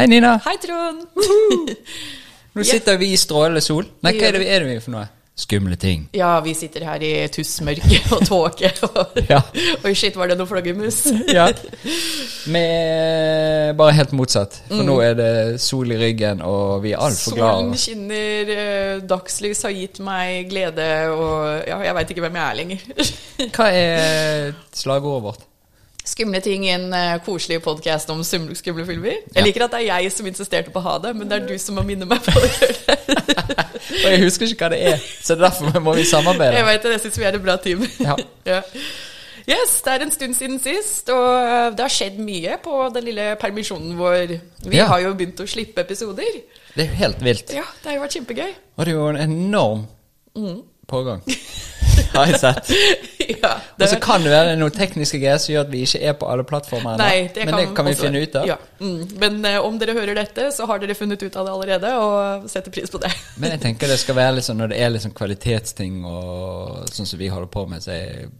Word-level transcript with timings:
Hei, 0.00 0.06
Nina. 0.08 0.38
Hei, 0.46 0.54
Trond! 0.56 1.02
Nå 2.56 2.64
sitter 2.64 2.96
vi 2.96 3.10
i 3.12 3.16
strålende 3.20 3.60
sol. 3.60 3.84
Nei, 4.00 4.14
hva 4.16 4.30
er 4.30 4.38
det, 4.38 4.46
er 4.48 4.62
det 4.64 4.70
vi 4.70 4.76
for 4.80 4.94
noe? 4.94 5.02
Skumle 5.36 5.76
ting. 5.80 6.06
Ja, 6.16 6.30
vi 6.40 6.54
sitter 6.56 6.86
her 6.88 7.04
i 7.04 7.10
tussmørke 7.32 7.98
og 8.16 8.22
tåke. 8.24 8.70
Og... 8.88 9.18
Ja. 9.28 9.42
Oi, 9.84 9.92
shit, 9.92 10.16
var 10.16 10.32
det 10.32 10.38
noe 10.40 10.48
flaggermus? 10.48 11.02
Ja. 11.36 11.50
Med 12.48 13.76
bare 13.76 13.98
helt 13.98 14.16
motsatt. 14.16 14.56
For 14.70 14.88
nå 14.88 14.96
er 15.04 15.20
det 15.20 15.28
sol 15.60 15.92
i 15.92 16.00
ryggen, 16.00 16.40
og 16.48 16.80
vi 16.86 16.94
er 16.96 17.04
altfor 17.04 17.36
Solen 17.36 17.68
glade. 17.68 17.82
skinner, 17.84 18.54
eh, 18.56 19.04
dagslys 19.12 19.60
har 19.68 19.76
gitt 19.76 20.00
meg 20.08 20.48
glede, 20.48 20.88
og 21.12 21.68
ja, 21.68 21.76
jeg 21.90 21.98
veit 22.00 22.16
ikke 22.16 22.24
hvem 22.24 22.40
jeg 22.40 22.46
er 22.48 22.60
lenger. 22.64 22.88
Hva 23.52 23.68
er 23.84 24.58
slagordet 24.80 25.28
vårt? 25.28 25.46
Skumle 26.04 26.40
ting 26.42 26.64
i 26.66 26.70
en 26.72 26.88
uh, 26.92 27.18
koselig 27.24 27.60
podkast 27.62 28.08
om 28.12 28.22
skumle 28.24 28.84
filmer. 28.88 29.18
Ja. 29.20 29.34
Jeg 29.40 29.44
liker 29.50 29.66
at 29.66 29.74
det 29.76 29.82
er 29.84 30.00
jeg 30.02 30.12
som 30.14 30.26
insisterte 30.30 30.72
på 30.72 30.80
å 30.80 30.84
ha 30.86 30.94
det, 31.04 31.12
men 31.16 31.28
det 31.30 31.36
er 31.38 31.46
du 31.50 31.54
som 31.60 31.76
må 31.78 31.84
minne 31.86 32.08
meg 32.08 32.22
på 32.24 32.34
det. 32.40 32.50
Og 34.04 34.08
jeg 34.08 34.22
husker 34.24 34.48
ikke 34.50 34.64
hva 34.66 34.72
det 34.72 34.80
er, 34.94 35.04
så 35.24 35.36
derfor 35.38 35.76
må 35.82 35.94
vi 35.98 36.04
Jeg 36.06 36.10
samarbeide. 36.14 36.64
vet 36.66 36.82
det, 36.86 36.92
jeg 36.96 37.02
syns 37.04 37.18
vi 37.20 37.26
er 37.28 37.36
et 37.38 37.44
bra 37.46 37.56
team. 37.62 37.86
Ja. 38.00 38.16
Ja. 38.50 38.62
Yes, 39.50 39.78
det 39.82 39.92
er 39.92 40.02
en 40.04 40.12
stund 40.12 40.34
siden 40.36 40.58
sist, 40.62 41.08
og 41.10 41.26
eh, 41.40 41.70
det 41.74 41.82
har 41.82 41.90
skjedd 41.90 42.18
mye 42.22 42.58
på 42.62 42.74
den 42.94 43.06
lille 43.08 43.24
permisjonen 43.40 43.94
vår. 43.98 44.34
Vi 44.68 44.76
Ja. 44.78 44.84
har 44.92 45.00
jo 45.02 45.14
begynt 45.18 45.40
å 45.42 45.46
slippe 45.48 45.82
episoder. 45.82 46.28
Det 46.76 46.84
er 46.84 46.90
jo 46.92 46.98
helt 47.00 47.22
vilt. 47.24 47.54
Ja, 47.56 47.64
det 47.82 47.88
har 47.90 47.96
jo 47.96 48.02
vært 48.04 48.16
kjempegøy. 48.18 48.50
Og 48.76 48.84
det 48.86 48.92
er 48.92 48.98
jo 48.98 49.08
en 49.14 49.20
enorm 49.24 49.86
Mm. 50.36 50.60
pågang. 50.86 51.24
Har 52.14 52.26
jeg 52.30 52.38
sett. 52.40 52.68
ja, 53.44 53.52
Og 53.78 53.86
så 53.88 53.98
kan 54.02 54.24
det 54.24 54.32
være 54.32 54.56
noen 54.60 54.74
tekniske 54.74 55.20
greier 55.22 55.40
som 55.42 55.54
gjør 55.54 55.66
at 55.66 55.72
vi 55.72 55.84
ikke 55.86 56.02
er 56.02 56.18
på 56.20 56.28
alle 56.32 56.44
plattformer. 56.48 56.98
Nei, 57.00 57.30
det 57.34 57.46
Men 57.48 57.56
det 57.56 57.66
kan 57.76 57.88
vi 57.88 57.94
også- 57.94 58.06
finne 58.06 58.22
ut 58.24 58.36
av. 58.40 58.46
Ja. 58.50 58.58
Mm. 58.80 59.00
Men 59.22 59.40
uh, 59.46 59.56
om 59.66 59.78
dere 59.80 59.96
hører 59.98 60.14
dette, 60.20 60.50
så 60.56 60.66
har 60.66 60.82
dere 60.82 60.94
funnet 60.98 61.22
ut 61.22 61.36
av 61.36 61.46
det 61.46 61.54
allerede, 61.54 61.94
og 62.00 62.50
setter 62.50 62.74
pris 62.74 62.90
på 62.90 63.00
det. 63.02 63.12
Men 63.40 63.56
jeg 63.56 63.64
tenker 63.64 63.90
det 63.90 63.98
skal 64.02 64.18
være 64.18 64.44
sånn 64.44 64.60
når 64.62 64.74
det 64.74 64.82
er 64.84 65.00
sånn 65.00 65.16
kvalitetsting 65.16 66.04
og 66.04 66.88
sånn 66.92 67.08
som 67.08 67.20
vi 67.20 67.28
holder 67.32 67.50
på 67.52 67.66
med, 67.70 67.84
så 67.84 67.94
er 67.96 68.30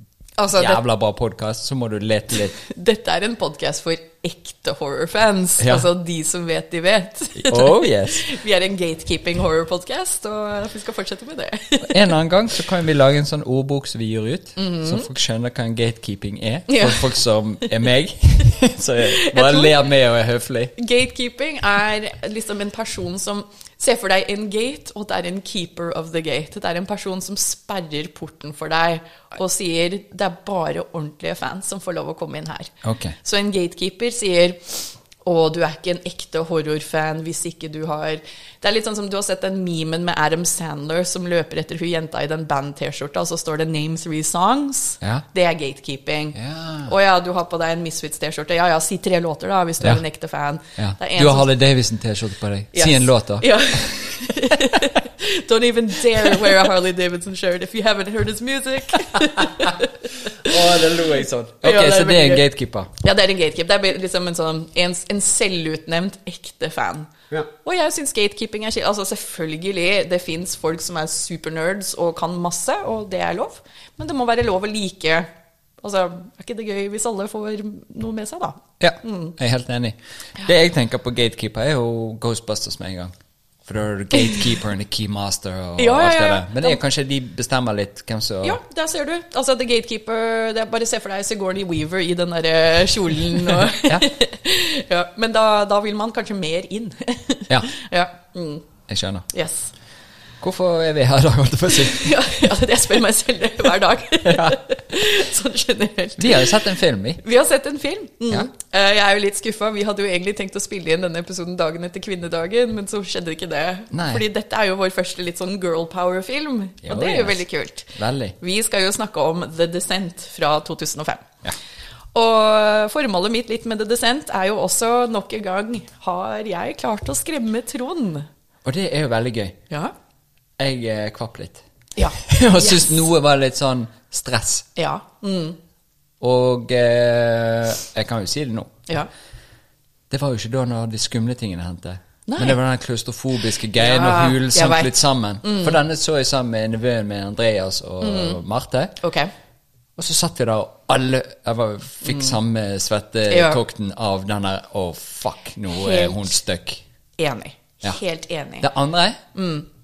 Altså, 0.42 0.62
jævla 0.64 0.96
bra 1.00 1.10
podkast, 1.16 1.66
så 1.68 1.74
må 1.78 1.88
du 1.92 1.98
lete 2.02 2.36
litt. 2.38 2.56
dette 2.90 3.10
er 3.12 3.26
en 3.28 3.36
podkast 3.40 3.82
for 3.84 3.94
ekte 4.24 4.74
horrorfans. 4.76 5.54
Ja. 5.64 5.74
Altså 5.78 5.94
de 6.04 6.18
som 6.28 6.42
vet, 6.48 6.66
de 6.72 6.82
vet. 6.84 7.22
Oh 7.54 7.80
yes. 7.86 8.18
Vi 8.44 8.52
er 8.52 8.64
en 8.66 8.76
gatekeeping 8.76 9.38
horror-podkast, 9.40 10.26
og 10.28 10.66
vi 10.74 10.82
skal 10.82 10.96
fortsette 10.96 11.24
med 11.28 11.40
det. 11.40 11.48
En 11.96 12.10
annen 12.12 12.28
gang 12.32 12.50
så 12.52 12.66
kan 12.68 12.84
vi 12.86 12.92
lage 12.92 13.22
en 13.22 13.28
sånn 13.28 13.46
ordbok 13.48 13.88
som 13.88 14.00
vi 14.02 14.10
gir 14.12 14.26
ut, 14.34 14.52
så 14.88 14.98
folk 15.06 15.20
skjønner 15.22 15.54
hva 15.56 15.64
en 15.70 15.76
gatekeeping 15.78 16.36
er. 16.42 16.60
Mhm. 16.66 16.76
Ja. 16.76 16.90
For 16.90 17.06
folk 17.08 17.16
som 17.20 17.56
er 17.70 17.80
meg. 17.80 18.12
så 18.84 18.98
jeg 19.00 19.32
bare 19.38 19.54
tror- 19.54 19.62
ler 19.64 19.88
med 19.88 20.04
og 20.10 20.18
er 20.20 20.28
høflig. 20.34 20.66
Gatekeeping 20.84 21.62
er 21.64 22.10
liksom 22.28 22.60
en 22.60 22.70
person 22.76 23.16
som 23.18 23.44
Se 23.80 23.94
for 23.96 24.12
deg 24.12 24.28
en 24.28 24.48
gate, 24.52 24.92
og 24.92 25.06
det 25.08 25.16
er 25.16 25.28
en 25.30 25.40
keeper 25.40 25.94
of 25.96 26.10
the 26.12 26.20
gate. 26.24 26.60
Det 26.60 26.68
er 26.68 26.76
en 26.76 26.88
person 26.88 27.22
som 27.24 27.38
sperrer 27.40 28.10
porten 28.12 28.52
for 28.56 28.68
deg 28.72 29.00
og 29.38 29.48
sier 29.52 29.96
det 30.10 30.26
er 30.26 30.40
bare 30.44 30.84
ordentlige 30.90 31.38
fans 31.38 31.70
som 31.72 31.80
får 31.80 31.96
lov 31.96 32.12
å 32.12 32.16
komme 32.18 32.42
inn 32.42 32.50
her. 32.50 32.68
Okay. 32.92 33.16
Så 33.24 33.38
en 33.40 33.52
gatekeeper 33.54 34.12
sier 34.12 34.58
å, 35.28 35.50
du 35.52 35.60
er 35.60 35.74
ikke 35.76 35.92
en 35.92 36.04
ekte 36.08 36.40
horrorfan 36.48 37.18
hvis 37.26 37.42
ikke 37.50 37.68
du 37.68 37.82
har 37.86 38.14
Det 38.16 38.68
er 38.68 38.72
litt 38.72 38.86
sånn 38.88 38.96
som 38.96 39.08
du 39.10 39.16
har 39.18 39.22
sett 39.24 39.42
den 39.44 39.58
memen 39.64 40.04
med 40.04 40.14
Adam 40.16 40.46
Sandler 40.48 41.04
som 41.04 41.26
løper 41.28 41.60
etter 41.60 41.76
hun 41.80 41.88
jenta 41.90 42.22
i 42.24 42.28
den 42.28 42.46
band-T-skjorta, 42.48 43.20
og 43.20 43.28
så 43.28 43.36
står 43.40 43.58
det 43.62 43.68
'Name 43.68 43.96
three 44.00 44.22
songs'. 44.24 44.98
Ja. 45.02 45.20
Det 45.34 45.44
er 45.44 45.54
gatekeeping. 45.54 46.34
Ja. 46.36 46.88
Å 46.90 47.00
ja, 47.00 47.14
du 47.20 47.32
har 47.32 47.44
på 47.44 47.58
deg 47.60 47.76
en 47.76 47.84
Misfits-T-skjorte. 47.84 48.54
Ja 48.56 48.68
ja, 48.68 48.78
si 48.80 48.98
tre 48.98 49.20
låter, 49.20 49.48
da, 49.48 49.64
hvis 49.64 49.78
du 49.80 49.88
Ja. 49.88 49.94
er 49.94 49.98
en 49.98 50.04
ekte 50.12 50.28
fan. 50.28 50.60
Du 50.76 51.28
har 51.28 51.36
Harley 51.36 51.56
Davidson-T-skjorte 51.56 52.40
på 52.40 52.48
deg. 52.48 52.66
Si 52.74 52.92
en 52.94 53.06
låt, 53.06 53.26
da. 53.26 53.40
Ja. 53.42 53.58
Don't 55.50 55.64
even 55.64 55.86
dare 56.02 56.36
wear 56.40 56.58
a 56.58 56.64
Harley 56.66 56.92
Davidson 56.92 57.34
shirt 57.34 57.62
if 57.62 57.74
you 57.74 57.82
haven't 57.82 58.08
heard 58.08 58.28
his 58.28 58.40
music. 58.40 58.84
Å, 60.50 60.62
det 60.80 60.90
lo 60.96 61.06
jeg 61.14 61.26
sånn. 61.30 61.46
Ok, 61.60 61.70
Ja, 61.74 61.82
det 61.84 61.92
så 61.94 62.04
det 62.08 62.16
er 62.16 62.24
en 62.26 62.32
gøy. 62.34 62.38
gatekeeper. 62.40 62.86
ja, 63.06 63.14
det 63.14 63.24
er 63.24 63.32
en 63.34 63.40
gatekeeper. 63.40 63.80
Det 63.84 63.90
er 63.94 64.00
liksom 64.02 64.28
en, 64.30 64.36
sånn, 64.38 64.60
en, 64.84 64.94
en 65.14 65.20
selvutnevnt 65.24 66.16
ekte 66.30 66.70
fan. 66.74 67.04
Ja. 67.30 67.44
Og 67.68 67.76
jeg 67.76 67.92
syns 67.94 68.14
gatekeeping 68.16 68.64
er 68.66 68.72
skikkelig 68.74 68.88
Altså 68.90 69.04
Selvfølgelig, 69.12 69.90
det 70.10 70.18
fins 70.24 70.56
folk 70.58 70.80
som 70.82 70.96
er 70.98 71.06
supernerds 71.12 71.92
og 71.94 72.16
kan 72.18 72.32
masse, 72.42 72.74
og 72.90 73.06
det 73.12 73.20
er 73.22 73.36
lov. 73.38 73.60
Men 74.00 74.08
det 74.10 74.16
må 74.18 74.26
være 74.26 74.42
lov 74.48 74.66
å 74.66 74.70
like 74.70 75.20
Altså, 75.80 76.02
er 76.36 76.42
ikke 76.44 76.56
det 76.58 76.66
gøy 76.68 76.88
hvis 76.92 77.06
alle 77.08 77.24
får 77.30 77.62
noe 77.64 78.12
med 78.12 78.26
seg, 78.28 78.42
da? 78.42 78.50
Ja, 78.84 78.90
jeg 79.00 79.46
er 79.46 79.52
helt 79.54 79.70
enig. 79.72 79.94
Det 80.44 80.58
jeg 80.58 80.72
tenker 80.74 81.00
på 81.00 81.12
gatekeeper, 81.16 81.62
er 81.70 81.78
jo 81.78 82.18
Ghostbusters 82.20 82.76
med 82.82 82.90
en 82.90 82.98
gang. 82.98 83.14
For 83.70 83.78
da 84.02 84.18
er 84.18 84.80
keymaster 84.90 85.54
og 85.54 85.80
Ja, 85.80 85.94
alt 85.94 86.16
det 86.18 86.30
der. 86.30 86.46
Men 86.54 86.64
det 86.64 86.72
er 86.72 86.78
kanskje 86.82 87.04
de 87.06 87.20
bestemmer 87.38 87.76
litt 87.78 88.02
hvem 88.02 88.20
som 88.20 88.42
Ja, 88.42 88.56
der 88.74 88.88
ser 88.90 89.06
du. 89.06 89.12
Altså, 89.30 89.54
The 89.54 89.66
Gatekeeper 89.68 90.50
det 90.56 90.64
er 90.64 90.70
Bare 90.72 90.88
se 90.90 90.98
for 91.00 91.14
deg 91.14 91.22
Sigourney 91.24 91.62
Weaver 91.64 92.02
i 92.02 92.16
den 92.18 92.34
derre 92.34 92.82
kjolen 92.90 93.46
og 93.54 93.84
Ja. 93.86 94.00
ja. 94.94 95.04
Men 95.16 95.36
da, 95.36 95.64
da 95.70 95.78
vil 95.84 95.94
man 95.94 96.10
kanskje 96.10 96.34
mer 96.34 96.66
inn. 96.70 96.90
Ja. 97.50 97.60
ja. 98.00 98.08
Mm. 98.34 98.58
Jeg 98.90 98.98
skjønner. 98.98 99.22
Yes. 99.38 99.60
Hvorfor 100.40 100.80
er 100.80 100.94
vi 100.96 101.04
her 101.04 101.26
holdt 101.36 101.52
jeg 101.52 101.60
på 101.60 101.68
å 101.68 101.72
si? 101.74 101.84
Ja, 102.10 102.20
ja, 102.46 102.54
det 102.56 102.70
jeg 102.72 102.82
spør 102.84 103.02
meg 103.04 103.16
selv 103.16 103.44
hver 103.66 103.82
dag. 103.82 104.04
sånn 105.36 105.56
generelt. 105.60 106.16
Vi 106.22 106.32
har 106.32 106.44
jo 106.44 106.48
sett 106.50 106.68
en 106.70 106.78
film, 106.80 107.02
vi. 107.04 107.12
Vi 107.28 107.36
har 107.36 107.44
sett 107.48 107.66
en 107.68 107.76
film. 107.82 108.06
Mm. 108.22 108.30
Ja. 108.32 108.44
Eh, 108.72 108.88
Jeg 108.96 109.02
er 109.04 109.18
jo 109.18 109.24
litt 109.26 109.40
skuffa. 109.40 109.70
Vi 109.74 109.84
hadde 109.86 110.04
jo 110.06 110.08
egentlig 110.08 110.34
tenkt 110.38 110.56
å 110.56 110.62
spille 110.64 110.94
inn 110.96 111.04
denne 111.04 111.20
episoden 111.22 111.58
dagen 111.60 111.84
etter 111.86 112.02
kvinnedagen, 112.04 112.72
men 112.76 112.88
så 112.90 113.02
skjedde 113.04 113.34
ikke 113.36 113.50
det. 113.52 113.64
Nei. 113.96 114.10
Fordi 114.16 114.30
dette 114.40 114.56
er 114.62 114.70
jo 114.70 114.78
vår 114.80 114.94
første 114.96 115.26
litt 115.26 115.40
sånn 115.40 115.58
girl 115.62 115.84
power-film, 115.92 116.62
og 116.88 117.02
det 117.02 117.10
er 117.12 117.18
jo 117.20 117.24
yes. 117.26 117.30
veldig 117.34 117.48
kult. 117.52 117.84
Veldig. 118.00 118.30
Vi 118.48 118.56
skal 118.64 118.86
jo 118.88 118.94
snakke 118.96 119.28
om 119.34 119.44
The 119.58 119.68
Descent 119.70 120.24
fra 120.38 120.56
2005. 120.66 121.26
Ja. 121.44 121.56
Og 122.20 122.90
formålet 122.90 123.30
mitt 123.30 123.50
litt 123.52 123.66
med 123.70 123.78
The 123.78 123.86
Descent 123.92 124.32
er 124.34 124.48
jo 124.50 124.56
også 124.64 125.06
nok 125.06 125.30
en 125.36 125.44
gang 125.44 125.68
Har 126.08 126.40
jeg 126.42 126.74
klart 126.80 127.06
å 127.06 127.14
skremme 127.14 127.62
Trond? 127.62 128.18
Og 128.66 128.74
det 128.74 128.88
er 128.90 129.04
jo 129.06 129.12
veldig 129.12 129.32
gøy. 129.36 129.50
Ja. 129.70 129.92
Jeg 130.60 130.84
eh, 130.92 131.08
kvapp 131.16 131.40
litt. 131.40 131.62
Ja. 131.98 132.10
Og 132.54 132.60
syns 132.62 132.90
noe 132.92 133.22
var 133.24 133.40
litt 133.40 133.58
sånn 133.58 133.86
stress. 134.12 134.60
Ja. 134.78 134.98
Mm. 135.24 135.54
Og 136.28 136.72
eh, 136.76 137.72
jeg 137.96 138.06
kan 138.08 138.22
jo 138.22 138.30
si 138.30 138.44
det 138.44 138.54
nå. 138.56 138.66
ja. 138.92 139.08
Det 140.10 140.18
var 140.18 140.32
jo 140.32 140.40
ikke 140.40 140.50
da 140.50 140.62
når 140.66 140.88
de 140.90 140.98
skumle 140.98 141.36
tingene 141.38 141.62
hendte. 141.62 141.92
Nei. 142.26 142.40
Men 142.40 142.48
det 142.50 142.54
var 142.58 142.64
den 142.72 142.80
klaustrofobiske 142.82 143.68
greien 143.70 144.02
Ja, 144.02 144.08
og 144.10 144.32
hulen 144.34 144.50
sank 144.50 144.80
litt 144.82 144.98
sammen. 144.98 145.38
For 145.62 145.70
denne 145.74 145.94
så 145.98 146.16
jeg 146.18 146.26
sammen 146.26 146.50
med 146.50 146.74
nevøen 146.74 147.06
min 147.06 147.28
Andreas 147.28 147.78
og 147.86 148.42
Marte. 148.42 148.88
Ok. 149.06 149.20
Og 149.94 150.06
så 150.06 150.16
satt 150.16 150.40
vi 150.40 150.48
der, 150.48 150.54
og 150.58 150.90
alle 150.90 151.22
var, 151.44 151.76
fikk 151.78 152.22
samme 152.26 152.64
svettekokten 152.82 153.94
av 154.00 154.26
den 154.26 154.46
der 154.48 154.66
Å, 154.74 154.84
fuck, 154.96 155.52
nå 155.62 155.74
er 155.94 156.10
hun 156.10 156.26
stuck. 156.26 156.74
Enig. 157.20 157.54
Ja. 157.84 157.94
Helt 158.00 158.26
enig. 158.32 158.62
Det 158.64 158.74
andre 158.80 159.10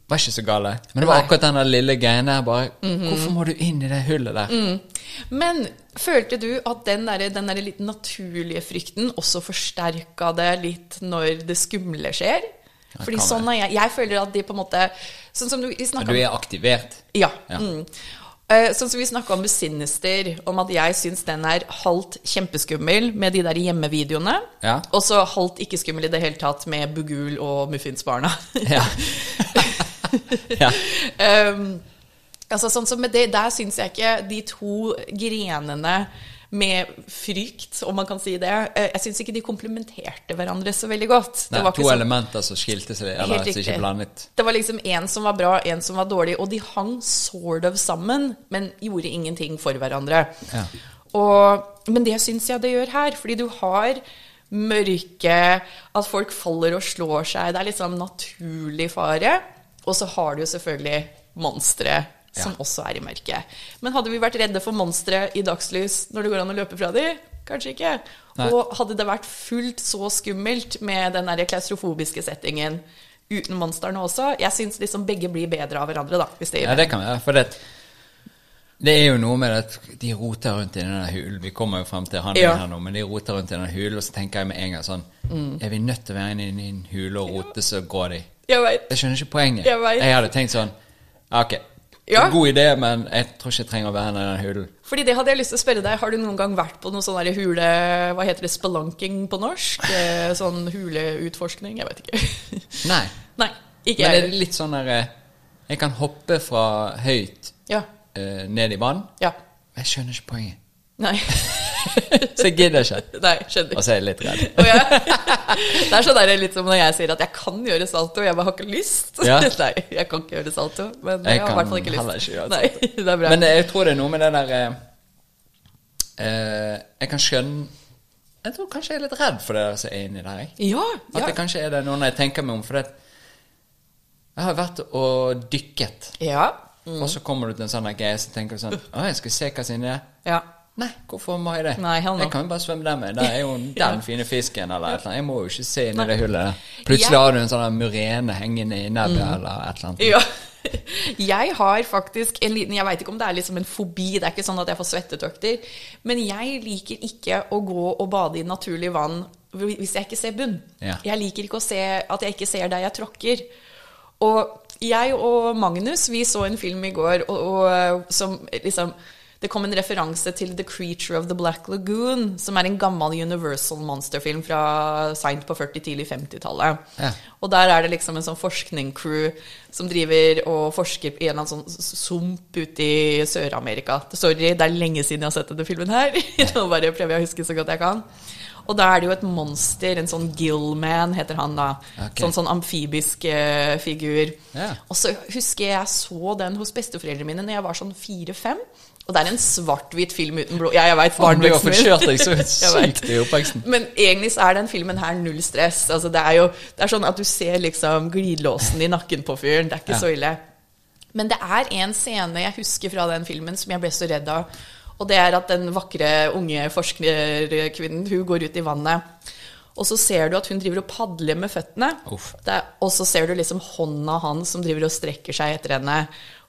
var 0.09 0.21
ikke 0.21 0.33
så 0.37 0.43
gale. 0.47 0.72
Men 0.94 1.03
det 1.03 1.09
var 1.11 1.22
akkurat 1.25 1.44
den 1.49 1.56
der 1.59 1.69
lille 1.71 1.97
greien 1.99 2.28
der. 2.31 2.43
Bare, 2.47 2.69
Hvorfor 2.83 3.33
må 3.34 3.47
du 3.49 3.53
inn 3.53 3.81
i 3.83 3.89
det 3.91 4.03
hullet 4.06 4.37
der? 4.37 4.53
Men 5.34 5.65
følte 5.98 6.39
du 6.39 6.51
at 6.60 6.84
den 6.86 7.07
der, 7.09 7.25
den 7.34 7.48
der 7.51 7.63
litt 7.63 7.81
naturlige 7.83 8.63
frykten 8.63 9.10
også 9.16 9.42
forsterka 9.42 10.31
det 10.36 10.51
litt 10.63 11.01
når 11.03 11.42
det 11.48 11.59
skumle 11.59 12.13
skjer? 12.15 12.47
Fordi 13.03 13.19
sånn 13.21 13.48
er 13.53 13.65
jeg. 13.65 13.75
Jeg 13.77 13.92
føler 13.97 14.22
at 14.22 14.31
de 14.33 14.45
på 14.47 14.54
en 14.54 14.63
måte 14.63 14.86
Sånn 15.36 15.51
som 15.53 15.60
du, 15.60 15.66
vi 15.69 15.77
om 15.83 15.91
snakka 15.91 16.15
du 16.15 16.16
er 16.16 16.33
aktivert. 16.33 16.95
Ja. 17.13 17.28
Ja. 17.51 17.59
Mm. 17.60 17.83
Eh, 18.48 18.71
sånn 18.78 18.89
som 18.89 19.01
vi 19.01 19.04
snakka 19.09 19.34
om 19.34 19.42
Sinister, 19.51 20.31
om 20.47 20.60
at 20.63 20.71
jeg 20.71 20.95
syns 20.97 21.25
den 21.27 21.42
er 21.51 21.65
halvt 21.83 22.21
kjempeskummel 22.22 23.10
med 23.19 23.34
de 23.34 23.42
der 23.42 23.59
hjemmevideoene, 23.59 24.36
Ja. 24.63 24.77
og 24.95 25.03
så 25.03 25.25
halvt 25.27 25.59
ikke 25.66 25.81
skummel 25.83 26.07
i 26.07 26.13
det 26.13 26.22
hele 26.22 26.39
tatt 26.39 26.65
med 26.71 26.95
Bugul 26.95 27.41
og 27.42 27.72
Muffinsbarna. 27.75 28.31
Ja. 28.71 28.84
ja. 30.63 30.71
um, 31.51 31.77
altså 32.48 32.71
sånn 32.72 32.89
som 32.89 33.03
med 33.03 33.15
det, 33.15 33.28
Der 33.34 33.53
syns 33.54 33.78
jeg 33.80 33.95
ikke 33.95 34.16
de 34.30 34.41
to 34.47 34.95
grenene 35.10 36.01
med 36.57 36.91
frykt, 37.10 37.80
om 37.83 37.97
man 37.98 38.07
kan 38.07 38.21
si 38.22 38.36
det 38.39 38.51
eh, 38.78 38.91
Jeg 38.92 39.03
syns 39.03 39.21
ikke 39.22 39.34
de 39.34 39.42
komplementerte 39.45 40.36
hverandre 40.39 40.72
så 40.74 40.89
veldig 40.91 41.09
godt. 41.10 41.41
Nei, 41.51 41.59
det 41.59 41.65
var 41.66 41.74
to 41.74 41.83
sånn- 41.83 41.97
elementer 41.97 42.45
som 42.47 42.59
skilte 42.59 42.95
seg, 42.95 43.10
eller 43.16 43.42
som 43.42 43.63
ikke 43.63 43.78
blandet. 43.80 44.28
Det 44.39 44.47
var 44.47 44.57
liksom 44.57 44.78
en 44.84 45.09
som 45.10 45.27
var 45.27 45.39
bra, 45.39 45.57
en 45.59 45.83
som 45.83 45.98
var 45.98 46.07
dårlig, 46.10 46.36
og 46.39 46.51
de 46.53 46.60
hang 46.62 46.95
sort 47.03 47.66
of 47.69 47.80
sammen, 47.83 48.36
men 48.54 48.71
gjorde 48.80 49.10
ingenting 49.10 49.59
for 49.59 49.74
hverandre. 49.74 50.28
Ja. 50.53 50.62
Og, 51.19 51.66
men 51.91 52.07
det 52.07 52.21
syns 52.22 52.47
jeg 52.51 52.62
det 52.62 52.72
gjør 52.77 52.95
her, 52.95 53.19
fordi 53.19 53.39
du 53.42 53.48
har 53.59 54.01
mørke, 54.54 55.39
at 55.98 56.07
folk 56.07 56.30
faller 56.30 56.77
og 56.78 56.84
slår 56.86 57.27
seg, 57.27 57.54
det 57.57 57.62
er 57.65 57.74
sånn 57.74 57.98
naturlig 57.98 58.91
fare. 58.95 59.41
Og 59.86 59.94
så 59.94 60.06
har 60.16 60.34
du 60.36 60.42
jo 60.42 60.47
selvfølgelig 60.50 61.06
monstre 61.36 62.06
som 62.36 62.53
Ja. 62.53 62.59
også 62.59 62.84
er 62.91 62.97
i 62.98 63.00
mørket. 63.00 63.44
Men 63.80 63.92
hadde 63.94 64.10
vi 64.10 64.18
vært 64.21 64.34
redde 64.41 64.60
for 64.60 64.72
monstre 64.72 65.30
i 65.34 65.42
dagslys 65.42 66.09
når 66.12 66.22
det 66.22 66.30
går 66.33 66.41
an 66.42 66.50
å 66.53 66.56
løpe 66.59 66.77
fra 66.77 66.91
dem? 66.92 67.16
Kanskje 67.47 67.71
ikke. 67.77 68.00
Nei. 68.36 68.48
Og 68.53 68.74
hadde 68.77 68.97
det 68.98 69.06
vært 69.06 69.24
fullt 69.24 69.78
så 69.80 70.10
skummelt 70.10 70.80
med 70.83 71.12
den 71.15 71.27
der 71.30 71.44
klaustrofobiske 71.47 72.22
settingen 72.22 72.80
uten 73.30 73.56
monstrene 73.59 73.98
også 73.98 74.36
Jeg 74.38 74.53
syns 74.53 74.78
liksom 74.78 75.06
begge 75.06 75.28
blir 75.33 75.48
bedre 75.48 75.78
av 75.80 75.88
hverandre, 75.88 76.18
da. 76.18 76.27
Hvis 76.38 76.50
det 76.50 76.60
gir 76.60 76.68
Ja, 76.68 76.74
det 76.74 76.91
kan 76.91 77.00
være. 77.00 77.21
For 77.22 77.33
det, 77.33 77.47
det 78.83 78.92
er 78.92 79.06
jo 79.12 79.16
noe 79.22 79.38
med 79.41 79.50
at 79.56 79.78
de 79.98 80.12
roter 80.12 80.53
rundt 80.59 80.77
i 80.77 80.80
den 80.84 81.06
hulen. 81.15 81.41
Vi 81.42 81.50
kommer 81.50 81.78
jo 81.78 81.84
frem 81.88 82.04
til 82.06 82.21
handlingen 82.21 82.50
Ja. 82.50 82.56
her 82.59 82.66
nå, 82.68 82.78
men 82.83 82.92
de 82.92 83.03
roter 83.03 83.33
rundt 83.38 83.50
i 83.53 83.56
den 83.56 83.66
hulen, 83.72 83.97
og 83.97 84.03
så 84.04 84.12
tenker 84.12 84.41
jeg 84.41 84.47
med 84.48 84.56
en 84.59 84.72
gang 84.72 84.83
sånn 84.83 85.04
Mm. 85.27 85.59
Er 85.60 85.68
vi 85.71 85.78
nødt 85.78 86.04
til 86.04 86.15
å 86.15 86.18
være 86.21 86.30
inne 86.38 86.62
i 86.62 86.68
en 86.68 86.86
hule 86.92 87.18
og 87.18 87.30
rote, 87.34 87.59
så 87.62 87.80
går 87.83 88.09
de. 88.10 88.24
Jeg 88.48 88.63
vet. 88.63 88.84
Jeg 88.91 88.98
skjønner 88.98 89.16
ikke 89.22 89.31
poenget. 89.33 89.65
Jeg 89.66 89.81
vet. 89.83 90.03
hadde 90.03 90.28
tenkt 90.34 90.53
sånn 90.54 90.71
Ok, 91.34 91.57
Ja. 92.07 92.28
god 92.31 92.48
idé, 92.53 92.77
men 92.78 93.09
jeg 93.10 93.27
tror 93.41 93.51
ikke 93.51 93.63
jeg 93.65 93.69
trenger 93.72 93.89
å 93.91 93.95
være 93.97 94.10
i 94.10 94.13
den 94.15 94.45
hulen. 94.45 94.69
Fordi 94.87 95.03
det 95.03 95.16
hadde 95.16 95.33
jeg 95.33 95.39
lyst 95.41 95.51
til 95.51 95.59
å 95.59 95.63
spørre 95.65 95.83
deg. 95.83 95.98
Har 95.98 96.10
du 96.10 96.16
noen 96.22 96.37
gang 96.39 96.54
vært 96.57 96.77
på 96.81 96.93
noe 96.95 97.03
sånn 97.03 97.19
der 97.19 97.33
hule... 97.34 97.66
Hva 98.15 98.22
heter 98.28 98.47
det? 98.47 98.51
Spelunking 98.54 99.25
på 99.28 99.41
norsk? 99.43 99.83
Eh, 99.91 100.31
Sånn 100.39 100.69
huleutforskning? 100.71 101.78
Jeg 101.83 101.89
vet 101.89 102.04
ikke. 102.04 102.21
Nei. 102.93 103.03
Nei, 103.43 103.51
ikke 103.84 104.03
Men 104.07 104.10
er 104.10 104.15
jeg. 104.21 104.31
det 104.31 104.39
litt 104.45 104.54
sånn 104.54 104.71
der 104.78 104.87
eh, 104.95 105.07
Jeg 105.69 105.78
kan 105.83 105.91
hoppe 105.98 106.39
fra 106.41 106.95
høyt 107.03 107.51
Ja. 107.69 107.83
eh, 108.15 108.47
ned 108.47 108.72
i 108.72 108.77
vann. 108.78 109.03
Ja. 109.21 109.33
Jeg 109.77 109.84
skjønner 109.91 110.15
ikke 110.15 110.31
poenget. 110.37 110.63
Nei. 111.03 111.19
Så 112.36 112.47
jeg 112.48 112.54
gidder 112.59 112.84
ikke. 112.84 113.21
Nei, 113.27 113.34
skjønner. 113.48 113.77
Og 113.78 113.84
så 113.86 113.92
er 113.94 113.98
jeg 114.00 114.04
litt 114.09 114.22
redd. 114.27 114.42
Oh, 114.60 114.66
ja. 114.66 114.78
det 115.56 115.97
er 115.98 116.06
sånn 116.06 116.18
der 116.18 116.33
litt 116.41 116.56
som 116.56 116.66
når 116.68 116.78
jeg 116.80 116.97
sier 116.98 117.12
at 117.15 117.22
jeg 117.24 117.33
kan 117.36 117.62
gjøre 117.71 117.86
salto, 117.91 118.24
jeg 118.27 118.36
bare 118.38 118.48
har 118.50 118.56
ikke 118.56 118.68
lyst. 118.71 119.22
Ja. 119.27 119.38
Nei, 119.62 119.71
jeg 119.98 120.09
kan 120.10 120.24
ikke 120.27 120.36
gjøre 120.41 120.53
salto, 120.56 120.88
men 121.06 121.24
Jeg 121.24 121.38
jeg, 121.38 121.44
har 121.47 121.54
i 121.54 121.59
hvert 121.60 121.72
fall 121.72 121.83
ikke 121.83 121.94
lyst. 121.94 122.03
heller 122.03 122.21
ikke 122.21 122.36
gjøre 122.36 122.48
Nei, 122.56 122.66
det 123.06 123.09
er 123.15 123.22
bra. 123.22 123.33
Men 123.34 123.47
jeg 123.48 123.66
tror 123.71 123.88
det 123.88 123.94
er 123.97 124.00
noe 124.03 124.12
med 124.16 124.24
det 124.27 124.30
der 124.36 124.54
eh, 124.59 124.77
eh, 126.27 126.77
Jeg 127.00 127.10
kan 127.12 127.22
skjønne 127.22 127.66
Jeg 128.47 128.54
tror 128.56 128.68
kanskje 128.72 128.94
jeg 128.94 129.00
er 129.00 129.04
litt 129.09 129.16
redd 129.21 129.41
for 129.42 129.59
det 129.59 129.65
som 129.83 129.91
er 129.92 130.04
inni 130.06 130.22
der. 130.22 130.42
Jeg. 130.44 130.53
ja, 130.71 130.84
At 131.15 131.24
det 131.27 131.34
kanskje 131.38 131.65
er 131.66 131.72
det 131.74 131.80
noe 131.86 131.97
når 131.98 132.12
jeg 132.12 132.18
tenker 132.21 132.47
meg 132.47 132.60
om. 132.60 132.62
For 132.66 132.78
det, 132.78 132.84
jeg 134.36 134.44
har 134.47 134.54
vært 134.59 134.83
og 134.94 135.47
dykket, 135.50 136.10
Ja. 136.22 136.50
og 136.86 137.09
så 137.10 137.22
kommer 137.27 137.48
du 137.50 137.56
til 137.56 137.65
en 137.66 137.72
sånn 137.72 137.88
greie 137.98 138.18
så 138.22 138.30
tenker 138.34 138.54
du 138.59 138.62
sånn 138.62 138.77
Å, 138.77 139.06
jeg 139.09 139.16
skal 139.18 139.33
se 139.34 139.48
hva 139.56 139.65
som 139.66 139.74
er 139.74 139.78
inni 139.80 139.88
der. 139.91 140.04
ja. 140.28 140.42
Nei, 140.77 140.89
hvorfor 141.09 141.39
må 141.41 141.55
jeg 141.57 141.65
det? 141.65 141.75
Nei, 141.81 142.01
no. 142.05 142.19
Jeg 142.21 142.31
kan 142.31 142.43
jo 142.45 142.49
bare 142.51 142.61
svømme 142.61 142.84
der 142.84 142.97
med. 143.01 143.15
Der 143.17 143.31
er 143.31 143.39
jo 143.41 143.55
den 143.59 143.71
Ja. 143.77 143.93
fine 144.05 144.25
fisken 144.28 144.71
eller 144.71 144.89
et 144.89 145.01
eller 145.01 145.07
annet. 145.11 145.17
Jeg 145.17 145.25
må 145.25 145.39
jo 145.41 145.53
ikke 145.53 145.65
se 145.65 145.87
inn 145.91 146.01
i 146.03 146.07
det 146.11 146.19
hullet 146.21 146.43
der. 146.43 146.59
Plutselig 146.89 147.19
har 147.19 147.33
du 147.33 147.39
en 147.41 147.49
sånn 147.49 147.78
murene 147.78 148.37
hengende 148.37 148.83
i 148.84 148.91
nebbet 148.93 149.23
eller 149.23 149.63
et 149.71 149.81
eller 149.81 149.89
annet. 149.93 150.05
Ja. 150.05 150.21
Jeg 151.23 151.53
har 151.55 151.83
faktisk 151.87 152.41
en 152.43 152.51
liten 152.51 152.75
Jeg 152.75 152.84
veit 152.89 153.01
ikke 153.01 153.13
om 153.13 153.19
det 153.21 153.27
er 153.28 153.37
liksom 153.37 153.61
en 153.61 153.65
fobi, 153.71 154.09
det 154.19 154.25
er 154.27 154.33
ikke 154.34 154.43
sånn 154.43 154.59
at 154.59 154.67
jeg 154.73 154.78
får 154.81 154.89
svettetøkter, 154.89 155.69
Men 156.03 156.19
jeg 156.19 156.57
liker 156.65 157.05
ikke 157.07 157.39
å 157.55 157.61
gå 157.63 157.84
og 157.93 158.09
bade 158.11 158.41
i 158.41 158.43
naturlig 158.43 158.91
vann 158.93 159.21
hvis 159.57 159.95
jeg 159.95 160.05
ikke 160.09 160.19
ser 160.19 160.34
bunn. 160.37 160.57
Ja. 160.83 160.97
Jeg 161.07 161.17
liker 161.22 161.47
ikke 161.47 161.61
å 161.61 161.65
se 161.65 161.79
at 162.03 162.22
jeg 162.27 162.34
ikke 162.34 162.49
ser 162.51 162.67
der 162.69 162.83
jeg 162.83 162.93
tråkker. 162.99 163.45
Og 164.27 164.75
jeg 164.84 165.15
og 165.15 165.57
Magnus, 165.57 166.09
vi 166.13 166.25
så 166.29 166.43
en 166.45 166.59
film 166.61 166.83
i 166.84 166.91
går 166.93 167.25
og, 167.31 167.39
og, 167.39 168.03
som 168.13 168.34
liksom 168.53 168.93
det 169.42 169.50
kom 169.53 169.66
en 169.66 169.74
referanse 169.77 170.33
til 170.38 170.54
The 170.56 170.65
Creature 170.65 171.18
of 171.18 171.28
the 171.28 171.36
Black 171.36 171.68
Lagoon, 171.68 172.38
som 172.41 172.56
er 172.56 172.68
en 172.68 172.78
gammel 172.80 173.18
Universal 173.21 173.83
Monster-film 173.84 174.42
fra 174.47 174.60
seint 175.18 175.44
på 175.48 175.56
40-, 175.59 175.83
tidlig 175.84 176.09
50-tallet. 176.09 176.86
Ja. 177.00 177.12
Og 177.44 177.53
der 177.53 177.74
er 177.74 177.84
det 177.84 177.92
liksom 177.92 178.16
en 178.16 178.24
sånn 178.24 178.41
forskning-crew 178.41 179.28
som 179.77 179.91
driver 179.92 180.41
og 180.48 180.72
forsker 180.77 181.21
i 181.21 181.28
en 181.28 181.36
eller 181.36 181.44
annen 181.44 181.53
sånn 181.53 181.98
sump 182.00 182.56
ute 182.56 182.86
i 182.86 183.27
Sør-Amerika. 183.28 184.00
Sorry, 184.16 184.54
det 184.56 184.65
er 184.65 184.72
lenge 184.72 185.04
siden 185.04 185.27
jeg 185.27 185.33
har 185.33 185.36
sett 185.36 185.53
denne 185.53 185.68
filmen 185.68 185.92
her. 185.92 186.16
Nå 186.54 186.66
bare 186.72 186.94
prøver 186.97 187.18
jeg 187.18 187.24
å 187.24 187.28
huske 187.28 187.47
så 187.47 187.56
godt 187.59 187.74
jeg 187.74 187.84
kan. 187.84 188.04
Og 188.66 188.74
da 188.74 188.88
er 188.91 189.03
det 189.03 189.06
jo 189.06 189.15
et 189.15 189.27
monster, 189.27 189.98
en 190.00 190.09
sånn 190.10 190.27
Gillman 190.34 191.15
heter 191.15 191.38
han 191.38 191.54
da. 191.59 191.68
Okay. 191.94 192.24
Sånn, 192.24 192.34
sånn 192.34 192.50
amfibisk 192.50 193.28
eh, 193.30 193.77
figur. 193.83 194.33
Ja. 194.56 194.72
Og 194.91 194.98
så 194.98 195.12
husker 195.30 195.68
jeg 195.68 195.77
jeg 195.77 195.92
så 195.92 196.34
den 196.41 196.59
hos 196.59 196.74
besteforeldrene 196.74 197.28
mine 197.28 197.44
når 197.47 197.59
jeg 197.59 197.66
var 197.68 197.78
sånn 197.78 197.94
fire-fem. 197.97 198.62
Og 199.07 199.15
det 199.15 199.21
er 199.23 199.29
en 199.31 199.39
svart-hvit 199.39 200.13
film 200.13 200.39
uten 200.43 200.59
blod. 200.59 200.75
Ja, 200.75 200.89
jeg 200.91 200.97
veit 200.99 201.17
barnevoksen 201.23 201.69
min. 201.71 201.77
forkjørt 201.77 202.07
deg 202.11 202.19
så 202.19 202.33
sykt 202.43 203.05
i 203.07 203.19
oppveksten. 203.23 203.63
Men 203.71 203.87
egentlig 203.95 204.33
så 204.35 204.49
er 204.49 204.59
den 204.59 204.67
filmen 204.73 204.99
her 204.99 205.15
null 205.21 205.39
stress. 205.47 205.85
Altså, 205.95 206.11
det 206.11 206.23
er 206.27 206.33
jo 206.41 206.49
det 206.51 206.83
er 206.83 206.91
sånn 206.91 207.07
at 207.07 207.17
du 207.17 207.23
ser 207.25 207.61
liksom 207.63 208.11
glidelåsen 208.11 208.83
i 208.83 208.89
nakken 208.91 209.23
på 209.23 209.37
fyren. 209.39 209.71
Det 209.71 209.79
er 209.79 209.85
ikke 209.85 209.95
Ja. 209.95 210.01
så 210.03 210.11
ille. 210.11 210.33
Men 211.15 211.29
det 211.31 211.39
er 211.41 211.71
en 211.85 211.95
scene 211.95 212.43
jeg 212.43 212.57
husker 212.59 212.91
fra 212.91 213.07
den 213.15 213.25
filmen 213.25 213.57
som 213.57 213.71
jeg 213.71 213.81
ble 213.81 213.91
så 213.95 214.11
redd 214.11 214.27
av. 214.29 214.51
Og 214.99 215.07
det 215.09 215.17
er 215.23 215.35
at 215.39 215.49
den 215.49 215.71
vakre 215.77 216.11
unge 216.35 216.67
forskerkvinnen 216.73 218.07
hun 218.11 218.25
går 218.29 218.47
ut 218.49 218.57
i 218.57 218.65
vannet. 218.65 219.33
Og 219.77 219.85
så 219.85 219.97
ser 220.01 220.31
du 220.33 220.39
at 220.39 220.47
hun 220.49 220.59
driver 220.59 220.79
og 220.81 220.87
padler 220.89 221.37
med 221.37 221.51
føttene. 221.53 221.91
Er, 222.49 222.63
og 222.81 222.91
så 222.95 223.05
ser 223.05 223.27
du 223.29 223.35
liksom 223.37 223.61
hånda 223.61 224.19
hans 224.23 224.55
som 224.55 224.63
driver 224.65 224.87
og 224.89 224.93
strekker 224.95 225.37
seg 225.37 225.53
etter 225.59 225.75
henne. 225.77 225.99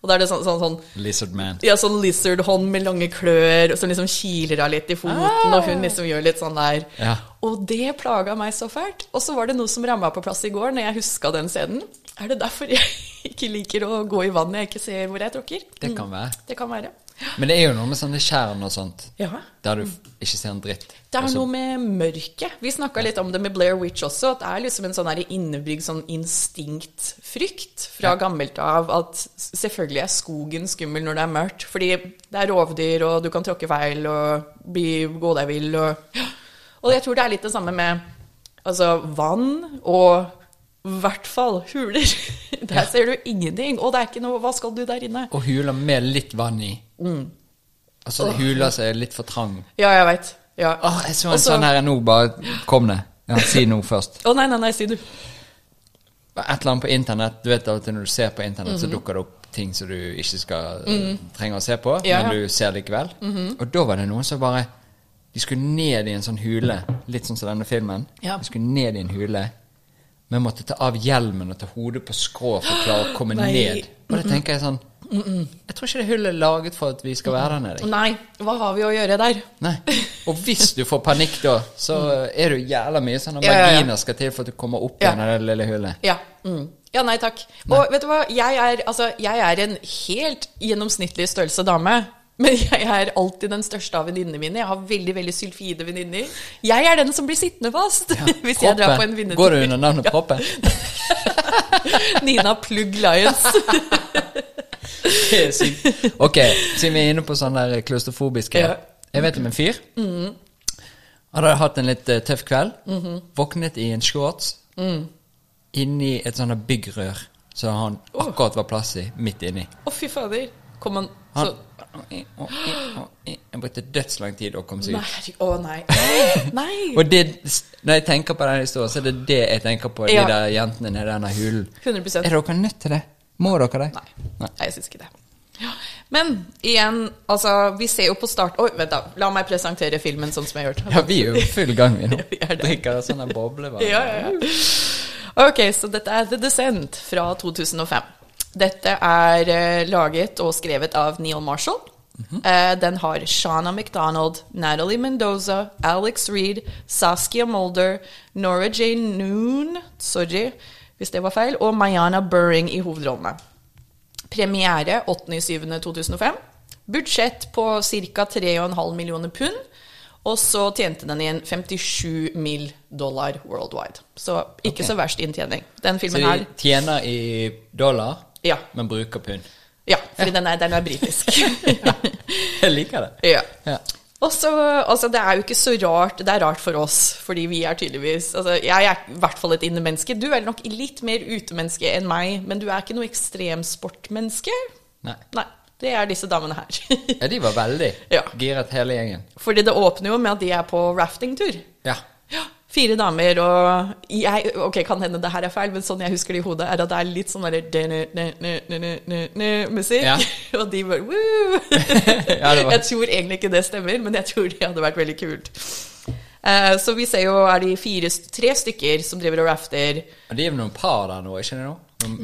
Og 0.02 0.10
da 0.10 0.16
er 0.16 0.22
det 0.22 0.28
sånn, 0.30 0.44
sånn, 0.46 0.60
sånn 0.62 0.76
Lizard 1.02 1.34
Man. 1.38 1.58
ja, 1.66 1.74
sånn 1.80 1.96
lizard-hånd 2.04 2.68
med 2.70 2.86
lange 2.86 3.08
klør, 3.12 3.74
som 3.80 3.90
liksom 3.90 4.08
kiler 4.12 4.62
av 4.64 4.70
litt 4.72 4.92
i 4.94 4.98
foten, 5.00 5.54
og 5.54 5.64
hun 5.66 5.82
liksom 5.82 6.06
gjør 6.06 6.22
litt 6.28 6.38
sånn 6.42 6.58
der. 6.60 6.86
Ja. 7.02 7.16
Og 7.48 7.64
det 7.70 7.96
plaga 7.98 8.36
meg 8.38 8.54
så 8.54 8.70
fælt. 8.70 9.08
Og 9.12 9.24
så 9.26 9.34
var 9.38 9.50
det 9.50 9.58
noe 9.58 9.68
som 9.72 9.86
ramma 9.88 10.12
på 10.14 10.22
plass 10.26 10.44
i 10.46 10.54
går, 10.54 10.72
når 10.76 10.90
jeg 10.90 11.00
huska 11.02 11.32
den 11.34 11.50
scenen. 11.50 11.82
Er 12.22 12.30
det 12.32 12.40
derfor 12.42 12.70
jeg 12.70 12.82
ikke 13.32 13.50
liker 13.54 13.88
å 13.90 14.04
gå 14.10 14.24
i 14.28 14.32
vann 14.34 14.54
jeg 14.58 14.70
ikke 14.70 14.82
ser 14.82 15.10
hvor 15.10 15.22
jeg 15.26 15.34
tråkker? 15.36 15.68
Det 15.82 15.92
kan 15.98 16.10
være. 16.14 16.32
Det 16.48 16.58
kan 16.58 16.72
være. 16.72 16.94
Men 17.38 17.50
det 17.50 17.56
er 17.58 17.64
jo 17.70 17.74
noe 17.78 17.88
med 17.90 17.98
sånne 17.98 18.20
tjern 18.22 18.62
og 18.64 18.70
sånt, 18.72 19.08
Ja. 19.18 19.30
der 19.66 19.76
du 19.76 19.86
ikke 20.22 20.38
ser 20.38 20.50
en 20.52 20.60
dritt. 20.62 20.84
Det 21.12 21.18
er 21.24 21.34
noe 21.34 21.48
med 21.50 21.80
mørket. 21.82 22.52
Vi 22.62 22.70
snakka 22.72 23.02
litt 23.02 23.18
om 23.18 23.32
det 23.32 23.42
med 23.42 23.54
Blair 23.56 23.76
Witch 23.80 24.04
også. 24.06 24.32
At 24.36 24.40
det 24.44 24.48
er 24.52 24.64
liksom 24.66 24.86
en 24.86 24.94
sånn 24.94 25.10
innebygd 25.26 25.82
sånn 25.86 26.04
instinktfrykt 26.08 27.88
fra 27.98 28.10
Ja. 28.12 28.16
gammelt 28.16 28.60
av 28.60 28.90
at 28.92 29.14
selvfølgelig 29.38 30.02
er 30.04 30.08
skogen 30.08 30.68
skummel 30.68 31.04
når 31.04 31.16
det 31.16 31.24
er 31.24 31.34
mørkt. 31.34 31.64
Fordi 31.64 31.90
det 31.98 32.36
er 32.42 32.48
rovdyr, 32.48 33.02
og 33.08 33.24
du 33.24 33.30
kan 33.30 33.44
tråkke 33.44 33.68
feil 33.68 34.06
og 34.08 34.44
bli, 34.66 35.06
gå 35.08 35.34
deg 35.36 35.48
vill. 35.48 35.76
Og, 35.76 35.96
og 36.84 36.92
jeg 36.94 37.04
tror 37.04 37.16
det 37.16 37.24
er 37.26 37.30
litt 37.30 37.42
det 37.44 37.52
samme 37.52 37.72
med 37.74 38.02
altså, 38.66 39.02
vann 39.16 39.80
og 39.84 40.32
i 40.86 40.90
hvert 41.02 41.28
fall 41.28 41.62
huler. 41.74 42.06
Der 42.70 42.86
ser 42.86 43.06
du 43.06 43.16
ingenting. 43.26 43.80
Og 43.80 43.92
det 43.94 44.00
er 44.02 44.08
ikke 44.08 44.22
noe 44.24 44.40
Hva 44.40 44.54
skal 44.56 44.72
du 44.76 44.86
der 44.86 45.04
inne? 45.04 45.28
Og 45.32 45.42
huler 45.44 45.74
med 45.74 46.04
litt 46.04 46.34
vann 46.38 46.62
i. 46.62 46.74
Mm. 47.02 47.26
Altså 48.08 48.30
huler 48.38 48.70
som 48.72 48.86
er 48.86 48.94
litt 48.94 49.14
for 49.14 49.24
trang. 49.28 49.64
Ja, 49.78 49.90
jeg 49.92 50.06
veit. 50.06 50.36
Ja. 50.58 50.76
Oh, 50.82 51.02
jeg 51.06 51.16
så 51.16 51.28
en 51.28 51.34
Også- 51.36 51.52
sånn 51.52 51.64
her 51.64 51.82
nå, 51.82 52.00
bare 52.02 52.32
kom 52.66 52.88
det. 52.88 53.00
Ja, 53.28 53.38
si 53.44 53.66
noe 53.66 53.84
først. 53.84 54.24
Å 54.26 54.34
nei, 54.36 54.48
nei, 54.48 54.58
nei, 54.58 54.72
si 54.72 54.86
du. 54.88 54.94
Et 56.38 56.62
eller 56.62 56.72
annet 56.72 56.84
på 56.86 56.90
internett. 56.94 57.44
Du 57.44 57.50
vet 57.50 57.68
at 57.68 57.88
når 57.92 58.06
du 58.06 58.12
ser 58.14 58.30
på 58.30 58.44
internett, 58.46 58.74
Mhm. 58.78 58.80
så 58.82 58.88
dukker 58.92 59.14
det 59.14 59.20
opp 59.26 59.52
ting 59.52 59.74
som 59.74 59.88
du 59.88 59.96
ikke 60.16 60.38
skal 60.40 60.84
trenge 61.36 61.56
å 61.58 61.62
se 61.62 61.76
på, 61.78 62.00
Ja, 62.06 62.22
Mhm. 62.24 62.28
men 62.30 62.42
du 62.42 62.48
ser 62.50 62.72
likevel. 62.72 63.10
Og 63.60 63.72
da 63.72 63.84
var 63.84 63.96
det 63.98 64.08
noen 64.08 64.24
som 64.24 64.40
bare 64.40 64.68
De 65.34 65.40
skulle 65.42 65.62
ned 65.62 66.08
i 66.08 66.12
en 66.14 66.22
sånn 66.22 66.38
hule, 66.40 66.84
litt 67.08 67.24
sånn 67.26 67.38
som 67.38 67.50
denne 67.50 67.66
filmen. 67.66 68.08
Ja. 68.24 68.38
De 68.38 68.44
skulle 68.46 68.64
ned 68.66 68.96
i 68.96 69.00
en 69.02 69.10
hule, 69.10 69.52
men 70.30 70.44
måtte 70.44 70.66
ta 70.68 70.76
av 70.84 70.98
hjelmen 71.00 71.54
og 71.54 71.58
ta 71.62 71.70
hodet 71.76 72.04
på 72.08 72.14
skrå 72.16 72.58
for 72.62 72.74
å 72.74 72.84
klare 72.84 73.06
å 73.12 73.16
komme 73.18 73.36
Nei. 73.40 73.52
ned. 73.56 73.90
Og 74.10 74.18
da 74.18 74.24
tenker 74.28 74.54
jeg 74.58 74.64
sånn 74.64 74.80
Jeg 75.08 75.76
tror 75.76 75.88
ikke 75.88 76.00
det 76.02 76.08
hullet 76.10 76.30
er 76.34 76.38
laget 76.42 76.76
for 76.76 76.92
at 76.92 77.04
vi 77.06 77.14
skal 77.16 77.32
være 77.38 77.58
der 77.58 77.64
nede. 77.64 77.88
Nei, 77.92 78.10
hva 78.44 78.58
har 78.60 78.74
vi 78.76 78.84
å 78.84 78.90
gjøre 78.92 79.18
der? 79.22 79.38
Nei. 79.64 79.76
Og 80.28 80.36
hvis 80.44 80.74
du 80.76 80.82
får 80.88 81.00
panikk 81.06 81.38
da, 81.46 81.54
så 81.80 82.00
er 82.42 82.52
det 82.52 82.58
jo 82.60 82.66
jævla 82.74 83.00
mye 83.06 83.22
sånne 83.24 83.44
Ja, 83.46 83.54
ja, 83.72 83.86
ja. 83.88 83.96
skal 84.02 84.18
til 84.20 84.34
for 84.36 84.44
at 84.44 84.52
du 84.52 84.58
kommer 84.60 84.84
opp 84.84 85.00
Ja. 85.00 85.14
igjen 85.14 85.24
av 85.24 85.32
det 85.38 85.48
lille 85.48 85.68
hullet. 85.70 86.04
Ja. 86.04 86.18
Mm. 86.44 86.66
Ja, 86.96 87.04
nei 87.08 87.18
takk. 87.22 87.40
Og 87.70 87.88
vet 87.92 88.04
du 88.04 88.08
hva, 88.10 88.22
jeg 88.32 88.60
er, 88.64 88.82
altså, 88.88 89.10
jeg 89.22 89.40
er 89.48 89.60
en 89.64 89.78
helt 89.84 90.48
gjennomsnittlig 90.64 91.28
størrelse 91.30 91.64
dame. 91.68 91.98
Men 92.38 92.54
jeg 92.54 92.86
er 92.86 93.10
alltid 93.18 93.50
den 93.50 93.64
største 93.66 93.98
av 93.98 94.06
venninnene 94.12 94.38
mine. 94.38 94.60
Jeg 94.62 94.68
har 94.70 94.82
veldig 94.90 95.14
veldig 95.18 95.34
sylfide 95.34 95.86
venninner. 95.88 96.28
Jeg 96.66 96.86
er 96.86 97.00
den 97.00 97.10
som 97.16 97.26
blir 97.26 97.38
sittende 97.40 97.72
fast 97.74 98.14
hvis 98.46 98.62
jeg 98.62 98.78
drar 98.78 98.94
på 99.00 99.06
en 99.08 99.16
vinnertur. 99.18 99.42
Går 99.42 99.56
du 99.56 99.62
under 99.64 99.80
navnet 99.82 100.10
Proppe? 100.12 100.38
Nina 102.28 102.54
Plugg 102.62 103.00
Lions. 103.02 103.46
Det 105.08 105.40
er 105.40 105.52
sykt. 105.56 105.86
Ok, 106.24 106.38
siden 106.78 106.94
vi 106.94 107.00
er 107.02 107.14
inne 107.14 107.24
på 107.26 107.36
sånn 107.38 107.56
der 107.58 107.80
klaustrofobiske 107.86 108.60
Ja. 108.62 108.76
Jeg 109.16 109.24
vet 109.24 109.38
om 109.40 109.46
en 109.48 109.56
fyr. 109.56 109.78
Hadde 111.34 111.54
hatt 111.62 111.78
en 111.80 111.88
litt 111.88 112.10
eh, 112.12 112.20
tøff 112.28 112.44
kveld. 112.48 112.74
Våknet 113.40 113.80
i 113.82 113.88
en 113.96 114.04
shorts 114.04 114.54
inni 115.78 116.12
et 116.26 116.38
sånt 116.38 116.54
byggrør 116.68 117.24
som 117.58 117.80
han 117.82 117.98
akkurat 118.14 118.60
var 118.60 118.68
plass 118.70 118.94
i, 119.02 119.08
midt 119.18 119.42
inni. 119.48 119.64
Å, 119.88 119.94
fy 119.94 120.10
fader. 120.12 120.52
Kom 120.84 121.00
han 121.00 121.08
Han 121.34 121.50
så 121.50 121.56
Jeg 122.10 123.62
brukte 123.62 123.82
dødslang 123.82 124.36
tid 124.40 124.56
å 124.56 124.64
komme 124.68 124.86
seg 124.86 124.96
ut. 124.98 125.30
Å, 125.44 125.50
nei. 125.64 125.80
Nei. 125.90 126.24
nei. 126.62 126.78
Og 126.98 127.10
det, 127.12 127.22
når 127.84 128.00
jeg 128.00 128.06
tenker 128.08 128.38
på 128.40 128.48
den 128.50 128.64
historien, 128.64 128.92
så 128.94 129.02
er 129.02 129.08
det 129.10 129.16
det 129.30 129.40
jeg 129.44 129.64
tenker 129.66 129.94
på, 129.94 130.08
Ja. 130.12 130.26
de 130.26 130.34
der 130.34 130.50
jentene 130.56 130.94
nedi 130.94 131.06
denne 131.12 131.32
hulen. 131.38 131.64
100 131.84 132.24
Er 132.26 132.36
dere 132.38 132.58
nødt 132.58 132.80
til 132.84 132.96
det? 132.98 133.02
Må 133.44 133.58
dere 133.62 133.88
det? 133.88 133.94
Nei. 133.96 134.30
Nei, 134.44 134.52
jeg 134.66 134.78
syns 134.78 134.92
ikke 134.92 135.04
det. 135.06 135.10
Ja. 135.62 135.72
Men 136.14 136.34
igjen, 136.62 137.00
altså, 137.28 137.54
vi 137.80 137.88
ser 137.90 138.12
jo 138.12 138.14
på 138.22 138.28
start 138.30 138.60
Oi, 138.62 138.70
vent, 138.78 138.92
da. 138.94 139.00
La 139.18 139.32
meg 139.34 139.48
presentere 139.50 139.98
filmen 140.00 140.30
sånn 140.32 140.46
som 140.48 140.60
jeg 140.60 140.68
har 140.68 140.74
gjort. 140.76 140.92
Ja, 140.94 141.02
vi 141.08 141.18
er 141.24 141.32
jo 141.34 141.42
i 141.42 141.48
full 141.50 141.74
gang, 141.78 141.98
vi 141.98 142.12
nå. 142.12 142.20
Vi 142.32 142.38
er. 142.46 142.54
Drikker 142.62 143.02
sånne 143.06 143.26
boblevann. 143.34 143.82
Ja, 143.84 144.04
ja, 144.06 144.30
ja. 144.38 145.48
Ok, 145.48 145.60
så 145.74 145.90
dette 145.94 146.14
er 146.14 146.30
The 146.30 146.40
Descent 146.42 146.98
fra 146.98 147.28
2005. 147.42 148.14
Dette 148.58 148.98
er 148.98 149.52
uh, 149.52 149.90
laget 149.90 150.42
og 150.44 150.56
skrevet 150.58 150.98
av 150.98 151.22
Neil 151.22 151.44
Marshall. 151.44 151.80
Eh, 152.18 152.80
den 152.82 152.98
har 152.98 153.26
Shana 153.30 153.72
McDonald, 153.72 154.42
Natalie 154.50 154.98
Mendoza, 154.98 155.70
Alex 155.84 156.30
Reed, 156.30 156.64
Saskia 156.88 157.46
Mulder, 157.46 158.00
Nora 158.34 158.70
J. 158.70 158.96
Noon 158.96 159.78
Sorry 159.98 160.52
hvis 160.98 161.14
det 161.14 161.22
var 161.22 161.30
feil. 161.30 161.58
Og 161.62 161.76
Mayana 161.78 162.22
Burring 162.22 162.72
i 162.74 162.80
hovedrollene. 162.82 163.36
Premiere 164.34 165.02
8.7.2005. 165.08 166.40
Budsjett 166.86 167.52
på 167.54 167.66
ca. 167.82 168.26
3,5 168.26 168.96
millioner 168.96 169.30
pund. 169.30 169.60
Og 170.28 170.40
så 170.40 170.72
tjente 170.76 171.08
den 171.08 171.22
igjen 171.22 171.42
57 171.46 172.36
mill. 172.36 172.72
dollar 172.90 173.36
worldwide. 173.46 174.00
Så 174.16 174.44
ikke 174.64 174.78
okay. 174.78 174.86
så 174.88 174.96
verst 174.96 175.20
inntjening. 175.20 175.64
Den 175.84 176.00
Så 176.00 176.08
de 176.18 176.24
her 176.24 176.46
tjener 176.58 177.04
i 177.04 177.52
dollar, 177.72 178.24
Ja. 178.44 178.58
men 178.74 178.88
bruker 178.88 179.20
pund. 179.20 179.42
Ja, 179.88 179.98
fordi 180.18 180.32
den 180.36 180.48
er, 180.48 180.56
den 180.60 180.74
er 180.74 180.82
britisk. 180.84 181.30
Jeg 182.64 182.72
liker 182.74 183.06
det. 183.08 183.30
ja. 183.32 183.42
Ja. 183.66 183.78
Også, 184.20 184.50
altså 184.90 185.08
Det 185.14 185.20
er 185.22 185.36
jo 185.38 185.44
ikke 185.44 185.56
så 185.56 185.76
rart. 185.84 186.18
Det 186.26 186.28
er 186.34 186.42
rart 186.42 186.58
for 186.60 186.74
oss, 186.82 187.14
fordi 187.22 187.44
vi 187.52 187.60
er 187.70 187.76
tydeligvis 187.78 188.32
altså 188.36 188.56
Jeg 188.66 188.86
er 188.90 189.04
i 189.14 189.18
hvert 189.22 189.38
fall 189.38 189.54
et 189.54 189.64
innemenneske. 189.68 190.16
Du 190.18 190.26
er 190.34 190.42
nok 190.42 190.64
litt 190.66 191.04
mer 191.06 191.22
utemenneske 191.22 191.92
enn 191.94 192.08
meg, 192.10 192.42
men 192.50 192.58
du 192.60 192.66
er 192.68 192.82
ikke 192.82 192.96
noe 192.98 193.06
ekstremsportmenneske. 193.06 194.56
Nei. 195.06 195.14
Nei, 195.38 195.46
det 195.84 195.92
er 195.94 196.10
disse 196.10 196.26
damene 196.32 196.58
her. 196.58 196.80
Ja, 197.22 197.28
de 197.30 197.40
var 197.46 197.54
veldig 197.60 197.92
Ja. 198.18 198.24
giret, 198.42 198.74
hele 198.74 198.98
gjengen. 198.98 199.24
fordi 199.38 199.62
det 199.70 199.78
åpner 199.78 200.10
jo 200.16 200.18
med 200.18 200.32
at 200.32 200.42
de 200.42 200.52
er 200.52 200.66
på 200.68 200.82
raftingtur. 200.98 201.54
Ja. 201.86 201.96
Fire 202.78 202.96
damer, 203.00 203.40
og 203.42 204.12
jeg, 204.14 204.52
Ok, 204.62 204.78
kan 204.86 205.02
hende 205.02 205.18
det 205.24 205.32
her 205.34 205.48
er 205.48 205.54
feil, 205.54 205.72
men 205.74 205.82
sånn 205.86 206.04
jeg 206.06 206.14
husker 206.14 206.38
det 206.38 206.44
i 206.44 206.46
hodet, 206.46 206.68
er 206.70 206.84
at 206.84 206.92
det 206.92 206.98
er 207.02 207.10
litt 207.10 207.32
sånn 207.34 207.48
derre 207.48 207.64
musikk. 209.74 210.04
Ja. 210.06 210.18
Og 210.62 210.70
de 210.72 210.84
bare 210.86 211.02
woo! 211.08 211.60
Ja, 212.38 212.54
var- 212.54 212.72
Jeg 212.76 212.82
tror 212.86 213.04
egentlig 213.10 213.40
ikke 213.42 213.52
det 213.54 213.64
stemmer, 213.66 213.98
men 214.04 214.14
jeg 214.20 214.26
tror 214.32 214.50
det 214.54 214.62
hadde 214.68 214.84
vært 214.86 215.00
veldig 215.02 215.18
kult. 215.20 215.52
Uh, 216.48 216.78
så 216.80 216.94
vi 216.96 217.06
ser 217.10 217.26
jo 217.26 217.34
er 217.50 217.60
de 217.66 217.74
fire, 217.76 218.08
tre 218.32 218.54
stykker 218.56 219.02
som 219.04 219.20
driver 219.20 219.42
og 219.44 219.50
rafter. 219.50 220.04
Og 220.32 220.38
de 220.38 220.46
er 220.48 220.56
noen 220.56 220.72
par 220.72 221.10
der 221.12 221.26
nå, 221.26 221.34
ikke 221.42 221.58
det 221.58 221.66
nå? 221.66 221.76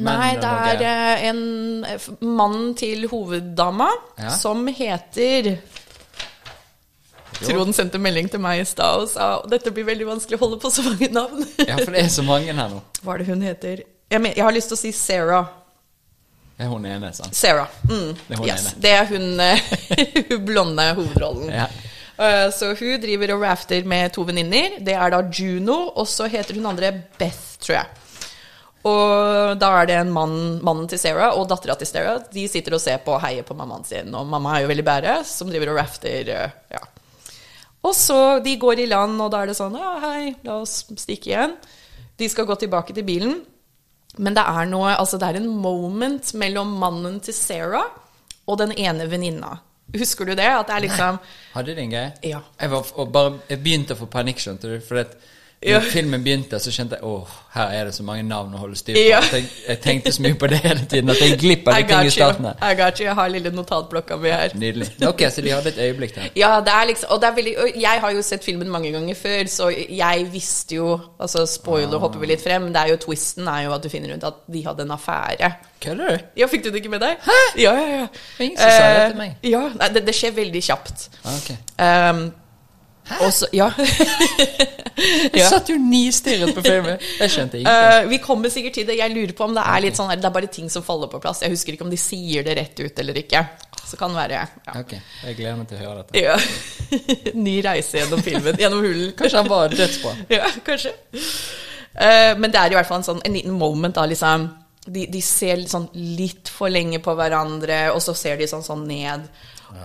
Nei, 0.06 0.36
det 0.38 0.48
er 0.48 0.84
eh, 0.86 1.24
en 1.32 1.42
mann 2.38 2.70
til 2.78 3.08
hoveddama 3.10 3.88
Ja. 4.22 4.30
som 4.38 4.62
heter. 4.70 5.56
Trond 7.40 7.74
sendte 7.74 7.98
melding 7.98 8.28
til 8.30 8.40
meg 8.40 8.60
i 8.62 8.64
stad 8.68 9.02
og 9.02 9.08
sa 9.10 9.26
dette 9.50 9.72
blir 9.74 9.84
veldig 9.88 10.06
vanskelig 10.06 10.38
å 10.38 10.42
holde 10.44 10.58
på 10.62 10.70
så 10.70 10.84
mange 10.86 11.08
navn. 11.12 11.42
Ja, 11.68 11.76
for 11.80 11.90
det 11.94 12.04
er 12.04 12.12
så 12.14 12.22
mange 12.26 12.52
her 12.54 12.68
nå. 12.70 12.80
Hva 13.02 13.14
er 13.16 13.24
det 13.24 13.26
hun 13.32 13.42
heter? 13.42 13.82
Jeg, 14.12 14.22
jeg 14.36 14.44
har 14.44 14.54
lyst 14.54 14.70
til 14.70 14.78
å 14.78 14.82
si 14.84 14.92
Sarah. 14.94 15.48
Det 16.54 16.68
er 16.68 16.70
hun 16.70 16.84
ene, 16.86 17.10
sant? 17.16 17.34
Sarah. 17.34 17.66
Mm. 17.90 18.12
Det 18.28 18.36
er 18.36 18.38
hun 18.38 18.46
yes. 18.46 18.68
Det 18.78 18.92
er 18.94 19.08
hun, 19.10 19.26
eh, 19.42 19.74
hun 20.30 20.44
blonde 20.46 20.84
hovedrollen. 21.00 21.50
Ja. 21.50 21.66
Eh, 22.14 22.46
Så 22.54 22.70
hun 22.78 23.00
driver 23.02 23.32
og 23.34 23.42
rafter 23.42 23.82
med 23.90 24.12
to 24.14 24.22
venninner. 24.28 24.76
Det 24.86 24.94
er 24.94 25.10
da 25.16 25.18
Juno, 25.34 25.80
og 25.98 26.06
så 26.06 26.28
heter 26.30 26.54
hun 26.60 26.70
andre 26.70 26.92
Beth, 27.18 27.56
tror 27.64 27.80
jeg. 27.80 28.00
Og 28.84 29.56
da 29.58 29.70
er 29.80 29.86
det 29.88 29.94
en 30.02 30.10
mann, 30.12 30.34
mannen 30.62 30.86
til 30.92 31.00
Sarah 31.00 31.34
og 31.40 31.46
dattera 31.50 31.74
til 31.80 31.88
Sarah. 31.88 32.18
De 32.30 32.44
sitter 32.52 32.76
og 32.76 32.82
ser 32.84 32.98
på 33.02 33.14
og 33.16 33.22
heier 33.24 33.42
på 33.48 33.56
mammaen 33.56 33.86
sin, 33.88 34.12
og 34.14 34.26
mamma 34.28 34.58
er 34.58 34.66
jo 34.66 34.70
veldig 34.74 34.84
bære, 34.86 35.14
som 35.26 35.48
driver 35.50 35.72
og 35.72 35.80
rafter. 35.80 36.28
eh, 36.28 36.50
Ja. 36.76 36.82
Og 37.84 37.92
så 37.96 38.20
de 38.44 38.54
går 38.60 38.84
i 38.84 38.88
land, 38.90 39.18
og 39.20 39.32
da 39.32 39.42
er 39.42 39.50
det 39.50 39.58
sånn 39.58 39.76
Ja, 39.78 39.96
hei, 40.04 40.34
la 40.46 40.60
oss 40.62 40.82
stikke 40.96 41.32
igjen. 41.32 41.58
De 42.16 42.28
skal 42.30 42.48
gå 42.48 42.56
tilbake 42.60 42.94
til 42.96 43.06
bilen. 43.06 43.42
Men 44.22 44.36
det 44.36 44.44
er 44.46 44.68
noe 44.70 44.94
Altså, 44.94 45.18
det 45.18 45.28
er 45.28 45.40
en 45.40 45.50
moment 45.50 46.34
mellom 46.38 46.74
mannen 46.80 47.20
til 47.24 47.36
Sarah 47.36 47.90
og 48.44 48.58
den 48.60 48.74
ene 48.76 49.06
venninna. 49.10 49.56
Husker 49.94 50.28
du 50.28 50.34
det? 50.34 50.48
At 50.48 50.68
det 50.68 50.76
er 50.76 50.84
liksom 50.86 51.18
Hadde 51.54 51.74
de 51.76 51.84
en 51.84 51.92
greie? 51.92 52.12
Ja. 52.24 52.40
Jeg, 52.60 52.70
var, 52.72 52.90
og 52.96 53.12
bare, 53.12 53.38
jeg 53.50 53.62
begynte 53.64 53.96
å 53.96 54.00
få 54.00 54.08
panikk, 54.10 54.40
skjønte 54.42 54.70
du. 54.70 54.78
For 54.84 55.00
at 55.02 55.14
Ja. 55.64 55.78
når 55.80 55.86
filmen 55.90 56.24
begynte, 56.24 56.58
så 56.60 56.70
kjente 56.74 56.98
jeg 56.98 57.04
åh, 57.08 57.30
her 57.54 57.70
er 57.72 57.84
det 57.88 57.94
så 57.94 58.02
mange 58.04 58.22
navn 58.28 58.52
å 58.54 58.58
holde 58.60 58.76
styr 58.76 58.94
på. 58.96 59.00
Ja. 59.08 59.20
Jeg, 59.32 59.44
jeg 59.68 59.78
tenkte 59.80 60.12
så 60.12 60.22
mye 60.22 60.34
på 60.34 60.46
det 60.52 60.58
hele 60.64 60.82
tiden 60.90 61.10
at 61.10 61.20
jeg 61.22 61.38
glipper 61.40 61.72
av 61.72 61.78
litt 61.78 61.88
ting 61.88 62.06
i 62.06 62.10
starten. 62.10 62.48
I 62.60 62.74
got 62.76 62.98
you. 63.00 63.06
Jeg 63.06 63.14
har 63.14 63.28
lille 63.32 63.50
notatblokka 63.54 64.16
mi 64.20 64.28
her. 64.34 64.52
Nydelig. 64.60 64.88
Ok, 65.08 65.22
så 65.32 65.40
de 65.46 65.50
hadde 65.54 65.72
et 65.72 65.78
øyeblikk 65.86 66.14
der. 66.18 66.28
Ja, 66.36 66.50
det 66.60 66.74
er 66.74 66.84
liksom 66.90 67.10
Og 67.14 67.20
det 67.22 67.28
er 67.30 67.34
veldig 67.38 67.54
og 67.64 67.80
Jeg 67.86 68.00
har 68.04 68.10
jo 68.16 68.22
sett 68.22 68.44
filmen 68.44 68.68
mange 68.68 68.92
ganger 68.92 69.14
før, 69.14 69.44
så 69.48 69.70
jeg 69.72 70.26
visste 70.32 70.74
jo 70.80 71.00
Altså, 71.18 71.46
spoiler 71.46 71.98
hopper 71.98 72.18
vi 72.20 72.26
litt 72.34 72.42
frem. 72.44 72.68
Det 72.74 72.82
er 72.84 72.92
jo 72.92 72.96
Twisten 73.06 73.48
er 73.48 73.62
jo 73.68 73.72
at 73.78 73.82
du 73.82 73.88
finner 73.88 74.14
ut 74.18 74.24
at 74.24 74.44
de 74.52 74.64
hadde 74.66 74.82
en 74.84 74.90
affære. 74.98 75.52
Kødder 75.80 76.08
du? 76.16 76.24
Ja, 76.42 76.46
fikk 76.46 76.64
du 76.64 76.70
det 76.70 76.82
ikke 76.84 76.90
med 76.98 77.00
deg? 77.06 77.16
Hæ? 77.24 77.40
Ja, 77.62 77.72
ja, 77.78 77.88
ja. 78.02 78.06
Ingen 78.40 78.58
som 78.58 78.70
sa 78.70 78.86
det 78.88 79.02
Eh, 79.04 79.08
til 79.10 79.16
meg. 79.18 79.36
Ja, 79.42 79.64
nei, 79.80 79.88
det, 79.94 80.04
det 80.06 80.14
skjer 80.16 80.32
veldig 80.36 80.62
kjapt. 80.68 81.08
Ah, 81.24 81.36
Ok. 81.38 81.50
Um, 81.78 82.24
og 83.20 83.30
så 83.32 83.48
Ja. 83.52 83.70
Ja. 85.34 85.48
satt 85.50 85.68
jo 85.68 85.74
nistirret 85.80 86.54
på 86.54 86.62
filmen. 86.62 87.00
Jeg 87.18 87.32
skjønte 87.32 87.58
ikke. 87.58 87.72
Uh, 87.72 88.08
vi 88.12 88.18
kommer 88.22 88.52
sikkert 88.52 88.76
til 88.78 88.86
det. 88.86 88.94
Jeg 89.00 89.10
lurer 89.10 89.32
på 89.36 89.44
om 89.48 89.54
det 89.56 89.64
er 89.66 89.80
litt 89.82 89.98
sånn 89.98 90.08
her, 90.12 90.20
Det 90.22 90.28
er 90.28 90.34
bare 90.36 90.50
ting 90.54 90.68
som 90.70 90.84
faller 90.86 91.10
på 91.10 91.18
plass. 91.20 91.42
Jeg 91.42 91.50
husker 91.50 91.74
ikke 91.74 91.84
om 91.86 91.90
de 91.92 91.98
sier 91.98 92.46
det 92.46 92.54
rett 92.60 92.78
ut 92.80 93.02
eller 93.02 93.18
ikke. 93.18 93.42
Så 93.84 93.98
kan 94.00 94.14
det 94.14 94.20
være 94.22 94.38
ja. 94.38 94.46
Ok, 94.80 94.94
jeg 95.26 95.36
gleder 95.36 95.58
meg 95.58 95.68
til 95.68 95.80
å 95.80 95.82
høre 95.82 96.04
dette. 96.04 96.22
ja. 96.22 96.36
Ny 97.46 97.56
reise 97.66 97.98
gjennom 98.00 98.22
filmen. 98.24 98.56
Gjennom 98.60 98.84
hulen. 98.86 99.10
Kanskje 99.18 99.42
han 99.42 99.50
var 99.50 99.74
dødsbra. 99.74 100.14
Ja, 100.38 100.48
kanskje. 100.66 100.94
Uh, 101.94 102.32
men 102.38 102.50
det 102.54 102.58
er 102.62 102.72
i 102.72 102.78
hvert 102.78 102.88
fall 102.88 103.02
en, 103.02 103.08
sånn, 103.10 103.20
en 103.26 103.34
liten 103.36 103.58
moment, 103.58 103.94
da, 103.98 104.06
liksom. 104.10 104.46
De, 104.86 105.06
de 105.10 105.20
ser 105.24 105.62
sånn, 105.70 105.88
litt 105.94 106.50
for 106.52 106.70
lenge 106.72 107.00
på 107.02 107.14
hverandre, 107.18 107.88
og 107.94 108.00
så 108.04 108.14
ser 108.18 108.38
de 108.40 108.48
sånn, 108.50 108.64
sånn 108.66 108.86
ned. 108.88 109.26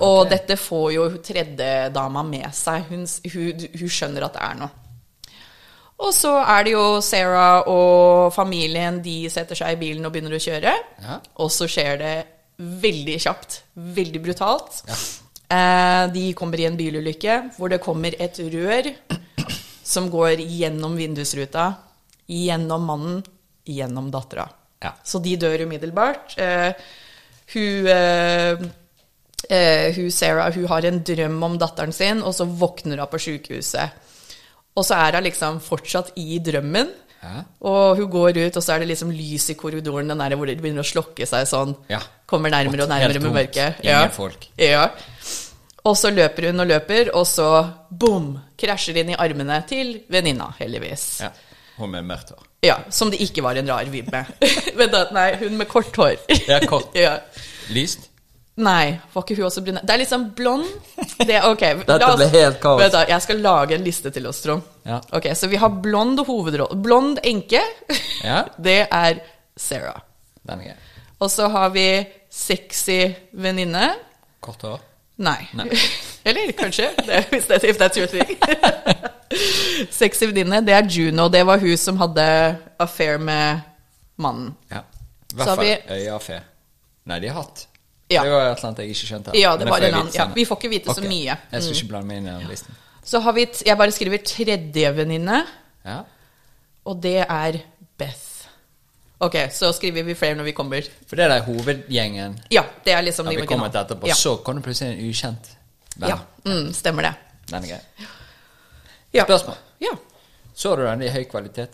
Og 0.06 0.30
dette 0.30 0.56
får 0.60 0.92
jo 0.94 1.08
tredjedama 1.24 2.24
med 2.28 2.50
seg. 2.56 2.86
Hun, 2.92 3.08
hun, 3.34 3.66
hun 3.82 3.92
skjønner 3.92 4.28
at 4.28 4.38
det 4.38 4.44
er 4.46 4.60
noe. 4.62 4.72
Og 6.00 6.14
så 6.16 6.32
er 6.40 6.64
det 6.64 6.74
jo 6.78 6.84
Sarah 7.04 7.68
og 7.68 8.30
familien, 8.32 9.02
de 9.04 9.26
setter 9.32 9.58
seg 9.60 9.76
i 9.76 9.80
bilen 9.82 10.06
og 10.08 10.14
begynner 10.14 10.38
å 10.38 10.44
kjøre. 10.44 10.76
Ja. 11.04 11.18
Og 11.44 11.52
så 11.52 11.68
skjer 11.68 12.00
det 12.00 12.14
veldig 12.60 13.18
kjapt, 13.20 13.58
veldig 13.98 14.22
brutalt. 14.24 14.80
Eh, 15.50 16.04
de 16.14 16.24
kommer 16.38 16.62
i 16.62 16.70
en 16.70 16.78
bilulykke 16.80 17.42
hvor 17.58 17.72
det 17.74 17.82
kommer 17.84 18.16
et 18.22 18.40
rør 18.54 18.92
som 19.90 20.08
går 20.14 20.44
gjennom 20.46 20.96
vindusruta, 21.00 21.72
gjennom 22.30 22.86
mannen, 22.86 23.22
gjennom 23.68 24.12
dattera. 24.14 24.46
Ja. 24.80 24.94
Så 25.04 25.20
de 25.24 25.36
dør 25.42 25.66
umiddelbart. 25.66 26.38
Eh, 26.40 26.72
hun, 27.56 27.88
eh, 27.92 28.68
eh, 29.50 29.96
hun 29.96 30.12
Sarah 30.12 30.54
hun 30.56 30.68
har 30.68 30.88
en 30.90 31.02
drøm 31.06 31.44
om 31.44 31.58
datteren 31.62 31.94
sin, 31.96 32.24
og 32.24 32.36
så 32.36 32.46
våkner 32.46 33.02
hun 33.02 33.12
på 33.12 33.22
sykehuset. 33.22 34.08
Og 34.76 34.86
så 34.86 34.98
er 35.00 35.20
hun 35.20 35.28
liksom 35.28 35.60
fortsatt 35.64 36.14
i 36.20 36.40
drømmen. 36.44 36.92
Hæ? 37.20 37.42
Og 37.68 38.00
hun 38.00 38.12
går 38.12 38.38
ut, 38.38 38.58
og 38.58 38.64
så 38.64 38.74
er 38.74 38.84
det 38.84 38.94
liksom 38.94 39.12
lys 39.12 39.50
i 39.52 39.58
korridoren, 39.60 40.08
den 40.08 40.22
der 40.24 40.38
hvor 40.40 40.48
det 40.48 40.60
begynner 40.62 40.86
å 40.86 40.88
slokke 40.88 41.28
seg 41.28 41.48
sånn. 41.50 41.76
Ja. 41.92 42.00
Kommer 42.30 42.54
nærmere 42.54 42.86
og 42.86 42.92
nærmere 42.92 43.20
med 43.24 43.36
mørket. 43.36 43.82
Ingen 43.84 44.16
folk. 44.16 44.48
Ja. 44.60 44.88
Og 45.88 45.96
så 45.98 46.12
løper 46.12 46.50
hun 46.50 46.64
og 46.64 46.70
løper, 46.70 47.12
og 47.16 47.28
så 47.28 47.50
boom! 47.90 48.34
Krasjer 48.60 49.00
inn 49.02 49.14
i 49.14 49.20
armene 49.20 49.62
til 49.68 50.02
venninna, 50.12 50.52
heldigvis. 50.60 51.06
Ja. 51.24 51.32
Hun 51.80 51.94
med 51.94 52.08
mørkt 52.08 52.34
hår. 52.36 52.46
Ja, 52.64 52.76
Som 52.92 53.12
det 53.12 53.22
ikke 53.24 53.44
var 53.44 53.56
en 53.56 53.70
rar 53.72 53.88
vibb 53.88 54.10
med. 54.12 54.28
Nei, 55.16 55.30
hun 55.40 55.56
med 55.60 55.68
kort 55.72 55.96
hår. 55.96 56.18
Ja, 56.48 56.60
kort. 56.68 56.92
ja. 57.06 57.22
Lyst? 57.72 58.09
Nei, 58.60 59.00
var 59.14 59.24
ikke 59.24 59.36
hun 59.38 59.46
også 59.48 59.62
brunett? 59.64 59.86
Det 59.88 59.94
er 59.94 60.02
liksom 60.02 60.24
blond. 60.36 60.66
Det, 61.24 61.38
ok, 61.48 61.62
Dette 61.88 62.10
ble 62.20 62.28
helt 62.34 62.58
kaos. 62.64 62.82
Da, 62.92 63.06
Jeg 63.08 63.24
skal 63.24 63.40
lage 63.46 63.78
en 63.78 63.86
liste 63.86 64.12
til 64.12 64.28
oss, 64.28 64.42
Trond. 64.44 64.66
Ja. 64.84 64.98
Ok, 65.16 65.30
Så 65.40 65.48
vi 65.48 65.60
har 65.62 65.72
blond 65.84 66.20
hovedrolle. 66.28 66.76
Blond 66.84 67.22
enke. 67.24 67.62
Ja. 68.26 68.42
Det 68.70 68.82
er 68.92 69.22
Sarah. 69.60 70.02
Den 70.44 70.60
er 70.60 70.72
gøy. 70.74 70.76
Og 71.20 71.32
så 71.32 71.48
har 71.52 71.72
vi 71.76 71.86
sexy 72.32 73.00
venninne. 73.36 73.94
Kort 74.44 74.62
hår? 74.68 74.80
Nei. 75.24 75.40
Nei. 75.60 75.70
Eller 76.28 76.52
kanskje, 76.56 76.90
det, 77.08 77.26
hvis 77.32 77.48
det, 77.48 77.62
if 77.68 77.80
that's 77.80 77.98
your 78.00 78.08
thing. 78.12 78.36
Sexy 79.92 80.28
venninne, 80.30 80.60
det 80.68 80.76
er 80.76 80.88
Juno. 80.92 81.30
Det 81.32 81.46
var 81.48 81.60
hun 81.64 81.78
som 81.80 81.98
hadde 82.02 82.26
affair 82.80 83.18
med 83.24 83.62
mannen. 84.20 84.52
Ja. 84.72 84.84
I 85.32 85.36
hvert 85.40 85.48
fall 85.56 85.64
vi- 85.64 85.76
Nei, 87.10 87.20
de 87.24 87.28
har 87.32 87.40
hatt. 87.44 87.66
Ja. 88.10 88.24
Det 88.24 88.32
var 88.32 88.42
et 88.52 88.58
eller 88.58 88.68
annet 88.70 88.80
jeg 88.80 88.90
ikke 88.90 89.08
skjønte. 89.10 89.34
Ja, 89.38 89.56
det 89.58 89.68
var 89.70 89.78
en 89.86 89.94
annen. 89.94 90.14
Ja, 90.14 90.26
vi 90.34 90.46
får 90.46 90.58
ikke 90.58 90.70
vite 90.70 90.94
så 90.96 91.02
mye. 91.02 91.10
mye. 91.10 91.38
Jeg 91.52 91.62
skal 91.62 91.74
Mm. 91.74 91.78
ikke 91.78 91.88
blande 91.90 92.08
meg 92.08 92.18
inn 92.18 92.28
i 92.28 92.32
den 92.40 92.48
listen. 92.50 92.76
Så 93.04 93.20
har 93.22 93.34
vi 93.34 93.46
Jeg 93.66 93.78
bare 93.78 93.92
skriver 93.92 94.18
tredje 94.24 94.96
venninne, 94.96 95.46
Ja. 95.86 96.04
og 96.86 97.02
det 97.02 97.26
er 97.30 97.60
Beth. 97.98 98.26
Ok, 99.22 99.34
så 99.52 99.72
skriver 99.74 100.04
vi 100.04 100.14
flere 100.16 100.36
når 100.36 100.44
vi 100.46 100.52
kommer. 100.54 100.82
For 101.08 101.16
det 101.16 101.26
er 101.32 101.42
hovedgjengen 101.44 102.40
Ja, 102.52 102.64
det 102.86 102.94
er 102.94 103.02
liksom 103.02 103.26
ja, 103.26 103.32
vi 103.32 103.38
originale. 103.38 103.48
kommet 103.70 103.76
etterpå. 103.76 104.08
Ja, 104.08 104.14
Så 104.14 104.38
kan 104.44 104.56
det 104.56 104.64
plutselig 104.64 104.98
en 104.98 105.10
ukjent 105.10 105.50
venn. 105.98 106.10
ja. 106.10 106.18
Mm, 106.46 106.74
stemmer 106.74 107.02
det. 107.04 107.14
Den 107.52 107.64
er 107.64 107.68
grei. 107.68 107.82
Ja. 109.14 109.26
Spørsmål. 109.26 109.56
Ja. 109.82 109.92
Så 110.56 110.76
du 110.76 110.84
den 110.86 111.02
i 111.02 111.10
høy 111.10 111.24
kvalitet? 111.26 111.70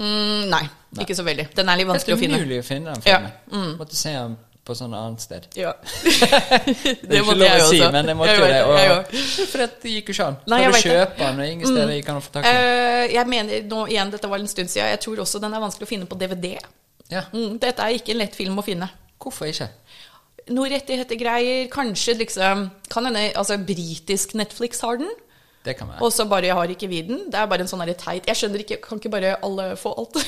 Mm, 0.00 0.48
nei, 0.50 0.68
ikke 1.00 1.14
så 1.16 1.24
veldig. 1.24 1.48
Den 1.54 1.68
er 1.68 1.76
litt 1.76 1.86
vanskelig 1.88 2.14
å 2.14 2.18
finne. 2.20 2.38
umulig 2.38 2.58
å 2.60 2.64
finne 2.64 2.94
den 2.94 3.02
Ja, 3.06 3.18
Mm. 3.50 3.76
Måtte 3.78 3.94
se 3.96 4.12
den 4.12 4.36
på 4.68 4.76
sånn 4.76 4.94
annet 4.96 5.24
sted. 5.24 5.46
Ja. 5.58 5.72
Det 5.88 6.94
det 7.08 7.22
måtte 7.24 7.46
jeg 7.46 7.62
å 7.62 7.68
si, 7.70 7.78
også. 7.80 7.90
men 7.94 8.10
jeg 8.12 8.18
måtte 8.18 8.34
Jeg 8.34 8.40
det. 8.42 8.48
det, 8.52 8.82
jeg 8.82 8.92
Og, 8.94 9.14
for 9.50 9.62
det 9.64 9.92
gikk 9.94 10.10
jo 10.12 10.16
ikke 10.16 10.26
an. 10.28 10.38
Nei, 10.52 10.60
Kan 10.62 10.74
du 10.76 10.80
kjøpe 10.84 11.18
den, 11.22 11.40
og 11.40 11.52
ingen 11.54 11.70
steder 11.72 11.94
jeg 11.94 12.06
å 12.12 12.18
få 12.24 12.34
tak 12.34 12.44
i 12.44 12.52
den? 12.52 12.68
Eh, 12.68 13.04
jeg 13.16 13.32
mener 13.32 13.68
nå 13.72 13.84
igjen, 13.88 14.12
dette 14.14 14.30
var 14.30 14.44
en 14.44 14.50
stund 14.52 14.72
siden, 14.72 14.90
jeg 14.92 15.02
tror 15.04 15.24
også 15.24 15.40
den 15.42 15.56
er 15.56 15.64
vanskelig 15.64 15.88
å 15.88 15.92
finne 15.92 16.08
på 16.10 16.18
DVD. 16.20 16.54
Ja. 17.08 17.24
Mm, 17.32 17.56
dette 17.62 17.84
er 17.84 17.96
ikke 17.96 18.12
en 18.14 18.20
lett 18.20 18.36
film 18.36 18.60
å 18.60 18.66
finne. 18.66 18.90
Hvorfor 19.18 19.48
ikke? 19.48 19.70
Noe 20.54 20.68
rettigheter-greier, 20.72 21.66
kanskje 21.72 22.14
liksom 22.22 22.68
Kan 22.88 23.04
hende 23.08 23.26
altså 23.36 23.58
britisk 23.60 24.32
Netflix 24.38 24.80
har 24.84 25.00
den. 25.00 25.10
Det 25.64 25.74
kan 25.76 25.90
være. 25.90 26.00
Og 26.04 26.12
så 26.14 26.24
bare 26.28 26.48
jeg 26.48 26.56
har 26.56 26.72
ikke 26.72 26.88
vi 26.88 27.02
den. 27.04 27.24
Det 27.28 27.36
er 27.40 27.48
bare 27.50 27.64
en 27.66 27.70
sånn 27.70 27.84
teit 27.98 28.28
Jeg 28.30 28.40
skjønner 28.40 28.64
ikke, 28.64 28.78
kan 28.84 29.00
ikke 29.00 29.12
bare 29.12 29.34
alle 29.44 29.72
få 29.76 29.92
alt? 30.00 30.20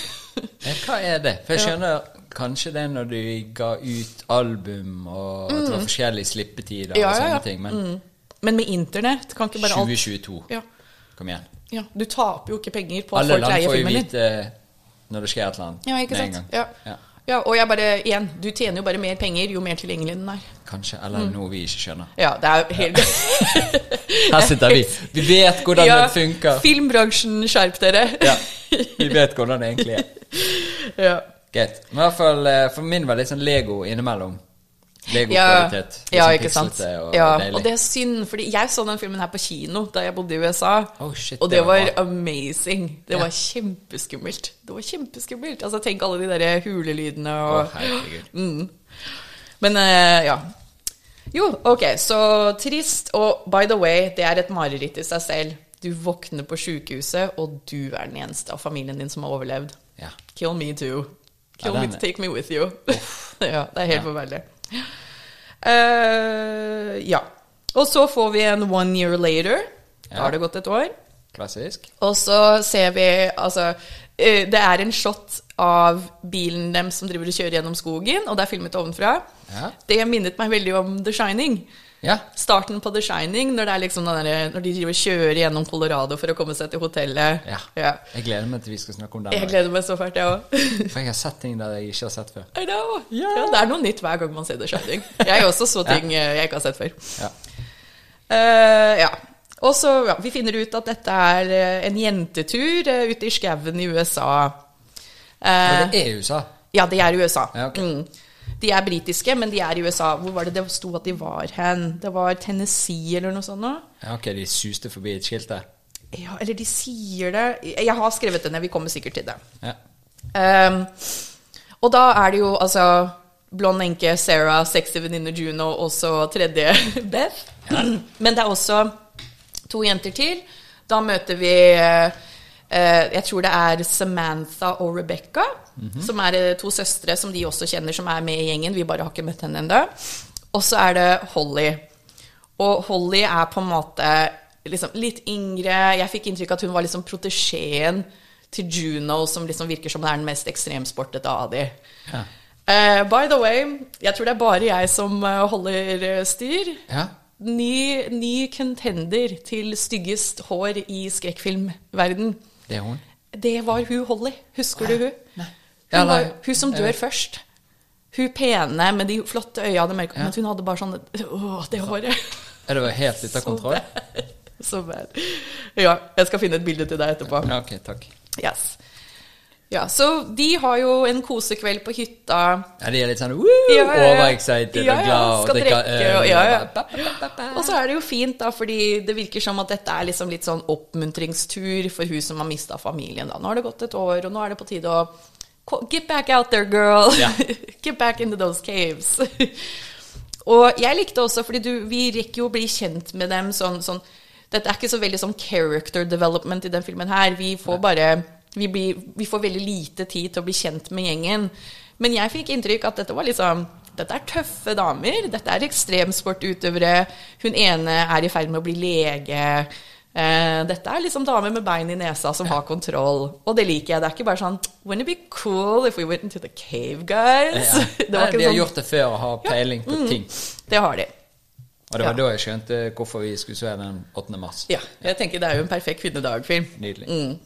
Hva 0.84 0.98
er 1.00 1.22
det? 1.24 1.36
For 1.46 1.56
jeg 1.56 1.64
skjønner 1.68 2.19
kanskje 2.36 2.72
det 2.72 2.84
når 2.90 3.04
du 3.10 3.18
ga 3.54 3.72
ut 3.82 4.24
album, 4.28 5.06
og 5.06 5.50
at 5.52 5.56
det 5.66 5.70
var 5.74 5.80
forskjellige 5.84 6.24
slippetider 6.30 6.96
Ja, 6.98 7.08
og 7.10 7.16
sånne 7.16 7.42
ting, 7.42 7.60
men 7.62 7.74
Mm. 7.74 8.00
Men 8.42 8.56
med 8.56 8.64
internett 8.72 9.34
kan 9.36 9.48
ikke 9.50 9.60
bare 9.60 9.74
alt 9.76 9.88
2022 9.90 10.42
ja, 10.50 10.60
Kom 11.16 11.28
igjen. 11.28 11.42
ja, 11.72 11.82
Du 11.98 12.04
taper 12.04 12.54
jo 12.54 12.58
ikke 12.58 12.70
penger 12.70 13.02
på 13.08 13.16
at 13.16 13.26
folk 13.28 13.42
leier 13.42 13.70
filmen 13.70 13.92
din. 13.92 13.96
Alle 13.96 14.00
land 14.00 14.08
får 14.08 14.14
jo 14.16 14.30
vite 14.40 14.50
når 15.10 15.20
det 15.20 15.28
skjer 15.30 15.46
et 15.48 15.54
eller 15.54 15.66
annet. 15.66 15.86
Ja, 15.86 15.98
ikke 16.00 16.16
sant? 16.16 16.38
Ja. 16.52 16.64
Ja. 16.86 16.94
ja. 17.28 17.38
Og 17.44 17.56
jeg 17.56 17.68
bare, 17.68 17.88
igjen, 18.06 18.30
du 18.42 18.50
tjener 18.50 18.76
jo 18.80 18.82
bare 18.82 18.98
mer 18.98 19.14
penger 19.20 19.50
jo 19.52 19.60
mer 19.60 19.74
tilgjengelig 19.74 20.14
den 20.16 20.28
er. 20.28 20.38
Kanskje. 20.70 20.98
Eller 21.04 21.18
Mm. 21.26 21.32
noe 21.34 21.50
vi 21.50 21.60
ikke 21.66 21.80
skjønner. 21.84 22.06
Ja, 22.16 22.30
det 22.40 22.48
er 22.48 22.74
helt 22.74 22.98
Her 24.32 24.40
sitter 24.40 24.68
vi. 24.74 24.84
Vi 25.12 25.20
vet 25.28 25.60
hvordan 25.64 25.88
det 25.90 26.10
funker. 26.14 26.60
Filmbransjen, 26.62 27.42
skjerp 27.48 27.80
dere. 27.80 28.06
Ja. 28.22 28.34
Vi 28.98 29.08
vet 29.12 29.34
hvordan 29.36 29.60
det 29.60 29.68
egentlig 29.68 29.94
er. 29.98 30.02
ja. 31.08 31.18
Greit. 31.52 31.80
Men 31.90 31.98
i 31.98 32.04
hvert 32.06 32.16
fall 32.20 32.46
eh, 32.46 32.68
for 32.74 32.86
min 32.86 33.06
var 33.08 33.18
litt 33.18 33.28
sånn 33.32 33.42
Lego 33.44 33.82
innimellom. 33.88 34.36
Lego-kvalitet. 35.10 35.96
Ja, 36.12 36.18
ja, 36.18 36.24
sånn 36.26 36.36
ikke 36.36 36.50
sant. 36.52 36.80
Og 36.84 37.14
ja, 37.16 37.28
deilig. 37.40 37.54
og 37.56 37.64
det 37.64 37.72
er 37.72 37.78
synd, 37.80 38.18
fordi 38.30 38.46
jeg 38.52 38.70
så 38.70 38.84
den 38.86 38.98
filmen 39.00 39.18
her 39.22 39.30
på 39.32 39.40
kino 39.42 39.86
da 39.94 40.04
jeg 40.04 40.14
bodde 40.14 40.36
i 40.36 40.40
USA. 40.42 40.74
Oh, 41.00 41.14
shit, 41.16 41.40
og 41.40 41.50
det 41.50 41.58
det 41.58 41.66
var 41.66 41.80
var 41.80 42.02
amazing. 42.04 42.84
Det 43.08 43.16
Ja. 43.16 43.22
var 43.24 43.32
kjempeskummelt. 43.34 44.52
Det 44.66 44.74
var 44.76 44.84
kjempeskummelt. 44.86 45.62
Altså, 45.66 45.80
tenk 45.82 46.02
alle 46.02 46.20
de 46.20 46.28
der 46.38 46.60
hulelydene 46.66 47.34
og 47.48 47.72
herregud. 47.74 48.28
mm. 48.32 48.68
Men 49.60 49.76
uh, 49.76 50.20
ja. 50.28 50.38
Jo, 51.34 51.48
ok, 51.64 51.84
så 51.96 52.20
trist. 52.60 53.10
Og 53.14 53.50
by 53.50 53.66
the 53.66 53.76
way, 53.78 54.10
det 54.16 54.24
er 54.24 54.38
et 54.44 54.50
mareritt 54.50 54.98
i 54.98 55.02
seg 55.06 55.22
selv. 55.22 55.52
Du 55.82 55.90
våkner 55.96 56.44
på 56.44 56.56
sjukehuset, 56.60 57.38
og 57.40 57.60
du 57.70 57.88
er 57.96 58.04
den 58.10 58.20
eneste 58.20 58.52
av 58.52 58.60
familien 58.60 58.98
din 59.00 59.08
som 59.08 59.24
har 59.24 59.32
overlevd. 59.32 59.72
Ja. 59.98 60.10
Kill 60.36 60.52
me 60.54 60.72
too. 60.76 61.06
Kill 61.60 61.74
Ja, 61.76 61.80
me, 61.84 61.88
to 61.92 61.98
take 62.00 62.20
me 62.22 62.28
with 62.32 62.50
you. 62.52 62.70
ja, 63.44 63.66
det 63.74 63.82
er 63.84 63.90
helt 63.92 64.00
Ja. 64.00 64.06
forferdelig. 64.06 64.42
Uh, 65.66 66.96
ja. 67.04 67.20
Og 67.76 67.86
så 67.86 68.06
får 68.10 68.30
vi 68.34 68.42
en 68.48 68.64
one 68.72 68.96
year 68.98 69.16
later. 69.20 69.60
Da 70.10 70.24
har 70.24 70.32
det 70.34 70.40
gått 70.42 70.56
et 70.58 70.66
år. 70.70 70.88
Klassisk. 71.36 71.86
Og 72.02 72.16
så 72.18 72.38
ser 72.66 72.90
vi 72.96 73.04
altså 73.38 73.68
eh, 74.18 74.48
Det 74.50 74.58
er 74.58 74.82
en 74.82 74.90
shot 74.92 75.36
av 75.60 76.00
bilen 76.26 76.72
dem 76.74 76.88
som 76.90 77.06
driver 77.08 77.28
og 77.30 77.36
kjører 77.36 77.58
gjennom 77.60 77.76
skogen, 77.78 78.24
og 78.26 78.34
det 78.38 78.46
er 78.46 78.50
filmet 78.50 78.74
ovenfra. 78.80 79.12
Ja. 79.52 79.68
Det 79.86 80.00
minnet 80.08 80.40
meg 80.40 80.50
veldig 80.50 80.74
om 80.80 80.96
The 81.04 81.12
Shining. 81.14 81.60
Ja. 82.00 82.16
Starten 82.36 82.78
på 82.80 82.90
The 82.94 83.02
Shining, 83.04 83.50
når, 83.52 83.68
det 83.68 83.78
liksom 83.82 84.06
der, 84.08 84.48
når 84.54 84.62
de 84.64 84.72
driver 84.72 84.96
kjører 84.96 85.36
gjennom 85.42 85.66
Colorado 85.68 86.16
for 86.16 86.32
å 86.32 86.36
komme 86.38 86.54
seg 86.56 86.70
til 86.72 86.80
hotellet. 86.80 87.44
ja. 87.48 87.58
Ja. 87.76 87.90
Jeg 88.14 88.24
gleder 88.24 88.46
meg 88.48 88.62
til 88.64 88.72
vi 88.72 88.78
skal 88.80 88.96
snakke 88.96 89.18
om 89.18 89.26
den. 89.26 89.34
Jeg 89.36 89.50
gleder 89.50 89.68
meg 89.74 89.84
så 89.84 89.96
fælt, 90.00 90.16
jeg 90.16 90.24
òg. 90.30 90.54
For 90.92 91.00
jeg 91.02 91.10
har 91.10 91.18
sett 91.18 91.40
ting 91.42 91.58
der 91.60 91.74
jeg 91.76 91.92
ikke 91.92 92.06
har 92.08 92.14
sett 92.14 92.32
før. 92.32 92.46
I 92.56 92.64
know. 92.64 92.94
Ja, 93.12 93.34
det 93.52 93.60
er 93.60 93.68
noe 93.68 93.82
nytt 93.84 94.00
hver 94.04 94.22
gang 94.22 94.32
man 94.38 94.48
ser 94.48 94.60
The 94.62 94.70
Shining. 94.70 95.04
Jeg 95.26 95.44
også 95.44 95.68
så 95.68 95.84
ting 95.88 96.08
eh, 96.14 96.38
jeg 96.38 96.48
ikke 96.48 96.60
har 96.60 96.64
sett 96.70 96.80
før. 96.80 96.96
Ja. 97.20 97.30
Uh, 98.30 98.94
ja. 99.02 99.10
Og 99.60 99.74
så 99.76 99.90
ja, 100.08 100.16
vi 100.22 100.32
finner 100.32 100.56
ut 100.56 100.74
at 100.78 100.86
dette 100.88 101.20
er 101.36 101.52
eh, 101.52 101.86
en 101.90 101.98
jentetur 102.00 102.88
ute 103.10 103.28
i 103.28 103.32
skauen 103.34 103.80
i 103.82 103.88
USA. 103.92 104.30
Uh, 105.40 105.84
Og 105.84 105.92
det 105.92 106.00
er 106.00 106.16
USA. 106.16 106.40
ja, 106.72 106.86
det 106.88 107.00
er 107.04 107.20
USA. 107.20 107.46
Ja, 107.54 107.68
okay. 107.68 107.84
mm. 107.84 108.26
De 108.60 108.70
er 108.76 108.84
britiske, 108.84 109.34
men 109.34 109.50
de 109.52 109.60
er 109.64 109.78
i 109.78 109.82
USA. 109.82 110.14
Hvor 110.20 110.34
var 110.36 110.48
det 110.48 110.54
det 110.58 110.66
sto 110.72 110.92
at 110.96 111.04
de 111.04 111.14
var 111.16 111.48
hen? 111.56 111.86
Det 112.02 112.12
var 112.12 112.34
Tennessee 112.40 113.16
eller 113.16 113.32
noe 113.32 113.44
sånt 113.44 113.62
nå? 113.64 113.74
Ja, 114.02 114.16
ok, 114.18 114.32
de 114.36 114.46
suste 114.48 114.90
forbi 114.92 115.14
et 115.16 115.24
skilt 115.24 115.48
der. 115.48 115.64
Ja, 116.18 116.34
eller 116.42 116.56
de 116.58 116.64
sier 116.66 117.30
det 117.30 117.74
Jeg 117.86 117.94
har 117.94 118.10
skrevet 118.10 118.42
det 118.42 118.50
ned, 118.52 118.64
vi 118.64 118.72
kommer 118.72 118.90
sikkert 118.90 119.14
til 119.14 119.28
det. 119.28 119.36
Ja. 119.62 119.76
Um, 120.34 120.82
og 121.80 121.92
da 121.94 122.10
er 122.20 122.34
det 122.34 122.40
jo 122.42 122.50
altså 122.60 122.84
blond 123.56 123.82
enke 123.82 124.16
Sarah, 124.20 124.62
sexy 124.66 125.00
venninne 125.02 125.32
Juno 125.34 125.70
og 125.72 125.90
så 125.94 126.26
tredje 126.32 126.74
Beth. 127.12 127.46
Men 128.18 128.34
det 128.34 128.42
er 128.42 128.50
også 128.50 128.82
to 129.70 129.82
jenter 129.86 130.14
til. 130.14 130.42
Da 130.90 131.00
møter 131.00 131.38
vi 131.38 131.52
eh, 131.78 132.10
Jeg 132.70 133.24
tror 133.26 133.42
det 133.42 133.50
er 133.50 133.82
Samantha 133.82 134.76
og 134.84 134.96
Rebecca, 135.00 135.42
som 136.04 136.20
er 136.22 136.36
eh, 136.38 136.56
to 136.60 136.70
søstre 136.70 137.16
som 137.18 137.32
de 137.34 137.44
også 137.48 137.66
kjenner, 137.66 137.94
som 137.96 138.08
er 138.12 138.22
med 138.24 138.38
i 138.38 138.48
gjengen. 138.50 138.76
Vi 138.76 138.86
bare 138.86 139.06
har 139.06 139.10
ikke 139.10 139.26
møtt 139.26 139.42
henne 139.46 139.62
ennå. 139.64 139.80
Og 140.54 140.62
så 140.62 140.78
er 140.84 140.96
det 140.98 141.08
Holly. 141.34 141.68
Og 142.60 142.84
Holly 142.88 143.22
er 143.24 143.46
på 143.50 143.62
en 143.62 143.70
måte 143.70 144.10
liksom 144.68 144.96
litt 145.00 145.22
yngre. 145.30 145.78
Jeg 146.00 146.12
fikk 146.12 146.28
inntrykk 146.30 146.52
av 146.52 146.58
at 146.58 146.66
hun 146.66 146.74
var 146.74 146.84
liksom 146.84 147.06
protesjeen 147.08 148.02
til 148.50 148.66
Juno, 148.66 149.22
som 149.30 149.46
liksom 149.46 149.70
virker 149.70 149.92
som 149.92 150.02
det 150.02 150.10
er 150.10 150.18
den 150.18 150.26
mest 150.26 150.50
ekstremsportete 150.50 151.30
av 151.30 151.54
de. 151.54 151.64
Ja. 152.10 152.26
Uh, 152.70 153.02
by 153.08 153.26
the 153.30 153.38
way, 153.40 153.64
jeg 154.02 154.14
tror 154.14 154.28
det 154.28 154.34
er 154.34 154.38
bare 154.38 154.66
jeg 154.68 154.90
som 154.92 155.24
eh, 155.26 155.40
holder 155.50 156.04
eh, 156.10 156.20
styr. 156.28 156.76
ja. 156.90 157.08
Ny, 157.40 158.04
ny 158.12 158.50
contender 158.52 159.32
til 159.48 159.72
styggest 159.72 160.42
hår 160.50 160.82
i 160.92 161.06
skrekkfilmverden. 161.08 162.34
Det 162.70 162.78
er 162.78 162.84
hun. 162.86 162.98
Det 163.34 163.54
var 163.66 163.82
hun 163.88 164.04
Holly. 164.08 164.32
Husker 164.56 164.86
du 164.90 164.96
hun? 165.04 165.12
Nei. 165.40 165.46
Hun, 165.90 165.98
Ja, 165.98 166.04
var, 166.06 166.28
hun 166.46 166.54
som 166.54 166.72
dør 166.74 166.92
først. 166.94 167.40
Hun 168.16 168.28
pene 168.34 168.90
med 168.94 169.06
de 169.10 169.20
flotte 169.26 169.62
øya, 169.66 169.86
det 169.90 169.96
mørke, 169.98 170.14
Ja. 170.18 170.24
men 170.28 170.32
hun 170.34 170.44
hadde 170.50 170.64
bare 170.66 170.78
sånn 170.78 170.94
Åh, 170.98 171.66
det 171.70 171.80
håret. 171.82 172.14
Er 172.70 172.78
det 172.78 172.92
helt 172.94 173.24
ute 173.24 173.38
av 173.38 173.44
kontroll? 173.50 173.78
Så 174.70 174.82
bad. 174.86 175.14
Ja, 175.76 175.96
jeg 176.18 176.26
skal 176.28 176.38
finne 176.42 176.58
et 176.60 176.64
bilde 176.66 176.84
til 176.86 176.98
deg 177.00 177.14
etterpå. 177.16 177.38
Ja, 177.48 177.58
ok, 177.62 177.70
takk. 177.86 178.02
Yes. 178.44 178.76
Ja, 179.70 179.84
så 179.86 180.24
de 180.34 180.56
har 180.58 180.78
jo 180.80 181.04
en 181.06 181.20
kosekveld 181.22 181.84
på 181.86 181.92
hytta. 181.94 182.38
Ja, 182.82 182.90
de 182.90 183.02
er 183.04 183.06
litt 183.12 183.20
sånn 183.22 183.36
woo, 183.38 183.46
Ja, 183.70 183.84
ja, 183.84 183.94
ja. 183.94 184.06
overexcited 184.16 184.80
Ja, 184.82 184.96
og 184.96 185.04
glad 185.06 185.26
og 185.28 185.52
drikker 185.54 185.84
drikke, 185.84 187.44
og- 187.54 187.64
så 187.64 187.76
er 187.78 187.86
det 187.86 187.94
jo 187.94 188.00
fint, 188.02 188.38
da, 188.38 188.50
fordi 188.50 189.06
det 189.06 189.14
virker 189.14 189.40
som 189.40 189.60
at 189.60 189.68
dette 189.68 189.88
er 189.94 190.06
liksom 190.08 190.28
litt 190.28 190.42
sånn 190.42 190.64
oppmuntringstur 190.66 191.88
for 191.90 192.04
hun 192.04 192.20
som 192.20 192.38
har 192.38 192.46
mista 192.46 192.78
familien. 192.78 193.28
da. 193.28 193.38
Nå 193.38 193.46
har 193.46 193.54
det 193.54 193.62
gått 193.64 193.82
et 193.82 193.94
år, 193.94 194.24
og 194.26 194.32
nå 194.32 194.44
er 194.44 194.48
det 194.48 194.58
på 194.58 194.66
tide 194.66 194.84
å 194.90 195.08
Get 195.88 196.08
back 196.08 196.28
out 196.30 196.50
there, 196.50 196.64
girl! 196.64 197.12
Get 197.82 197.96
back 197.96 198.20
into 198.20 198.36
those 198.36 198.60
caves. 198.60 199.20
og 200.46 200.80
jeg 200.80 200.96
likte 200.96 201.22
også, 201.22 201.44
fordi 201.46 201.60
du, 201.62 201.84
vi 201.86 202.10
rekker 202.10 202.42
jo 202.42 202.48
å 202.48 202.52
bli 202.52 202.66
kjent 202.66 203.14
med 203.14 203.30
dem 203.30 203.52
sånn, 203.52 203.78
sånn 203.80 204.00
Dette 204.50 204.66
er 204.66 204.74
ikke 204.74 204.90
så 204.90 204.98
veldig 204.98 205.20
sånn 205.20 205.34
character 205.38 206.04
development 206.04 206.64
i 206.66 206.68
den 206.74 206.82
filmen 206.82 207.06
her. 207.06 207.36
Vi 207.38 207.52
får 207.54 207.78
bare 207.80 208.24
vi, 208.56 208.68
blir, 208.68 208.96
vi 209.16 209.26
får 209.26 209.42
veldig 209.44 209.60
lite 209.64 210.04
tid 210.10 210.32
til 210.34 210.42
å 210.42 210.46
bli 210.46 210.54
kjent 210.56 210.90
med 210.90 211.04
gjengen. 211.06 211.50
Men 212.00 212.14
jeg 212.16 212.32
fikk 212.32 212.50
inntrykk 212.54 212.84
at 212.88 212.96
dette 213.02 213.14
var 213.14 213.24
liksom 213.28 213.66
dette 214.00 214.14
er 214.16 214.22
tøffe 214.26 214.72
damer. 214.78 215.26
Dette 215.28 215.50
er 215.52 215.64
ekstremsportutøvere. 215.66 217.06
Hun 217.42 217.54
ene 217.58 217.96
er 218.06 218.24
i 218.24 218.30
ferd 218.32 218.48
med 218.48 218.60
å 218.62 218.64
bli 218.64 218.74
lege. 218.78 219.42
Eh, 220.10 220.60
dette 220.66 220.90
er 220.90 221.02
liksom 221.04 221.26
damer 221.28 221.52
med 221.54 221.62
bein 221.66 221.90
i 221.92 221.98
nesa 222.00 222.32
som 222.34 222.48
har 222.50 222.62
kontroll. 222.66 223.26
Og 223.44 223.56
det 223.58 223.66
liker 223.68 223.94
jeg. 223.94 224.00
Det 224.02 224.08
er 224.08 224.14
ikke 224.16 224.26
bare 224.30 224.40
sånn 224.40 224.56
Wouldn't 224.88 225.04
it 225.04 225.10
be 225.10 225.18
cool 225.30 225.86
if 225.86 225.98
we 226.00 226.06
went 226.08 226.24
into 226.26 226.40
the 226.40 226.48
cave, 226.48 227.04
guys? 227.06 227.74
Ja. 227.76 227.84
Det 227.98 228.08
Nei, 228.10 228.30
de 228.32 228.40
har 228.40 228.48
sånn- 228.48 228.56
gjort 228.58 228.74
det 228.80 228.86
før 228.88 229.06
og 229.12 229.18
har 229.26 229.36
peiling 229.44 229.84
på 229.84 230.00
ting. 230.08 230.24
Det 230.70 230.80
har 230.80 230.96
de. 230.96 231.06
Og 231.90 231.98
det 231.98 232.06
var 232.06 232.14
Ja. 232.14 232.16
da 232.22 232.30
jeg 232.30 232.40
skjønte 232.46 232.80
hvorfor 232.94 233.20
vi 233.26 233.36
skulle 233.36 233.58
se 233.58 233.76
den 233.76 234.04
8. 234.14 234.38
mars. 234.38 234.64
Ja. 234.70 234.78
Jeg 235.02 235.16
tenker 235.18 235.40
det 235.42 235.48
er 235.50 235.56
jo 235.60 235.62
en 235.66 235.70
perfekt 235.70 236.00
kvinnedagfilm. 236.00 236.66
Nydelig. 236.80 237.08
Mm. 237.10 237.38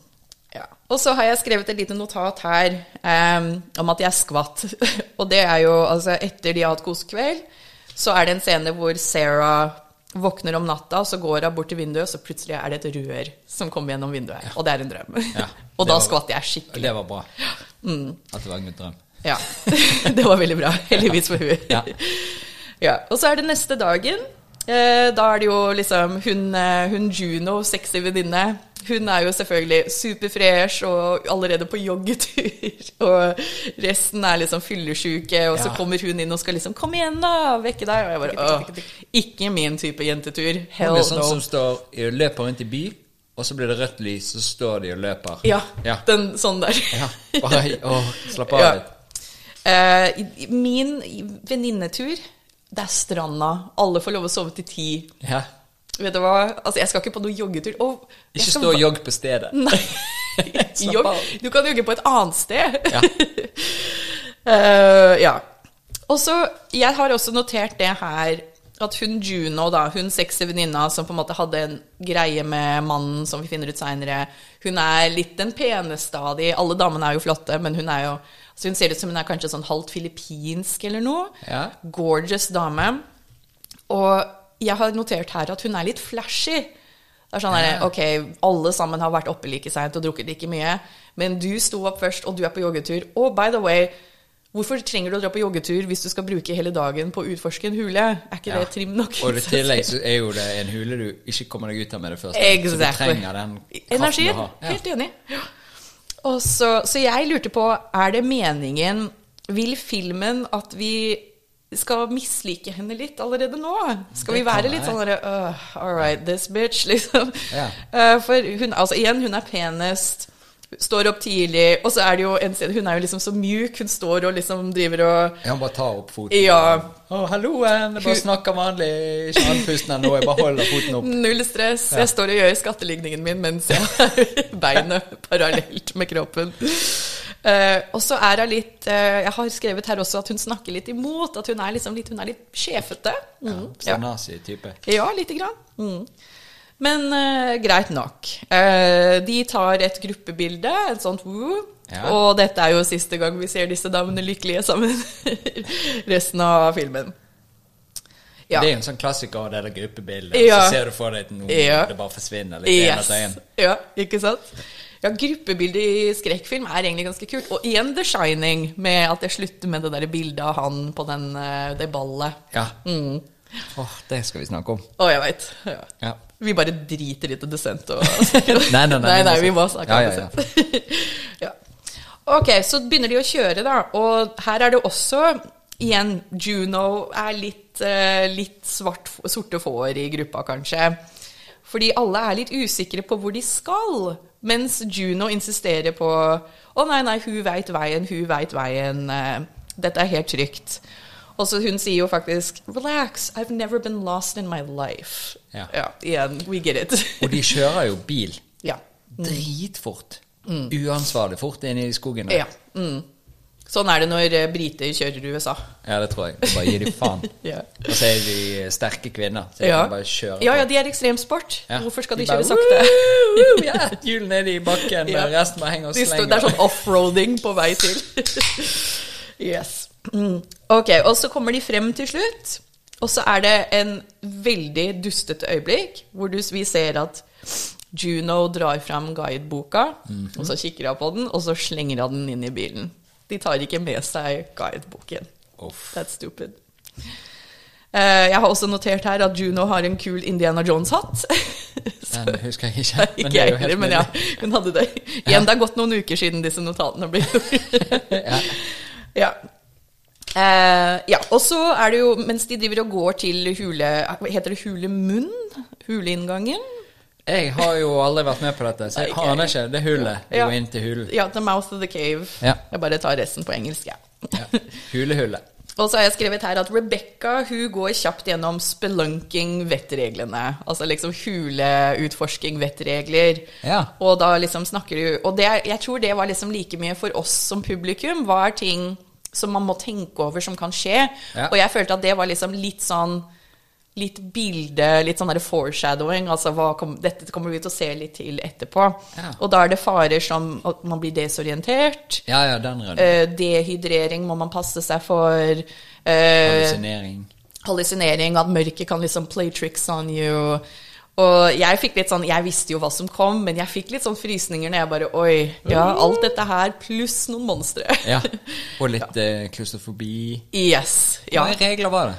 Ja. 0.55 0.65
Og 0.93 1.01
så 1.03 1.13
har 1.19 1.27
jeg 1.31 1.41
skrevet 1.41 1.71
et 1.73 1.81
lite 1.83 1.95
notat 1.99 2.39
her 2.47 2.77
um, 3.03 3.49
om 3.83 3.89
at 3.95 4.03
jeg 4.05 4.15
skvatt. 4.21 4.65
og 5.19 5.31
det 5.31 5.41
er 5.45 5.65
jo 5.65 5.73
altså 5.83 6.15
etter 6.23 6.55
de 6.55 6.63
har 6.63 6.75
hatt 6.77 6.85
kosekveld, 6.87 7.41
så 7.95 8.15
er 8.15 8.27
det 8.29 8.37
en 8.37 8.43
scene 8.45 8.73
hvor 8.77 8.95
Sarah 8.99 9.81
våkner 10.15 10.55
om 10.55 10.67
natta, 10.67 11.01
og 11.03 11.09
så 11.11 11.19
går 11.19 11.49
hun 11.49 11.55
bort 11.57 11.73
til 11.73 11.79
vinduet, 11.81 12.05
og 12.07 12.11
så 12.13 12.21
plutselig 12.23 12.55
er 12.55 12.71
det 12.71 12.85
et 12.87 12.99
rør 13.03 13.31
som 13.51 13.71
kommer 13.75 13.95
gjennom 13.97 14.13
vinduet. 14.15 14.47
Og 14.55 14.63
det 14.67 14.75
er 14.77 14.85
en 14.85 14.93
drøm. 14.93 15.19
Ja, 15.35 15.49
og 15.79 15.89
da 15.89 15.97
var- 15.97 16.05
skvatt 16.07 16.31
jeg 16.37 16.47
skikkelig. 16.53 16.85
det 16.87 16.95
var 16.95 17.09
bra. 17.09 17.25
At 18.35 18.39
det 18.45 18.51
var 18.53 18.61
en 18.61 18.71
drøm. 18.79 18.95
Ja. 19.25 19.39
Det 20.17 20.25
var 20.25 20.37
veldig 20.37 20.57
bra. 20.59 20.71
Heldigvis 20.91 21.31
for 21.33 21.41
hun. 21.41 21.63
Ja. 21.71 21.81
Ja, 22.85 22.95
Og 23.09 23.17
så 23.17 23.31
er 23.31 23.39
det 23.41 23.47
neste 23.49 23.77
dagen. 23.81 24.21
Eh, 24.69 25.09
da 25.17 25.25
er 25.33 25.41
det 25.41 25.47
jo 25.49 25.57
liksom 25.77 26.19
hun, 26.25 26.43
eh, 26.55 26.89
hun 26.93 27.07
Juno, 27.09 27.63
sexy 27.65 28.03
venninne. 28.05 28.43
Hun 28.89 29.09
er 29.09 29.23
jo 29.25 29.33
selvfølgelig 29.33 29.91
superfresh 29.93 30.85
og 30.89 31.27
allerede 31.31 31.67
på 31.71 31.77
joggetur. 31.81 32.51
Og 33.05 33.41
resten 33.83 34.25
er 34.25 34.37
liksom 34.43 34.61
fyllesyke, 34.65 35.41
og 35.51 35.59
så 35.61 35.71
kommer 35.77 36.01
hun 36.01 36.21
inn 36.21 36.33
og 36.33 36.39
skal 36.41 36.55
liksom 36.55 36.75
'Kom 36.75 36.95
igjen, 36.95 37.21
da! 37.21 37.57
Vekke 37.65 37.87
deg.' 37.89 38.07
Og 38.07 38.13
jeg 38.13 38.21
bare 38.21 38.45
åh, 38.45 38.83
Ikke 39.13 39.51
min 39.51 39.79
type 39.79 40.05
jentetur. 40.05 40.53
Hun 40.53 40.67
Hell 40.71 40.97
er 40.97 41.03
sånn 41.03 41.19
no. 41.21 41.29
som 41.29 41.41
står 41.41 41.71
og 41.73 42.13
løper 42.13 42.45
rundt 42.45 42.61
i 42.61 42.65
by, 42.65 42.83
og 43.37 43.45
så 43.47 43.55
blir 43.59 43.67
det 43.69 43.79
rødt 43.81 44.01
lys, 44.01 44.33
så 44.37 44.41
står 44.41 44.79
de 44.85 44.93
og 44.93 44.99
løper. 44.99 45.41
Ja, 45.45 45.61
Ja. 45.85 45.97
den 46.07 46.39
sånn 46.39 46.61
der. 46.61 46.75
ja. 47.01 47.09
Bare 47.41 47.77
å, 47.83 48.03
slapp 48.31 48.53
av 48.53 48.61
litt. 48.75 48.91
Ja. 49.67 50.07
i- 50.17 50.47
min 50.51 50.97
venninnetur, 51.49 52.17
det 52.75 52.83
er 52.83 52.87
stranda. 52.91 53.71
Alle 53.79 54.01
får 54.01 54.13
lov 54.13 54.25
å 54.25 54.29
sove 54.31 54.51
til 54.55 54.65
ti. 54.65 54.89
Ja. 55.29 55.43
Vet 56.01 56.15
du 56.15 56.21
hva? 56.23 56.37
Altså, 56.65 56.81
jeg 56.81 56.91
skal 56.91 57.03
ikke 57.03 57.15
på 57.19 57.23
noe 57.25 57.35
joggetur. 57.35 57.77
Og 57.85 58.09
Ikke 58.35 58.51
stå 58.51 58.73
og 58.73 58.81
jogg 58.81 59.01
på 59.05 59.15
stedet. 59.15 59.53
Nei. 59.55 59.81
Jogg. 60.95 61.13
Du 61.39 61.47
kan 61.55 61.67
jogge 61.69 61.85
på 61.87 61.95
et 61.95 62.01
annet 62.11 62.35
sted. 62.35 62.79
Ja. 62.91 63.03
uh, 64.51 65.15
ja. 65.27 65.37
Og 66.11 66.19
så, 66.19 66.35
Jeg 66.75 66.97
har 66.97 67.15
også 67.15 67.33
notert 67.33 67.79
det 67.79 67.93
her 68.01 68.43
at 68.83 68.97
hun 68.99 69.21
Juno, 69.23 69.69
da, 69.71 69.85
hun 69.95 70.11
sexy 70.11 70.45
venninna 70.49 70.89
som 70.91 71.07
på 71.07 71.15
en 71.15 71.21
måte 71.21 71.37
hadde 71.39 71.61
en 71.63 71.77
greie 72.03 72.43
med 72.43 72.83
mannen, 72.83 73.23
som 73.27 73.43
vi 73.43 73.49
finner 73.49 73.71
ut 73.71 73.79
seinere, 73.79 74.25
hun 74.65 74.81
er 74.83 75.13
litt 75.15 75.37
den 75.39 75.53
peneste 75.55 76.19
av 76.19 76.35
de. 76.41 76.51
Alle 76.59 76.75
damene 76.79 77.07
er 77.13 77.17
jo 77.17 77.23
flotte, 77.23 77.59
men 77.63 77.79
hun 77.79 77.93
er 77.93 78.09
jo 78.09 78.17
så 78.55 78.69
Hun 78.71 78.77
ser 78.79 78.93
ut 78.93 78.99
som 78.99 79.11
hun 79.11 79.19
er 79.19 79.27
kanskje 79.27 79.49
sånn 79.51 79.65
halvt 79.67 79.91
filippinsk 79.91 80.85
eller 80.87 81.03
noe. 81.03 81.25
Ja. 81.43 81.65
Gorgeous 81.91 82.47
dame. 82.55 82.87
Og 83.91 84.23
jeg 84.61 84.77
har 84.77 84.93
notert 84.97 85.31
her 85.31 85.51
at 85.53 85.63
hun 85.63 85.75
er 85.75 85.85
litt 85.85 85.99
flashy. 85.99 86.61
Det 87.31 87.41
er 87.41 87.43
sånn 87.43 87.55
der, 87.59 87.83
Ok, 87.83 87.99
alle 88.47 88.73
sammen 88.73 89.01
har 89.03 89.11
vært 89.11 89.29
oppe 89.29 89.49
like 89.51 89.71
seint 89.71 89.97
og 89.99 90.03
drukket 90.05 90.27
like 90.29 90.47
mye, 90.47 90.77
men 91.17 91.39
du 91.43 91.59
sto 91.59 91.81
opp 91.89 91.99
først, 92.01 92.27
og 92.31 92.37
du 92.39 92.45
er 92.45 92.53
på 92.55 92.61
joggetur. 92.63 93.09
Og 93.17 93.35
by 93.35 93.49
the 93.51 93.59
way, 93.61 93.89
hvorfor 94.55 94.79
trenger 94.87 95.11
du 95.11 95.17
å 95.17 95.21
dra 95.25 95.31
på 95.35 95.41
joggetur 95.43 95.89
hvis 95.91 96.05
du 96.05 96.09
skal 96.13 96.23
bruke 96.29 96.55
hele 96.55 96.71
dagen 96.71 97.11
på 97.11 97.25
å 97.25 97.33
utforske 97.35 97.67
en 97.67 97.75
hule? 97.75 98.05
Er 98.31 98.39
ikke 98.39 98.53
Ja. 98.55 98.61
det 98.61 98.71
trim 98.71 98.95
nok? 98.95 99.19
Og 99.25 99.35
i 99.37 99.41
tillegg 99.41 99.83
så 99.85 99.99
er 100.05 100.17
jo 100.21 100.31
det 100.33 100.47
en 100.61 100.71
hule 100.71 100.97
du 100.97 101.09
ikke 101.27 101.49
kommer 101.51 101.69
deg 101.75 101.83
ut 101.83 101.95
av 101.95 102.01
med 102.01 102.13
det 102.13 102.21
første. 102.21 102.39
Så 102.71 102.79
du 102.79 102.85
trenger 102.85 103.33
den 103.33 103.59
kraften 103.59 103.99
Energien. 103.99 104.35
du 104.37 104.41
har. 104.41 104.51
Ja. 104.63 104.69
Helt 104.69 104.87
enig. 104.87 105.11
Og 106.25 106.41
så, 106.43 106.71
så 106.87 106.99
jeg 107.03 107.27
lurte 107.29 107.51
på, 107.51 107.67
er 107.95 108.11
det 108.15 108.25
meningen 108.25 109.11
Vil 109.53 109.75
filmen 109.77 110.47
at 110.57 110.73
vi 110.79 111.19
skal 111.81 112.07
mislike 112.13 112.73
henne 112.75 112.97
litt 112.99 113.21
allerede 113.23 113.59
nå? 113.61 113.75
Skal 114.17 114.39
vi 114.39 114.45
være 114.47 114.71
litt 114.73 114.87
sånn 114.87 115.01
derre 115.03 115.19
uh, 115.23 115.65
All 115.81 115.95
right, 115.97 116.23
this 116.27 116.49
bitch, 116.53 116.85
liksom. 116.93 117.33
Ja. 117.55 117.71
Uh, 117.95 118.17
for 118.25 118.55
hun, 118.61 118.73
altså 118.73 118.99
igjen, 118.99 119.23
hun 119.25 119.37
er 119.37 119.45
penest. 119.49 120.29
Står 120.81 121.07
opp 121.07 121.21
tidlig, 121.23 121.85
og 121.85 121.93
så 121.95 122.03
er 122.03 122.17
det 122.19 122.25
jo 122.25 122.33
en 122.43 122.55
scene 122.57 122.75
Hun 122.75 122.89
er 122.91 122.97
jo 122.99 123.03
liksom 123.05 123.21
så 123.23 123.31
mjuk. 123.37 123.79
Hun 123.79 123.91
står 123.91 124.27
og 124.27 124.35
liksom 124.35 124.73
driver 124.75 125.05
og 125.07 125.45
Ja, 125.45 125.53
hun 125.53 125.61
bare 125.61 125.77
tar 125.77 125.99
opp 126.01 126.11
foten. 126.11 126.35
Ja. 126.41 126.59
Å, 127.15 127.21
halloen! 127.31 127.99
Jeg 128.01 128.07
bare 128.09 128.17
snakker 128.19 128.57
vanlig. 128.57 128.89
Ikke 129.31 129.45
andpusten 129.53 130.03
nå. 130.03 130.15
Jeg 130.17 130.27
bare 130.27 130.49
holder 130.49 130.71
foten 130.73 130.99
opp. 130.99 131.11
Null 131.27 131.45
stress. 131.47 131.91
Jeg 131.95 132.11
står 132.11 132.35
og 132.35 132.41
gjør 132.41 132.57
skatteligningen 132.65 133.23
min 133.27 133.45
mens 133.45 133.71
jeg 133.71 133.87
har 134.01 134.57
beinet 134.65 135.15
parallelt 135.29 135.95
med 136.01 136.11
kroppen. 136.11 136.55
Eh, 137.45 137.81
og 137.93 138.01
så 138.01 138.17
er 138.25 138.41
hun 138.41 138.49
litt 138.49 138.87
uh, 138.89 139.19
Jeg 139.21 139.33
har 139.37 139.49
skrevet 139.53 139.89
her 139.91 140.01
også 140.01 140.23
at 140.23 140.31
hun 140.33 140.41
snakker 140.41 140.73
litt 140.73 140.89
imot. 140.89 141.37
At 141.41 141.51
hun 141.53 141.61
er 141.61 141.75
liksom 141.77 141.97
litt, 141.99 142.09
hun 142.13 142.23
er 142.25 142.31
litt 142.33 142.47
sjefete. 142.57 143.13
Mm, 143.45 143.67
ja. 143.85 143.99
Nazi-type. 144.01 144.73
ja, 144.89 145.11
lite 145.17 145.37
grann. 145.37 145.59
Mm. 145.77 146.07
Men 146.85 147.07
uh, 147.13 147.53
greit 147.63 147.93
nok. 147.95 148.33
De 149.29 149.37
tar 149.49 149.85
et 149.85 150.01
gruppebilde, 150.03 150.73
et 150.91 151.05
sånt 151.05 151.23
woo. 151.29 151.61
Ja. 151.93 152.07
Og 152.11 152.33
dette 152.39 152.65
er 152.65 152.73
jo 152.73 152.81
siste 152.89 153.19
gang 153.21 153.37
vi 153.39 153.49
ser 153.51 153.69
disse 153.71 153.93
damene 153.93 154.25
lykkelige 154.25 154.65
sammen. 154.65 154.97
Resten 156.13 156.43
av 156.43 156.73
filmen. 156.77 157.13
Ja. 158.49 158.61
Det 158.61 158.69
er 158.69 158.73
jo 158.75 158.79
en 158.79 158.87
sånn 158.87 158.99
klassiker, 159.01 159.49
det 159.53 159.61
der 159.65 159.75
gruppebildet. 159.75 160.37
Ja. 160.45 160.61
Så 160.67 160.77
ser 160.77 160.89
du 160.91 160.95
for 160.95 161.15
deg 161.15 161.27
at 161.27 161.35
noen 161.35 161.51
Ja. 161.51 161.85
det 161.89 161.97
bare 161.97 162.13
forsvinner 162.13 162.61
litt 162.61 162.73
Yes. 162.73 163.39
Ja, 163.61 163.77
ikke 163.97 164.21
sant? 164.21 164.53
Ja, 165.05 165.11
gruppebildet 165.13 165.83
i 165.85 166.13
skrekkfilm 166.17 166.65
er 166.65 166.87
egentlig 166.87 167.05
ganske 167.11 167.27
kult. 167.29 167.51
Og 167.53 167.67
igjen 167.69 167.91
The 167.97 168.05
Shining, 168.09 168.71
med 168.81 169.03
at 169.11 169.27
jeg 169.27 169.35
slutter 169.37 169.69
med 169.69 169.85
det 169.85 169.91
der 169.93 170.07
bildet 170.09 170.41
av 170.41 170.57
han 170.63 170.79
på 170.97 171.05
den, 171.11 171.27
eh, 171.37 171.75
det 171.77 171.91
ballet. 171.93 172.39
Ja. 172.55 172.65
Mm. 172.89 173.19
Åh, 173.79 173.99
det 174.09 174.23
skal 174.25 174.41
vi 174.41 174.49
snakke 174.49 174.73
om. 174.75 174.81
Å, 174.99 175.11
jeg 175.13 175.21
veit. 175.21 175.45
Ja. 175.69 175.83
Ja. 176.03 176.15
Vi 176.45 176.55
bare 176.57 176.73
driter 176.89 177.31
i 177.31 177.37
The 177.41 177.49
Descent 177.49 177.93
og 177.95 178.01
Nei, 178.33 178.41
nei, 178.73 178.87
nei, 178.89 178.99
nei, 179.05 179.21
nei, 179.29 179.37
vi 179.45 179.53
må 179.53 179.63
må 179.63 179.69
snakke- 179.71 180.01
om. 180.01 180.09
Descent. 180.09 180.89
ja. 181.45 181.53
Ok, 182.35 182.51
så 182.65 182.81
begynner 182.89 183.13
de 183.13 183.21
å 183.21 183.27
kjøre, 183.29 183.63
da. 183.67 183.77
Og 184.01 184.41
her 184.47 184.65
er 184.67 184.75
det 184.75 184.83
også 184.89 185.27
Igjen, 185.85 186.21
Juno 186.39 187.11
er 187.19 187.33
litt, 187.35 187.81
eh, 187.83 188.29
litt 188.31 188.63
svart, 188.65 189.09
sorte 189.27 189.59
får 189.59 189.99
i 189.99 190.05
gruppa, 190.13 190.45
kanskje. 190.47 190.93
Fordi 191.67 191.89
alle 191.99 192.21
er 192.31 192.37
litt 192.39 192.53
usikre 192.55 193.03
på 193.03 193.19
hvor 193.19 193.35
de 193.35 193.43
skal. 193.43 194.15
Mens 194.45 194.83
Juno 194.85 195.31
insisterer 195.33 195.95
på 195.97 196.09
Å, 196.75 196.85
nei, 196.91 197.01
nei, 197.07 197.19
hun 197.25 197.41
veit 197.47 197.71
veien, 197.73 198.07
hun 198.11 198.29
veit 198.29 198.53
veien. 198.55 199.05
eh, 199.11 199.45
Dette 199.77 200.03
er 200.03 200.11
helt 200.11 200.31
trygt. 200.31 200.81
Og 201.37 201.49
så 201.51 201.59
hun 201.63 201.79
sier 201.83 202.05
jo 202.05 202.09
faktisk 202.11 202.61
Relax, 202.71 203.31
I've 203.39 203.55
never 203.55 203.79
been 203.83 204.03
lost 204.05 204.39
in 204.39 204.49
my 204.51 204.61
life. 204.63 205.39
Ja. 205.55 205.67
ja 205.75 205.87
igjen, 206.03 206.43
we 206.47 206.61
get 206.63 206.77
it. 206.77 206.95
Og 207.23 207.31
de 207.31 207.43
kjører 207.43 207.89
jo 207.89 207.97
bil 208.07 208.37
ja. 208.67 208.77
dritfort. 209.19 210.21
Uansvarlig 210.47 211.39
fort 211.41 211.65
inn 211.65 211.81
i 211.81 211.89
skogen. 211.93 212.29
der. 212.29 212.45
ja. 212.45 212.47
Mm. 212.75 213.03
Sånn 213.75 213.89
er 213.91 214.05
det 214.05 214.07
når 214.09 214.35
eh, 214.39 214.45
briter 214.55 214.93
kjører 214.95 215.25
i 215.27 215.31
USA. 215.35 215.55
Ja, 215.89 215.97
det 216.05 216.11
tror 216.13 216.29
jeg. 216.29 216.37
Det 216.45 216.51
Bare 216.55 216.65
gi 216.69 216.79
dem 216.85 216.93
faen. 216.95 217.25
Ja. 217.51 217.59
Og 217.83 217.91
så 217.99 218.07
er 218.07 218.21
de 218.23 218.71
sterke 218.71 219.11
kvinner. 219.11 219.49
Så 219.57 219.65
de 219.65 219.71
Ja. 219.73 219.81
bare 219.91 220.07
kjøre 220.07 220.39
ja, 220.47 220.55
ja, 220.61 220.65
de 220.71 220.77
er 220.79 220.87
ekstremsport. 220.93 221.57
Ja. 221.69 221.81
Hvorfor 221.83 222.07
skal 222.07 222.21
de, 222.21 222.27
de 222.27 222.31
kjøre 222.31 222.45
sakte? 222.45 222.79
«Woo, 222.85 223.41
woo, 223.41 223.65
Ja, 223.67 223.89
hjul 224.07 224.29
ned 224.31 224.47
i 224.53 224.59
bakken, 224.63 225.09
Ja. 225.11 225.25
resten 225.35 225.61
bare 225.65 225.71
henger 225.75 225.89
og 225.91 225.95
De 225.99 226.07
slenger. 226.07 226.29
det 226.31 226.39
er 226.39 226.47
sånn 226.49 226.61
offroading 226.69 227.39
på 227.43 227.55
vei 227.59 227.73
til. 227.75 227.99
yes. 229.53 229.89
Mm. 230.13 230.43
Ok, 230.69 230.91
og 231.05 231.17
så 231.17 231.29
kommer 231.33 231.53
de 231.57 231.61
frem 231.65 231.93
til 231.97 232.07
slutt. 232.15 232.59
Og 233.03 233.11
så 233.11 233.25
er 233.27 233.41
det 233.45 233.55
en 233.75 233.97
veldig 234.23 234.89
dustete 235.05 235.49
øyeblikk 235.51 236.05
hvor 236.15 236.31
du, 236.33 236.39
vi 236.53 236.63
ser 236.65 236.97
at 237.03 237.25
Juno 237.95 238.49
drar 238.49 238.79
fram 238.83 239.13
guideboka, 239.15 239.85
Mhm. 240.09 240.31
og 240.39 240.47
så 240.47 240.57
kikker 240.57 240.89
hun 240.89 240.97
på 240.97 241.11
den, 241.17 241.29
og 241.33 241.43
så 241.43 241.55
slenger 241.55 242.03
hun 242.07 242.15
den 242.15 242.29
inn 242.29 242.45
i 242.45 242.51
bilen. 242.51 242.91
De 243.31 243.39
tar 243.41 243.63
ikke 243.65 243.81
med 243.83 244.03
seg 244.05 244.51
guideboken. 244.59 245.29
Off. 245.59 245.93
That's 245.97 246.19
stupid. 246.19 246.53
Eh, 247.95 248.27
jeg 248.33 248.39
har 248.41 248.49
også 248.49 248.67
notert 248.67 249.05
her 249.07 249.23
at 249.23 249.39
Juno 249.39 249.69
har 249.71 249.87
en 249.87 249.97
kul 249.97 250.25
Indiana 250.27 250.65
Jones-hatt. 250.67 251.25
Den 252.15 252.39
husker 252.43 252.69
jeg 252.69 252.85
ikke. 252.85 253.07
Ikke 253.17 253.41
er 253.41 253.53
jeg 253.53 253.59
heller, 253.59 253.79
men 253.79 253.95
ja, 253.95 254.03
hun 254.41 254.55
hadde 254.55 254.73
det. 254.75 254.87
Igjen, 255.25 255.47
det 255.47 255.55
har 255.55 255.61
gått 255.61 255.79
noen 255.79 255.97
uker 256.01 256.19
siden 256.19 256.43
disse 256.45 256.63
notatene 256.63 257.11
ble 257.11 257.23
gjort. 257.25 257.53
Ja. 258.35 258.41
ja. 259.15 259.31
Eh, 260.35 260.97
ja, 261.13 261.21
og 261.31 261.39
så 261.43 261.61
er 261.79 261.95
det 261.95 262.01
jo, 262.01 262.15
mens 262.27 262.49
de 262.51 262.59
driver 262.59 262.83
og 262.83 262.95
går 262.97 263.19
til 263.23 263.53
hule 263.61 263.91
Heter 264.27 264.55
det 264.55 264.63
hulemunn? 264.65 265.31
Huleinngangen? 265.87 266.63
Jeg 267.25 267.55
har 267.57 267.79
jo 267.81 267.95
aldri 268.05 268.27
vært 268.27 268.43
med 268.45 268.53
på 268.59 268.67
dette, 268.67 268.91
så 268.93 269.07
jeg 269.07 269.15
okay. 269.15 269.31
aner 269.33 269.49
ikke. 269.49 269.65
Det 269.73 269.81
hullet. 269.87 270.29
Ja. 270.35 270.49
inn 270.53 270.69
til 270.69 270.85
hulen. 270.85 271.09
Ja, 271.15 271.25
The 271.33 271.41
Mouth 271.41 271.73
of 271.73 271.81
the 271.81 271.89
Cave. 271.89 272.29
Ja. 272.45 272.59
Jeg 272.73 272.83
bare 272.83 273.01
tar 273.01 273.17
resten 273.17 273.47
på 273.49 273.55
engelsk, 273.57 273.89
jeg. 273.89 273.97
Ja. 274.35 274.61
Hulehullet. 274.93 275.51
Og 275.75 275.89
så 275.91 275.99
har 275.99 276.05
jeg 276.05 276.15
skrevet 276.15 276.45
her 276.47 276.61
at 276.61 276.69
Rebecca 276.71 277.41
hun 277.49 277.65
går 277.75 277.95
kjapt 277.99 278.29
gjennom 278.31 278.61
spelunking 278.63 279.65
vettreglene. 279.71 280.43
Altså 280.71 280.87
liksom 280.87 281.15
huleutforsking 281.17 282.61
vettregler. 282.63 283.41
Ja. 283.67 283.81
Og 283.99 284.21
da 284.21 284.37
liksom 284.39 284.69
snakker 284.69 285.01
du 285.01 285.27
Og 285.27 285.35
det, 285.39 285.49
jeg 285.67 285.81
tror 285.83 285.99
det 285.99 286.13
var 286.15 286.31
liksom 286.31 286.53
like 286.55 286.79
mye 286.79 286.95
for 286.95 287.11
oss 287.19 287.33
som 287.49 287.65
publikum. 287.65 288.23
Hva 288.29 288.45
er 288.47 288.59
ting 288.61 288.93
som 289.35 289.51
man 289.51 289.67
må 289.67 289.75
tenke 289.81 290.23
over 290.23 290.45
som 290.45 290.55
kan 290.55 290.71
skje? 290.71 291.09
Ja. 291.35 291.49
Og 291.51 291.59
jeg 291.59 291.73
følte 291.73 291.99
at 291.99 292.07
det 292.07 292.15
var 292.15 292.31
liksom 292.31 292.55
litt 292.55 292.85
sånn 292.85 293.25
Litt 293.95 294.17
bilde, 294.35 294.87
litt 295.07 295.21
sånn 295.23 295.31
foreshadowing. 295.39 296.27
Altså 296.33 296.51
kom, 296.79 296.97
dette 296.99 297.29
kommer 297.31 297.53
vi 297.55 297.61
til 297.63 297.71
å 297.71 297.75
se 297.75 297.91
litt 297.95 298.17
til 298.19 298.41
etterpå. 298.43 298.89
Ja. 299.21 299.29
Og 299.39 299.53
da 299.53 299.61
er 299.63 299.71
det 299.71 299.79
farer 299.79 300.19
som 300.25 300.57
at 300.67 300.83
man 300.83 300.99
blir 301.03 301.15
desorientert. 301.15 302.23
Ja, 302.27 302.41
ja, 302.51 302.57
den. 302.59 302.83
Eh, 302.99 303.29
dehydrering 303.39 304.27
må 304.27 304.35
man 304.41 304.51
passe 304.51 304.83
seg 304.83 305.03
for. 305.05 305.31
Eh, 305.39 306.49
Hallusinering. 306.51 307.23
hallusinering, 307.69 308.37
at 308.37 308.51
mørket 308.51 308.89
kan 308.91 309.01
liksom 309.01 309.31
play 309.31 309.51
tricks 309.55 309.87
on 309.89 310.11
you. 310.11 310.59
Og 311.15 311.55
jeg 311.55 311.79
fikk 311.79 311.95
litt 312.01 312.11
sånn 312.11 312.25
Jeg 312.27 312.43
visste 312.43 312.73
jo 312.75 312.81
hva 312.83 312.89
som 312.91 313.07
kom, 313.07 313.45
men 313.47 313.55
jeg 313.61 313.71
fikk 313.71 313.93
litt 313.95 314.03
sånn 314.03 314.17
frysninger 314.19 314.67
når 314.73 314.81
jeg 314.81 314.89
bare 314.91 315.09
Oi, 315.15 315.37
ja, 315.71 315.85
alt 315.95 316.19
dette 316.27 316.43
her 316.51 316.75
pluss 316.83 317.29
noen 317.31 317.47
monstre. 317.47 317.87
Ja. 318.11 318.19
Og 318.83 318.91
litt 318.97 319.21
eh, 319.23 319.47
klaustrofobi. 319.55 320.41
Yes. 320.51 321.21
Ja. 321.31 321.47
Hvilke 321.47 321.71
regler 321.71 321.95
var 321.95 322.11
det? 322.11 322.17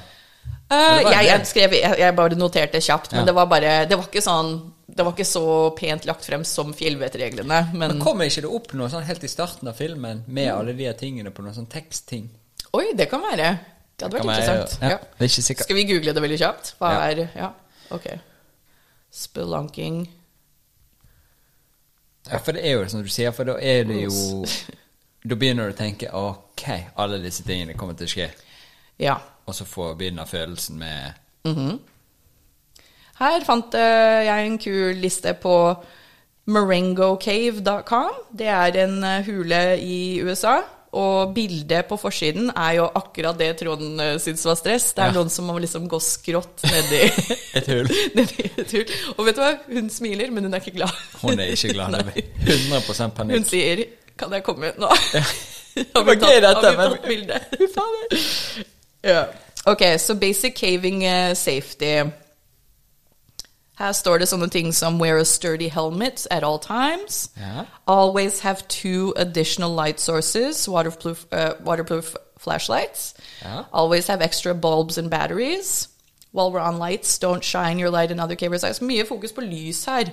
Det 0.68 1.04
var 1.04 1.12
jeg, 1.12 1.26
jeg, 1.28 1.46
skrev, 1.46 1.74
jeg, 1.78 1.98
jeg 2.00 2.14
bare 2.16 2.34
noterte 2.34 2.80
kjapt, 2.82 3.12
men 3.12 3.20
Ja. 3.20 3.26
det 3.26 3.34
var 3.36 3.46
bare 3.46 3.74
Det 3.86 3.96
var 3.96 4.04
ikke 4.08 4.22
sånn 4.24 4.72
Det 4.88 5.04
var 5.04 5.12
ikke 5.12 5.26
så 5.28 5.42
pent 5.78 6.04
lagt 6.08 6.24
frem 6.26 6.42
som 6.44 6.72
fjellvettreglene, 6.74 7.60
men 7.72 7.92
Men 7.94 8.00
Kommer 8.02 8.26
ikke 8.26 8.42
det 8.42 8.50
opp 8.50 8.72
noe 8.74 8.88
sånn 8.90 9.04
helt 9.06 9.22
i 9.22 9.28
starten 9.30 9.68
av 9.68 9.76
filmen 9.78 10.24
med 10.26 10.50
alle 10.50 10.72
de 10.74 10.92
tingene 10.98 11.30
på 11.30 11.42
noen 11.44 11.54
sånn 11.54 11.68
tekstting? 11.70 12.28
Oi, 12.74 12.92
det 12.98 13.06
kan 13.10 13.22
være. 13.22 13.58
Det 13.96 14.04
hadde 14.08 14.16
vært 14.18 14.22
Kan 14.22 14.30
være- 14.32 14.42
interessant. 14.42 14.82
Ja, 14.82 14.88
Ja. 14.90 14.98
det 15.18 15.30
ikke. 15.30 15.62
Skal 15.62 15.76
vi 15.76 15.84
google 15.84 16.12
det 16.12 16.22
veldig 16.22 16.38
kjapt? 16.38 16.74
Hva 16.80 16.90
er 17.10 17.28
Ja, 17.36 17.52
ok. 17.90 18.06
Spelunking 19.12 20.08
Ja, 22.30 22.38
for 22.38 22.52
det 22.52 22.64
er 22.64 22.72
jo 22.80 22.88
som 22.88 23.02
du 23.02 23.08
sier, 23.08 23.30
for 23.32 23.44
da 23.44 23.54
er 23.62 23.84
det 23.84 24.00
jo 24.08 24.44
Da 25.26 25.34
begynner 25.34 25.70
du 25.70 25.74
å 25.74 25.78
tenke 25.78 26.10
ok, 26.12 26.66
alle 26.96 27.18
disse 27.22 27.42
tingene 27.46 27.74
kommer 27.74 27.94
til 27.98 28.06
å 28.06 28.10
skje. 28.10 28.28
Ja. 28.98 29.18
Og 29.46 29.54
så 29.54 29.64
får 29.68 29.94
begynner 30.00 30.26
følelsen 30.26 30.78
med 30.78 31.12
Her 33.16 33.44
fant 33.46 33.74
eh, 33.78 34.24
jeg 34.26 34.46
en 34.46 34.58
kul 34.60 34.98
liste 35.00 35.32
på 35.40 35.52
marengocave.com. 36.52 38.16
Det 38.38 38.48
er 38.52 38.80
en 38.84 38.96
eh, 39.04 39.22
hule 39.26 39.60
i 39.80 40.00
USA. 40.26 40.58
Og 40.96 41.32
bildet 41.34 41.84
på 41.90 41.96
forsiden 42.00 42.50
er 42.56 42.76
jo 42.78 42.86
akkurat 42.96 43.36
det 43.36 43.50
Trond 43.60 43.98
uh, 44.00 44.14
syntes 44.22 44.46
var 44.48 44.54
stress. 44.56 44.92
Det 44.96 45.02
er 45.04 45.10
Ja. 45.10 45.16
noen 45.18 45.28
som 45.28 45.44
må 45.50 45.58
liksom 45.60 45.88
gå 45.92 45.98
skrått 46.00 46.62
nedi 46.64 47.00
Et 47.58 47.66
hull. 47.68 47.90
nedi 48.16 48.46
et 48.56 48.72
hull. 48.72 48.94
Og 49.18 49.26
vet 49.26 49.36
du 49.36 49.42
hva? 49.42 49.50
Hun 49.66 49.90
smiler, 49.92 50.30
men 50.32 50.46
hun 50.48 50.54
er 50.56 50.62
ikke 50.64 50.76
glad. 50.78 50.94
Hun 51.20 51.42
er 51.42 51.52
ikke 51.52 51.74
glad. 51.74 51.98
Det 51.98 52.24
er 52.24 52.54
100 52.54 52.80
Hun 53.02 53.12
panikk. 53.18 53.50
sier 53.50 53.84
'Kan 54.16 54.32
jeg 54.32 54.44
komme 54.46 54.70
ut 54.72 54.78
nå?' 54.80 54.88
Det 55.76 55.92
var 55.92 56.14
gøy, 56.16 56.40
dette, 56.40 56.70
Har 56.72 56.88
vi 56.88 56.96
tatt 56.96 57.04
bilde? 57.04 58.66
Ja. 59.06 59.24
Ok, 59.66 59.82
så 59.98 60.14
basic 60.14 60.54
caving 60.58 61.02
uh, 61.04 61.34
safety. 61.34 62.10
Her 63.78 63.92
står 63.92 64.18
det 64.18 64.28
sånne 64.30 64.48
ting 64.48 64.70
som 64.72 65.00
wear 65.00 65.18
a 65.20 65.24
sturdy 65.24 65.68
helmet 65.68 66.26
at 66.30 66.44
all 66.44 66.58
times. 66.58 67.28
Yeah. 67.36 67.66
Always 67.86 68.40
have 68.40 68.66
two 68.68 69.12
additional 69.16 69.74
light 69.74 70.00
sources, 70.00 70.68
waterproof, 70.68 71.26
uh, 71.32 71.54
waterproof 71.60 72.14
flashlights. 72.38 73.14
Yeah. 73.42 73.64
Always 73.72 74.06
have 74.06 74.22
extra 74.22 74.54
bulbs 74.54 74.98
and 74.98 75.10
batteries. 75.10 75.88
While 76.32 76.52
we're 76.52 76.60
on 76.60 76.78
lights, 76.78 77.18
don't 77.18 77.44
shine 77.44 77.78
your 77.78 77.90
light 77.90 78.10
in 78.10 78.20
other 78.20 78.36
cave 78.36 78.58
sites. 78.60 78.80
Mye 78.80 79.04
fokus 79.04 79.32
på 79.32 79.40
lys 79.40 79.84
her. 79.84 80.04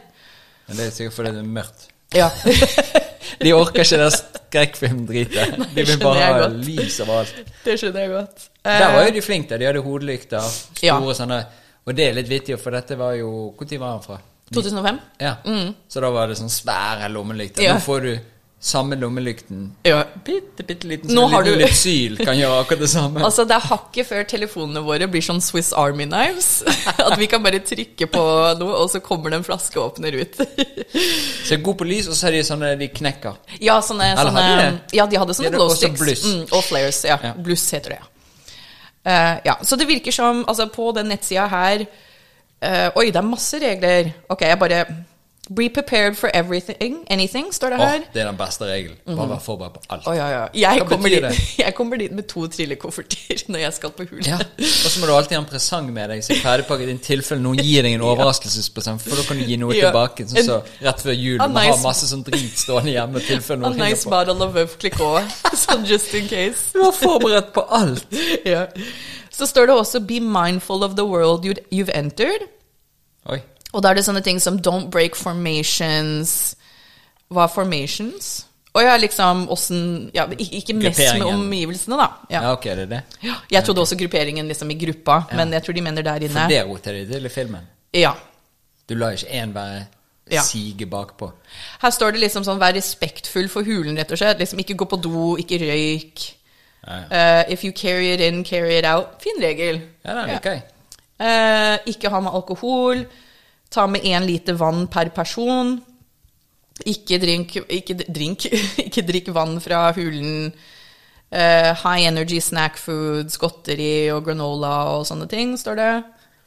Men 0.67 0.77
det 0.77 0.86
er 0.86 0.89
sikkert 0.89 1.13
fordi 1.13 1.29
det 1.29 1.39
er 1.39 1.43
mørkt. 1.43 1.88
Ja. 2.15 2.29
De 3.39 3.54
orker 3.54 3.84
ikke 3.84 3.98
det 4.02 4.12
skrekkfilmdritet. 4.17 5.58
De 5.76 5.84
vil 5.88 6.00
bare 6.02 6.19
ha 6.26 6.48
lys 6.48 6.58
lys 6.67 7.00
overalt. 7.04 7.34
det 7.65 7.78
skjønner 7.80 8.00
jeg 8.06 8.10
godt. 8.13 8.50
Der 8.63 8.91
var 8.93 9.02
Eh, 9.02 9.08
jo 9.10 9.13
de 9.15 9.22
flinke. 9.22 9.58
De 9.60 9.65
hadde 9.65 9.82
hodelykter, 9.84 10.39
store 10.41 10.84
Ja. 10.86 11.00
sånne 11.13 11.46
Og 11.86 11.96
det 11.96 12.06
er 12.08 12.13
litt 12.13 12.30
vittig, 12.30 12.56
for 12.60 12.72
dette 12.72 12.96
var 12.98 13.12
jo 13.17 13.54
Når 13.60 13.78
var 13.80 13.89
han 13.98 14.02
fra? 14.02 14.17
2005? 14.54 15.00
Ja. 15.19 15.36
Så 15.89 16.00
da 16.00 16.10
var 16.12 16.28
det 16.28 16.38
sånn 16.38 16.50
svære 16.50 17.10
lommelykter. 17.12 17.60
Mm. 17.60 17.65
Ja. 17.65 17.74
Nå 17.74 17.80
får 17.82 18.02
du 18.02 18.19
samme 18.63 18.95
lommelykten. 18.95 19.65
Ja. 19.84 20.06
Bitte, 20.23 20.63
bitte 20.63 20.88
liten. 20.88 21.17
Har 21.17 21.43
liten 21.43 21.60
du- 21.60 21.65
lypsyl 21.65 22.17
kan 22.23 22.38
gjøre 22.38 22.62
akkurat 22.63 22.80
det 22.80 22.88
samme. 22.93 23.19
Altså, 23.28 23.43
det 23.49 23.58
er 23.58 23.65
hakket 23.67 24.08
før 24.08 24.23
telefonene 24.30 24.84
våre 24.86 25.08
blir 25.12 25.21
sånn 25.26 25.41
Swiss 25.43 25.73
Army 25.76 26.06
knives. 26.08 26.63
At 27.08 27.17
vi 27.19 27.28
kan 27.28 27.43
bare 27.43 27.60
trykke 27.60 28.08
på 28.13 28.23
noe, 28.62 28.78
og 28.80 28.88
så 28.93 29.02
kommer 29.04 29.34
det 29.34 29.41
en 29.41 29.47
flaskeåpner 29.49 30.15
ut. 30.21 30.39
Så 31.47 31.58
god 31.60 31.78
på 31.82 31.86
lys, 31.89 32.08
og 32.08 32.15
så 32.15 32.30
er 32.30 32.38
de 32.38 32.41
sånne 32.47 32.69
de 32.80 32.88
knekker. 32.88 33.36
Ja, 33.60 33.80
sånne, 33.84 34.13
Eller 34.13 34.30
sånne 34.30 34.43
de 34.47 34.58
det? 34.62 34.95
Ja, 34.95 35.06
de 35.12 35.17
hadde 35.19 35.36
sånne 35.36 35.49
De 35.52 35.58
glow 35.58 35.71
også 35.73 35.82
sticks. 35.82 35.99
bluss. 35.99 36.23
Mm, 36.30 36.43
og 36.54 36.63
flares, 36.63 36.99
ja. 37.10 37.17
Ja. 37.23 37.32
Bluss 37.36 37.65
heter 37.76 37.95
det, 37.95 37.99
ja. 37.99 38.10
Uh, 39.04 39.36
ja. 39.49 39.56
Så 39.67 39.76
det 39.76 39.89
virker 39.89 40.15
som 40.15 40.45
Altså, 40.47 40.69
på 40.71 40.93
den 40.95 41.10
nettsida 41.12 41.49
her 41.52 41.82
uh, 41.84 42.89
Oi, 42.95 43.10
det 43.12 43.19
er 43.19 43.28
masse 43.28 43.60
regler. 43.60 44.13
Ok, 44.32 44.45
jeg 44.47 44.60
bare 44.62 44.86
Be 45.49 45.67
prepared 45.69 46.15
for 46.15 46.29
everything. 46.34 47.03
Anything, 47.12 47.53
står 47.53 47.69
det 47.69 47.77
her. 47.77 47.95
Oh, 47.99 48.03
det 48.13 48.21
er 48.21 48.25
den 48.29 48.38
beste 48.39 48.63
regelen. 48.65 48.95
Bare 49.06 49.27
vær 49.29 49.39
forberedt 49.43 49.73
på 49.73 49.79
alt. 49.89 50.06
Oh, 50.08 50.15
ja, 50.15 50.27
ja. 50.32 50.45
Jeg 50.56 50.86
kommer, 50.88 51.10
dit, 51.10 51.58
jeg 51.60 51.73
kommer 51.75 51.97
dit 51.99 52.12
med 52.15 52.23
to 52.32 52.45
trillekofferter 52.47 53.43
når 53.51 53.60
jeg 53.60 53.73
skal 53.73 53.91
på 53.97 54.06
hulet 54.10 54.27
Ja. 54.27 54.38
Og 54.38 54.88
så 54.93 55.01
må 55.01 55.10
du 55.10 55.12
alltid 55.17 55.36
ha 55.36 55.41
en 55.43 55.49
presang 55.49 55.89
med 55.93 56.10
deg 56.13 56.23
som 56.23 56.36
er 56.38 56.39
ferdigpakket 56.45 56.93
i 56.93 56.97
tilfelle 57.10 57.43
noen 57.43 57.60
gir 57.60 57.84
deg 57.84 57.97
en 57.97 58.06
overraskelsespresang, 58.13 59.01
for 59.03 59.19
da 59.19 59.27
kan 59.27 59.38
du 59.38 59.43
gi 59.51 59.60
noe 59.60 59.75
tilbake. 59.75 60.29
Sånn 60.32 60.47
så 60.47 60.62
rett 60.88 61.03
før 61.10 61.19
jul. 61.19 61.36
A 61.43 61.49
Du 61.51 61.58
må 61.60 61.67
ha 61.67 61.75
masse 61.84 62.08
sånn 62.08 62.23
drit 62.23 62.63
stående 62.63 62.95
hjemme 62.95 63.19
i 63.19 63.27
tilfelle 63.27 63.60
noen 63.65 63.75
ringer 63.75 63.89
nice 63.97 64.08
på. 64.08 64.15
bottle 64.15 64.47
of 64.47 64.56
Veuve 64.56 64.79
Clicquot, 64.79 65.38
sånn 65.65 65.84
just 65.91 66.13
in 66.15 66.32
case. 66.32 66.69
Du 66.71 66.79
var 66.86 66.95
forberedt 66.95 67.51
på 67.60 67.67
alt. 67.67 68.08
ja. 68.47 68.69
Så 69.34 69.43
står 69.49 69.65
det 69.67 69.75
også 69.75 69.99
'be 69.99 70.19
mindful 70.23 70.84
of 70.88 70.95
the 70.95 71.03
world 71.03 71.43
you've 71.71 71.91
entered'. 71.91 72.47
Oi. 73.27 73.41
Og 73.73 73.81
da 73.83 73.89
er 73.89 73.93
det 73.97 74.05
sånne 74.05 74.21
ting 74.23 74.39
som 74.41 74.57
'don't 74.59 74.89
break 74.89 75.15
formations'. 75.15 76.55
Hva 77.31 77.43
er 77.43 77.47
formations? 77.53 78.45
Og 78.73 78.81
ja, 78.83 78.97
liksom 78.97 79.47
åssen 79.49 80.09
ja, 80.13 80.25
Ikke 80.39 80.73
mest 80.73 80.99
med 80.99 81.21
omgivelsene, 81.29 81.97
da. 81.97 82.07
Ja, 82.29 82.41
Ja. 82.41 82.51
ok, 82.53 82.63
det 82.63 82.79
er 82.79 82.86
det. 82.86 83.01
Ja. 83.23 83.33
Jeg 83.51 83.63
trodde 83.63 83.81
også 83.81 83.95
grupperingen 83.97 84.47
liksom 84.47 84.71
i 84.71 84.73
gruppa, 84.86 85.23
men 85.36 85.53
jeg 85.53 85.63
tror 85.63 85.73
de 85.73 85.81
mener 85.81 86.01
der 86.01 86.15
inne. 86.15 86.29
For 86.29 86.47
det 86.49 86.65
roter 86.67 86.91
de 86.93 87.05
til 87.13 87.25
i 87.25 87.29
filmen. 87.29 87.62
Ja. 87.93 88.12
Du 88.89 88.95
lar 88.95 89.12
ikke 89.12 89.27
én 89.43 89.53
være 89.53 89.86
Ja. 90.31 90.41
sige 90.41 90.86
bakpå. 90.86 91.31
Her 91.81 91.89
står 91.89 92.12
det 92.12 92.19
liksom 92.19 92.43
sånn 92.43 92.59
'vær 92.59 92.73
respektfull 92.75 93.47
for 93.49 93.62
hulen', 93.62 93.97
rett 93.97 94.12
og 94.12 94.17
slett. 94.17 94.39
Liksom 94.39 94.59
Ikke 94.59 94.75
gå 94.75 94.86
på 94.86 95.01
do, 95.01 95.36
ikke 95.38 95.59
røyk. 95.59 96.33
Ja, 96.88 97.39
Eh, 97.39 97.43
if 97.53 97.63
you 97.63 97.71
carry 97.71 98.13
it 98.13 98.19
in, 98.19 98.43
carry 98.43 98.77
it 98.77 98.86
out. 98.86 99.05
Fin 99.21 99.41
regel. 99.43 99.81
ja 100.05 100.13
den 100.13 100.29
liker 100.29 100.51
jeg. 100.51 100.63
Uh, 101.19 101.77
ikke 101.88 102.09
ha 102.09 102.19
med 102.19 102.31
alkohol. 102.33 103.05
Ta 103.73 103.88
med 103.89 104.05
én 104.05 104.25
liter 104.27 104.53
vann 104.59 104.86
per 104.91 105.09
person. 105.15 105.79
Ikke 106.89 107.19
drink, 107.21 107.55
ikke 107.69 107.97
drink, 108.05 108.45
ikke 108.88 109.03
drikk 109.05 109.33
vann 109.33 109.59
fra 109.63 109.88
hulen. 109.97 110.53
Uh, 111.33 111.73
high 111.81 112.05
energy 112.05 112.38
snack 112.41 112.77
foods, 112.77 113.39
godteri 113.41 114.12
og 114.13 114.27
granola 114.27 114.73
og 114.93 115.07
sånne 115.09 115.25
ting, 115.29 115.55
står 115.57 115.79
det. 115.79 115.93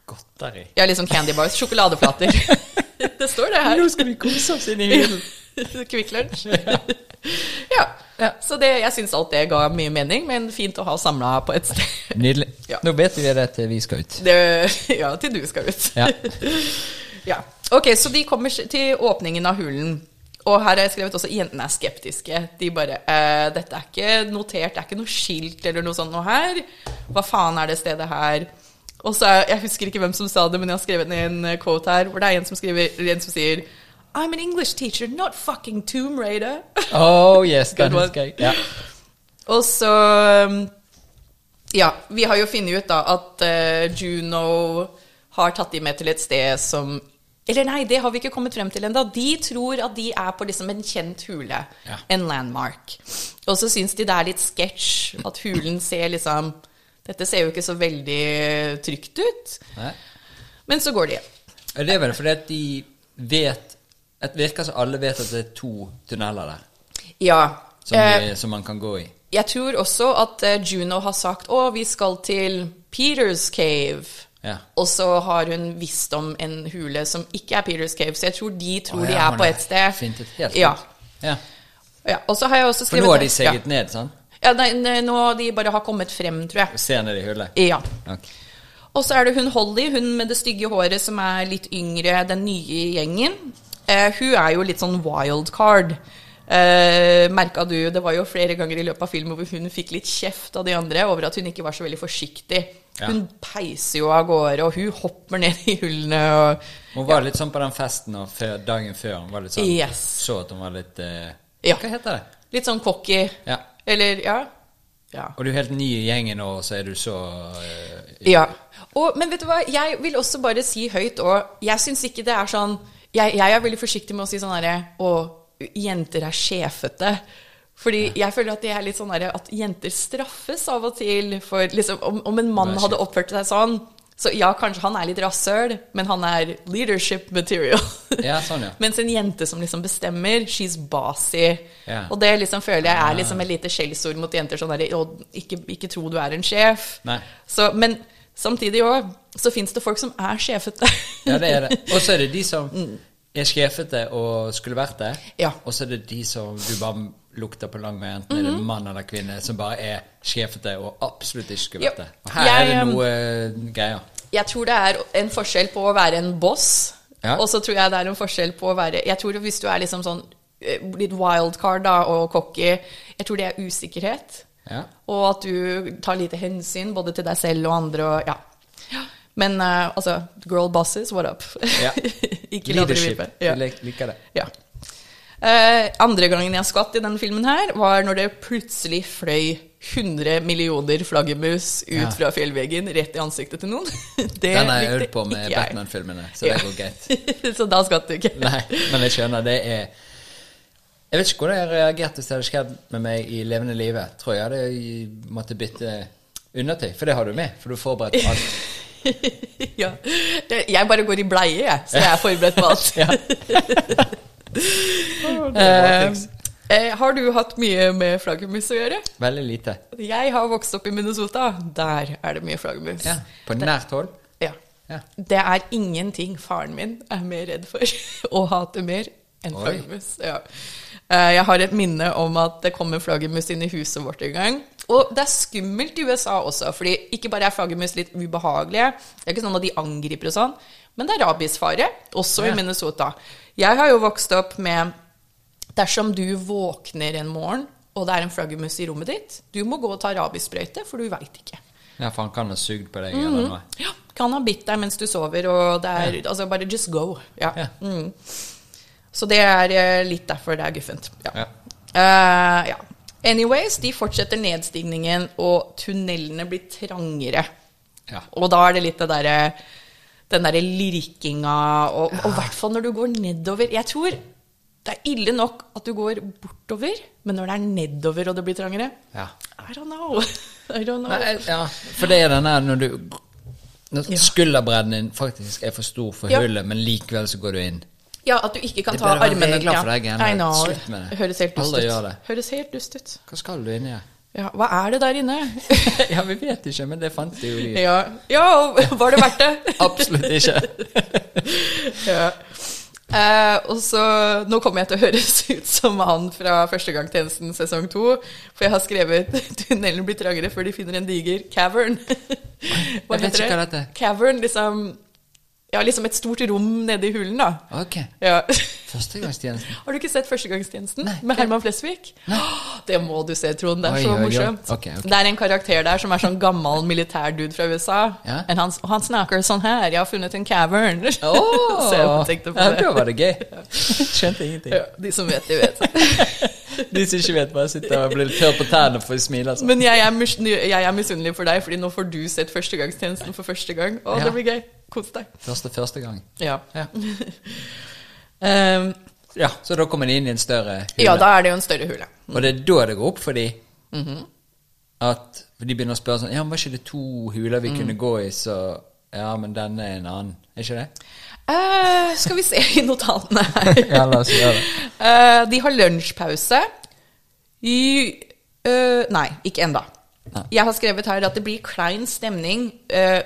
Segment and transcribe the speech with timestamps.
[0.06, 0.62] Godteri.
[0.78, 1.56] Ja, liksom candy bars.
[1.58, 2.30] Sjokoladeflater.
[3.18, 3.80] det står det her.
[3.80, 5.18] Nå skal vi kose oss inn i hulen.
[5.90, 6.46] Kvikk Lunsj.
[7.74, 7.86] ja.
[8.44, 11.56] Så det, jeg syns alt det ga mye mening, men fint å ha samla på
[11.56, 11.96] et sted.
[12.14, 12.46] Nydelig.
[12.70, 12.78] Ja.
[12.86, 14.20] Nå vet vi det til vi skal ut.
[14.24, 14.38] Det,
[14.94, 15.90] ja, til du skal ut.
[15.98, 16.06] Ja.
[17.26, 17.40] Ja.
[17.74, 19.96] Ok, så de kommer til åpningen av hulen.
[20.46, 22.42] Og her har jeg skrevet også jentene er skeptiske.
[22.60, 26.14] De bare eh, 'Dette er ikke notert, det er ikke noe skilt eller noe sånt
[26.14, 26.60] noe her.
[27.10, 28.46] Hva faen er det stedet her?'
[29.06, 31.26] Og så er, Jeg husker ikke hvem som sa det, men jeg har skrevet ned
[31.26, 33.66] en eh, quote her hvor det er en som, skriver, en som sier
[34.16, 36.62] I'm an English teacher, not fucking Tomb Raider.
[36.92, 38.34] Oh yes, den great husker jeg.
[38.38, 38.52] Ja.
[39.46, 39.90] Og så
[40.48, 40.68] um,
[41.74, 44.86] Ja, vi har jo funnet ut da at uh, Juno
[45.36, 47.00] har tatt de med til et sted som
[47.48, 49.04] Eller nei, det har vi ikke kommet frem til ennå.
[49.14, 51.60] De tror at de er på liksom en kjent hule.
[51.86, 51.98] Ja.
[52.10, 52.96] En landmark.
[53.46, 56.52] Og så syns de det er litt sketsj at hulen ser liksom
[57.06, 59.52] Dette ser jo ikke så veldig trygt ut.
[59.76, 59.92] Nei.
[60.66, 61.18] Men så går de.
[61.76, 62.84] Og Det er vel fordi at de
[63.30, 63.76] vet
[64.22, 66.64] Det virker som alle vet at det er to tunneler der
[67.20, 67.48] Ja.
[67.84, 69.06] som, eh, som man kan gå i.
[69.32, 74.04] jeg tror også at eh, Juno har sagt å, vi skal til Peters Cave.
[74.46, 74.56] Ja.
[74.78, 78.36] Og så har hun visst om en hule som ikke er Peters Cave, så jeg
[78.38, 79.96] tror de tror Å, de er på ett et sted.
[79.98, 80.72] Fint, helt ja.
[80.72, 81.12] ut.
[81.24, 81.34] Ja.
[82.06, 82.20] ja.
[82.30, 83.34] Og så har jeg også For nå har de ja.
[83.40, 84.12] seget ned, sånn?
[84.38, 86.80] Ja, nei, nei, nå de bare har kommet frem, tror jeg.
[86.80, 87.58] Senere i hullet?
[87.58, 87.80] Ja.
[88.04, 88.42] Okay.
[88.96, 92.22] Og så er det hun Holly, hun med det stygge håret som er litt yngre,
[92.28, 93.34] den nye gjengen.
[93.90, 95.96] Eh, hun er jo litt sånn wildcard.
[96.46, 99.90] Eh, Merka du Det var jo flere ganger i løpet av filmen hvor hun fikk
[99.96, 102.60] litt kjeft av de andre over at hun ikke var så veldig forsiktig.
[103.00, 103.10] Ja.
[103.10, 107.36] Hun peiser jo av gårde, og hun hopper ned i hullene og Hun var litt
[107.36, 109.18] sånn på den festen og før, dagen før.
[109.24, 110.00] Hun var litt sånn, Yes.
[110.24, 111.32] Så at hun var litt eh,
[111.66, 111.76] Ja.
[111.82, 112.44] Hva heter det?
[112.56, 113.24] Litt sånn cocky.
[113.44, 113.58] Ja.
[113.86, 114.38] Eller ja.
[115.14, 115.26] Ja.
[115.36, 117.16] Og du er helt ny i gjengen, og så er du så
[117.60, 118.46] eh, Ja.
[118.96, 122.24] Og, men vet du hva, jeg vil også bare si høyt òg Jeg syns ikke
[122.26, 122.78] det er sånn
[123.16, 125.10] jeg, jeg er veldig forsiktig med å si sånn herre Å,
[125.58, 127.12] jenter er sjefete.
[127.76, 131.68] Fordi jeg føler at det er litt sånn at jenter straffes av og til for
[131.76, 133.76] liksom Om, om en mann hadde oppført seg sånn,
[134.16, 137.82] så ja, kanskje han er litt rasshøl, men han er leadership material.
[138.24, 138.70] Ja, sånn, ja.
[138.82, 141.50] Mens en jente som liksom bestemmer, she's bossy.
[141.84, 142.06] Ja.
[142.08, 144.56] Og det liksom føler jeg er liksom et lite skjellsord mot jenter.
[144.56, 144.86] Sånn der,
[145.36, 146.94] ikke, ikke tro du er en sjef.
[147.44, 147.98] Så, men
[148.32, 150.88] samtidig òg så fins det folk som er sjefete.
[151.28, 151.82] Ja, det er det.
[151.92, 152.72] Og så er det de som
[153.42, 155.12] er sjefete og skulle vært det.
[155.16, 155.30] Mm.
[155.38, 155.50] Ja.
[155.64, 158.52] Og så er det de som du bare lukter på lang vei, enten er det
[158.52, 158.64] Mhm.
[158.64, 162.06] mann eller kvinne, som bare er sjefete og absolutt ikke skulle vært det.
[162.24, 164.00] Og her Jeg, er det um, noe eh, greier.
[164.32, 166.94] Jeg tror det er en forskjell på å være en boss,
[167.24, 167.36] Ja.
[167.36, 169.66] og så tror jeg det er en forskjell på å være Jeg tror hvis du
[169.68, 170.22] er liksom sånn
[170.62, 172.62] eh, litt wildcard da, og cocky,
[173.18, 174.44] jeg tror det er usikkerhet.
[174.70, 174.82] Ja.
[175.08, 178.04] Og at du tar lite hensyn både til deg selv og andre.
[178.04, 178.34] Og, ja.
[179.36, 181.44] Men uh, altså, girl bosses, what up?
[181.82, 181.92] Ja.
[182.56, 183.20] Ikke Leadership.
[183.40, 183.52] Ja.
[183.54, 184.16] Jeg liker det.
[184.38, 184.46] Ja.
[185.36, 189.58] Uh, andre gangen jeg skvatt i denne filmen her, var når det plutselig fløy
[189.92, 192.08] 100 millioner flaggermus ut Ja.
[192.10, 193.86] fra fjellveggen rett i ansiktet til noen.
[194.40, 195.52] Det Den har jeg hørt øvd på med.
[195.52, 197.06] Batman-filmene, så det går greit.
[197.58, 198.32] så da skvatt du ikke.
[198.40, 199.84] Nei, men jeg skjønner, det er
[201.12, 204.16] Jeg vet ikke hvordan jeg reagerte hvis det hadde skjedd med meg i levende livet.
[204.18, 204.64] Tror jeg hadde
[205.36, 205.92] måttet bytte
[206.56, 208.48] undertøy, for det har du med, for du forberedte alt.
[209.82, 209.90] ja.
[210.68, 214.16] Jeg bare går i bleie, jeg, så jeg er forberedt på alt.
[215.56, 216.12] Eh,
[216.68, 219.00] eh, har du hatt mye med flaggermus å gjøre?
[219.22, 219.74] Veldig lite.
[220.00, 221.50] Jeg har vokst opp i Minnesota.
[221.76, 223.04] Der er det mye flaggermus.
[223.06, 224.08] Ja, på nært hold.
[224.42, 224.52] Ja.
[224.88, 225.00] Ja.
[225.16, 227.82] Det er ingenting faren min er mer redd for
[228.30, 229.08] og hater mer
[229.46, 230.12] enn flaggermus.
[230.22, 230.38] Ja.
[231.10, 234.22] Eh, Jeg har et minne om at det kom en flaggermus inn i huset vårt
[234.26, 234.60] en gang.
[234.88, 238.92] Og det er skummelt i USA også, fordi ikke bare er flaggermus litt ubehagelige,
[239.24, 240.54] det er ikke sånn at de angriper og sånn,
[240.96, 242.52] men det er rabiesfare, også Ja.
[242.52, 243.12] i Minnesota.
[243.58, 244.92] Jeg har jo vokst opp med
[245.76, 249.76] Dersom du våkner en morgen, og det er en flaggermus i rommet ditt, du må
[249.78, 251.58] gå og ta rabiessprøyte, for du veit ikke.
[251.98, 253.26] Ja, for han kan ha sugd på deg Mhm.
[253.26, 253.60] eller noe.
[253.78, 257.18] Ja, kan ha bitt deg mens du sover, og det er Altså, bare just go.
[257.38, 257.52] Ja.
[257.56, 257.66] Ja.
[257.82, 258.12] Mm.
[259.12, 261.10] Så det er eh, litt derfor det er guffent.
[261.24, 261.30] Ja.
[261.34, 261.44] Ja.
[261.94, 262.76] Eh, ja.
[263.26, 267.42] Anyways, de fortsetter nedstigningen, og tunnelene blir trangere.
[268.10, 268.20] Ja.
[268.38, 269.36] Og da er det litt det derre
[270.30, 271.56] Den derre lirkinga,
[271.94, 273.68] og i i hvert fall når du går nedover.
[273.70, 274.10] Jeg tror
[274.86, 278.44] det er ille nok at du går bortover, men når det er nedover og det
[278.46, 279.28] blir trangere Ja.
[279.58, 280.18] I don't know.
[280.80, 281.10] I don't know.
[281.10, 282.88] Nei, ja, for det er den der når du
[283.94, 284.16] Når Ja.
[284.18, 286.40] skulderbredden din faktisk er for stor for Ja.
[286.42, 287.84] hullet, men likevel så går du inn.
[288.26, 290.50] Ja, at du ikke kan ta armene Anne.
[290.58, 291.18] Slutt med det.
[291.20, 292.12] Høres helt dust ut.
[292.26, 293.16] Høres helt dust ut.
[293.30, 294.04] Hva skal du inni her?
[294.36, 295.36] Ja, hva er det der inne?
[296.12, 298.48] ja, vi vet ikke, men det fant de jo i ja, ja,
[299.00, 299.52] var det verdt det?
[299.86, 300.58] Absolutt ikke.
[302.10, 302.26] ja.
[303.06, 304.02] Eh, og så
[304.50, 308.16] Nå kommer jeg til å høres ut som han fra Førstegangstjenesten sesong to.
[308.52, 311.96] For jeg har skrevet 'Tunnelen blir trangere før de finner en diger cavern'.
[312.02, 313.90] Jeg vet ikke hva dette er.
[313.96, 314.84] Cavern, liksom
[315.74, 317.48] Ja, liksom et stort rom nede i hulen, da.
[317.80, 317.96] Ok.
[318.22, 318.36] Ja.
[318.86, 319.74] Førstegangstjenesten.
[319.84, 321.16] Har du ikke sett Førstegangstjenesten Nei.
[321.26, 322.12] med Herman Flesvig?
[322.86, 323.82] Det må du se, Trond.
[323.82, 324.22] Det er Oi, så oi, oi.
[324.28, 324.70] morsomt.
[324.70, 324.94] okay.
[324.94, 325.08] ok.
[325.10, 327.98] Det er en karakter der som er sånn gammel militærdude fra USA.
[328.28, 328.38] Ja.
[328.46, 329.88] Han, og han snakker sånn her.
[329.90, 331.02] 'Jeg har funnet en cavern'.
[331.02, 331.82] Åh!
[331.88, 332.86] så jeg tenkte på ja, det.
[332.86, 333.34] da var det gøy.
[334.20, 334.78] Skjønte ingenting.
[334.78, 335.82] Ja, de som vet, de vet.
[336.92, 339.50] De som ikke vet, bare sitter og blir tørr på tærne for å smile.
[339.54, 339.64] Altså.
[339.64, 340.10] Men jeg er,
[340.68, 344.00] jeg er misunnelig for deg, Fordi nå får du sett Førstegangstjenesten for første gang.
[344.04, 344.24] Å, Ja.
[344.24, 344.62] det blir gøy.
[344.90, 345.26] Kos deg.
[345.38, 346.22] Første, første gang.
[346.40, 346.58] Ja.
[346.74, 346.86] Ja.
[348.40, 348.94] Um,
[349.34, 351.04] ja, så da kommer de inn i en større hule.
[351.04, 352.06] ja, da er det jo en større hule.
[352.32, 353.46] Og det er da det går opp for de
[353.92, 354.24] Mhm.
[355.00, 357.62] at de begynner å spørre sånn Ja, men var ikke det to huler Mm.
[357.62, 358.80] vi kunne gå i, så
[359.12, 360.36] Ja, men denne er en annen.
[360.56, 360.88] Er ikke det?
[361.46, 363.82] Eh, skal vi se i notatene her.
[363.94, 364.64] Ja, la oss gjøre det.
[364.98, 366.62] Uh, de har lunsjpause
[367.66, 367.80] i
[368.66, 369.84] uh, Nei, ikke enda.
[370.50, 372.64] Jeg har skrevet her at det blir klein stemning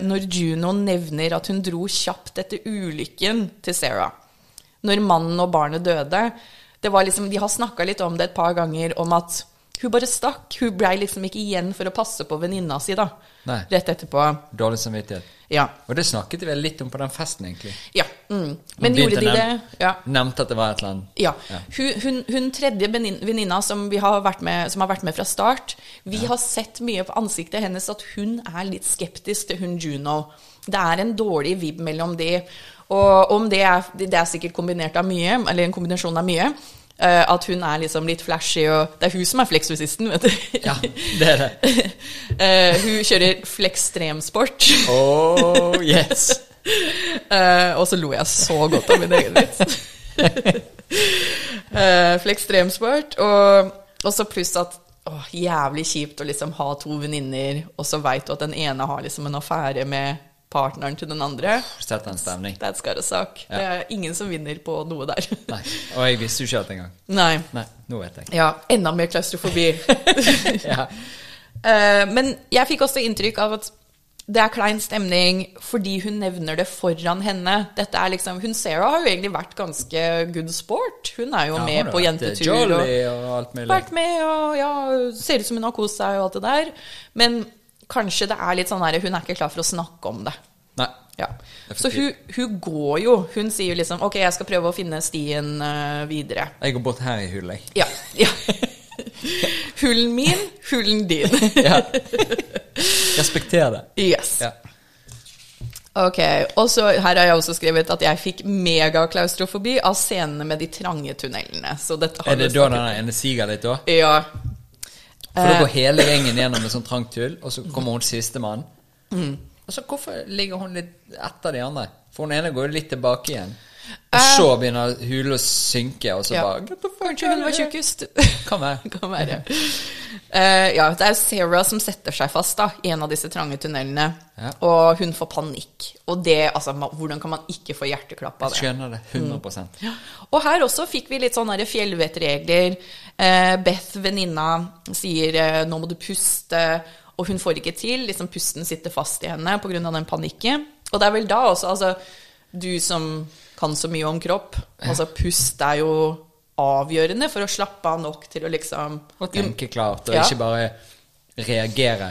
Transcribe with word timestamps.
når 0.05 0.27
Juno 0.29 0.75
nevner 0.77 1.33
at 1.33 1.49
hun 1.49 1.63
dro 1.65 1.87
kjapt 1.89 2.37
etter 2.43 2.61
ulykken 2.69 3.47
til 3.65 3.75
Sarah. 3.75 4.13
Når 4.85 5.01
mannen 5.01 5.41
og 5.41 5.49
barnet 5.55 5.83
døde. 5.83 6.21
Det 6.85 6.93
var 6.93 7.09
liksom, 7.09 7.31
De 7.33 7.41
har 7.41 7.49
snakka 7.49 7.87
litt 7.89 8.05
om 8.05 8.19
det 8.21 8.29
et 8.29 8.37
par 8.37 8.53
ganger, 8.53 8.93
om 9.01 9.17
at 9.17 9.41
hun 9.81 9.93
bare 9.97 10.09
stakk. 10.09 10.53
Hun 10.61 10.77
blei 10.77 10.99
liksom 11.01 11.25
ikke 11.25 11.41
igjen 11.41 11.73
for 11.77 11.89
å 11.89 11.95
passe 11.95 12.29
på 12.29 12.39
venninna 12.41 12.77
si, 12.85 12.93
da. 12.99 13.09
Nei. 13.49 13.61
Rett 13.71 13.89
etterpå. 13.89 14.25
Dårlig 14.53 14.79
samvittighet. 14.79 15.37
Ja. 15.51 15.65
Og 15.89 15.97
det 15.99 16.05
snakket 16.07 16.45
vi 16.45 16.47
vel 16.47 16.61
litt 16.63 16.81
om 16.85 16.91
på 16.93 16.99
den 17.01 17.11
festen, 17.11 17.49
egentlig. 17.49 17.73
ja. 17.97 18.05
Mm. 18.31 18.53
Men 18.79 18.95
gjorde 18.95 19.19
de 19.19 19.33
det? 19.35 19.61
Ja. 19.81 19.97
Nevnte 20.07 20.45
at 20.45 20.53
det 20.53 20.57
var 20.59 20.71
et 20.71 20.79
eller 20.79 20.93
annet 20.93 21.19
Ja. 21.19 21.33
Ja. 21.51 21.59
Hun, 21.77 21.89
hun, 22.05 22.21
hun 22.29 22.51
tredje 22.55 22.87
venninna 22.93 23.59
som, 23.63 23.89
vi 23.91 23.99
har 23.99 24.21
vært 24.23 24.45
med, 24.47 24.71
som 24.71 24.85
har 24.85 24.93
vært 24.93 25.03
med 25.03 25.17
fra 25.17 25.27
start, 25.27 25.75
vi 26.05 26.23
har 26.31 26.39
sett 26.39 26.79
mye 26.87 27.03
på 27.09 27.17
ansiktet 27.19 27.65
hennes 27.65 27.91
at 27.91 28.05
hun 28.15 28.39
er 28.45 28.69
litt 28.69 28.87
skeptisk 28.87 29.51
til 29.51 29.59
hun 29.65 29.79
Juno. 29.83 30.21
Det 30.67 30.79
er 30.79 31.03
en 31.03 31.17
dårlig 31.19 31.57
vib 31.59 31.81
mellom 31.83 32.15
de. 32.21 32.37
Og 32.95 33.35
om 33.35 33.51
det 33.51 33.65
er, 33.67 33.91
det 33.99 34.15
er 34.15 34.31
sikkert 34.31 34.55
kombinert 34.55 34.97
av 34.99 35.07
mye, 35.07 35.41
eller 35.51 35.65
en 35.65 35.75
kombinasjon 35.75 36.19
av 36.19 36.27
mye, 36.27 36.53
at 37.01 37.47
hun 37.49 37.63
er 37.65 37.81
liksom 37.81 38.09
litt 38.09 38.23
flashy, 38.25 38.67
og 38.69 38.99
det 39.01 39.09
er 39.09 39.15
hun 39.17 39.25
som 39.29 39.41
er 39.41 39.49
flexresisten, 39.49 40.11
vet 40.13 40.27
du. 40.27 40.31
Ja, 40.61 40.75
det 41.21 41.31
er 41.33 41.43
det. 41.47 41.87
Eh, 42.41 42.77
hun 42.81 43.03
kjører 43.05 43.43
flekstremsport. 43.45 44.69
Oh, 44.93 45.77
yes. 45.81 46.31
Eh, 47.31 47.73
og 47.81 47.87
så 47.89 47.97
lo 47.97 48.11
jeg 48.13 48.29
så 48.29 48.57
godt 48.69 48.91
av 48.93 48.99
min 49.01 49.13
egen 49.17 49.33
vits. 49.33 49.79
Flekstremsport. 52.25 53.17
Og, 53.25 53.71
og 54.05 54.13
så 54.13 54.27
pluss 54.29 54.53
at 54.61 54.77
åh, 55.09 55.31
jævlig 55.35 55.87
kjipt 55.89 56.21
å 56.21 56.27
liksom 56.29 56.53
ha 56.59 56.69
to 56.81 56.99
venninner, 57.01 57.63
og 57.77 57.87
så 57.89 58.01
veit 58.05 58.27
du 58.29 58.35
at 58.35 58.45
den 58.45 58.55
ene 58.55 58.87
har 58.87 59.01
liksom 59.05 59.31
en 59.31 59.39
affære 59.41 59.87
med 59.89 60.21
partneren 60.51 60.97
til 60.99 61.09
den 61.11 61.23
andre. 61.23 61.61
Sett 61.79 62.07
en 62.11 62.19
stemning. 62.19 62.57
That's 62.61 62.83
got 62.85 62.99
a 62.99 63.05
suck. 63.07 63.45
Det 63.51 63.63
er 63.63 63.85
ingen 63.95 64.15
som 64.19 64.29
vinner 64.33 64.59
på 64.65 64.81
noe 64.91 65.07
der. 65.07 65.29
Nei. 65.51 65.61
Og 65.97 66.07
jeg 66.09 66.21
visste 66.25 66.43
jo 66.45 66.51
ikke 66.51 66.63
alt 66.65 66.73
engang. 66.77 66.95
Nei. 67.21 67.33
Nei, 67.57 67.67
nå 67.93 68.01
vet 68.03 68.19
jeg. 68.23 68.33
Ja, 68.41 68.53
enda 68.71 68.93
mer 68.99 69.11
klaustrofobi. 69.13 69.69
Ja. 70.71 70.87
Eh, 71.61 72.07
men 72.09 72.35
jeg 72.55 72.67
fikk 72.71 72.83
også 72.87 73.03
inntrykk 73.05 73.39
av 73.45 73.59
at 73.59 73.67
det 74.31 74.39
er 74.39 74.53
klein 74.55 74.79
stemning 74.81 75.41
fordi 75.65 75.97
hun 76.05 76.21
nevner 76.23 76.57
det 76.61 76.67
foran 76.71 77.21
henne. 77.25 77.57
Dette 77.77 77.99
er 77.99 78.13
liksom, 78.15 78.39
Hun 78.41 78.55
Sarah 78.55 78.93
har 78.95 79.03
jo 79.03 79.11
egentlig 79.11 79.33
vært 79.35 79.57
ganske 79.59 80.05
good 80.35 80.53
sport. 80.55 81.11
Hun 81.17 81.35
er 81.35 81.49
jo 81.51 81.57
Ja, 81.59 81.65
med 81.67 81.91
på 81.91 81.99
eh, 81.99 82.05
jentetur. 82.07 82.45
Jolly 82.47 83.01
og 83.11 83.25
alt 83.39 83.55
mulig. 83.59 83.69
vært 83.73 83.91
med 83.97 84.23
og 84.27 84.59
ja, 84.61 84.71
ser 85.19 85.43
ut 85.43 85.49
som 85.51 85.59
hun 85.59 85.67
har 85.67 85.75
kost 85.77 85.99
seg 85.99 86.21
og 86.21 86.29
alt 86.29 86.39
det 86.39 86.45
der. 86.47 86.71
Men 87.19 87.41
kanskje 87.91 88.31
det 88.31 88.39
er 88.39 88.59
litt 88.59 88.71
sånn 88.71 88.83
her, 88.85 89.01
hun 89.03 89.17
er 89.17 89.25
ikke 89.27 89.39
klar 89.43 89.53
for 89.53 89.65
å 89.65 89.67
snakke 89.67 90.13
om 90.13 90.25
det. 90.27 90.35
Nei. 90.81 90.89
Ja. 91.21 91.29
Så 91.77 91.91
hun, 91.93 92.13
hun 92.37 92.59
går 92.65 93.01
jo. 93.05 93.17
Hun 93.35 93.51
sier 93.53 93.77
liksom 93.77 94.01
OK, 94.07 94.17
jeg 94.23 94.33
skal 94.33 94.49
prøve 94.49 94.71
å 94.71 94.77
finne 94.77 95.03
stien 95.05 95.59
uh, 95.61 96.07
videre. 96.09 96.49
Jeg 96.63 96.79
går 96.79 96.85
bort 96.87 97.03
her 97.05 97.27
i 97.27 97.29
hullet, 97.35 97.61
jeg. 97.75 97.85
Ja. 97.85 97.89
ja. 98.25 98.31
Hullen 99.81 100.15
min, 100.15 100.49
hullen 100.71 101.07
din. 101.09 101.29
Ja. 101.55 101.83
Respekter 103.19 103.71
det. 103.71 103.85
Yes. 104.03 104.39
Ja. 104.41 104.53
Ok, 105.93 106.19
og 106.57 106.71
så 106.71 106.87
her 106.87 107.17
har 107.19 107.27
jeg 107.27 107.35
også 107.35 107.55
skrevet 107.57 107.91
at 107.91 108.03
jeg 108.05 108.19
fikk 108.23 108.43
megaklaustrofobi 108.47 109.81
av 109.83 109.97
scenene 109.99 110.47
med 110.47 110.63
de 110.63 110.69
trange 110.71 111.17
tunnelene. 111.19 111.75
Så 111.83 111.99
dette 112.01 112.23
har 112.23 112.33
Er 112.33 112.45
det 112.45 112.53
da 112.55 112.69
den 112.71 112.87
ene 113.03 113.15
siger 113.15 113.51
litt, 113.51 113.67
da? 113.67 113.81
Ja. 113.91 114.15
For 115.35 115.47
da 115.47 115.53
Eh. 115.55 115.61
går 115.61 115.67
hele 115.75 116.03
gjengen 116.03 116.37
gjennom 116.37 116.65
et 116.65 116.73
sånt 116.73 116.87
trangt 116.89 117.15
hull, 117.15 117.37
og 117.43 117.53
så 117.53 117.63
kommer 117.73 117.93
hun 117.93 118.01
sistemann. 118.01 118.65
Mm. 119.13 119.37
Og 119.67 119.73
så 119.75 119.83
hvorfor 119.87 120.25
ligger 120.27 120.57
hun 120.59 120.75
litt 120.75 120.93
etter 121.15 121.53
de 121.53 121.61
andre? 121.63 121.87
For 122.11 122.27
hun 122.27 122.33
ene 122.33 122.51
går 122.51 122.67
jo 122.67 122.73
litt 122.75 122.89
tilbake 122.91 123.31
igjen. 123.37 123.53
Og 124.13 124.19
Eh. 124.19 124.37
så 124.37 124.47
begynner 124.59 124.97
hullet 125.07 125.35
å 125.35 125.39
synke, 125.39 126.13
og 126.17 126.25
så 126.27 126.35
Ja. 126.35 126.43
bare 126.43 126.77
Kanskje 127.01 127.29
hun 127.31 127.43
var 127.43 127.51
tjukkest. 127.55 128.03
Kan 128.47 128.61
være. 128.61 128.91
kan 129.01 129.11
være. 129.11 129.37
Uh, 130.35 130.69
ja, 130.77 130.89
det 130.95 131.07
er 131.07 131.15
Sarah 131.15 131.63
som 131.67 131.81
setter 131.83 132.13
seg 132.15 132.31
fast 132.31 132.57
da, 132.59 132.69
i 132.85 132.91
en 132.93 133.03
av 133.03 133.11
disse 133.11 133.29
trange 133.33 133.57
tunnelene. 133.63 134.05
Ja. 134.39 134.51
Og 134.67 134.99
hun 134.99 135.13
får 135.17 135.27
panikk. 135.33 135.89
Og 136.11 136.23
det, 136.27 136.51
altså, 136.55 136.73
hvordan 136.75 137.21
kan 137.23 137.31
man 137.31 137.41
ikke 137.51 137.75
få 137.79 137.89
hjerteklapp 137.91 138.43
av 138.43 138.51
Jeg 138.51 138.53
det? 138.53 138.61
skjønner 138.61 138.91
det 138.91 139.01
100 139.15 139.69
Ja. 139.83 139.93
Og 140.33 140.43
her 140.43 140.61
også 140.67 140.87
fikk 140.91 141.09
vi 141.11 141.19
litt 141.19 141.35
sånne 141.39 141.59
fjellvettregler. 141.67 142.77
Uh, 143.19 143.57
Beth, 143.65 143.97
venninna, 144.03 144.49
sier 144.93 145.35
uh, 145.41 145.65
'nå 145.67 145.79
må 145.81 145.89
du 145.89 145.95
puste', 145.95 146.83
og 147.19 147.27
hun 147.27 147.39
får 147.39 147.59
ikke 147.61 147.77
til. 147.77 148.07
Liksom 148.07 148.29
Pusten 148.29 148.65
sitter 148.65 148.91
fast 148.91 149.25
i 149.25 149.29
henne 149.29 149.59
pga. 149.61 149.79
den 149.93 150.05
panikken. 150.05 150.67
Og 150.93 151.01
det 151.01 151.07
er 151.07 151.13
vel 151.13 151.27
da 151.27 151.41
også, 151.51 151.69
altså 151.69 151.95
Du 152.53 152.81
som 152.81 153.27
kan 153.61 153.75
så 153.77 153.89
mye 153.93 154.09
om 154.09 154.19
kropp, 154.21 154.57
altså 154.81 155.07
pust 155.15 155.61
er 155.63 155.83
jo 155.83 155.91
avgjørende 156.61 157.29
for 157.33 157.45
å 157.45 157.49
slappe 157.49 157.89
av 157.89 158.01
nok 158.03 158.25
til 158.33 158.45
å 158.45 158.51
liksom 158.53 158.99
Og 159.21 159.33
tenke 159.33 159.69
klart, 159.73 160.09
og 160.09 160.15
Ja. 160.17 160.23
ikke 160.25 160.39
bare 160.41 160.71
reagere, 161.41 162.09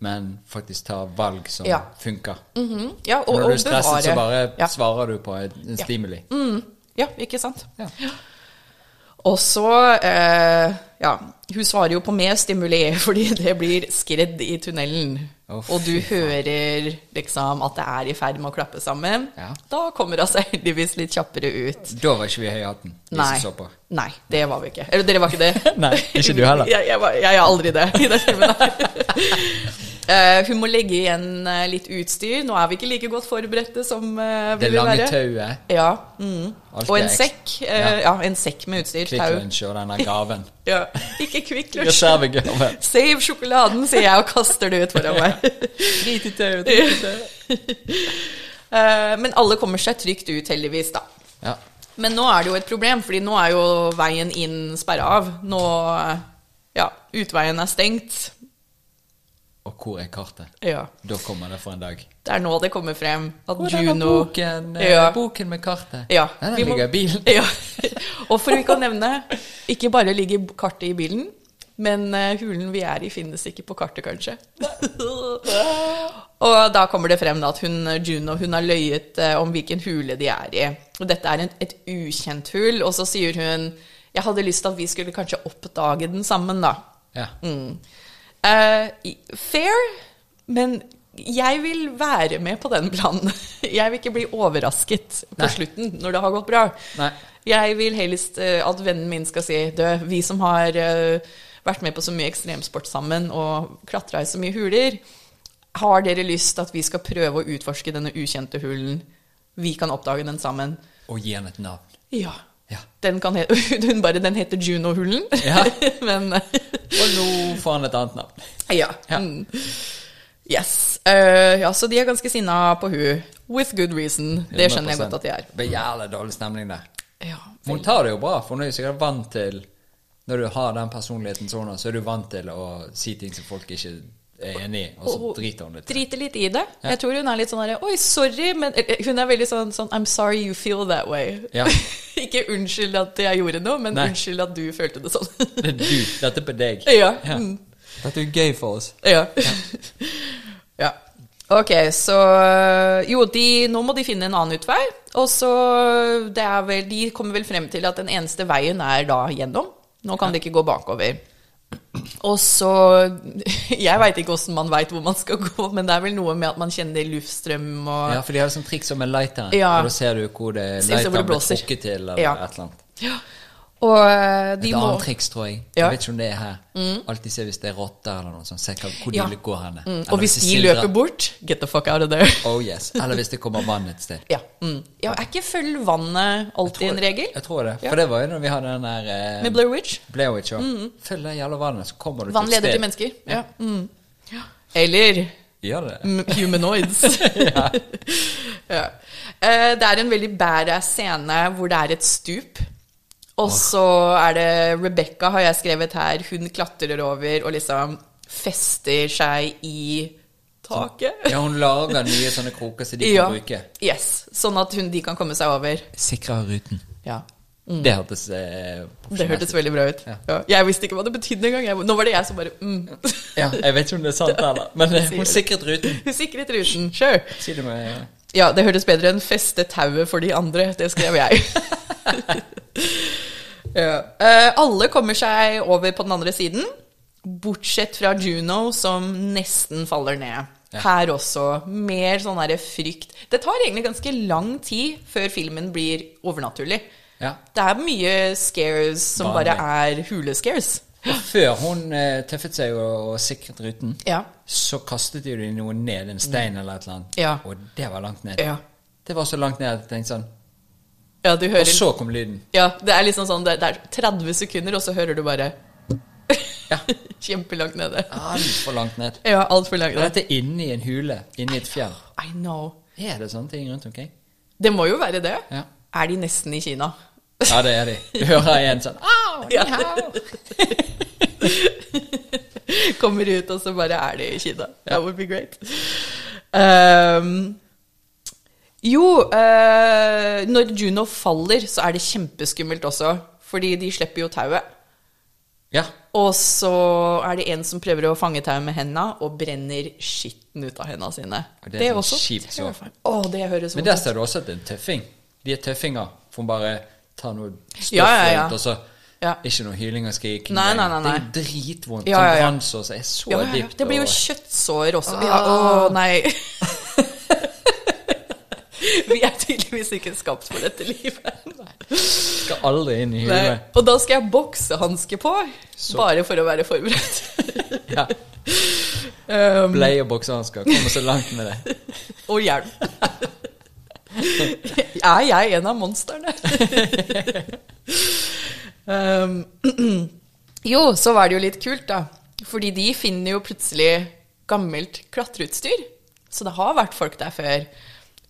men 0.00 0.38
faktisk 0.50 0.84
ta 0.90 1.04
valg 1.06 1.48
som 1.48 1.66
Ja. 1.66 1.80
funker. 2.00 2.36
Mhm, 2.56 2.90
Ja, 3.06 3.20
og, 3.20 3.34
Når 3.40 3.46
du 3.48 3.52
er 3.52 3.56
stresset, 3.58 4.04
så 4.04 4.14
bare 4.14 4.68
svarer 4.68 5.06
du 5.06 5.18
på 5.18 5.34
en 5.36 5.76
stimuli. 5.78 6.22
ja, 6.96 7.06
ikke 7.18 7.38
sant? 7.38 7.64
Ja. 7.78 7.86
Og 9.24 9.38
så 9.38 9.98
eh, 10.02 10.72
Ja, 11.00 11.16
hun 11.54 11.64
svarer 11.64 11.92
jo 11.92 12.00
på 12.00 12.12
mer 12.14 12.34
stimuli, 12.36 12.92
fordi 13.06 13.28
det 13.34 13.56
blir 13.58 13.86
skredd 13.90 14.40
i 14.40 14.58
tunnelen. 14.58 15.18
Å, 15.52 15.60
og 15.74 15.84
du 15.84 15.92
hører 16.08 16.88
liksom 17.16 17.62
at 17.66 17.76
det 17.78 17.86
er 17.94 18.10
i 18.12 18.16
ferd 18.16 18.40
med 18.40 18.50
å 18.50 18.54
klappe 18.54 18.80
sammen. 18.82 19.28
Ja. 19.38 19.50
Da 19.72 19.84
kommer 19.96 20.20
det 20.22 20.28
seg 20.32 20.48
heldigvis 20.54 20.96
litt 21.00 21.14
kjappere 21.14 21.52
ut. 21.68 21.94
Da 22.02 22.16
var 22.18 22.30
ikke 22.30 22.44
vi 22.44 22.50
i 22.50 22.64
hatten, 22.64 22.96
vi 23.10 23.20
Nei. 23.20 23.30
som 23.36 23.50
så 23.50 23.54
på. 23.60 23.68
Nei, 23.92 24.08
det 24.32 24.42
var 24.48 24.64
vi 24.64 24.72
ikke. 24.72 24.88
Eller 24.88 25.08
dere 25.08 25.22
var 25.22 25.32
ikke 25.32 25.44
det? 25.44 25.52
Nei, 25.84 25.94
ikke 26.18 26.36
du 26.38 26.44
heller. 26.46 26.68
Jeg, 26.72 26.88
jeg, 26.88 27.00
var, 27.02 27.16
jeg 27.20 27.36
er 27.36 27.44
aldri 27.44 27.72
det 27.76 27.88
i 28.00 28.10
den 28.12 28.22
filmen 28.22 28.54
Eh, 30.10 30.40
hun 30.48 30.58
må 30.58 30.66
legge 30.66 30.96
igjen 30.98 31.46
uh, 31.46 31.62
litt 31.70 31.84
utstyr. 31.94 32.40
Nå 32.46 32.56
er 32.58 32.66
vi 32.70 32.74
ikke 32.74 32.88
like 32.90 33.08
godt 33.12 33.26
forberedte 33.28 33.84
som 33.86 34.02
uh, 34.18 34.56
vi 34.58 34.64
Det 34.64 34.70
vil 34.72 34.78
lange 34.80 34.96
være. 34.98 35.10
tauet, 35.12 35.70
Ja. 35.70 35.90
Mm. 36.18 36.48
Og 36.88 36.96
en 36.98 37.08
sekk. 37.12 37.52
eh, 37.62 38.00
ja, 38.02 38.14
en 38.26 38.34
sekk 38.38 38.66
med 38.72 38.82
utstyr. 38.82 39.06
Kvikk 39.06 39.30
Lunsj 39.36 39.62
og 39.68 39.76
denne 39.78 39.98
gaven. 40.02 40.42
Ja. 40.72 40.80
Ikke 41.22 41.40
Kvikk 41.46 41.74
Lunsj. 41.78 42.02
Save 42.92 43.20
sjokoladen, 43.22 43.86
sier 43.90 44.08
jeg 44.08 44.24
og 44.24 44.26
kaster 44.30 44.70
det 44.74 44.82
ut 44.88 44.92
foran 44.96 45.18
meg. 45.20 45.32
Drit 46.02 46.26
i 46.26 46.34
tauet, 46.38 46.70
Men 49.22 49.34
alle 49.36 49.58
kommer 49.60 49.78
seg 49.82 49.98
trygt 50.02 50.30
ut, 50.30 50.48
heldigvis, 50.48 50.92
da. 50.94 51.02
Ja. 51.42 51.56
Men 52.00 52.14
nå 52.16 52.24
er 52.32 52.42
det 52.46 52.50
jo 52.52 52.58
et 52.58 52.68
problem, 52.70 53.02
fordi 53.04 53.20
nå 53.22 53.34
er 53.38 53.52
jo 53.52 53.64
veien 53.98 54.30
inn 54.34 54.76
sperra 54.80 55.10
av. 55.18 55.32
Nå 55.44 55.62
Ja, 56.78 56.88
utveien 57.12 57.58
er 57.60 57.68
stengt. 57.68 58.30
Og 59.64 59.74
hvor 59.78 59.98
er 60.02 60.08
kartet? 60.10 60.46
Ja. 60.66 60.86
Da 61.06 61.16
kommer 61.22 61.48
det 61.52 61.60
for 61.62 61.70
en 61.76 61.80
dag. 61.84 62.00
Det 62.26 62.32
er 62.34 62.40
nå 62.42 62.56
det 62.62 62.70
kommer 62.74 62.94
frem 62.98 63.28
at 63.48 63.56
Hvor 63.56 63.70
Juno 63.70 64.08
boken, 64.24 64.76
eh, 64.76 64.90
Ja. 64.90 65.10
boken 65.14 65.48
med 65.48 65.60
kartet? 65.62 66.06
Ja, 66.10 66.26
Den 66.40 66.56
vi 66.56 66.64
må- 66.64 66.68
ligger 66.74 66.88
i 66.88 66.90
bilen. 66.90 67.22
Ja. 67.38 67.44
Og 68.30 68.40
for 68.40 68.50
ikke 68.56 68.74
å 68.74 68.78
nevne, 68.80 69.22
ikke 69.68 69.90
bare 69.90 70.14
ligger 70.14 70.46
kartet 70.58 70.88
i 70.88 70.92
bilen, 70.94 71.28
men 71.78 72.12
eh, 72.14 72.34
hulen 72.40 72.72
vi 72.72 72.80
er 72.82 73.04
i, 73.04 73.08
finnes 73.10 73.46
ikke 73.46 73.62
på 73.62 73.74
kartet, 73.78 74.04
kanskje. 74.04 74.34
Og 76.42 76.72
da 76.74 76.86
kommer 76.90 77.08
det 77.12 77.18
frem 77.20 77.42
at 77.46 77.58
hun, 77.62 77.86
Juno 78.04 78.34
hun 78.40 78.52
har 78.56 78.64
løyet 78.66 79.18
eh, 79.22 79.36
om 79.38 79.52
hvilken 79.54 79.80
hule 79.84 80.16
de 80.18 80.26
er 80.32 80.54
i. 80.58 80.64
Og 81.00 81.06
dette 81.10 81.28
er 81.30 81.44
en, 81.44 81.52
et 81.62 81.74
ukjent 81.88 82.50
hull. 82.56 82.82
Og 82.82 82.94
så 82.96 83.06
sier 83.06 83.36
hun 83.38 83.68
jeg 84.12 84.24
hadde 84.26 84.42
lyst 84.44 84.60
til 84.64 84.72
at 84.74 84.76
vi 84.76 84.86
skulle 84.90 85.12
kanskje 85.14 85.38
oppdage 85.48 86.10
den 86.12 86.24
sammen, 86.26 86.60
da. 86.60 86.74
Ja. 87.16 87.26
Eh, 87.46 87.70
i- 89.04 89.16
fair, 89.38 89.76
men 90.52 90.80
jeg 91.16 91.60
vil 91.62 91.82
være 92.00 92.38
med 92.42 92.58
på 92.62 92.70
den 92.72 92.88
planen. 92.90 93.30
Jeg 93.62 93.90
vil 93.92 93.98
ikke 94.00 94.12
bli 94.14 94.24
overrasket 94.32 95.22
på 95.36 95.44
Nei. 95.44 95.48
slutten 95.52 95.92
når 96.02 96.12
det 96.16 96.20
har 96.24 96.32
gått 96.34 96.48
bra. 96.48 96.62
Nei. 96.98 97.10
Jeg 97.48 97.76
vil 97.78 97.94
helst 97.98 98.38
uh, 98.38 98.60
at 98.68 98.80
vennen 98.84 99.08
min 99.10 99.24
skal 99.26 99.42
si 99.42 99.56
Du, 99.76 99.82
vi 100.06 100.20
som 100.22 100.40
har 100.44 100.76
uh, 100.78 101.32
vært 101.66 101.82
med 101.82 101.94
på 101.96 102.02
så 102.04 102.12
mye 102.14 102.28
ekstremsport 102.30 102.86
sammen 102.90 103.30
og 103.34 103.80
klatra 103.88 104.22
i 104.22 104.28
så 104.30 104.38
mye 104.42 104.54
huler, 104.56 104.98
har 105.80 106.04
dere 106.04 106.24
lyst 106.26 106.58
at 106.62 106.72
vi 106.74 106.82
skal 106.84 107.00
prøve 107.04 107.42
å 107.42 107.46
utforske 107.54 107.94
denne 107.94 108.12
ukjente 108.14 108.60
hulen? 108.62 109.00
Vi 109.56 109.74
kan 109.80 109.90
oppdage 109.94 110.24
den 110.26 110.38
sammen. 110.42 110.76
Og 111.12 111.20
gi 111.22 111.34
henne 111.36 111.52
et 111.52 111.60
navn. 111.62 111.96
Ja. 112.14 112.32
Ja. 112.72 112.78
Den, 113.04 113.20
kan 113.20 113.36
he 113.36 113.46
hun 113.86 114.00
bare, 114.04 114.20
den 114.22 114.34
heter 114.38 114.56
Juno-hulen. 114.56 115.24
Ja. 115.44 115.64
Men 116.08 116.32
eh, 116.38 116.60
Og 117.02 117.16
nå 117.16 117.26
får 117.62 117.78
han 117.78 117.88
et 117.88 117.94
annet 117.98 118.16
navn. 118.20 118.46
Ja. 118.72 118.88
Ja. 119.08 119.18
Mm. 119.18 119.46
Yes. 120.52 121.00
Uh, 121.08 121.60
ja, 121.60 121.72
så 121.72 121.86
de 121.86 121.98
er 122.00 122.04
ganske 122.08 122.30
sinna 122.30 122.74
på 122.80 122.88
hun. 122.92 123.22
With 123.52 123.76
good 123.76 123.92
reason. 123.96 124.44
Det 124.50 124.68
skjønner 124.72 124.92
jeg 124.94 124.98
100%. 124.98 125.02
godt 125.04 125.14
at 125.18 125.22
de 125.22 125.30
er. 125.32 125.44
Det 125.60 125.66
jævlig 125.70 126.08
dårlig 126.12 126.34
stemning 126.34 126.68
der. 126.72 126.88
Ja, 127.22 127.38
Hun 127.66 127.76
vel. 127.76 127.84
tar 127.84 128.02
det 128.04 128.10
jo 128.16 128.18
bra, 128.18 128.40
for 128.42 128.56
hun 128.58 128.64
er 128.66 128.72
sikkert 128.74 128.98
vant 129.00 129.28
til 129.30 129.60
Når 130.26 130.36
du 130.42 130.46
har 130.54 130.72
den 130.74 130.90
personligheten 130.90 131.48
sånn, 131.50 131.70
så 131.78 131.88
er 131.90 131.96
du 131.96 132.00
vant 132.06 132.28
til 132.30 132.48
å 132.50 132.64
si 132.94 133.14
ting 133.18 133.32
som 133.34 133.44
folk 133.46 133.70
ikke 133.74 133.90
er 134.44 134.58
enig 134.64 134.82
og 134.98 135.08
så 135.08 135.14
Og- 135.28 135.36
driter 135.36 135.64
hun 135.68 135.74
litt. 135.78 135.86
Driter 135.88 136.18
litt 136.20 136.36
i 136.36 136.48
det. 136.52 136.64
Jeg 136.82 136.98
tror 137.02 137.14
hun 137.18 137.28
er 137.32 137.36
litt 137.40 137.50
sånn 137.52 137.60
herre 137.64 137.78
Oi, 137.82 137.96
sorry, 137.96 138.52
men 138.58 138.72
eh, 138.76 138.96
Hun 139.06 139.18
er 139.18 139.26
veldig 139.30 139.48
sånn, 139.48 139.72
sånn 139.72 139.88
I'm 139.92 140.06
sorry 140.06 140.42
you 140.44 140.54
feel 140.54 140.84
that 140.86 141.08
way. 141.08 141.40
Ja. 141.54 141.66
Ikke 142.24 142.44
unnskyld 142.52 142.94
at 143.00 143.16
jeg 143.24 143.38
gjorde 143.40 143.60
noe, 143.64 143.78
men 143.78 143.94
Nei. 143.94 144.08
unnskyld 144.12 144.40
at 144.44 144.54
du 144.54 144.64
følte 144.76 145.00
det 145.02 145.12
sånn. 145.14 145.28
Det 145.38 145.68
er 145.72 145.78
du. 145.78 145.86
Dette 146.20 146.42
er 146.42 146.46
på 146.50 146.56
deg. 146.58 146.82
Ja. 147.02 147.14
Ja. 147.24 147.38
Mm. 147.38 147.58
Dette 148.02 148.20
er 148.24 148.30
gøy 148.34 148.52
for 148.58 148.78
oss. 148.80 148.92
Ja. 149.04 149.26
ja. 150.80 150.92
Ok, 151.52 151.68
så 151.92 152.14
Jo, 153.10 153.26
de, 153.28 153.66
nå 153.68 153.82
må 153.84 153.92
de 153.96 154.04
finne 154.06 154.24
en 154.28 154.34
annen 154.38 154.56
utvei. 154.56 154.80
Og 155.20 155.26
så 155.28 155.50
det 156.32 156.40
er 156.40 156.62
vel, 156.64 156.86
De 156.88 157.10
kommer 157.12 157.36
vel 157.36 157.44
frem 157.44 157.66
til 157.68 157.84
at 157.84 157.98
den 158.00 158.08
eneste 158.08 158.46
veien 158.48 158.80
er 158.80 159.04
da 159.04 159.26
gjennom. 159.28 159.68
Nå 160.08 160.16
kan 160.18 160.32
de 160.32 160.40
ikke 160.40 160.54
gå 160.54 160.62
bakover. 160.64 161.18
Og 162.22 162.36
så 162.38 162.70
Jeg 163.86 163.98
veit 164.02 164.18
ikke 164.22 164.34
åssen 164.36 164.54
man 164.54 164.70
veit 164.70 164.92
hvor 164.94 165.02
man 165.02 165.16
skal 165.18 165.40
gå, 165.42 165.68
men 165.74 165.88
det 165.88 165.96
er 165.96 166.04
vel 166.04 166.14
noe 166.14 166.34
med 166.38 166.52
at 166.52 166.60
man 166.62 166.70
kjenner 166.70 167.06
luftstrøm 167.10 167.70
og 167.88 168.14
Ja, 168.14 168.20
for 168.22 168.36
de 168.36 168.42
har 168.44 168.52
sånn 168.54 168.66
triks 168.66 168.92
som 168.92 169.02
en 169.02 169.10
lighter, 169.12 169.50
Ja. 169.58 169.78
Og 169.80 169.88
da 169.90 169.94
ser 169.94 170.14
du 170.20 170.26
hvor 170.28 170.54
det 170.56 170.66
lighteren 170.86 171.26
blir 171.26 171.42
trukket 171.42 171.80
til, 171.88 171.96
eller 172.02 172.20
Ja. 172.22 172.34
et 172.44 172.58
eller 172.58 172.68
annet. 172.68 173.22
Og 173.82 173.98
eh, 173.98 174.52
de 174.62 174.68
Et 174.68 174.76
må 174.76 174.80
annet 174.86 175.00
triks, 175.02 175.26
tror 175.32 175.46
jeg. 175.48 175.56
Ja. 175.74 175.88
Jeg 175.88 175.96
vet 175.96 176.04
ikke 176.04 176.12
om 176.12 176.18
det 176.20 176.26
er 176.30 176.36
her. 176.38 176.58
Alltid 177.10 177.32
se 177.34 177.44
hvis 177.48 177.58
det 177.58 177.70
er 177.72 177.74
rotter 177.74 178.12
eller 178.20 178.30
noe 178.30 178.44
sånt. 178.46 178.60
Se 178.62 178.74
hvor 178.78 179.10
de 179.10 179.18
Ja. 179.18 179.26
går 179.42 179.56
hen. 179.64 179.80
mm, 179.86 180.04
Og 180.12 180.18
hvis 180.22 180.36
de 180.40 180.60
løper 180.62 180.86
bort, 180.94 181.32
get 181.44 181.58
the 181.60 181.66
fuck 181.66 181.88
out 181.90 182.02
of 182.06 182.08
there. 182.12 182.28
Oh 182.46 182.62
yes. 182.62 182.92
Eller 182.94 183.14
hvis 183.18 183.28
det 183.32 183.40
kommer 183.42 183.66
vann 183.66 183.88
et 183.90 184.00
sted. 184.02 184.18
Ja. 184.30 184.38
Mm. 184.62 184.84
ja 185.02 185.10
er 185.16 185.26
ikke 185.26 185.42
følg 185.42 185.82
vannet 185.86 186.52
alltid 186.58 186.88
en 186.92 187.02
regel? 187.02 187.26
Jeg 187.34 187.42
tror 187.42 187.62
det. 187.64 187.76
For 187.88 187.96
det 187.96 188.08
var 188.10 188.20
jo 188.22 188.26
når 188.36 188.38
vi 188.46 188.48
hadde 188.54 188.66
den 188.76 188.82
der 188.86 189.10
eh, 189.16 189.42
Med 189.42 189.50
Blair 189.58 189.68
Witch? 189.74 189.98
Blair 190.12 190.30
Witch 190.36 190.52
òg. 190.52 190.90
Følg 191.02 191.24
det 191.24 191.36
jævla 191.36 191.56
vannet, 191.56 191.86
så 191.90 191.94
kommer 191.98 192.24
du 192.24 192.32
Vann 192.32 192.46
til 192.46 192.54
et 192.54 192.62
leder 192.62 192.72
til 192.78 192.80
mennesker. 192.86 193.10
Ja. 193.26 193.42
Mm. 193.58 193.88
Ja. 194.32 194.40
Eller 194.74 195.26
mm, 196.02 196.24
humanoids. 196.38 197.02
ja. 198.70 198.86
Eh, 199.40 199.74
Det 199.78 199.82
er 199.88 200.00
en 200.00 200.10
veldig 200.10 200.30
badass 200.38 200.88
scene 200.96 201.38
hvor 201.56 201.68
det 201.68 201.78
er 201.78 201.92
et 201.96 202.04
stup. 202.06 202.58
Og 203.40 203.50
så 203.54 203.82
er 204.20 204.34
det 204.36 204.48
Rebecca, 204.82 205.30
har 205.30 205.40
jeg 205.46 205.56
skrevet 205.62 205.92
her. 205.96 206.24
Hun 206.30 206.48
klatrer 206.52 207.00
over 207.00 207.46
og 207.46 207.52
liksom 207.56 207.94
fester 208.28 209.08
seg 209.12 209.54
i 209.66 210.10
taket. 210.62 211.24
Ja, 211.32 211.40
hun 211.42 211.56
lager 211.60 212.04
nye 212.06 212.30
sånne 212.32 212.52
kroker 212.54 212.84
som 212.88 212.98
de 213.00 213.08
Ja. 213.14 213.24
kan 213.26 213.38
bruke. 213.38 213.60
Yes. 213.82 214.26
Sånn 214.32 214.56
at 214.60 214.74
hun, 214.74 214.90
de 214.90 215.00
kan 215.02 215.16
komme 215.16 215.34
seg 215.34 215.48
over. 215.48 215.80
Sikre 215.96 216.42
ruten. 216.46 216.80
Ja. 217.04 217.22
Det 217.62 217.92
hørtes 217.94 218.24
eh, 218.34 218.82
Det 219.08 219.26
hørtes 219.30 219.52
veldig 219.54 219.72
bra 219.72 219.84
ut. 219.88 220.00
Ja. 220.06 220.16
Ja. 220.28 220.38
Jeg 220.48 220.66
visste 220.66 220.86
ikke 220.88 220.96
hva 220.98 221.04
det 221.06 221.12
betydde 221.14 221.46
engang. 221.48 221.84
Nå 221.86 221.94
var 221.96 222.04
det 222.08 222.12
jeg 222.16 222.26
som 222.26 222.36
bare 222.36 222.50
mm. 222.60 222.88
Ja, 223.38 223.50
jeg 223.54 223.74
vet 223.76 223.86
ikke 223.86 223.96
om 224.00 224.02
det 224.02 224.10
er 224.10 224.16
sant 224.16 224.40
eller. 224.42 224.66
men 224.74 224.94
eh, 224.98 225.06
hun 225.14 225.28
sikret 225.30 225.62
ruten. 225.66 226.00
Hun 226.04 226.12
sikret 226.16 226.50
ruten. 226.50 226.90
Sure. 226.92 227.20
Si 227.40 227.54
det 227.54 227.64
med 227.64 228.02
Ja, 228.36 228.52
det 228.56 228.64
hørtes 228.64 228.86
bedre 228.88 229.12
enn 229.12 229.20
'feste 229.20 229.66
tauet 229.68 230.08
for 230.08 230.24
de 230.24 230.32
andre'. 230.34 230.72
Det 230.78 230.90
skrev 230.90 231.18
jeg. 231.18 231.42
ja. 233.76 233.98
Eh, 234.20 234.48
alle 234.56 234.88
kommer 234.88 235.16
seg 235.16 235.60
over 235.62 235.92
på 235.92 236.06
den 236.06 236.16
andre 236.16 236.32
siden, 236.32 236.64
bortsett 237.22 237.96
fra 238.00 238.14
Juno, 238.18 238.72
som 238.72 239.12
nesten 239.34 239.86
faller 239.86 240.16
ned. 240.16 240.48
Ja. 240.72 240.80
Her 240.80 241.12
også. 241.12 241.66
Mer 241.68 242.22
sånn 242.24 242.40
derre 242.40 242.56
frykt. 242.56 243.12
Det 243.28 243.42
tar 243.44 243.60
egentlig 243.60 243.84
ganske 243.84 244.14
lang 244.24 244.54
tid 244.64 245.02
før 245.12 245.28
filmen 245.28 245.68
blir 245.74 246.06
overnaturlig. 246.24 246.80
Ja. 247.20 247.34
Det 247.54 247.66
er 247.68 247.82
mye 247.84 248.14
scares 248.38 249.04
som 249.18 249.28
bare, 249.36 249.52
bare 249.52 249.92
er 249.92 250.02
hulescares. 250.08 250.80
Og 251.06 251.16
før 251.26 251.54
hun 251.58 251.80
eh, 251.92 252.20
tøffet 252.30 252.54
seg 252.54 252.76
og, 252.78 253.08
og 253.12 253.20
sikret 253.20 253.58
ruten, 253.64 253.96
Ja. 254.06 254.20
så 254.46 254.78
kastet 254.86 255.24
de 255.24 255.34
noe 255.56 255.74
ned, 255.74 256.08
en 256.12 256.20
stein 256.22 256.56
eller 256.56 256.76
et 256.78 256.82
eller 256.86 256.94
annet. 257.00 257.16
Ja. 257.18 257.32
Og 257.44 257.56
det 257.76 257.88
var 257.90 258.00
langt 258.04 258.22
ned. 258.24 258.38
Ja. 258.38 258.56
Det 259.06 259.16
var 259.16 259.24
så 259.26 259.36
langt 259.36 259.58
ned 259.58 259.66
at 259.72 259.80
jeg 259.82 259.88
tenkte 259.90 260.12
sånn 260.14 260.24
Ja, 261.24 261.36
du 261.36 261.48
hører 261.48 261.60
Og 261.66 261.66
så 261.66 261.88
kom 261.98 262.08
lyden. 262.10 262.40
Ja, 262.54 262.68
det 262.82 262.94
er 262.94 263.02
liksom 263.02 263.26
sånn, 263.26 263.44
det 263.46 263.56
det 263.60 263.68
er 263.72 263.80
30 263.90 264.32
sekunder, 264.34 264.74
og 264.78 264.82
så 264.82 264.92
hører 264.94 265.14
du 265.18 265.22
bare 265.26 265.52
Ja. 266.70 266.78
Kjempelangt 267.22 267.74
nede. 267.76 268.04
Altfor 268.10 268.72
langt 268.74 268.96
ned. 268.98 269.18
Ja, 269.26 269.42
altfor 269.50 269.76
langt 269.78 269.94
Og 269.96 270.00
nede. 270.02 270.08
dette 270.14 270.22
er 270.24 270.38
inni 270.38 270.70
en 270.72 270.80
hule, 270.82 271.18
inni 271.38 271.56
et 271.58 271.66
fjell. 271.68 271.92
I 272.22 272.30
know. 272.32 272.72
Er 272.98 273.18
det 273.18 273.28
sånne 273.30 273.50
ting 273.50 273.68
rundt 273.70 273.86
omkring? 273.86 274.08
Det 274.62 274.72
må 274.72 274.86
jo 274.86 274.96
være 275.02 275.20
det. 275.22 275.34
Ja. 275.50 275.62
Er 275.94 276.06
de 276.08 276.16
nesten 276.16 276.54
i 276.54 276.60
Kina? 276.64 276.88
Ja, 277.50 277.62
det 277.66 277.72
er 277.74 277.84
de. 277.90 277.96
Du 278.18 278.24
hører 278.28 278.68
en 278.72 278.80
sånn 278.84 278.98
Au, 279.00 279.42
ni 279.48 279.54
Ja. 279.56 279.64
hao. 279.66 280.12
Kommer 283.02 283.28
ut, 283.28 283.50
og 283.50 283.60
så 283.60 283.72
bare 283.76 283.92
er 283.98 284.16
de 284.20 284.28
i 284.34 284.38
Kina. 284.40 284.66
That 284.86 285.02
would 285.02 285.16
be 285.18 285.26
great. 285.26 285.58
Um, 286.54 287.56
jo, 288.82 289.04
uh, 289.28 290.42
når 290.48 290.72
Juno 290.78 291.04
faller, 291.08 291.66
så 291.68 291.82
er 291.86 291.92
det 291.96 292.02
kjempeskummelt 292.04 292.84
også. 292.88 293.16
Fordi 293.52 293.74
de 293.76 293.90
slipper 293.92 294.22
jo 294.24 294.28
tauet. 294.32 294.62
Ja. 295.72 295.82
Og 296.16 296.32
så 296.36 296.70
er 297.24 297.36
det 297.40 297.46
en 297.52 297.64
som 297.64 297.80
prøver 297.80 298.06
å 298.08 298.14
fange 298.16 298.40
tauet 298.44 298.64
med 298.64 298.74
henda, 298.76 299.04
og 299.24 299.36
brenner 299.40 299.90
skitten 300.00 300.64
ut 300.64 300.80
av 300.80 300.88
hendene 300.88 301.12
sine. 301.16 301.42
Og 301.64 301.72
det 301.72 301.84
er 301.86 301.96
også 302.00 302.16
kjipt 302.20 302.52
så. 302.56 302.70
Å, 303.08 303.14
det 303.32 303.46
høres 303.52 303.76
Men 303.76 303.84
der 303.88 303.96
ser 304.00 304.16
du 304.16 304.20
også 304.24 304.40
at 304.42 304.48
det 304.48 304.54
er 304.56 304.60
en 304.60 304.66
tøffing. 304.72 305.02
De 305.44 305.52
er 305.54 305.60
tøffinger. 305.64 306.10
For 306.32 306.42
hun 306.44 306.48
bare 306.48 306.72
tar 307.16 307.34
noe 307.36 307.52
stoff 307.74 307.92
Ja, 307.92 308.06
ja, 308.08 308.32
ja. 308.32 308.42
rundt, 308.46 308.52
og 308.58 308.60
så 308.60 308.76
Ja. 309.22 309.36
Ikke 309.46 309.62
noe 309.68 309.76
hyling 309.78 310.06
og 310.10 310.14
skrik. 310.16 310.48
Nei, 310.50 310.72
nei, 310.74 310.88
nei, 310.90 310.98
nei. 311.04 311.12
Det 311.32 311.44
er 311.44 311.44
dritvondt. 311.46 312.08
Ja, 312.10 312.18
ja, 312.18 312.32
ja. 312.40 312.48
Sånn 312.50 312.58
brannsår 312.58 312.96
er 312.96 313.02
så 313.06 313.30
Ja, 313.30 313.42
dypt. 313.52 313.76
Det 313.78 313.86
blir 313.86 314.00
jo 314.02 314.08
kjøttsår 314.10 314.96
også. 314.98 315.18
Ja, 315.22 315.38
å, 315.46 315.92
nei. 315.94 316.22
Vi 319.12 319.20
er 319.22 319.30
tydeligvis 319.38 319.92
ikke 319.94 320.10
skapt 320.18 320.48
for 320.50 320.58
dette 320.58 320.82
livet. 320.88 321.22
Skal 321.92 322.58
aldri 322.66 322.96
inn 323.04 323.12
i 323.14 323.22
Nei. 323.28 323.38
huet. 323.44 323.68
Og 323.78 323.86
da 323.86 323.94
skal 324.02 324.16
jeg 324.18 324.30
boksehanske 324.34 325.18
på, 325.22 325.34
Så. 325.76 325.94
bare 326.00 326.24
for 326.26 326.42
å 326.42 326.46
være 326.48 326.66
forberedt. 326.66 327.22
Ja. 327.92 328.06
Um, 329.28 329.74
Bleie 329.76 330.00
og 330.02 330.08
boksehansker. 330.10 330.64
Kommer 330.66 330.90
så 330.90 331.00
langt 331.04 331.28
med 331.36 331.46
det. 331.52 331.76
og 332.26 332.40
hjelm. 332.42 332.72
Er 334.16 335.22
jeg 335.28 335.54
en 335.58 335.68
av 335.70 335.78
monstrene? 335.78 336.34
um, 338.86 339.38
jo, 340.72 340.82
så 340.98 341.14
var 341.16 341.28
det 341.28 341.38
jo 341.38 341.44
litt 341.46 341.60
kult, 341.62 341.86
da. 341.90 342.04
Fordi 342.48 342.72
de 342.74 342.88
finner 342.96 343.36
jo 343.36 343.44
plutselig 343.44 343.92
gammelt 344.50 345.04
klatreutstyr. 345.14 345.86
Så 346.32 346.46
det 346.48 346.54
har 346.56 346.76
vært 346.78 346.96
folk 346.96 347.18
der 347.20 347.34
før. 347.34 347.68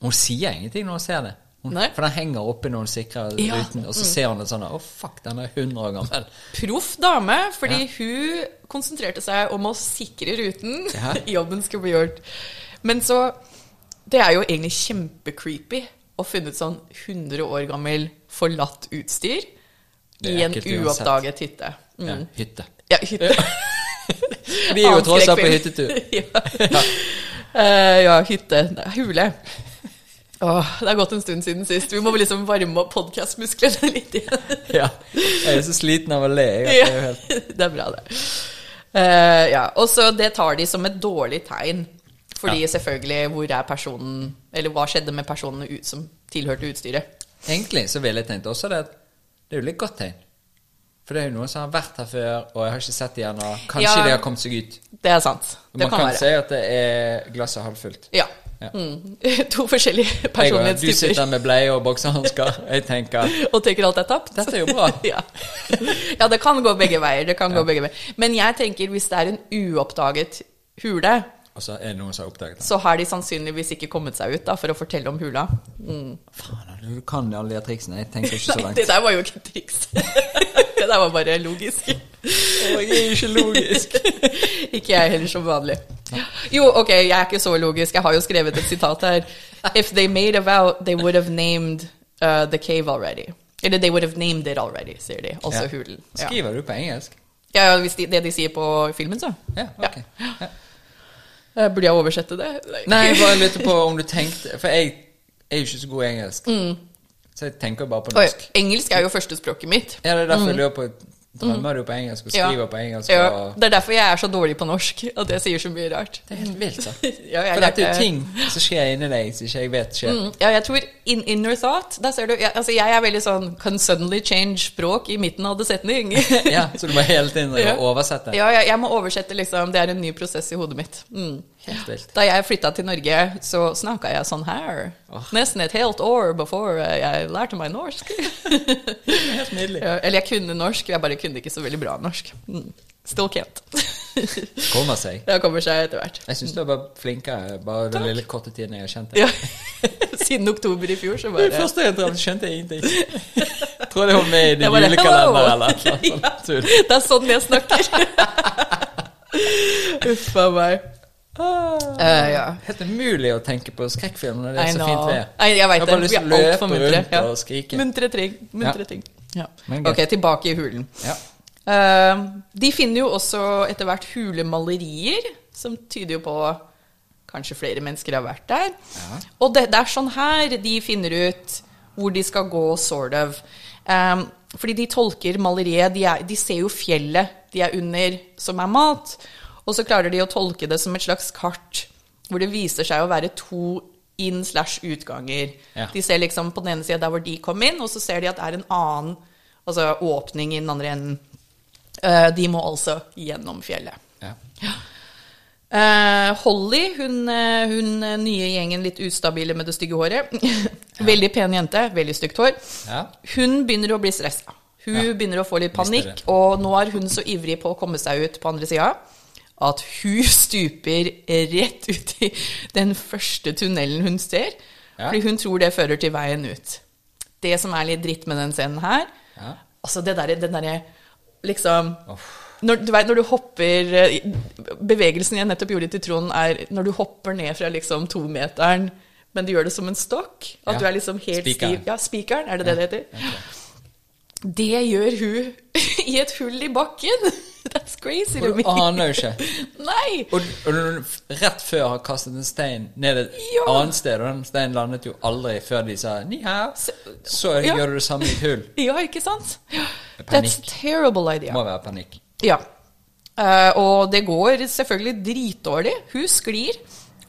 Hun 0.03 0.14
sier 0.14 0.57
ingenting 0.57 0.87
når 0.89 0.99
hun 0.99 1.07
ser 1.07 1.24
det. 1.28 1.37
Hun, 1.62 1.76
for 1.95 2.03
den 2.03 2.14
henger 2.16 2.49
oppi 2.51 2.72
noen 2.74 2.89
sikre 2.91 3.28
sikrer 3.30 3.45
Ja. 3.45 3.61
Ruten, 3.61 3.85
og 3.87 3.95
så 3.95 4.05
ser 4.07 4.33
hun 4.33 4.41
det 4.43 4.49
sånn 4.51 4.64
Å, 4.66 4.80
fuck, 4.83 5.20
den 5.22 5.39
er 5.39 5.53
100 5.53 5.78
år 5.78 5.93
gammel. 5.95 6.24
Proff 6.57 6.89
dame, 6.99 7.37
fordi 7.55 7.87
hun 7.95 8.43
konsentrerte 8.72 9.22
seg 9.22 9.53
om 9.55 9.68
å 9.70 9.74
sikre 9.78 10.35
ruten. 10.41 10.89
Ja. 10.91 11.14
Jobben 11.37 11.62
skulle 11.62 11.87
bli 11.87 11.95
gjort. 11.95 12.18
Men 12.83 13.05
så 13.07 13.20
Det 14.12 14.20
er 14.20 14.34
jo 14.36 14.44
egentlig 14.44 14.72
kjempecreepy 14.76 15.82
å 16.20 16.24
funnet 16.26 16.56
sånn 16.58 16.76
100 16.92 17.40
år 17.46 17.66
gammel 17.70 18.10
forlatt 18.30 18.90
utstyr 18.92 19.46
i 20.28 20.34
en 20.44 20.54
uoppdaget 20.54 21.42
hytte. 21.42 21.72
Mm. 21.98 22.08
Ja, 22.08 22.16
hytte. 22.36 22.66
Ja, 22.92 22.98
hytte. 23.00 23.32
Vi 24.76 24.84
er 24.84 24.96
jo 24.96 25.02
tross 25.06 25.28
alt 25.32 25.40
på 25.40 25.50
hyttetur. 25.50 25.92
ja. 26.18 26.84
Uh, 27.52 27.98
ja, 28.04 28.16
hytte. 28.28 28.62
Hule. 28.96 29.26
Åh, 30.42 30.70
det 30.82 30.90
er 30.90 30.98
gått 30.98 31.12
en 31.14 31.22
stund 31.22 31.44
siden 31.46 31.66
sist. 31.68 31.92
Vi 31.94 32.00
må 32.02 32.10
vel 32.10 32.24
liksom 32.24 32.42
varme 32.48 32.82
opp 32.82 32.92
podkastmusklene 32.94 33.92
litt 33.96 34.16
igjen. 34.18 34.46
Ja. 34.74 34.88
Jeg 35.14 35.58
er 35.58 35.64
så 35.66 35.76
sliten 35.76 36.14
av 36.16 36.26
å 36.26 36.30
le. 36.32 36.48
Jeg, 36.66 36.88
det 36.88 36.96
er 36.98 37.06
helt... 37.08 37.52
det 37.56 37.66
er 37.68 37.74
bra, 37.76 37.88
det. 37.94 38.22
Uh, 38.92 39.44
ja, 39.52 39.66
Og 39.80 39.88
så 39.88 40.10
det 40.12 40.34
tar 40.36 40.58
de 40.58 40.66
som 40.68 40.84
et 40.88 40.98
dårlig 41.00 41.44
tegn. 41.48 41.86
Fordi 42.43 42.66
selvfølgelig, 42.66 43.20
hvor 43.30 43.55
er 43.55 43.62
personen 43.68 44.26
Eller 44.53 44.74
hva 44.74 44.86
skjedde 44.90 45.14
med 45.14 45.26
personene 45.28 45.68
ut, 45.70 45.86
som 45.86 46.03
tilhørte 46.32 46.68
utstyret? 46.68 47.24
Egentlig 47.47 47.88
så 47.90 48.03
ville 48.03 48.22
jeg 48.22 48.28
tenkt 48.28 48.47
også 48.51 48.70
det 48.70 48.82
at 48.84 48.93
det 49.51 49.59
er 49.59 49.62
jo 49.62 49.66
litt 49.66 49.78
godt 49.80 49.99
tegn. 50.01 50.20
For 51.03 51.18
det 51.18 51.22
er 51.22 51.26
jo 51.28 51.34
noen 51.34 51.51
som 51.51 51.64
har 51.64 51.72
vært 51.74 51.99
her 51.99 52.07
før, 52.09 52.28
og 52.55 52.61
jeg 52.62 52.72
har 52.72 52.84
ikke 52.84 52.95
sett 52.95 53.18
igjen, 53.18 53.40
og 53.43 53.64
kanskje 53.68 53.97
Ja. 53.99 54.05
de 54.07 54.12
har 54.14 54.20
kommet 54.22 54.40
seg 54.40 54.55
ut. 54.55 54.78
Det 55.03 55.11
er 55.11 55.18
sant. 55.20 55.51
Det 55.72 55.82
Man 55.82 55.90
kan, 55.90 56.07
kan, 56.07 56.16
si 56.16 56.30
at 56.30 56.49
det 56.49 56.61
er 56.62 57.32
glasset 57.34 57.66
halvfullt. 57.66 58.09
Ja. 58.14 58.28
Ja. 58.62 58.70
Mm. 58.74 59.16
To 59.55 59.66
forskjellige 59.66 60.30
personlighetstyper. 60.30 60.93
du 60.93 60.99
sitter 60.99 61.26
med 61.26 61.43
bleie 61.43 61.72
og 61.72 61.82
boksehansker. 61.82 62.62
Jeg 62.70 62.84
tenker 62.86 63.28
Og 63.55 63.62
tenker 63.64 63.88
alt 63.88 63.99
er 63.99 64.09
tapt. 64.09 64.36
Dette 64.36 64.55
er 64.57 64.62
jo 64.62 64.70
bra. 64.70 64.88
ja. 65.12 65.20
ja, 66.20 66.28
det 66.28 66.40
kan 66.40 66.62
gå 66.62 66.74
begge 66.78 67.01
veier. 67.03 67.26
Det 67.26 67.36
kan 67.36 67.53
gå 67.53 67.64
begge 67.66 67.82
veier. 67.82 68.05
Men 68.16 68.36
jeg 68.38 68.57
tenker 68.62 68.93
hvis 68.95 69.11
det 69.11 69.18
er 69.18 69.32
en 69.32 69.40
uoppdaget 69.59 70.43
hule, 70.84 71.16
Og 71.55 71.62
så 71.62 71.74
er 71.76 71.92
det 71.92 71.98
noen 71.98 72.14
som 72.16 72.24
har 72.24 72.30
oppdaget 72.30 72.57
det. 72.59 72.64
så 72.64 72.76
har 72.80 72.96
de 72.96 73.05
sannsynligvis 73.05 73.70
ikke 73.74 73.86
kommet 73.92 74.16
seg 74.16 74.32
ut 74.38 74.44
da, 74.46 74.55
for 74.57 74.72
å 74.72 74.76
fortelle 74.76 75.11
om 75.11 75.18
hula. 75.20 75.42
Mm. 75.78 76.14
Faen, 76.32 76.70
du 76.80 77.00
kan 77.07 77.28
alle 77.36 77.55
de 77.55 77.61
triksene. 77.66 77.98
Jeg 78.00 78.09
tenker 78.14 78.32
ikke 78.38 78.46
så 78.46 78.57
langt. 78.61 78.76
Nei, 78.76 78.80
det 78.80 78.88
der 78.88 79.03
var 79.05 79.12
jo 79.12 79.18
ikke 79.24 79.36
et 79.36 79.50
triks. 79.53 79.82
det 80.78 80.86
der 80.88 80.98
var 81.03 81.11
bare 81.12 81.36
logisk. 81.42 81.90
jeg 81.92 82.88
er 82.88 83.12
ikke 83.12 83.28
logisk. 83.34 83.98
ikke 84.78 84.92
jeg 84.94 85.11
heller 85.16 85.28
som 85.28 85.44
vanlig. 85.46 85.76
Jo, 86.53 86.64
ok, 86.80 86.88
jeg 86.88 87.12
er 87.18 87.28
ikke 87.28 87.38
så 87.42 87.53
logisk. 87.61 87.94
Jeg 87.94 88.03
har 88.03 88.16
jo 88.16 88.24
skrevet 88.24 88.57
et 88.57 88.64
sitat 88.72 89.05
her. 89.09 89.28
If 89.76 89.92
they 89.92 90.07
made 90.09 90.34
a 90.36 90.40
vow, 90.40 90.72
they 90.84 90.94
would 90.96 91.14
have 91.14 91.28
named 91.30 91.84
uh, 92.22 92.46
the 92.48 92.59
cave 92.59 92.88
already. 92.88 93.28
Eller 93.62 93.78
they 93.78 93.90
would 93.90 94.03
have 94.03 94.16
named 94.16 94.46
it 94.46 94.59
already, 94.59 94.96
sier 94.98 95.20
de. 95.22 95.36
Altså 95.44 95.62
Ja. 95.62 95.68
hulen. 95.68 96.00
Ja. 96.18 96.26
Skriver 96.26 96.53
du 96.53 96.62
på 96.62 96.72
engelsk? 96.72 97.12
Ja, 97.55 97.76
hvis 97.80 97.94
de, 97.94 98.07
det 98.07 98.24
de 98.24 98.32
sier 98.32 98.48
på 98.55 98.64
filmen, 98.96 99.20
så. 99.20 99.32
Ja, 99.57 99.66
ok. 99.78 100.00
Ja. 100.40 100.46
Eh, 101.57 101.68
Burde 101.74 101.84
jeg 101.86 101.92
oversette 101.92 102.36
det? 102.40 102.50
Nei, 102.88 102.98
jeg 103.11 103.16
bare 103.20 103.38
lurte 103.38 103.64
på 103.64 103.72
om 103.88 103.96
du 103.98 104.03
tenkte 104.09 104.59
For 104.59 104.68
jeg 104.72 104.94
er 105.50 105.57
jo 105.61 105.66
ikke 105.66 105.78
så 105.82 105.88
god 105.88 106.05
i 106.05 106.07
engelsk. 106.09 106.48
Så 107.36 107.44
jeg 107.48 107.55
tenker 107.61 107.86
bare 107.86 108.03
på 108.07 108.14
norsk. 108.14 108.36
Oi, 108.46 108.61
engelsk 108.61 108.92
er 108.92 109.00
jo 109.05 109.09
førstespråket 109.12 109.68
mitt. 109.68 109.98
Ja, 110.05 110.14
det 110.16 110.22
er 110.22 110.26
derfor 110.32 110.46
jeg 110.53 110.57
lurer 110.57 110.74
på 110.76 110.86
Drømmer 111.41 111.78
du 111.78 111.83
på 111.89 111.93
engelsk 111.97 112.26
og 112.26 112.33
skriver 112.35 112.59
Ja. 112.61 112.66
på 112.68 112.76
engelsk? 112.76 113.09
Ja, 113.11 113.28
det 113.57 113.64
er 113.64 113.70
derfor 113.72 113.93
jeg 113.93 114.12
er 114.12 114.16
så 114.20 114.28
dårlig 114.28 114.57
på 114.61 114.66
norsk, 114.68 115.05
at 115.16 115.30
jeg 115.33 115.41
sier 115.41 115.59
så 115.62 115.70
mye 115.72 115.89
rart. 115.95 116.18
Det 116.28 116.35
er 116.37 116.41
helt 116.43 116.59
vilt, 116.61 116.83
sant? 116.85 116.99
Ja, 117.33 117.45
For 117.55 117.61
dette 117.64 117.83
er 117.87 117.95
jo 117.95 118.01
ting 118.03 118.18
som 118.53 118.61
skjer 118.61 118.91
inni 118.93 119.09
deg 119.09 119.30
som 119.35 119.47
ikke 119.47 119.62
jeg 119.62 119.70
vet 119.72 119.97
skjer. 119.97 120.12
Mm, 120.12 120.35
Ja, 120.43 120.51
jeg 120.59 120.64
tror 120.66 120.78
in 121.07 121.22
inner 121.26 121.57
thought 121.57 121.97
Der 122.05 122.12
ser 122.12 122.26
du 122.28 122.35
jeg, 122.37 122.51
Altså, 122.55 122.72
jeg 122.76 122.93
er 122.97 123.01
veldig 123.01 123.22
sånn 123.24 123.47
Can 123.62 123.78
suddenly 123.78 124.20
change 124.20 124.59
språk 124.59 125.09
i 125.09 125.16
midten 125.16 125.47
av 125.49 125.57
det 125.59 125.66
setning. 125.70 126.12
Ja, 126.53 126.66
Så 126.76 126.87
du 126.87 126.93
må 126.93 127.01
hele 127.01 127.30
tiden 127.33 127.57
oversette? 127.89 128.37
ja, 128.37 128.51
jeg, 128.59 128.66
jeg 128.68 128.78
må 128.85 128.93
oversette, 128.93 129.35
liksom. 129.35 129.72
Det 129.72 129.80
er 129.80 129.95
en 129.97 130.01
ny 130.05 130.12
prosess 130.12 130.53
i 130.53 130.55
hodet 130.61 130.76
mitt. 130.76 131.01
Mm. 131.11 131.41
Da 132.16 132.24
jeg 132.26 132.44
flytta 132.48 132.70
til 132.74 132.86
Norge, 132.88 133.18
så 133.44 133.64
snakka 133.78 134.10
jeg 134.10 134.26
sånn 134.26 134.44
her. 134.48 134.92
Oh. 135.12 135.28
Nesten 135.36 135.62
et 135.62 135.74
helt 135.76 136.00
år 136.02 136.32
before 136.38 136.82
jeg 136.82 137.28
lærte 137.32 137.58
meg 137.58 137.72
norsk. 137.74 138.10
Helt 139.36 139.52
nydelig. 139.54 139.82
Eller 139.82 140.18
jeg 140.20 140.28
kunne 140.30 140.56
norsk, 140.58 140.88
jeg 140.90 141.02
bare 141.02 141.18
kunne 141.20 141.42
ikke 141.42 141.52
så 141.52 141.62
veldig 141.64 141.80
bra 141.82 141.98
norsk. 142.02 142.32
Mm. 142.48 142.72
Still 143.04 143.28
can't. 143.28 143.62
Kommer 144.72 144.94
seg. 144.98 145.24
Det 145.26 145.38
kommer 145.42 145.62
seg 145.64 145.86
etter 145.88 145.98
hvert. 145.98 146.20
Jeg 146.28 146.38
syns 146.38 146.52
du 146.54 146.60
er 146.62 146.66
bare 146.68 146.84
flinkere 147.00 147.56
bare 147.64 147.88
den 147.90 148.04
lille 148.06 148.22
korte 148.28 148.52
tiden 148.54 148.76
jeg 148.76 148.84
har 148.84 148.92
kjent 148.92 149.14
deg. 149.14 149.24
Ja. 149.24 149.28
Siden 150.26 150.48
oktober 150.52 150.90
i 150.92 150.96
fjor, 151.00 151.16
så 151.18 151.32
Det 151.32 151.34
bare 151.34 151.62
første 151.64 151.86
jeg 151.86 151.96
traff, 151.98 152.18
skjønte 152.20 152.46
jeg 152.46 152.60
ingenting. 152.60 152.82
Tror 153.90 154.06
det 154.06 154.14
var 154.14 154.28
med 154.30 154.52
i 154.52 154.54
din 154.60 154.68
julekalender 154.68 155.48
eller 155.54 155.58
noe 155.64 155.78
sånt. 155.82 156.04
Ja. 156.06 156.32
Det 156.86 156.96
er 156.98 157.02
sånn 157.08 157.26
jeg 157.32 157.42
snakker. 157.48 157.78
Uff 160.12 160.28
a 160.36 160.46
meg. 160.54 160.86
Eh, 161.39 162.30
ja. 162.35 162.45
Helt 162.66 162.80
umulig 162.85 163.30
å 163.33 163.41
tenke 163.45 163.72
på 163.74 163.87
skrekkfilm 163.93 164.43
når 164.45 164.57
det 164.57 164.64
I 164.66 164.68
er 164.68 164.74
så 164.76 164.87
fint 164.89 165.05
vær. 165.09 165.20
Jeg 165.41 165.57
Jeg 165.57 165.62
har 165.64 165.87
bare 165.87 166.01
lyst 166.03 166.14
til 166.14 166.24
å 166.24 166.28
løpe 166.28 166.59
rundt 166.61 166.72
muntre. 166.72 166.97
rundt 166.99 167.30
og 167.30 167.39
skrike. 167.41 167.76
Muntre 167.80 168.09
ting. 168.12 168.35
Muntre 168.53 168.78
Ja. 168.85 168.85
ting. 168.85 169.03
Ja. 169.35 169.47
Ok, 169.91 169.97
tilbake 170.09 170.51
i 170.51 170.55
hulen. 170.55 170.87
Ja. 171.05 171.14
Eh, 171.72 172.26
de 172.55 172.72
finner 172.72 172.99
jo 173.01 173.09
også 173.11 173.68
etter 173.70 173.85
hvert 173.89 174.05
hulemalerier, 174.14 175.22
som 175.55 175.76
tyder 175.89 176.18
jo 176.18 176.20
på 176.20 176.37
kanskje 177.33 177.57
flere 177.57 177.80
mennesker 177.80 178.12
har 178.12 178.22
vært 178.22 178.47
der. 178.47 178.70
Ja. 178.97 179.18
Og 179.41 179.55
det, 179.55 179.70
det 179.72 179.78
er 179.80 179.85
sånn 179.89 180.11
her 180.11 180.49
de 180.59 180.80
finner 180.80 181.11
ut 181.30 181.62
hvor 181.97 182.12
de 182.12 182.22
skal 182.22 182.45
gå, 182.49 182.76
sort 182.78 183.14
of. 183.14 183.41
Um, 183.87 184.30
fordi 184.57 184.74
de 184.74 184.87
tolker 184.87 185.39
maleriet 185.39 185.95
de, 185.95 186.05
er, 186.05 186.22
de 186.22 186.37
ser 186.37 186.61
jo 186.61 186.68
fjellet 186.68 187.28
de 187.53 187.62
er 187.62 187.74
under, 187.76 188.18
som 188.41 188.61
er 188.61 188.66
mat. 188.66 189.16
Og 189.66 189.76
så 189.76 189.84
klarer 189.86 190.10
de 190.12 190.22
å 190.22 190.30
tolke 190.30 190.68
det 190.70 190.78
som 190.82 190.94
et 190.96 191.04
slags 191.04 191.30
kart, 191.34 191.86
hvor 192.28 192.42
det 192.42 192.50
viser 192.52 192.86
seg 192.86 193.04
å 193.04 193.10
være 193.10 193.32
to 193.38 193.80
inn 194.22 194.44
slash 194.44 194.82
utganger. 194.86 195.52
Ja. 195.74 195.88
De 195.92 196.02
ser 196.02 196.20
liksom 196.22 196.52
på 196.52 196.62
den 196.64 196.76
ene 196.76 196.86
sida 196.86 197.00
der 197.04 197.12
hvor 197.12 197.22
de 197.24 197.36
kom 197.42 197.62
inn, 197.64 197.80
og 197.82 197.90
så 197.90 198.02
ser 198.02 198.22
de 198.22 198.30
at 198.30 198.38
det 198.38 198.48
er 198.48 198.58
en 198.58 198.70
annen 198.72 199.12
altså 199.68 199.92
åpning 200.02 200.56
i 200.56 200.60
den 200.60 200.72
andre 200.72 200.94
enden. 200.96 201.20
Uh, 202.02 202.30
de 202.34 202.48
må 202.50 202.62
altså 202.62 202.98
gjennom 203.18 203.60
fjellet. 203.62 203.94
Ja. 204.22 204.34
Uh, 205.72 206.30
Holly, 206.42 206.82
hun, 206.98 207.22
eh, 207.32 207.70
hun 207.70 208.02
nye 208.20 208.48
gjengen 208.50 208.82
litt 208.84 208.98
ustabile 209.00 209.54
med 209.56 209.68
det 209.68 209.72
stygge 209.76 209.96
håret. 209.96 210.34
veldig 211.10 211.30
pen 211.32 211.54
jente, 211.56 211.86
veldig 211.94 212.16
stygt 212.16 212.40
hår. 212.42 212.58
Ja. 212.90 213.06
Hun 213.36 213.62
begynner 213.68 213.94
å 213.94 214.00
bli 214.02 214.12
stressa. 214.12 214.52
Hun 214.82 215.14
begynner 215.14 215.40
å 215.40 215.46
få 215.46 215.62
litt 215.62 215.72
panikk, 215.76 216.24
og 216.28 216.60
nå 216.60 216.74
er 216.80 216.90
hun 216.92 217.06
så 217.08 217.22
ivrig 217.24 217.60
på 217.62 217.70
å 217.70 217.78
komme 217.78 218.00
seg 218.02 218.24
ut 218.24 218.40
på 218.42 218.50
andre 218.50 218.66
sida 218.68 218.90
at 219.68 219.82
hun 220.02 220.22
stuper 220.44 221.10
rett 221.52 221.88
ut 221.88 222.14
i 222.22 222.30
den 222.74 222.94
første 222.98 223.52
tunnelen 223.58 224.02
hun 224.06 224.18
ser. 224.22 224.52
Ja. 224.98 225.08
Fordi 225.08 225.20
hun 225.26 225.38
tror 225.40 225.58
det 225.62 225.72
fører 225.74 225.96
til 226.00 226.12
veien 226.14 226.44
ut. 226.50 226.78
Det 227.42 227.56
som 227.60 227.72
er 227.74 227.88
litt 227.88 228.02
dritt 228.04 228.26
med 228.30 228.38
den 228.38 228.52
scenen 228.54 228.78
her, 228.84 229.06
Ja. 229.36 229.54
altså 229.82 230.02
det 230.04 230.16
derre 230.18 230.36
der, 230.36 230.82
liksom 231.42 231.94
når, 232.62 232.76
du 232.86 232.92
vet, 232.94 233.06
når 233.08 233.14
du 233.18 233.22
hopper 233.26 233.94
eh, 233.98 234.18
Bevegelsen 234.86 235.38
jeg 235.40 235.48
nettopp 235.50 235.72
gjorde 235.74 235.88
til 235.90 236.00
Trond, 236.04 236.28
er 236.30 236.60
når 236.70 236.84
du 236.86 236.92
hopper 236.94 237.34
ned 237.34 237.56
fra 237.58 237.68
liksom 237.74 238.04
tometeren, 238.06 238.90
men 239.34 239.46
du 239.48 239.50
gjør 239.54 239.64
det 239.66 239.72
som 239.74 239.88
en 239.90 239.96
stokk. 239.98 240.52
At 240.66 240.74
Ja. 240.74 240.78
du 240.78 240.84
er 240.86 240.94
liksom 240.98 241.18
helt 241.24 241.42
Spikeren. 241.42 241.74
stiv. 241.74 241.86
Ja, 241.88 241.96
spikeren, 241.96 242.46
er 242.48 242.56
det 242.60 242.66
det 242.66 242.76
det 242.76 242.84
heter? 242.84 243.04
Det 244.42 244.68
gjør 244.90 245.18
hun 245.24 245.52
i 246.12 246.18
et 246.20 246.32
hull 246.38 246.62
i 246.62 246.68
bakken! 246.68 247.26
That's 247.72 247.94
crazy 248.00 248.40
to 248.40 248.48
Og 248.50 248.56
me. 248.56 248.62
du 248.62 248.68
aner 248.68 249.06
jo 249.06 249.12
ikke. 249.12 249.48
Nei! 249.90 250.24
Og, 250.32 250.40
og 250.66 251.38
rett 251.40 251.62
før 251.62 251.84
har 251.92 251.98
kastet 252.06 252.34
en 252.34 252.44
stein 252.44 252.88
ned 252.96 253.16
et 253.22 253.36
Ja. 253.54 253.66
annet 253.76 253.94
sted, 253.94 254.20
og 254.20 254.26
den 254.32 254.44
steinen 254.48 254.74
landet 254.74 255.06
jo 255.06 255.14
aldri 255.22 255.60
før 255.62 255.82
de 255.86 255.96
sa 255.96 256.16
ni 256.24 256.40
hao, 256.42 256.72
så 256.74 257.54
Ja. 257.62 257.76
gjør 257.76 257.86
du 257.86 257.94
det 258.00 258.02
samme 258.08 258.26
i 258.26 258.32
et 258.34 258.42
hull. 258.42 258.64
Ja, 258.88 258.96
ikke 259.06 259.22
sant? 259.22 259.58
Panikk. 259.70 260.32
That's 260.32 260.58
terrible 260.80 261.28
idea. 261.36 261.52
Må 261.54 261.62
være 261.64 261.82
panikk. 261.84 262.18
Ja. 262.42 262.58
Uh, 263.38 263.70
og 263.80 264.10
det 264.12 264.26
går 264.26 264.66
selvfølgelig 264.68 265.14
dritdårlig. 265.24 265.92
Hun 266.12 266.26
sklir 266.28 266.76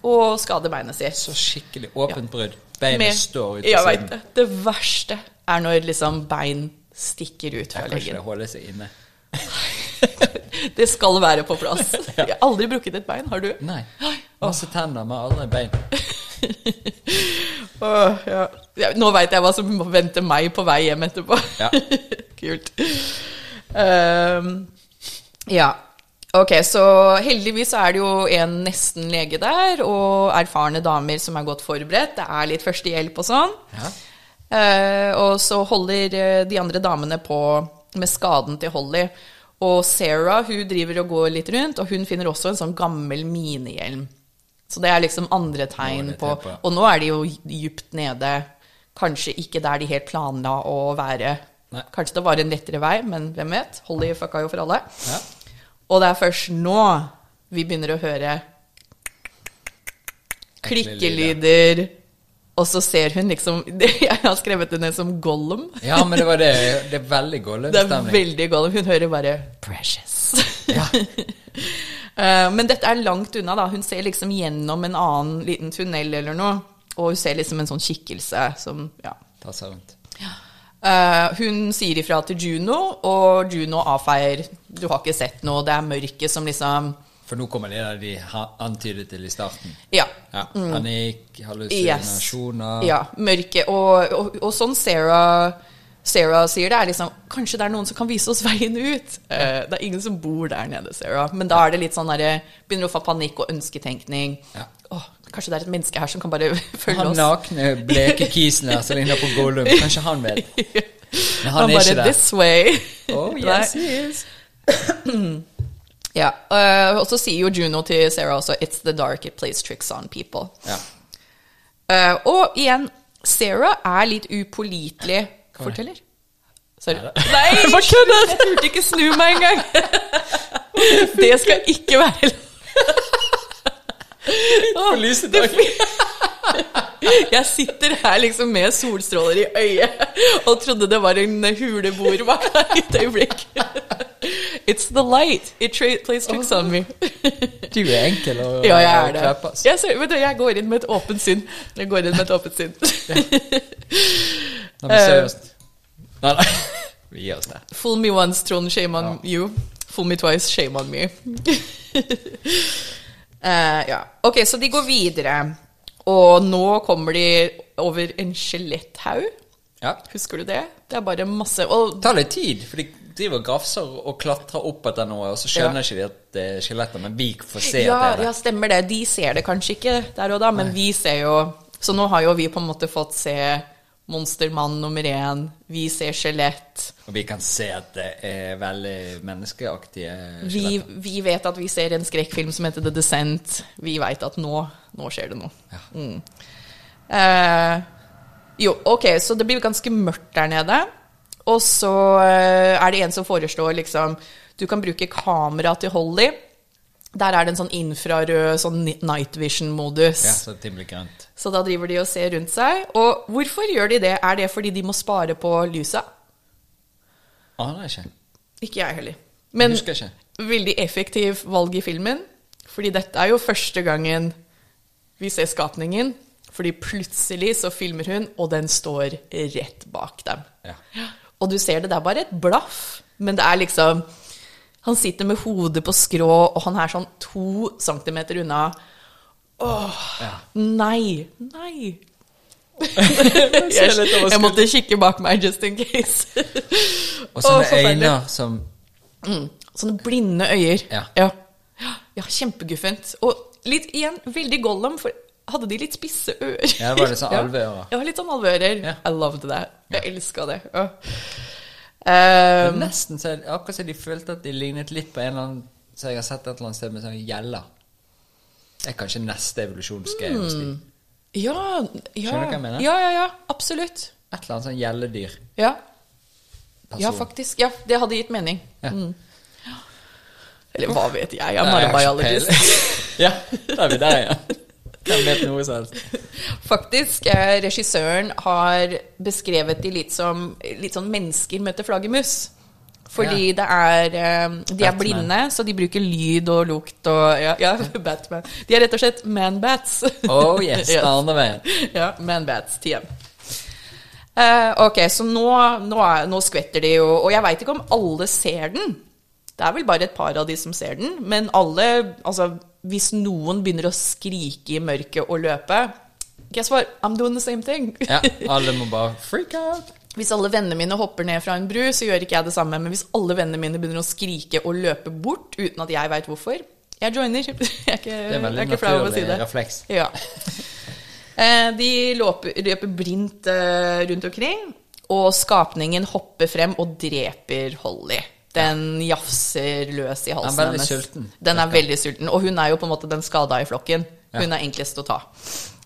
og 0.03 0.39
skader 0.41 0.69
beinet 0.73 0.97
sitt. 0.97 1.15
Så 1.15 1.31
skikkelig 1.37 1.93
åpent 1.95 2.29
brudd. 2.33 2.57
Beinet 2.81 2.99
Med- 2.99 3.15
står 3.15 3.61
ut 3.61 3.65
Ja, 3.69 3.85
vet 3.85 4.01
siden. 4.01 4.09
det. 4.09 4.19
Det 4.35 4.47
verste 4.65 5.19
er 5.47 5.61
når 5.63 5.85
liksom 5.87 6.25
bein 6.27 6.65
stikker 6.93 7.55
ut 7.61 7.71
fra 7.73 7.85
leggen. 7.87 7.95
kanskje 7.99 8.13
det 8.17 8.23
holder 8.25 8.51
seg 8.51 8.67
inne. 8.73 8.89
Det 10.75 10.87
skal 10.89 11.19
være 11.21 11.43
på 11.47 11.57
plass. 11.59 11.93
Jeg 12.17 12.29
har 12.29 12.41
aldri 12.45 12.67
brukket 12.71 12.99
et 12.99 13.07
bein, 13.07 13.27
har 13.29 13.43
du? 13.43 13.51
Nei. 13.65 13.81
Masse 14.43 14.67
tenner, 14.73 15.05
men 15.07 15.17
aldri 15.17 15.47
bein. 15.51 15.71
oh, 17.85 18.15
ja. 18.27 18.43
Ja, 18.79 18.89
nå 18.99 19.11
veit 19.15 19.31
jeg 19.31 19.43
hva 19.43 19.53
som 19.55 19.69
venter 19.93 20.25
meg 20.25 20.49
på 20.55 20.65
vei 20.67 20.81
hjem 20.89 21.05
etterpå. 21.07 21.37
Ja. 21.61 21.69
Kult. 22.41 22.71
Um, 23.71 24.49
ja. 25.51 25.69
Ok, 26.33 26.55
så 26.65 26.83
heldigvis 27.21 27.75
er 27.77 27.93
det 27.93 28.01
jo 28.01 28.25
en 28.25 28.57
nesten 28.65 29.05
lege 29.13 29.37
der, 29.41 29.83
og 29.85 30.33
erfarne 30.33 30.81
damer 30.83 31.21
som 31.21 31.37
er 31.37 31.45
godt 31.45 31.61
forberedt. 31.63 32.17
Det 32.17 32.25
er 32.25 32.49
litt 32.49 32.65
førstehjelp 32.65 33.21
og 33.21 33.27
sånn. 33.29 33.53
Ja. 33.77 33.93
Uh, 34.53 35.11
og 35.17 35.37
så 35.41 35.63
holder 35.65 36.13
eh, 36.13 36.41
de 36.45 36.59
andre 36.61 36.81
damene 36.83 37.17
på 37.21 37.37
med 37.97 38.09
skaden 38.09 38.59
til 38.61 38.73
Holly. 38.73 39.07
Og 39.61 39.83
Sarah 39.85 40.43
hun 40.47 40.65
driver 40.67 41.03
og 41.03 41.13
går 41.13 41.29
litt 41.37 41.49
rundt, 41.53 41.79
og 41.79 41.91
hun 41.93 42.07
finner 42.09 42.27
også 42.27 42.51
en 42.51 42.59
sånn 42.59 42.75
gammel 42.75 43.23
minehjelm. 43.27 44.07
Så 44.67 44.81
det 44.81 44.89
er 44.89 45.03
liksom 45.03 45.29
andre 45.35 45.67
tegn 45.69 46.15
på. 46.19 46.33
Og 46.33 46.73
nå 46.73 46.85
er 46.89 46.99
de 47.03 47.11
jo 47.11 47.21
djupt 47.27 47.93
nede. 47.93 48.33
Kanskje 48.97 49.35
ikke 49.39 49.61
der 49.63 49.81
de 49.81 49.89
helt 49.89 50.07
planla 50.09 50.57
å 50.69 50.93
være. 50.97 51.35
Nei. 51.73 51.83
Kanskje 51.93 52.17
det 52.17 52.25
var 52.25 52.41
en 52.41 52.51
lettere 52.53 52.81
vei, 52.81 52.95
men 53.05 53.31
hvem 53.35 53.53
vet? 53.53 53.81
Holly 53.87 54.11
fucka 54.17 54.43
jo 54.43 54.49
for 54.51 54.63
alle. 54.65 54.81
Ja. 55.07 55.19
Og 55.93 56.01
det 56.01 56.09
er 56.09 56.19
først 56.19 56.51
nå 56.53 56.81
vi 57.53 57.65
begynner 57.69 57.93
å 57.93 58.01
høre 58.01 58.37
klikkelyder. 60.63 61.83
Og 62.55 62.67
så 62.69 62.81
ser 62.85 63.09
hun 63.17 63.31
liksom 63.33 63.63
Jeg 63.81 64.19
har 64.21 64.35
skrevet 64.37 64.69
det 64.69 64.79
ned 64.83 64.93
som 64.93 65.15
Gollum. 65.21 65.69
ja, 65.81 66.03
men 66.05 66.19
det 66.19 66.25
var 66.27 66.37
det. 66.37 66.51
Det 66.91 66.99
er 66.99 67.07
veldig 67.09 67.39
Gollum. 67.47 67.71
Det 67.73 67.81
er 67.81 68.11
veldig 68.11 68.49
Gollum. 68.51 68.75
Hun 68.77 68.85
hører 68.85 69.07
bare 69.09 69.33
'precious'. 69.61 70.43
Ja. 70.67 70.85
Eh, 72.15 72.51
Men 72.53 72.67
dette 72.69 72.85
er 72.85 72.99
langt 73.01 73.33
unna, 73.39 73.55
da. 73.57 73.63
Hun 73.71 73.81
ser 73.81 74.03
liksom 74.05 74.29
gjennom 74.29 74.83
en 74.85 74.95
annen 74.95 75.39
liten 75.47 75.71
tunnel 75.73 76.13
eller 76.13 76.35
noe. 76.37 76.59
Og 76.97 77.07
hun 77.09 77.15
ser 77.17 77.33
liksom 77.39 77.59
en 77.59 77.65
sånn 77.71 77.81
kikkelse 77.81 78.51
som 78.61 78.91
Ja. 79.03 79.15
Ta 79.41 79.49
seg 79.51 79.71
rundt. 79.71 79.95
Eh, 80.21 81.33
hun 81.39 81.71
sier 81.73 81.97
ifra 81.97 82.19
til 82.27 82.37
Juno, 82.37 82.99
og 83.03 83.49
Juno 83.55 83.81
avfeier. 83.95 84.45
Du 84.69 84.85
har 84.91 84.99
ikke 85.01 85.15
sett 85.15 85.41
noe, 85.43 85.63
det 85.65 85.73
er 85.73 85.81
mørket 85.87 86.29
som 86.29 86.45
liksom 86.45 86.93
For 87.33 87.39
nå 87.41 87.47
kommer 87.49 87.71
det 87.73 87.79
der 87.81 87.97
de 87.97 88.09
antydet 88.61 89.07
til 89.09 89.23
i 89.25 89.29
starten. 89.33 89.71
Ja. 89.89 90.03
Ja. 90.35 90.43
Panikk, 90.53 91.39
hallusinasjoner 91.41 92.83
Ja, 92.85 92.99
mørke. 93.17 93.63
Og, 93.73 94.11
og, 94.13 94.35
og 94.37 94.51
sånn 94.53 94.75
Sarah, 94.77 95.55
Sarah 96.05 96.43
sier 96.51 96.69
det, 96.69 96.77
er 96.77 96.89
liksom 96.91 97.09
Kanskje 97.33 97.57
det 97.57 97.65
er 97.65 97.73
noen 97.73 97.87
som 97.89 97.97
kan 97.97 98.09
vise 98.11 98.29
oss 98.29 98.43
veien 98.45 98.77
ut? 98.77 99.15
Eh, 99.33 99.63
det 99.65 99.79
er 99.79 99.81
ingen 99.87 100.03
som 100.03 100.19
bor 100.21 100.51
der 100.51 100.69
nede, 100.69 100.93
Sarah. 100.93 101.33
Men 101.33 101.49
da 101.49 101.63
er 101.65 101.73
det 101.73 101.79
litt 101.87 101.97
sånn 101.97 102.11
derre 102.13 102.35
Begynner 102.69 102.85
å 102.85 102.93
få 102.93 103.01
panikk 103.07 103.41
og 103.41 103.49
ønsketenkning. 103.55 104.35
Ja. 104.53 104.67
Åh, 104.93 105.07
kanskje 105.33 105.55
det 105.55 105.57
er 105.57 105.65
et 105.65 105.73
menneske 105.73 106.03
her 106.05 106.11
som 106.13 106.21
kan 106.21 106.33
bare 106.35 106.51
følge 106.83 106.99
Han 106.99 107.15
oss. 107.15 107.17
nakne, 107.17 107.71
bleke 107.89 108.29
kisen 108.29 108.69
der 108.69 108.85
som 108.85 108.99
ligner 109.01 109.17
på 109.17 109.31
Gollum. 109.39 109.65
Kanskje 109.81 110.05
han 110.05 110.21
vet. 110.29 110.45
Men 110.61 111.49
han, 111.49 111.63
Han 111.63 111.65
er 111.65 111.79
bare 111.79 111.87
ikke 111.87 111.97
der. 112.03 112.11
This 112.13 112.29
way. 112.37 112.77
Oh, 113.09 113.33
yes, 113.47 113.73
he 113.73 113.89
is. 114.05 114.23
Ja, 116.15 116.29
Uh, 116.53 116.99
Og 117.01 117.07
så 117.09 117.17
sier 117.17 117.39
jo 117.41 117.49
Juno 117.49 117.81
til 117.81 118.11
Sarah 118.11 118.35
også 118.37 118.55
It's 118.61 118.83
the 118.85 118.93
dark, 118.93 119.25
it 119.25 119.33
plays 119.39 119.63
tricks 119.63 119.91
on 119.91 120.07
people. 120.13 120.47
Ja. 120.67 120.77
Uh, 121.89 122.15
og 122.29 122.57
igjen, 122.57 122.89
Sarah 123.23 123.77
er 123.85 124.05
litt 124.05 124.27
upålitelig 124.29 125.21
Hva 125.25 125.59
er 125.59 125.63
forteller. 125.63 125.97
Sorry. 126.83 126.99
Nei, 126.99 127.49
Bare 127.73 127.81
kødder 127.87 128.17
jeg 128.19 128.37
turte 128.43 128.65
ikke 128.69 128.81
snu 128.83 129.05
meg 129.17 129.35
engang. 129.37 129.61
Det 131.21 131.33
skal 131.41 131.61
ikke 131.67 131.99
være 131.99 132.29
lov. 132.29 132.39
For 134.73 134.95
lyset 134.99 135.33
dag. 135.35 135.49
Jeg 137.31 137.45
sitter 137.45 137.95
her 138.03 138.17
liksom 138.23 138.47
med 138.53 138.71
solstråler 138.71 139.43
i 139.43 139.45
øyet 139.57 140.03
og 140.45 140.61
trodde 140.61 140.89
det 140.89 141.01
var 141.01 141.19
en 141.21 141.43
huleboer 141.59 142.23
bak 142.29 142.45
der 142.53 142.77
et 142.77 143.01
øyeblikk. 143.01 143.47
It's 144.67 144.87
the 144.87 145.03
light. 145.03 145.53
It 145.59 145.73
plays 146.05 146.27
tricks 146.27 146.51
on 146.51 146.71
me. 146.71 146.85
Du 147.75 147.81
er 147.81 148.05
enkel 148.07 148.39
å 148.39 148.49
Ja, 148.63 148.77
jeg 148.77 148.91
er 148.91 149.11
det. 149.17 149.51
Jeg, 149.65 149.79
ser, 149.79 149.97
vet 149.99 150.09
du, 150.09 150.15
jeg 150.15 150.37
går 150.37 150.61
inn 150.61 150.69
med 150.69 150.83
et 150.83 150.89
åpent 150.89 151.21
sinn. 151.21 151.43
Jeg 151.77 151.89
går 151.91 152.07
inn 152.07 152.15
med 152.15 152.23
et 152.23 152.31
åpent 152.31 152.55
sinn. 152.55 152.71
Nei, 154.83 154.87
men 154.87 154.97
seriøst. 154.99 155.51
Nei, 156.23 156.33
nei. 156.39 156.47
Vi 157.13 157.27
gir 157.27 157.37
oss 157.37 157.49
det. 157.51 157.59
Fool 157.75 157.99
me 157.99 158.11
once, 158.11 158.43
Trond, 158.47 158.71
shame 158.71 158.97
on 158.97 159.19
you. 159.23 159.51
Fool 159.87 160.07
me 160.07 160.15
twice, 160.15 160.49
shame 160.49 160.79
on 160.79 160.89
me. 160.89 161.09
Uh, 163.43 163.83
ja. 163.91 163.99
Ok, 164.21 164.45
så 164.45 164.57
de 164.57 164.69
går 164.69 164.87
videre. 164.87 165.55
Og 166.09 166.43
nå 166.43 166.65
kommer 166.87 167.15
de 167.15 167.27
over 167.81 168.11
en 168.19 168.33
skjeletthaug. 168.35 169.29
Ja. 169.83 169.95
Husker 170.13 170.39
du 170.39 170.47
det? 170.47 170.61
Det 170.87 170.95
er 170.95 171.03
bare 171.03 171.25
masse 171.27 171.65
Og 171.67 171.97
Det 171.97 172.03
tar 172.05 172.15
litt 172.15 172.29
tid, 172.31 172.61
for 172.63 172.79
de 172.79 172.85
driver 173.13 173.41
og 173.41 173.45
grafser 173.45 173.89
og 173.99 174.15
klatrer 174.21 174.63
opp 174.69 174.87
etter 174.89 175.05
noe, 175.09 175.33
og 175.33 175.37
så 175.37 175.49
skjønner 175.51 175.83
ikke 175.85 175.97
de 175.99 176.05
at 176.07 176.15
det 176.33 176.45
er 176.55 176.63
skjeletter, 176.65 177.01
men 177.03 177.17
vi 177.19 177.27
får 177.37 177.61
se 177.67 177.83
ja, 177.83 177.97
at 177.97 178.01
det 178.01 178.07
er 178.13 178.21
det. 178.23 178.25
ja, 178.25 178.31
stemmer 178.37 178.71
det. 178.71 178.79
De 178.89 179.01
ser 179.05 179.35
det 179.37 179.43
kanskje 179.45 179.75
ikke 179.75 179.97
der 180.17 180.33
og 180.33 180.41
da, 180.41 180.49
men 180.55 180.71
vi 180.73 180.87
ser 180.97 181.19
jo 181.25 181.35
Så 181.83 181.91
nå 181.93 182.07
har 182.07 182.23
jo 182.23 182.33
vi 182.33 182.47
på 182.47 182.61
en 182.61 182.69
måte 182.71 182.87
fått 182.87 183.13
se 183.17 183.35
Monstermann 184.11 184.81
nummer 184.81 185.05
én. 185.07 185.45
Vi 185.71 185.85
ser 185.89 186.11
skjelett. 186.15 186.89
Og 187.07 187.15
vi 187.15 187.23
kan 187.27 187.39
se 187.43 187.69
at 187.71 187.93
det 187.95 188.07
er 188.27 188.57
veldig 188.59 189.23
menneskeaktige 189.23 190.15
Vi, 190.43 190.49
skjeletter. 190.57 190.97
vi 191.05 191.21
vet 191.23 191.47
at 191.47 191.59
vi 191.59 191.69
ser 191.71 191.95
en 191.95 192.03
skrekkfilm 192.07 192.51
som 192.51 192.67
heter 192.67 192.83
The 192.83 192.91
Descent. 192.91 193.61
Vi 193.79 193.95
veit 194.03 194.25
at 194.27 194.35
nå, 194.41 194.65
nå 194.99 195.11
skjer 195.13 195.31
det 195.31 195.39
noe. 195.39 195.51
Mm. 195.95 196.17
Eh, 197.13 197.77
jo, 198.65 198.75
ok, 198.91 199.07
så 199.23 199.39
det 199.39 199.47
blir 199.47 199.63
ganske 199.63 199.93
mørkt 199.93 200.33
der 200.35 200.51
nede. 200.51 200.83
Og 201.47 201.61
så 201.63 201.93
eh, 202.23 202.75
er 202.75 202.91
det 202.91 203.03
en 203.03 203.11
som 203.15 203.25
foreslår 203.27 203.73
liksom 203.81 204.13
Du 204.59 204.63
kan 204.69 204.79
bruke 204.83 205.07
kamera 205.11 205.73
til 205.79 205.91
Holly. 205.95 206.29
Der 207.13 207.35
er 207.37 207.45
det 207.45 207.53
en 207.53 207.59
sånn 207.59 207.73
infrarød 207.77 208.57
sånn 208.61 208.79
night 209.05 209.37
vision-modus. 209.37 210.23
Ja, 210.25 210.33
så 210.33 210.55
ting 210.57 210.73
blir 210.73 210.87
grønt. 210.89 211.27
Så 211.37 211.51
da 211.53 211.61
driver 211.65 211.91
de 211.91 211.99
og 212.01 212.07
ser 212.09 212.33
rundt 212.33 212.49
seg. 212.49 212.87
Og 212.97 213.27
hvorfor 213.29 213.69
gjør 213.69 213.91
de 213.91 213.99
det? 214.01 214.15
Er 214.17 214.39
det 214.39 214.49
fordi 214.49 214.71
de 214.73 214.81
må 214.85 214.95
spare 214.97 215.35
på 215.37 215.51
lysa? 215.69 216.01
Aner 217.61 217.85
ikke. 217.85 218.07
Ikke 218.65 218.81
jeg 218.81 218.97
heller. 218.97 219.19
Men 219.53 219.75
jeg 219.75 219.93
ikke. 219.93 220.09
veldig 220.41 220.75
effektiv 220.81 221.43
valg 221.45 221.75
i 221.77 221.83
filmen. 221.85 222.23
Fordi 222.73 222.89
dette 222.95 223.19
er 223.19 223.29
jo 223.29 223.41
første 223.41 223.83
gangen 223.85 224.31
vi 225.21 225.29
ser 225.29 225.45
skapningen. 225.45 226.15
Fordi 226.53 226.73
plutselig 226.77 227.55
så 227.61 227.69
filmer 227.73 228.09
hun, 228.09 228.27
og 228.37 228.51
den 228.53 228.67
står 228.69 229.15
rett 229.53 229.85
bak 229.93 230.21
dem. 230.25 230.41
Ja. 230.65 230.75
Og 231.41 231.49
du 231.49 231.57
ser 231.57 231.81
det, 231.81 231.89
det 231.89 231.97
er 231.97 232.05
bare 232.05 232.25
et 232.27 232.35
blaff, 232.41 233.01
men 233.17 233.37
det 233.37 233.45
er 233.45 233.57
liksom 233.57 234.03
Han 234.83 234.97
sitter 234.99 235.25
med 235.25 235.39
hodet 235.43 235.83
på 235.85 235.93
skrå, 235.95 236.29
og 236.51 236.61
han 236.65 236.75
er 236.83 236.91
sånn 236.91 237.05
to 237.23 237.69
centimeter 237.79 238.41
unna. 238.41 238.65
Åh, 239.63 240.01
nei, 240.59 241.27
nei. 241.39 241.93
jeg, 242.83 244.07
jeg 244.33 244.39
måtte 244.41 244.65
kikke 244.67 244.97
bak 244.99 245.21
meg 245.23 245.43
just 245.45 245.63
in 245.63 245.77
case. 245.79 246.43
Og 247.31 247.39
sånne 247.39 247.61
Å, 247.61 247.63
forferdelig. 247.63 248.09
øyne 248.09 248.13
som 248.27 248.59
Sånne 249.73 249.97
blinde 250.03 250.45
øyer. 250.51 250.83
Ja. 250.91 251.05
ja. 251.17 251.29
Ja, 252.17 252.23
kjempeguffent. 252.27 253.15
Og 253.25 253.61
litt 253.69 253.87
igjen, 253.95 254.19
veldig 254.27 254.59
Gollum, 254.61 254.99
for 255.01 255.15
hadde 255.49 255.67
de 255.71 255.79
litt 255.81 255.95
spisse 255.97 256.35
ører? 256.39 256.75
Ja, 256.79 256.91
det 256.93 257.01
var 257.05 257.13
litt 257.13 257.21
sånn 257.23 257.33
alveører. 257.41 257.87
Ja, 257.91 258.01
litt 258.05 258.19
sånn 258.19 258.33
alveører. 258.35 258.83
Ja. 258.83 258.93
I 259.07 259.13
loved 259.15 259.47
that. 259.49 259.79
Jeg 259.93 260.11
elska 260.13 260.45
det. 260.49 260.59
Ja. 260.73 260.85
Um, 262.03 262.81
Nesten 262.81 263.19
så 263.21 263.37
akkurat 263.47 263.77
som 263.77 263.87
de 263.87 263.93
følte 263.95 264.35
at 264.35 264.43
de 264.43 264.51
lignet 264.51 264.91
litt 264.91 265.13
på 265.13 265.21
en 265.23 265.29
eller 265.29 265.45
annen 265.47 265.61
som 265.95 266.09
jeg 266.09 266.19
har 266.19 266.25
sett 266.25 266.47
et 266.47 266.57
eller 266.57 266.69
annet 266.71 266.79
sted 266.79 266.95
med 266.95 267.05
sånn 267.05 267.15
gjeller. 267.15 267.69
Det 268.83 268.91
er 268.91 268.97
kanskje 268.99 269.21
neste 269.23 269.63
evolusjonsgreie 269.67 270.35
hos 270.35 270.57
de. 270.59 270.65
ja, 271.39 271.53
ja. 271.55 272.27
Skjønner 272.27 272.43
du 272.43 272.49
hva 272.49 272.57
jeg 272.57 272.63
mener? 272.65 272.83
Ja, 272.83 272.95
ja, 272.99 273.11
ja. 273.15 273.27
Absolutt. 273.53 274.09
Et 274.33 274.39
eller 274.41 274.55
annet 274.57 274.67
sånn 274.67 274.79
gjelledyr. 274.79 275.37
Ja. 275.61 275.75
Person. 276.89 277.03
ja, 277.05 277.13
faktisk. 277.15 277.61
Ja, 277.63 277.69
det 277.87 278.01
hadde 278.01 278.19
gitt 278.19 278.33
mening. 278.33 278.59
Ja. 278.83 278.91
Eller 280.73 280.89
hva 280.89 281.05
vet 281.13 281.35
jeg, 281.37 281.53
jeg 281.53 281.61
er 281.61 281.93
peiling. 281.93 282.61
ja, 283.23 283.29
da 283.69 283.85
er 283.85 283.93
vi 283.93 284.01
der 284.01 284.19
igjen. 284.23 284.59
Hvem 285.03 285.23
vet 285.27 285.43
noe 285.47 285.63
som 285.67 285.81
helst? 285.81 285.97
Faktisk, 286.71 287.27
eh, 287.31 287.59
regissøren 287.63 288.31
har 288.45 288.97
beskrevet 289.23 289.81
de 289.83 289.91
litt 289.91 290.13
som 290.15 290.51
litt 290.79 290.95
sånn 290.95 291.11
mennesker 291.11 291.63
møter 291.63 291.87
flaggermus. 291.87 292.51
Fordi 293.13 293.51
det 293.53 293.65
er 293.69 294.15
eh, 294.17 294.55
De 294.65 294.73
er 294.73 294.95
Batman. 294.95 294.99
blinde, 295.01 295.39
så 295.53 295.65
de 295.67 295.75
bruker 295.77 296.01
lyd 296.01 296.49
og 296.49 296.63
lukt 296.71 297.09
og 297.11 297.25
Ja, 297.41 297.53
ja 297.61 297.75
Batman. 298.07 298.47
De 298.67 298.77
er 298.77 298.85
rett 298.85 298.95
og 298.95 299.03
slett 299.03 299.21
man-bats. 299.25 299.99
Oh 300.31 300.63
yes, 300.63 300.95
andre 301.03 301.35
man 301.37 301.75
ja, 301.93 302.13
man-bats. 302.19 302.79
TM. 302.81 303.05
Eh, 304.33 304.71
ok, 304.81 304.97
så 305.13 305.25
nå, 305.27 305.45
nå, 305.85 305.97
er, 306.01 306.27
nå 306.31 306.39
skvetter 306.41 306.81
de 306.81 306.95
jo, 306.95 307.09
og 307.19 307.29
jeg 307.35 307.45
veit 307.45 307.61
ikke 307.61 307.75
om 307.75 307.83
alle 307.93 308.27
ser 308.31 308.71
den. 308.73 308.95
Det 309.53 309.67
er 309.67 309.75
vel 309.75 309.85
bare 309.85 310.07
et 310.07 310.15
par 310.17 310.33
av 310.39 310.47
de 310.49 310.55
som 310.57 310.73
ser 310.73 310.97
den, 310.97 311.19
men 311.21 311.51
alle 311.53 312.15
Altså, 312.25 312.55
hvis 312.83 313.11
noen 313.15 313.61
begynner 313.63 313.87
å 313.89 313.93
skrike 313.95 314.75
i 314.77 314.81
mørket 314.83 315.25
og 315.29 315.39
løpe 315.45 315.81
Guess 316.53 316.69
what? 316.69 316.89
I'm 317.01 317.15
doing 317.17 317.33
the 317.33 317.41
same 317.41 317.63
thing. 317.65 317.95
Ja, 318.05 318.19
alle 318.53 318.75
må 318.77 318.85
bare 318.91 319.15
freak 319.17 319.55
out. 319.57 319.87
Hvis 320.13 320.29
alle 320.35 320.51
vennene 320.53 320.75
mine 320.77 320.93
hopper 320.99 321.25
ned 321.25 321.41
fra 321.41 321.55
en 321.57 321.65
bru, 321.65 321.79
så 321.95 322.05
gjør 322.05 322.21
ikke 322.27 322.35
jeg 322.35 322.45
det 322.45 322.53
samme. 322.53 322.77
Men 322.77 322.93
hvis 322.93 323.07
alle 323.17 323.33
vennene 323.39 323.57
mine 323.57 323.79
begynner 323.81 324.03
å 324.03 324.05
skrike 324.05 324.61
og 324.61 324.77
løpe 324.77 325.09
bort 325.09 325.57
uten 325.57 325.81
at 325.81 325.89
jeg 325.95 326.11
veit 326.13 326.29
hvorfor, 326.29 326.61
jeg 327.01 327.15
joiner. 327.17 327.41
Jeg 327.49 327.57
er 327.57 327.97
ikke, 327.97 328.19
Det 328.29 328.37
er 328.37 328.43
jeg 328.45 328.53
er 328.53 328.67
ikke 328.67 328.77
flau 328.83 328.93
over 328.99 329.09
å 329.09 329.15
si 329.15 329.23
det. 329.27 329.39
refleks. 329.41 329.79
Ja. 329.97 330.05
Eh, 331.35 331.71
De 331.79 331.89
løper, 332.19 332.53
løper 332.69 332.91
blindt 333.01 333.49
eh, 333.49 334.03
rundt 334.11 334.27
omkring, 334.29 334.69
og 335.11 335.31
skapningen 335.35 336.05
hopper 336.13 336.47
frem 336.51 336.75
og 336.79 336.93
dreper 337.01 337.75
Holly. 337.81 338.19
Den 338.53 339.01
jafser 339.01 339.89
løs 339.95 340.27
i 340.29 340.33
halsen 340.35 340.57
Den 340.57 340.59
er 340.59 340.65
veldig 340.65 340.79
hennes. 340.79 340.89
sulten, 340.89 341.29
Den 341.41 341.59
er 341.59 341.69
veldig 341.73 341.97
sulten. 341.97 342.29
Og 342.29 342.41
hun 342.45 342.59
er 342.61 342.73
jo 342.73 342.77
på 342.81 342.85
en 342.85 342.91
måte 342.93 343.09
den 343.09 343.23
skada 343.25 343.61
i 343.61 343.65
flokken. 343.69 344.05
Hun 344.33 344.53
er 344.53 344.65
enklest 344.65 344.97
å 345.01 345.05
ta. 345.07 345.19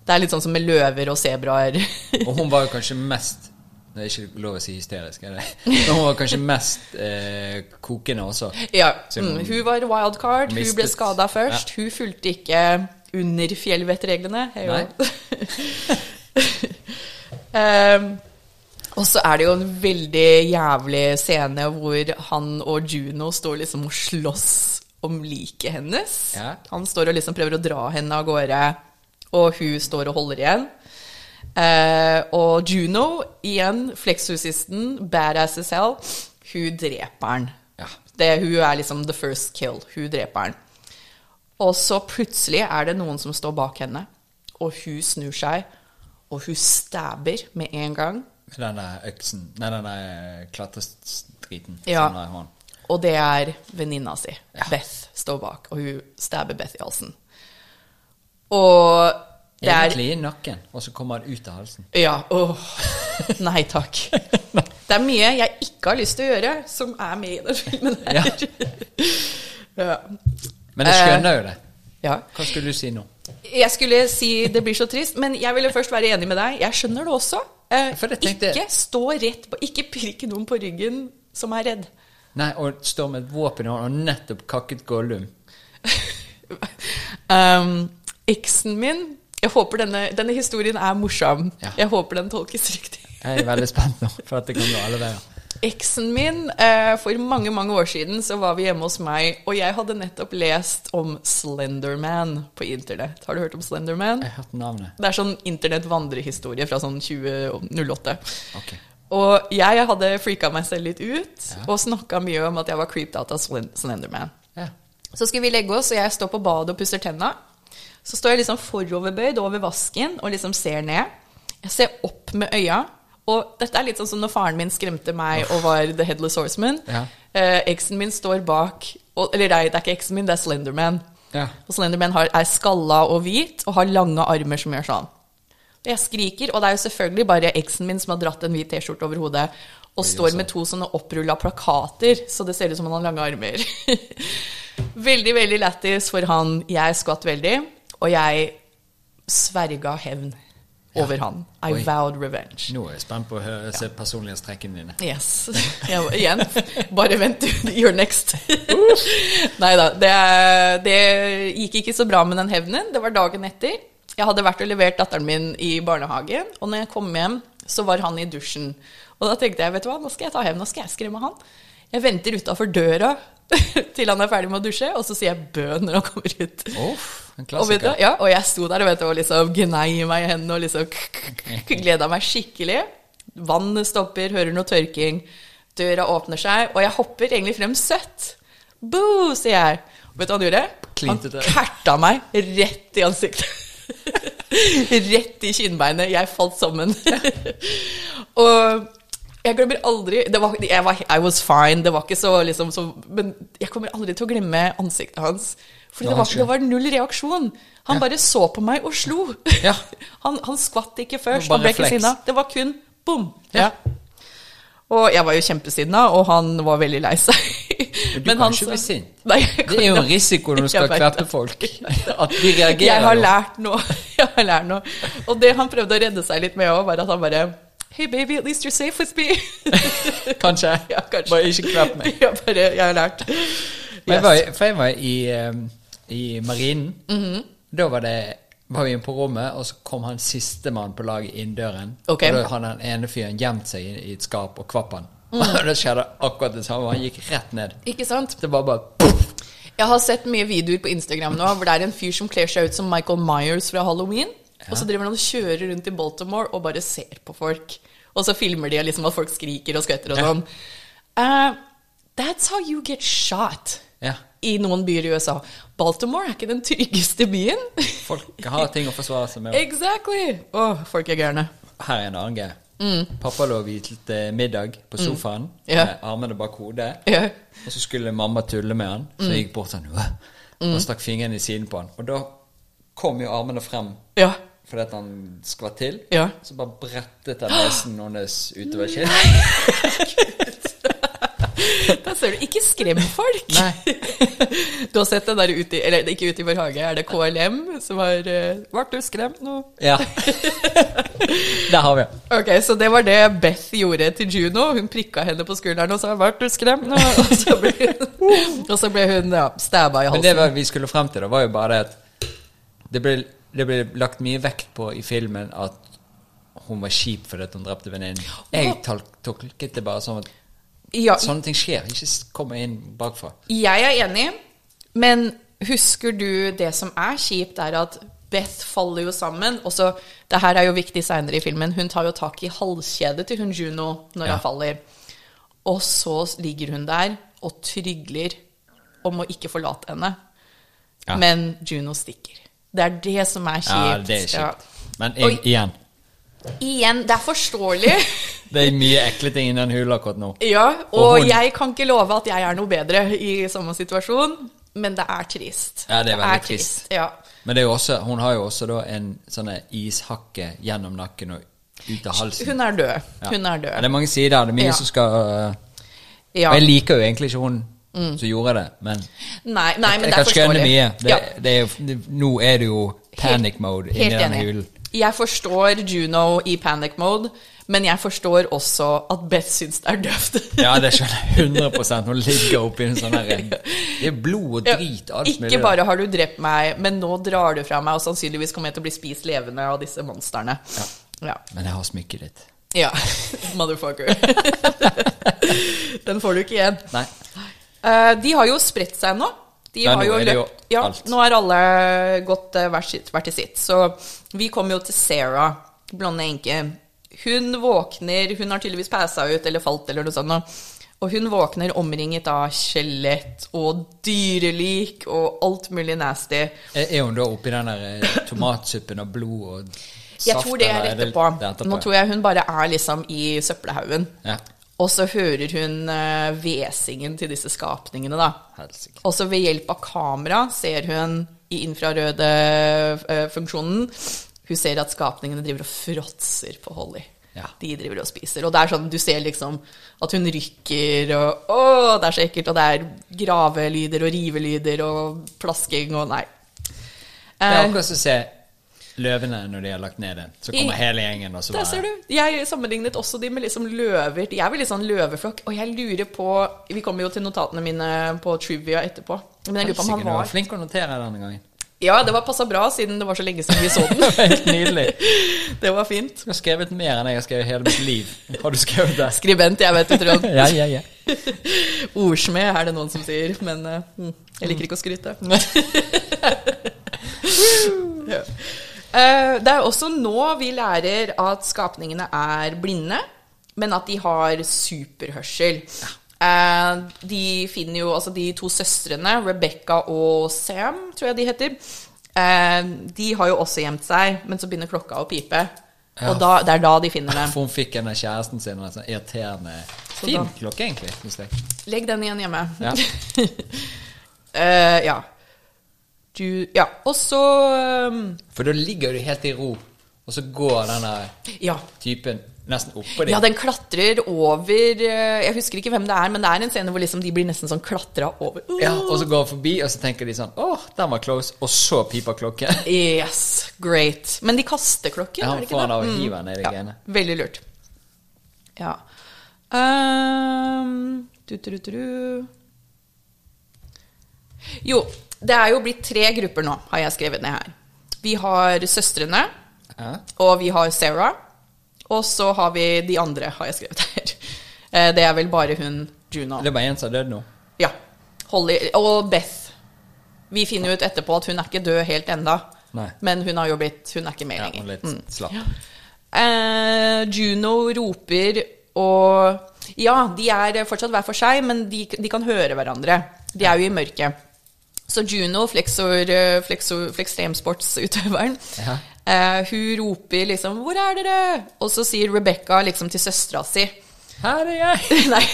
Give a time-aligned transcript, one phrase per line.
[0.07, 1.79] Det er litt sånn som med løver og sebraer.
[2.25, 3.49] Og hun var jo kanskje mest
[3.97, 5.45] Det er ikke lov å si hysterisk, er det?
[5.65, 8.51] Men hun var kanskje mest eh, kokende også.
[8.75, 10.53] Ja, mm, hun hun var wildcard.
[10.53, 11.73] Hun ble skada først.
[11.75, 12.61] Hun fulgte ikke
[13.17, 14.43] under fjellvettreglene.
[14.53, 14.85] Nei.
[14.99, 15.07] jo.
[18.97, 23.85] Og så er det jo en veldig jævlig scene hvor han og Juno står liksom
[23.85, 24.47] og slåss
[25.05, 26.15] om liket hennes.
[26.37, 26.55] Ja.
[26.71, 28.61] Han står og liksom prøver å dra henne av gårde,
[29.37, 30.65] og hun står og holder igjen.
[31.57, 33.05] Eh, og Juno,
[33.45, 35.97] igjen, flexusisten, badass as hell,
[36.51, 37.49] hun dreper han.
[37.77, 37.89] Ja.
[38.17, 39.77] Det, hun er liksom the first kill.
[39.93, 40.57] Hun dreper han.
[41.61, 44.05] Og så plutselig er det noen som står bak henne,
[44.57, 45.65] og hun snur seg,
[46.33, 48.23] og hun stabber med en gang.
[48.55, 49.95] Den denne øksen Nei, denne
[50.55, 51.79] klatrestriten.
[51.85, 52.07] Ja.
[52.07, 52.53] som er i hånden.
[52.87, 54.31] Og det er venninna si.
[54.55, 54.67] Ja.
[54.71, 57.11] Beth står bak, og hun stabber Beth i halsen.
[58.55, 59.11] Og
[59.59, 61.85] det er Egentlig i nakken, og så kommer han ut av halsen.
[61.97, 62.15] Ja.
[62.31, 62.67] Åh.
[63.43, 64.03] Nei takk.
[64.87, 67.57] Det er mye jeg ikke har lyst til å gjøre, som er med i den
[67.59, 68.19] filmen her.
[69.75, 69.97] Ja.
[70.77, 71.55] Men jeg skjønner jo det.
[72.05, 72.13] ja.
[72.37, 73.03] Hva skulle du si nå?
[73.51, 76.61] Jeg skulle si det blir så trist, men jeg ville først være enig med deg.
[76.61, 77.41] Jeg skjønner det også.
[77.69, 81.87] Eh, tenkte- Ikke stå rett på Ikke pirke noen på ryggen som er redd.
[82.37, 85.27] Nei, og står med et våpen i hånden og nettopp kakket Gollum.
[87.29, 87.89] Um,
[88.27, 89.01] Eksen min
[89.43, 91.49] Jeg håper denne, denne historien er morsom.
[91.61, 91.73] Ja.
[91.77, 93.01] Jeg håper den tolkes riktig.
[93.23, 95.19] Jeg er veldig spent nå, for at det kan gå alle veier.
[95.65, 99.55] Eksen min, eh, for mange mange år siden så var vi hjemme hos meg, og
[99.57, 103.23] jeg hadde nettopp lest om Slenderman på internett.
[103.25, 104.21] Har du hørt om Slenderman?
[104.21, 104.97] Jeg har hørt navnet.
[104.97, 108.17] Det er sånn internettvandrehistorie fra sånn 2008.
[108.61, 108.79] Okay.
[109.17, 112.89] Og jeg hadde freaka meg selv litt ut og snakka mye om at jeg var
[112.91, 114.33] creeped out av Slenderman.
[114.57, 114.67] Ja.
[115.13, 117.31] Så skal vi legge oss, og jeg står på badet og pusser tenna.
[118.03, 121.07] Så står jeg liksom foroverbøyd over vasken og liksom ser ned.
[121.63, 122.83] Jeg ser opp med øya.
[123.27, 126.37] Og dette er litt sånn som når faren min skremte meg og var The Headless
[126.39, 126.79] Horseman.
[126.87, 127.03] Ja.
[127.35, 130.41] Eh, eksen min står bak og, Eller nei, det er ikke eksen min, det er
[130.41, 130.99] Slenderman.
[131.33, 131.47] Ja.
[131.67, 135.09] Og Slenderman har, er skalla og hvit og har lange armer som gjør sånn.
[135.81, 138.55] Og jeg skriker, og det er jo selvfølgelig bare eksen min som har dratt en
[138.55, 139.47] hvit T-skjorte over hodet
[139.97, 143.23] og står med to sånne opprulla plakater, så det ser ut som han har lange
[143.23, 143.63] armer.
[145.09, 146.59] veldig, veldig lættis for han.
[146.69, 147.55] Jeg skvatt veldig,
[147.97, 148.51] og jeg
[149.27, 150.29] sverga hevn
[151.03, 151.41] over han.
[151.63, 151.81] I Oi.
[151.85, 152.69] vowed revenge.
[152.75, 154.95] Nå er jeg spent på å høre, se personlighetstrekkene dine.
[155.05, 155.49] Yes.
[155.91, 156.43] Ja, igjen.
[156.95, 157.45] Bare vent.
[157.79, 158.35] You're next.
[159.63, 159.89] Nei da.
[159.97, 160.13] Det,
[160.87, 160.97] det
[161.53, 162.91] gikk ikke så bra med den hevnen.
[162.93, 163.77] Det var dagen etter.
[164.17, 167.35] Jeg hadde vært og levert datteren min i barnehagen, og når jeg kom hjem,
[167.69, 168.71] så var han i dusjen.
[169.19, 170.93] Og da tenkte jeg, vet du hva, nå skal jeg ta hevn, nå skal jeg
[170.95, 171.35] skremme han.
[171.93, 173.13] Jeg venter utafor døra
[173.95, 176.33] til han er ferdig med å dusje, og så sier jeg bø når han kommer
[176.41, 176.65] ut.
[176.73, 176.97] En
[177.37, 180.55] Og, vet du, ja, og jeg sto der du, og liksom gnei meg i hendene
[180.55, 180.87] og liksom
[181.69, 182.79] gleda meg skikkelig.
[183.45, 185.21] Vannet stopper, hører noe tørking.
[185.77, 188.31] Døra åpner seg, og jeg hopper egentlig frem søtt.
[188.81, 189.79] Boo, sier jeg.
[190.09, 190.63] Og vet du hva han gjorde?
[190.97, 193.45] Klintet Han kerta meg rett i ansiktet.
[195.11, 196.09] rett i kinnbeinet.
[196.09, 196.95] Jeg falt sammen.
[198.47, 198.87] og
[199.45, 202.71] jeg glemmer aldri det var, jeg var, I was fine, det var ikke så liksom
[202.75, 205.55] så, Men jeg kommer aldri til å glemme ansiktet hans.
[205.93, 207.51] Fordi Ja, det var, det var null reaksjon.
[207.87, 209.29] Han bare så på meg og slo.
[209.63, 209.73] Ja.
[210.25, 211.49] Han, han skvatt ikke først.
[211.49, 212.17] Han ble ikke sinna.
[212.25, 212.73] Det var kun
[213.07, 213.29] bom.
[213.55, 213.69] Ja.
[214.91, 217.39] Og jeg var jo kjempesinna, og han var veldig lei seg.
[218.15, 219.07] du Men kan han ikke bli sint.
[219.31, 221.25] Nei, Det er jo en risiko når du skal det.
[221.31, 221.63] folk.
[221.63, 222.85] At de reagerer.
[222.87, 223.79] Jeg har lært noe.
[224.17, 224.81] Jeg har lært noe.
[225.27, 227.41] Og det han prøvde å redde seg litt med òg, var at han bare
[227.97, 229.29] Hey baby, at least you're safe with me.
[230.43, 230.79] Kanskje.
[230.89, 231.29] Ja, kanskje.
[231.29, 232.17] Bare ikke kvepp meg.
[232.21, 233.23] Ja, bare, jeg har lært.
[233.29, 233.63] Yes.
[234.07, 235.13] jeg var, for jeg var i,
[235.49, 235.63] um,
[236.07, 236.95] i marinen.
[237.09, 237.41] Mhm.
[237.77, 238.33] Da var det
[238.67, 241.97] var vi inne på rommet, og så kom han sistemann på laget inn døren.
[242.07, 242.29] Okay.
[242.29, 245.07] Og da hadde den ene fyren gjemt seg i, i et skap og kvapp han.
[245.31, 245.41] Mm.
[245.41, 246.91] Og da skjedde akkurat det samme.
[246.93, 247.73] Han gikk rett ned.
[247.89, 248.37] Ikke sant?
[248.41, 249.33] Det var bare poff!
[249.77, 252.49] Jeg har sett mye videoer på Instagram nå hvor det er en fyr som kler
[252.49, 254.29] seg ut som Michael Myers fra Halloween.
[254.71, 257.77] Og så driver han og kjører rundt i Baltimore og bare ser på folk.
[258.17, 260.23] Og så filmer de liksom at folk skriker og skvetter og Ja.
[260.33, 260.43] sånn.
[261.17, 261.55] Eh,
[262.17, 264.13] that's how you get shot Ja.
[264.41, 265.39] i noen byer i USA.
[265.77, 267.57] Baltimore er ikke den tryggeste byen.
[268.07, 269.53] Folk har ting å forsvare seg med.
[269.55, 270.39] exactly!
[270.53, 271.49] Å, folk er gærne.
[271.79, 272.53] Her er en annen greie.
[273.21, 275.49] Pappa lå og hvilte middag på sofaen Mm.
[275.67, 275.85] yeah.
[275.87, 276.97] med armene bak hodet.
[277.07, 277.23] Ja.
[277.65, 279.31] Og så skulle mamma tulle med han, så Mm.
[279.31, 280.11] jeg gikk bort sånn «Åh»,
[280.61, 281.89] og stakk fingeren i siden på han.
[281.97, 282.19] Og da
[282.97, 284.31] kom jo armene frem Ja.
[284.67, 285.09] fordi at han
[285.45, 285.99] skvatt til.
[286.11, 286.29] Ja.
[286.43, 289.07] Så bare brettet jeg nesen hennes utover kinn.
[292.03, 292.43] Da ser du.
[292.45, 293.47] Ikke skrem folk!
[294.91, 297.03] Du har sett det der ute i Eller ikke ute i vår hage, er det
[297.09, 299.59] KLM som har uh, Ble du skremt nå?
[299.83, 299.97] Ja.
[301.71, 302.05] det har vi.
[302.37, 304.71] Ok, Så det var det Beth gjorde til Juno.
[304.77, 307.93] Hun prikka henne på skulderen og sa 'Ble du skremt nå?' Og så ble
[308.69, 311.45] og så ble hun ja, stabba i Men det vi skulle frem til, da, var
[311.45, 311.97] jo bare det at
[312.97, 313.13] det ble,
[313.57, 315.77] det ble lagt mye vekt på i filmen at
[316.67, 318.19] hun var kjip fordi hun drepte venninnen.
[318.51, 320.27] Jeg tol- tolket det bare som at
[320.95, 321.83] Ja, sånne ting skjer.
[321.91, 323.33] Ikke kom inn bakfra.
[323.51, 324.29] jeg er enig,
[324.95, 325.25] men
[325.67, 327.97] husker du det som er kjipt, er at
[328.29, 329.59] Beth faller jo sammen.
[329.63, 329.93] Og så,
[330.31, 331.71] det her er jo viktig seinere i filmen.
[331.75, 334.31] Hun tar jo tak i halskjedet til hun Juno når Ja.
[334.33, 334.77] han faller.
[335.65, 338.35] Og så ligger hun der og trygler
[339.05, 340.15] om å ikke forlate henne.
[341.07, 341.15] Ja.
[341.15, 342.35] Men Juno stikker.
[342.75, 343.69] Det er det som er kjipt.
[343.71, 344.51] Ja, det er Ja.
[344.99, 345.71] Men jeg, igjen,
[346.61, 347.93] Igjen, det er forståelig.
[348.53, 350.29] det er mye ekle ting i den hula akkurat nå.
[350.41, 353.73] ja, Og og hun- jeg kan ikke love at jeg er noe bedre i samme
[353.75, 354.35] situasjon,
[354.75, 355.85] men det er trist.
[355.89, 356.87] Ja, det er veldig trist.
[356.91, 357.07] Ja.
[357.43, 361.31] Men det er jo også, hun har jo også da en sånn ishakke gjennom nakken
[361.31, 361.41] og
[361.89, 362.47] ut av halsen.
[362.47, 363.01] Hun er død.
[363.21, 363.29] Ja.
[363.29, 364.45] Hun er Ja, det er mange sider.
[364.45, 364.71] Det er mye Ja.
[364.71, 365.09] som skal
[365.49, 365.53] uh,
[366.35, 366.49] Ja.
[366.49, 367.65] Og jeg liker jo egentlig ikke hun
[367.97, 369.03] som gjorde jeg det, men
[369.57, 370.87] Nei, nei, men jeg er kan skjønne mye.
[371.01, 371.19] Det, Ja.
[371.43, 372.81] det er det, nå er det jo
[373.17, 374.45] panic mode helt, Helt den enig.
[374.45, 374.65] hulen.
[374.93, 377.29] Jeg forstår Juno i panic mode,
[377.69, 380.37] Men jeg forstår også at Beth syns det er døvt.
[380.63, 383.41] Ja, det skjønner jeg 100% Hun ligger oppi en sånn her
[383.99, 385.11] Det er blod og drit.
[385.11, 385.51] alt mulig.
[385.51, 388.71] Ikke bare har du drept meg, men nå drar du fra meg, og sannsynligvis kommer
[388.71, 390.55] jeg til å bli spist levende av disse monstrene.
[391.19, 391.35] Ja.
[391.57, 392.45] Men jeg har smykket ditt.
[392.77, 392.91] ja.
[393.59, 394.15] Motherfucker.
[396.07, 396.77] Den får du ikke igjen.
[396.93, 397.03] Nei.
[397.81, 399.29] Eh, de har jo spredt seg nå.
[399.73, 401.03] De Nei, har nå jo er det jo løpt Ja, alt.
[401.05, 401.57] nå har alle
[402.25, 403.59] gått uh, hvert, sitt, hvert til sitt.
[403.61, 403.77] Så
[404.33, 405.53] vi kommer jo til Sarah,
[405.91, 406.57] blonde enke.
[407.23, 410.33] Hun våkner Hun har tydeligvis passa ut eller falt eller noe sånt.
[410.33, 416.39] Og Og hun våkner omringet av skjelett og dyrelik og alt mulig nasty.
[416.73, 420.25] Er hun da oppi den der eh, tomatsuppen og blod og saft?
[420.25, 421.27] Jeg tror det er etterpå?
[421.69, 424.07] Nå tror jeg hun bare er liksom i søppelhaugen.
[424.25, 424.39] Ja.
[424.77, 425.89] Og så hører hun
[426.37, 428.27] hvesingen til disse skapningene, da.
[429.01, 431.23] Og så ved hjelp av kamera ser hun
[431.53, 432.29] i infrarøde
[433.07, 433.85] eh, funksjonen
[434.47, 437.01] Hun ser at skapningene driver og fråtser på Holly.
[437.35, 437.49] Ja.
[437.59, 438.45] De driver og spiser.
[438.47, 439.57] Og det er sånn, du ser liksom
[440.01, 441.59] at hun rykker, og å,
[441.99, 442.49] det er så ekkelt.
[442.53, 442.85] Og det er
[443.25, 446.23] gravelyder og rivelyder og plasking og nei.
[446.63, 448.15] Det er Eh, akkurat som å se
[448.97, 450.25] løvene når de har lagt ned det.
[450.41, 451.89] Så kommer I- hele gjengen, og så Der ser du.
[452.09, 454.25] Jeg sammenlignet også de med liksom løver.
[454.29, 455.43] De er vel litt sånn løveflokk.
[455.45, 456.29] Og jeg lurer på
[456.69, 459.19] Vi kommer jo til notatene mine på trivia etterpå.
[459.47, 461.39] Men jeg lurer på om han du var var flink å notere denne gangen.
[461.79, 464.01] Ja, det var passa bra, siden det var så lenge siden vi så den.
[464.17, 464.87] Helt nydelig.
[465.61, 466.23] Det var fint.
[466.25, 468.09] Du har skrevet mer enn jeg har skrevet hele mitt liv.
[468.41, 469.11] Har du skrevet det?
[469.13, 470.25] Skribent, jeg vet du, Trond.
[470.39, 470.81] Ja, ja, ja.
[471.95, 475.13] Ordsmed er det noen som sier, men mm, jeg liker ikke å skryte.
[478.07, 478.21] ja.
[478.93, 482.99] Eh, det er også nå vi lærer at skapningene er blinde,
[483.57, 485.61] men at de har superhørsel.
[486.17, 491.57] Eh, de finner jo altså de to søstrene, Rebecca og Sam, tror jeg de heter.
[492.17, 492.63] eh,
[492.97, 495.43] de har jo også gjemt seg, men så begynner klokka å pipe.
[495.97, 496.11] Ja.
[496.11, 497.29] Og da, det er da de finner dem.
[497.33, 499.55] For hun fikk en av kjæresten sin en sånn irriterende
[499.97, 501.29] Så Fin da- klokke, egentlig.
[501.65, 502.43] Legg den igjen hjemme.
[502.61, 502.73] Ja.
[504.37, 504.97] uh, ja.
[506.17, 506.65] Du Ja.
[506.85, 507.19] Og så
[507.91, 509.51] um, For da ligger du helt i ro,
[510.07, 510.95] og så går denne
[511.43, 511.57] Ja.
[511.83, 513.09] typen nesten oppå deg.
[513.11, 516.53] Ja, den klatrer over eh, Jeg husker ikke hvem det er, men det er en
[516.53, 518.45] scene hvor liksom de blir nesten sånn klatra over.
[518.61, 521.35] Ja, og så går han forbi, og så tenker de sånn Åh, den var close.
[521.43, 522.61] Og så piper klokken.
[522.71, 524.15] Yes, great.
[524.23, 525.75] Men de kaster klokken, Ja, er det ikke det?
[525.75, 526.77] av å hive den i ja, greiene.
[526.87, 527.41] veldig lurt.
[528.63, 528.77] Ja.
[529.51, 532.27] Um, du, du, du, du.
[534.63, 534.85] Jo,
[535.23, 537.53] det er jo blitt tre grupper nå, har jeg skrevet ned her.
[538.03, 539.25] Vi har søstrene,
[539.77, 539.95] Ja.
[540.19, 541.13] og vi har Sarah.
[541.89, 544.13] Og så har vi de andre, har jeg skrevet her.
[544.73, 546.41] Eh, Det er vel bare hun Juno.
[546.41, 547.23] Det er bare en som er død nå.
[547.59, 547.69] Ja.
[548.31, 549.51] Holly og Beth.
[550.29, 552.41] Vi finner ut etterpå at hun er ikke død helt enda.
[552.73, 552.89] Nei.
[553.01, 554.65] Men hun har jo blitt Hun er ikke med Ja, lenger.
[554.67, 555.01] litt Mm.
[555.07, 555.31] slapp.
[556.11, 558.41] Eh, Juno roper
[558.75, 559.39] og
[559.77, 563.03] Ja, de er fortsatt hver for seg, men de, de kan høre hverandre.
[563.35, 564.15] De er jo i mørket.
[564.87, 568.77] Så Juno, flexor, eh, flexor, flekstremsportsutøveren, Ja.
[569.05, 573.69] eh, hun roper liksom 'Hvor er dere?' Og så sier Rebecca liksom til søstera si
[574.21, 574.79] Her er jeg!
[575.13, 575.25] Nei,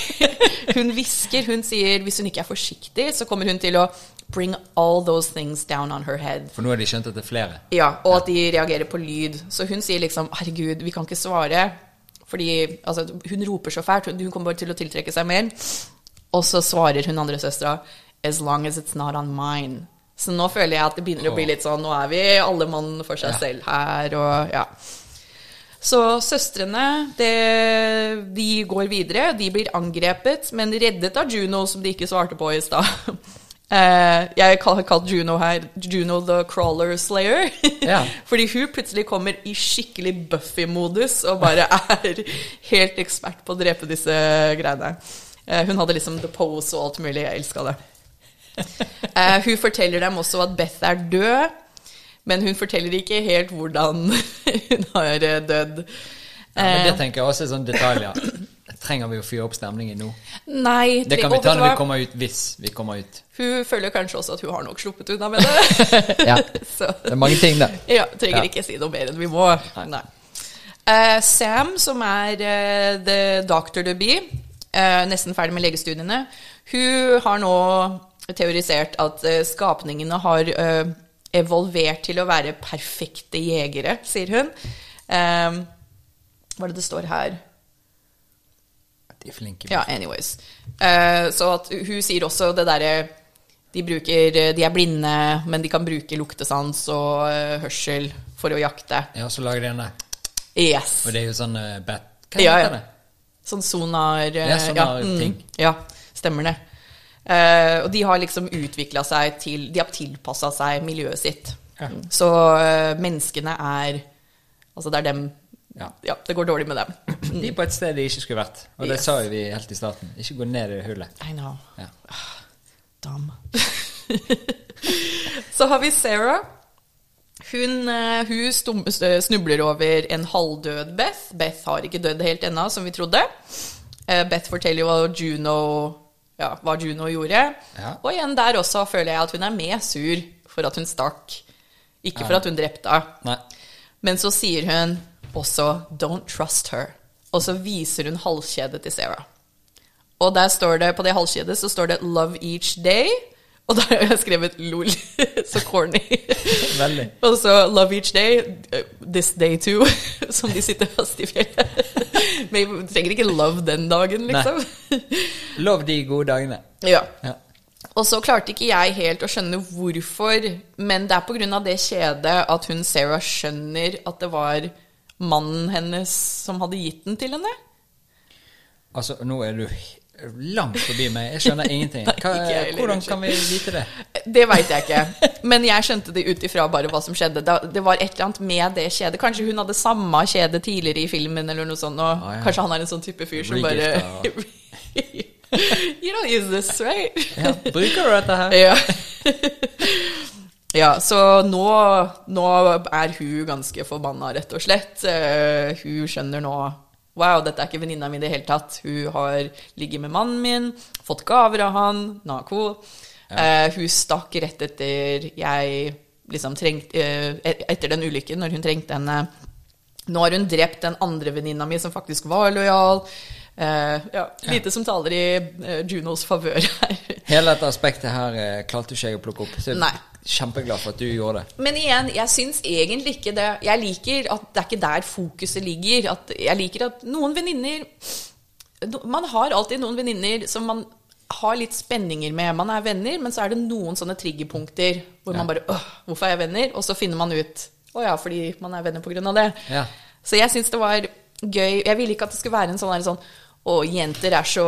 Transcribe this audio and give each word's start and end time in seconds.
hun 0.76 0.92
hvisker. 0.92 1.46
Hun 1.46 1.64
sier 1.64 2.00
hvis 2.04 2.18
hun 2.18 2.26
ikke 2.28 2.40
er 2.42 2.44
forsiktig, 2.50 3.14
så 3.16 3.26
kommer 3.26 3.46
hun 3.46 3.58
til 3.60 3.74
å 3.80 3.88
bring 4.30 4.56
all 4.76 5.06
those 5.06 5.30
things 5.32 5.64
down 5.64 5.92
on 5.92 6.04
her 6.04 6.18
head. 6.18 6.50
For 6.52 6.62
nå 6.62 6.70
har 6.70 6.76
de 6.76 6.86
skjønt 6.86 7.08
at 7.08 7.14
det 7.16 7.24
er 7.24 7.28
flere. 7.28 7.60
Ja, 7.72 7.96
Og 8.04 8.16
at 8.18 8.26
de 8.26 8.52
reagerer 8.52 8.84
på 8.90 8.98
lyd. 8.98 9.40
Så 9.50 9.66
hun 9.70 9.82
sier 9.82 10.00
liksom 10.00 10.28
'herregud, 10.34 10.82
vi 10.84 10.90
kan 10.92 11.06
ikke 11.06 11.16
svare'. 11.16 11.72
Fordi 12.28 12.68
altså, 12.84 13.08
hun 13.30 13.44
roper 13.48 13.72
så 13.72 13.82
fælt. 13.82 14.06
Hun 14.22 14.32
kommer 14.32 14.52
bare 14.52 14.58
til 14.58 14.72
å 14.72 14.74
tiltrekke 14.74 15.12
seg 15.14 15.26
mer. 15.26 15.50
Og 16.34 16.44
så 16.44 16.60
svarer 16.62 17.06
hun 17.06 17.20
andre 17.20 17.38
søstera 17.40 17.80
'as 18.24 18.42
long 18.42 18.66
as 18.68 18.78
it's 18.78 18.96
not 18.96 19.16
on 19.16 19.34
mine'. 19.36 19.86
Så 20.18 20.32
nå 20.32 20.48
føler 20.52 20.78
jeg 20.78 20.86
at 20.86 20.96
det 20.96 21.04
begynner 21.06 21.32
å 21.32 21.36
bli 21.36 21.46
litt 21.50 21.64
sånn 21.64 21.82
Nå 21.82 21.92
er 22.04 22.08
vi 22.08 22.22
alle 22.38 22.68
mann 22.70 23.04
for 23.04 23.16
seg 23.18 23.32
Ja. 23.34 23.38
selv 23.38 23.64
her, 23.66 24.16
og 24.16 24.52
ja. 24.54 24.66
Så 25.84 26.22
søstrene, 26.24 27.12
det, 27.18 28.34
de 28.34 28.64
går 28.64 28.88
videre. 28.88 29.34
De 29.38 29.50
blir 29.52 29.68
angrepet, 29.76 30.54
men 30.54 30.72
reddet 30.72 31.18
av 31.18 31.28
Juno, 31.28 31.66
som 31.68 31.82
de 31.84 31.92
ikke 31.92 32.08
svarte 32.08 32.38
på 32.40 32.54
i 32.56 32.62
stad. 32.62 32.86
Uh, 33.74 34.30
jeg 34.40 34.60
har 34.64 34.82
kalt 34.88 35.10
Juno 35.12 35.36
her 35.42 35.66
Juno 35.76 36.22
the 36.22 36.44
Crawler 36.48 36.96
Slayer. 36.98 37.50
Ja. 37.84 38.06
Fordi 38.26 38.48
hun 38.54 38.70
plutselig 38.72 39.06
kommer 39.10 39.36
i 39.44 39.52
skikkelig 39.54 40.30
Buffy-modus 40.32 41.26
og 41.28 41.42
bare 41.42 41.68
er 41.98 42.24
helt 42.70 43.00
ekspert 43.04 43.44
på 43.44 43.52
å 43.52 43.60
drepe 43.60 43.90
disse 43.90 44.14
greiene. 44.56 44.96
Uh, 45.44 45.66
hun 45.68 45.76
hadde 45.82 45.98
liksom 46.00 46.22
the 46.24 46.32
pose 46.32 46.72
og 46.78 46.86
alt 46.86 47.00
mulig. 47.04 47.26
Jeg 47.26 47.42
elska 47.42 47.64
det. 47.68 47.76
Eh, 49.14 49.44
hun 49.46 49.58
forteller 49.62 50.02
dem 50.02 50.16
også 50.18 50.40
at 50.42 50.56
Beth 50.58 50.82
er 50.82 50.96
død, 51.12 51.50
men 52.26 52.42
hun 52.42 52.56
forteller 52.58 52.94
ikke 52.98 53.20
helt 53.22 53.52
hvordan 53.54 54.08
hun 54.72 54.86
har 54.96 55.14
eh, 55.22 55.42
dødd. 55.48 55.84
Ja, 56.56 56.64
men 56.64 56.80
Eh, 56.80 56.86
det 56.86 56.98
tenker 57.00 57.22
jeg 57.22 57.26
også 57.28 57.44
er 57.44 57.50
sånne 57.50 57.66
detaljer. 57.66 58.18
Trenger 58.84 59.08
vi 59.10 59.18
å 59.18 59.24
fyre 59.26 59.46
opp 59.48 59.56
stemningen 59.58 59.98
nå. 59.98 60.10
Nei, 60.54 61.04
Det 61.10 61.18
kan 61.22 61.32
vi 61.34 61.40
ta 61.42 61.56
når 61.58 61.72
vi 61.72 61.78
kommer 61.80 62.02
ut, 62.04 62.14
hvis 62.20 62.42
vi 62.62 62.70
kommer 62.76 63.00
ut. 63.02 63.22
Hun 63.40 63.64
føler 63.66 63.90
kanskje 63.94 64.20
også 64.20 64.36
at 64.36 64.44
hun 64.46 64.52
har 64.54 64.66
nok 64.68 64.82
sluppet 64.82 65.10
unna 65.16 65.30
med 65.34 65.42
det. 65.42 66.04
Ja. 66.30 66.36
Så 66.62 66.92
Det 67.04 67.14
er 67.16 67.20
mange 67.20 67.40
ting, 67.42 67.58
da. 67.62 67.72
ja, 67.90 68.06
trenger 68.20 68.44
Ja. 68.44 68.50
ikke 68.52 68.64
si 68.66 68.78
noe 68.78 68.94
mer 68.94 69.10
enn 69.10 69.18
vi 69.18 69.30
må. 69.32 69.48
Nei. 69.90 70.04
Uh, 70.84 71.20
Sam, 71.24 71.74
som 71.80 72.02
er 72.06 72.34
uh, 72.38 73.02
the 73.08 73.20
doctor 73.50 73.86
to 73.88 73.96
be, 73.98 74.20
uh, 74.76 75.04
nesten 75.10 75.34
ferdig 75.34 75.56
med 75.56 75.64
legestudiene, 75.64 76.26
hun 76.74 77.22
har 77.24 77.40
nå 77.40 77.54
teorisert 78.32 78.96
at 79.02 79.24
eh, 79.28 79.42
skapningene 79.48 80.20
har 80.24 80.52
eh, 80.54 80.92
evolvert 81.36 82.06
til 82.08 82.22
å 82.22 82.28
være 82.30 82.56
perfekte 82.62 83.42
jegere, 83.42 83.98
sier 84.08 84.32
hun. 84.32 84.52
Eh, 85.08 85.58
hva 86.54 86.68
er 86.68 86.72
det 86.72 86.78
det 86.80 86.86
står 86.86 87.10
her? 87.10 87.36
De 89.24 89.32
er 89.32 89.36
flinke. 89.36 89.68
Ja, 89.72 89.84
anyways. 89.92 90.38
Eh, 90.80 91.28
så 91.36 91.56
hun 91.68 92.00
sier 92.04 92.28
også 92.28 92.52
det 92.56 92.68
derre 92.70 92.94
de, 93.74 93.82
bruker, 93.82 94.54
de 94.54 94.64
er 94.64 94.74
blinde, 94.74 95.14
men 95.50 95.64
de 95.64 95.72
kan 95.72 95.86
bruke 95.86 96.18
luktesans 96.20 96.86
og 96.94 97.26
hørsel 97.64 98.12
for 98.38 98.54
å 98.54 98.60
jakte. 98.62 99.00
Ja, 99.18 99.30
så 99.34 99.42
lager 99.42 99.64
de 99.64 99.72
den 99.72 99.82
der. 99.82 99.96
Yes. 100.54 101.00
Og 101.08 101.16
det 101.16 101.24
er 101.24 101.32
jo 101.32 101.38
sånn 101.40 101.56
bat 101.82 102.12
Hva 102.30 102.44
heter 102.44 102.68
ja. 102.68 102.74
det? 102.76 102.84
Sånn 103.50 103.64
sonar... 103.66 104.28
Ja, 104.30 104.60
sonar-ting. 104.62 105.34
mm, 105.34 105.56
ja, 105.60 105.74
stemmer 106.14 106.52
det. 106.52 106.54
Eh, 107.26 107.84
og 107.86 107.92
de 107.94 108.02
har 108.04 108.18
liksom 108.20 108.50
utvikla 108.52 109.00
seg 109.08 109.38
til 109.40 109.70
De 109.72 109.80
har 109.80 109.88
tilpassa 109.96 110.50
seg 110.52 110.84
miljøet 110.84 111.20
sitt. 111.22 111.54
Ja. 111.80 111.88
Så 112.12 112.28
eh, 112.60 112.98
menneskene 113.00 113.54
er 113.60 114.02
Altså, 114.76 114.90
det 114.90 114.98
er 115.00 115.08
dem 115.14 115.24
Ja. 115.80 115.88
Ja, 116.06 116.14
det 116.28 116.36
går 116.36 116.46
dårlig 116.46 116.68
med 116.68 116.76
dem. 116.78 116.92
De 117.42 117.48
er 117.48 117.54
på 117.58 117.64
et 117.64 117.74
sted 117.74 117.96
de 117.96 118.04
ikke 118.06 118.22
skulle 118.22 118.44
vært. 118.44 118.68
Og 118.78 118.86
det 118.88 118.98
Yes. 119.00 119.06
sa 119.08 119.16
jo 119.24 119.30
vi 119.30 119.44
helt 119.50 119.72
i 119.72 119.76
starten. 119.76 120.12
Ikke 120.18 120.36
gå 120.42 120.46
ned 120.46 120.72
i 120.72 120.76
det 120.76 120.86
hullet. 120.86 121.10
I 121.24 121.32
know. 121.34 121.56
Ja. 121.80 121.88
Dum. 123.04 123.32
Så 125.58 125.66
har 125.68 125.80
vi 125.80 125.92
Sarah. 125.92 126.40
Hun, 127.52 127.90
eh, 127.90 128.28
hun 128.28 128.52
snubler 129.22 129.62
over 129.62 130.06
en 130.14 130.26
halvdød 130.26 130.96
Beth. 130.98 131.24
Beth 131.38 131.64
har 131.66 131.82
ikke 131.88 131.98
dødd 132.04 132.22
helt 132.22 132.44
ennå, 132.44 132.70
som 132.70 132.86
vi 132.86 132.92
trodde. 132.92 133.22
Beth 134.08 134.50
forteller 134.50 134.84
jo 134.84 134.88
hva 134.90 135.08
Juno, 135.16 135.58
ja, 136.40 136.54
hva 136.64 136.76
Juno 136.80 137.10
gjorde. 137.12 137.42
Ja. 137.78 137.96
Og 138.02 138.12
igjen 138.14 138.36
der 138.38 138.60
også 138.60 138.86
føler 138.90 139.14
jeg 139.14 139.28
at 139.28 139.36
hun 139.36 139.46
er 139.46 139.56
mer 139.56 139.82
sur 139.86 140.24
for 140.50 140.68
at 140.68 140.78
hun 140.80 140.88
stakk. 140.90 141.36
Ikke 142.04 142.26
for 142.26 142.36
at 142.38 142.48
hun 142.50 142.58
drepte 142.58 142.90
henne. 142.92 143.38
Men 144.04 144.20
så 144.20 144.32
sier 144.34 144.68
hun 144.68 144.98
også 145.34 145.86
'don't 145.92 146.28
trust 146.28 146.74
her'. 146.74 146.92
Og 147.32 147.42
så 147.42 147.54
viser 147.54 148.10
hun 148.10 148.20
halskjedet 148.20 148.82
til 148.82 148.92
Sarah. 148.92 149.24
Og 150.20 150.36
der 150.36 150.48
står 150.48 150.78
det, 150.78 150.96
på 150.96 151.04
det 151.04 151.14
halskjedet 151.14 151.58
så 151.58 151.70
står 151.70 151.86
det 151.86 151.98
'love 152.02 152.38
each 152.42 152.78
day'. 152.78 153.33
Og 153.68 153.78
da 153.78 153.84
har 153.90 154.02
jeg 154.10 154.20
skrevet 154.20 154.58
'lol'. 154.60 154.92
så 155.52 155.62
corny. 155.64 156.02
Veldig. 156.80 157.06
Og 157.22 157.38
så 157.38 157.54
'love 157.68 157.96
each 157.96 158.12
day', 158.16 158.44
'this 159.02 159.34
day 159.40 159.58
too', 159.58 159.88
som 160.38 160.50
de 160.50 160.62
sitter 160.62 160.86
fast 160.86 161.20
i 161.20 161.26
fjellet. 161.26 161.70
Men 162.52 162.82
vi 162.82 162.88
trenger 162.94 163.12
ikke 163.12 163.24
love 163.24 163.64
den 163.66 163.90
dagen, 163.90 164.28
liksom. 164.28 164.60
Love 165.58 165.88
de 165.88 166.04
gode 166.06 166.28
dagene. 166.32 166.60
ja. 166.84 167.02
Ja. 167.24 167.34
Og 167.96 168.06
så 168.10 168.18
klarte 168.26 168.54
ikke 168.54 168.72
jeg 168.72 168.94
helt 168.98 169.24
å 169.26 169.30
skjønne 169.30 169.60
hvorfor, 169.70 170.46
men 170.82 171.04
det 171.10 171.18
er 171.18 171.54
av 171.54 171.66
det 171.66 171.76
kjedet 171.80 172.38
at 172.50 172.66
hun 172.66 172.84
Sarah 172.84 173.22
skjønner 173.22 174.00
at 174.08 174.20
det 174.20 174.32
var 174.34 174.70
mannen 175.20 175.70
hennes 175.70 176.10
som 176.46 176.62
hadde 176.64 176.80
gitt 176.80 177.04
den 177.06 177.18
til 177.18 177.36
henne. 177.36 177.52
Altså, 178.96 179.18
nå 179.22 179.44
er 179.46 179.54
du 179.58 179.68
langt 180.56 180.78
forbi 180.80 181.08
meg. 181.12 181.32
Jeg 181.36 181.42
skjønner 181.48 181.72
ingenting. 181.76 182.06
Hva, 182.22 182.34
jeg 182.48 182.76
hvordan 182.78 183.02
kan 183.04 183.22
vi 183.24 183.32
vite 183.34 183.74
det? 183.76 183.84
Det 184.36 184.46
veit 184.48 184.70
jeg 184.72 184.86
ikke, 184.86 185.32
men 185.52 185.66
jeg 185.68 185.84
skjønte 185.84 186.14
det 186.16 186.22
ut 186.30 186.44
ifra 186.48 186.64
bare 186.72 186.88
hva 186.88 187.02
som 187.04 187.16
skjedde. 187.18 187.42
Det 187.44 187.82
var 187.84 187.98
et 188.00 188.14
eller 188.14 188.26
annet 188.30 188.40
med 188.48 188.78
det 188.78 188.86
kjedet. 188.96 189.20
Kanskje 189.20 189.44
hun 189.50 189.60
hadde 189.60 189.76
samme 189.76 190.22
kjede 190.32 190.62
tidligere 190.64 191.04
i 191.04 191.10
filmen, 191.12 191.50
eller 191.52 191.68
noe 191.68 191.76
sånt, 191.80 192.00
og 192.00 192.24
Ah, 192.24 192.38
ja. 192.38 192.44
kanskje 192.46 192.64
han 192.64 192.76
er 192.78 192.86
en 192.86 192.92
sånn 192.94 193.04
type 193.04 193.28
fyr 193.28 193.44
som 193.50 193.60
bare 193.60 193.90
You 195.54 196.14
don't 196.16 196.32
use 196.32 196.48
this, 196.50 196.70
right? 196.82 197.14
Ja, 197.38 197.52
bruker 197.68 198.08
du 198.08 198.14
dette 198.16 198.38
her? 198.40 198.56
Ja. 198.58 198.76
ja, 200.74 200.90
så 201.04 201.20
nå, 201.46 201.66
nå 202.34 202.46
er 202.90 203.14
hun 203.20 203.44
ganske 203.52 203.86
forbanna, 203.86 204.32
rett 204.34 204.56
og 204.56 204.64
slett. 204.64 205.04
Uh, 205.06 205.76
hun 205.84 206.08
skjønner 206.10 206.42
nå 206.42 206.56
Wow, 207.20 207.44
dette 207.46 207.62
er 207.62 207.70
ikke 207.70 207.84
venninna 207.84 208.10
mi 208.10 208.18
i 208.18 208.24
det 208.24 208.32
hele 208.34 208.48
tatt. 208.48 208.80
Hun 208.86 209.12
har 209.14 209.50
ligget 209.80 210.02
med 210.02 210.14
mannen 210.14 210.40
min, 210.42 210.72
fått 211.06 211.26
gaver 211.28 211.68
av 211.68 211.76
han, 211.78 212.06
Nako. 212.26 212.64
Eh, 213.34 213.68
hun 213.74 213.90
stakk 213.90 214.36
rett 214.42 214.62
etter 214.66 215.30
jeg 215.38 215.94
liksom 216.32 216.56
trengte 216.56 216.98
uh, 217.00 217.38
Etter 217.44 217.92
den 217.92 218.06
ulykken, 218.06 218.40
når 218.40 218.56
hun 218.56 218.64
trengte 218.64 218.98
henne. 218.98 219.24
Nå 220.12 220.26
har 220.26 220.36
hun 220.36 220.48
drept 220.50 220.84
den 220.84 220.98
andre 221.04 221.32
venninna 221.36 221.68
mi, 221.68 221.80
som 221.80 221.94
faktisk 221.94 222.28
var 222.32 222.52
lojal. 222.56 223.04
Uh, 223.54 224.02
ja, 224.14 224.26
lite 224.50 224.72
som 224.74 224.86
taler 224.86 225.14
i 225.14 225.26
eh, 225.38 225.84
Junos 225.86 226.26
favør 226.26 226.58
her. 226.58 226.96
Hele 227.30 227.54
dette 227.54 227.70
aspektet 227.70 228.10
her 228.12 228.66
klarte 228.70 228.98
ikke 228.98 229.12
jeg 229.12 229.20
å 229.20 229.24
plukke 229.24 229.46
opp. 229.46 229.60
Så 229.62 229.78
Nei. 229.78 229.94
Kjempeglad 230.26 230.80
for 230.80 230.94
at 230.94 231.00
du 231.02 231.06
gjorde 231.10 231.42
det. 231.42 231.56
Men 231.66 231.76
igjen, 231.80 232.10
jeg 232.16 232.30
syns 232.32 232.62
egentlig 232.64 233.18
ikke 233.18 233.34
det 233.36 233.48
Jeg 233.66 233.80
liker 233.82 234.30
at 234.32 234.46
det 234.54 234.62
er 234.62 234.68
ikke 234.70 234.82
der 234.86 235.02
fokuset 235.08 235.64
ligger. 235.66 236.12
At 236.14 236.32
jeg 236.40 236.58
liker 236.58 236.86
at 236.88 237.04
noen 237.04 237.36
venninner 237.36 237.84
Man 239.08 239.24
har 239.32 239.56
alltid 239.56 239.80
noen 239.80 239.96
venninner 240.00 240.46
som 240.52 240.66
man 240.68 240.84
har 241.34 241.56
litt 241.58 241.74
spenninger 241.74 242.34
med. 242.36 242.56
Man 242.56 242.70
er 242.70 242.84
venner, 242.86 243.16
men 243.24 243.32
så 243.34 243.46
er 243.46 243.54
det 243.54 243.62
noen 243.64 243.96
sånne 243.98 244.16
triggerpunkter 244.20 245.00
hvor 245.24 245.38
man 245.38 245.48
bare 245.50 245.64
Åh, 245.72 245.86
hvorfor 246.08 246.28
er 246.28 246.36
jeg 246.36 246.42
venner? 246.46 246.74
Og 246.78 246.84
så 246.86 246.96
finner 247.00 247.18
man 247.20 247.32
ut 247.34 247.64
Å 247.96 248.04
ja, 248.04 248.16
fordi 248.20 248.54
man 248.64 248.74
er 248.76 248.84
venner 248.86 249.02
på 249.06 249.12
grunn 249.14 249.28
av 249.32 249.38
det. 249.40 249.48
Ja. 249.72 249.86
Så 250.24 250.38
jeg 250.40 250.52
syns 250.52 250.72
det 250.74 250.80
var 250.82 251.04
gøy. 251.44 251.82
Jeg 251.84 251.98
ville 252.00 252.16
ikke 252.16 252.28
at 252.28 252.36
det 252.36 252.40
skulle 252.40 252.58
være 252.58 252.74
en 252.76 252.80
sånn, 252.82 253.04
sånn 253.06 253.20
og 253.64 253.86
jenter 253.88 254.34
er 254.36 254.44
så 254.48 254.64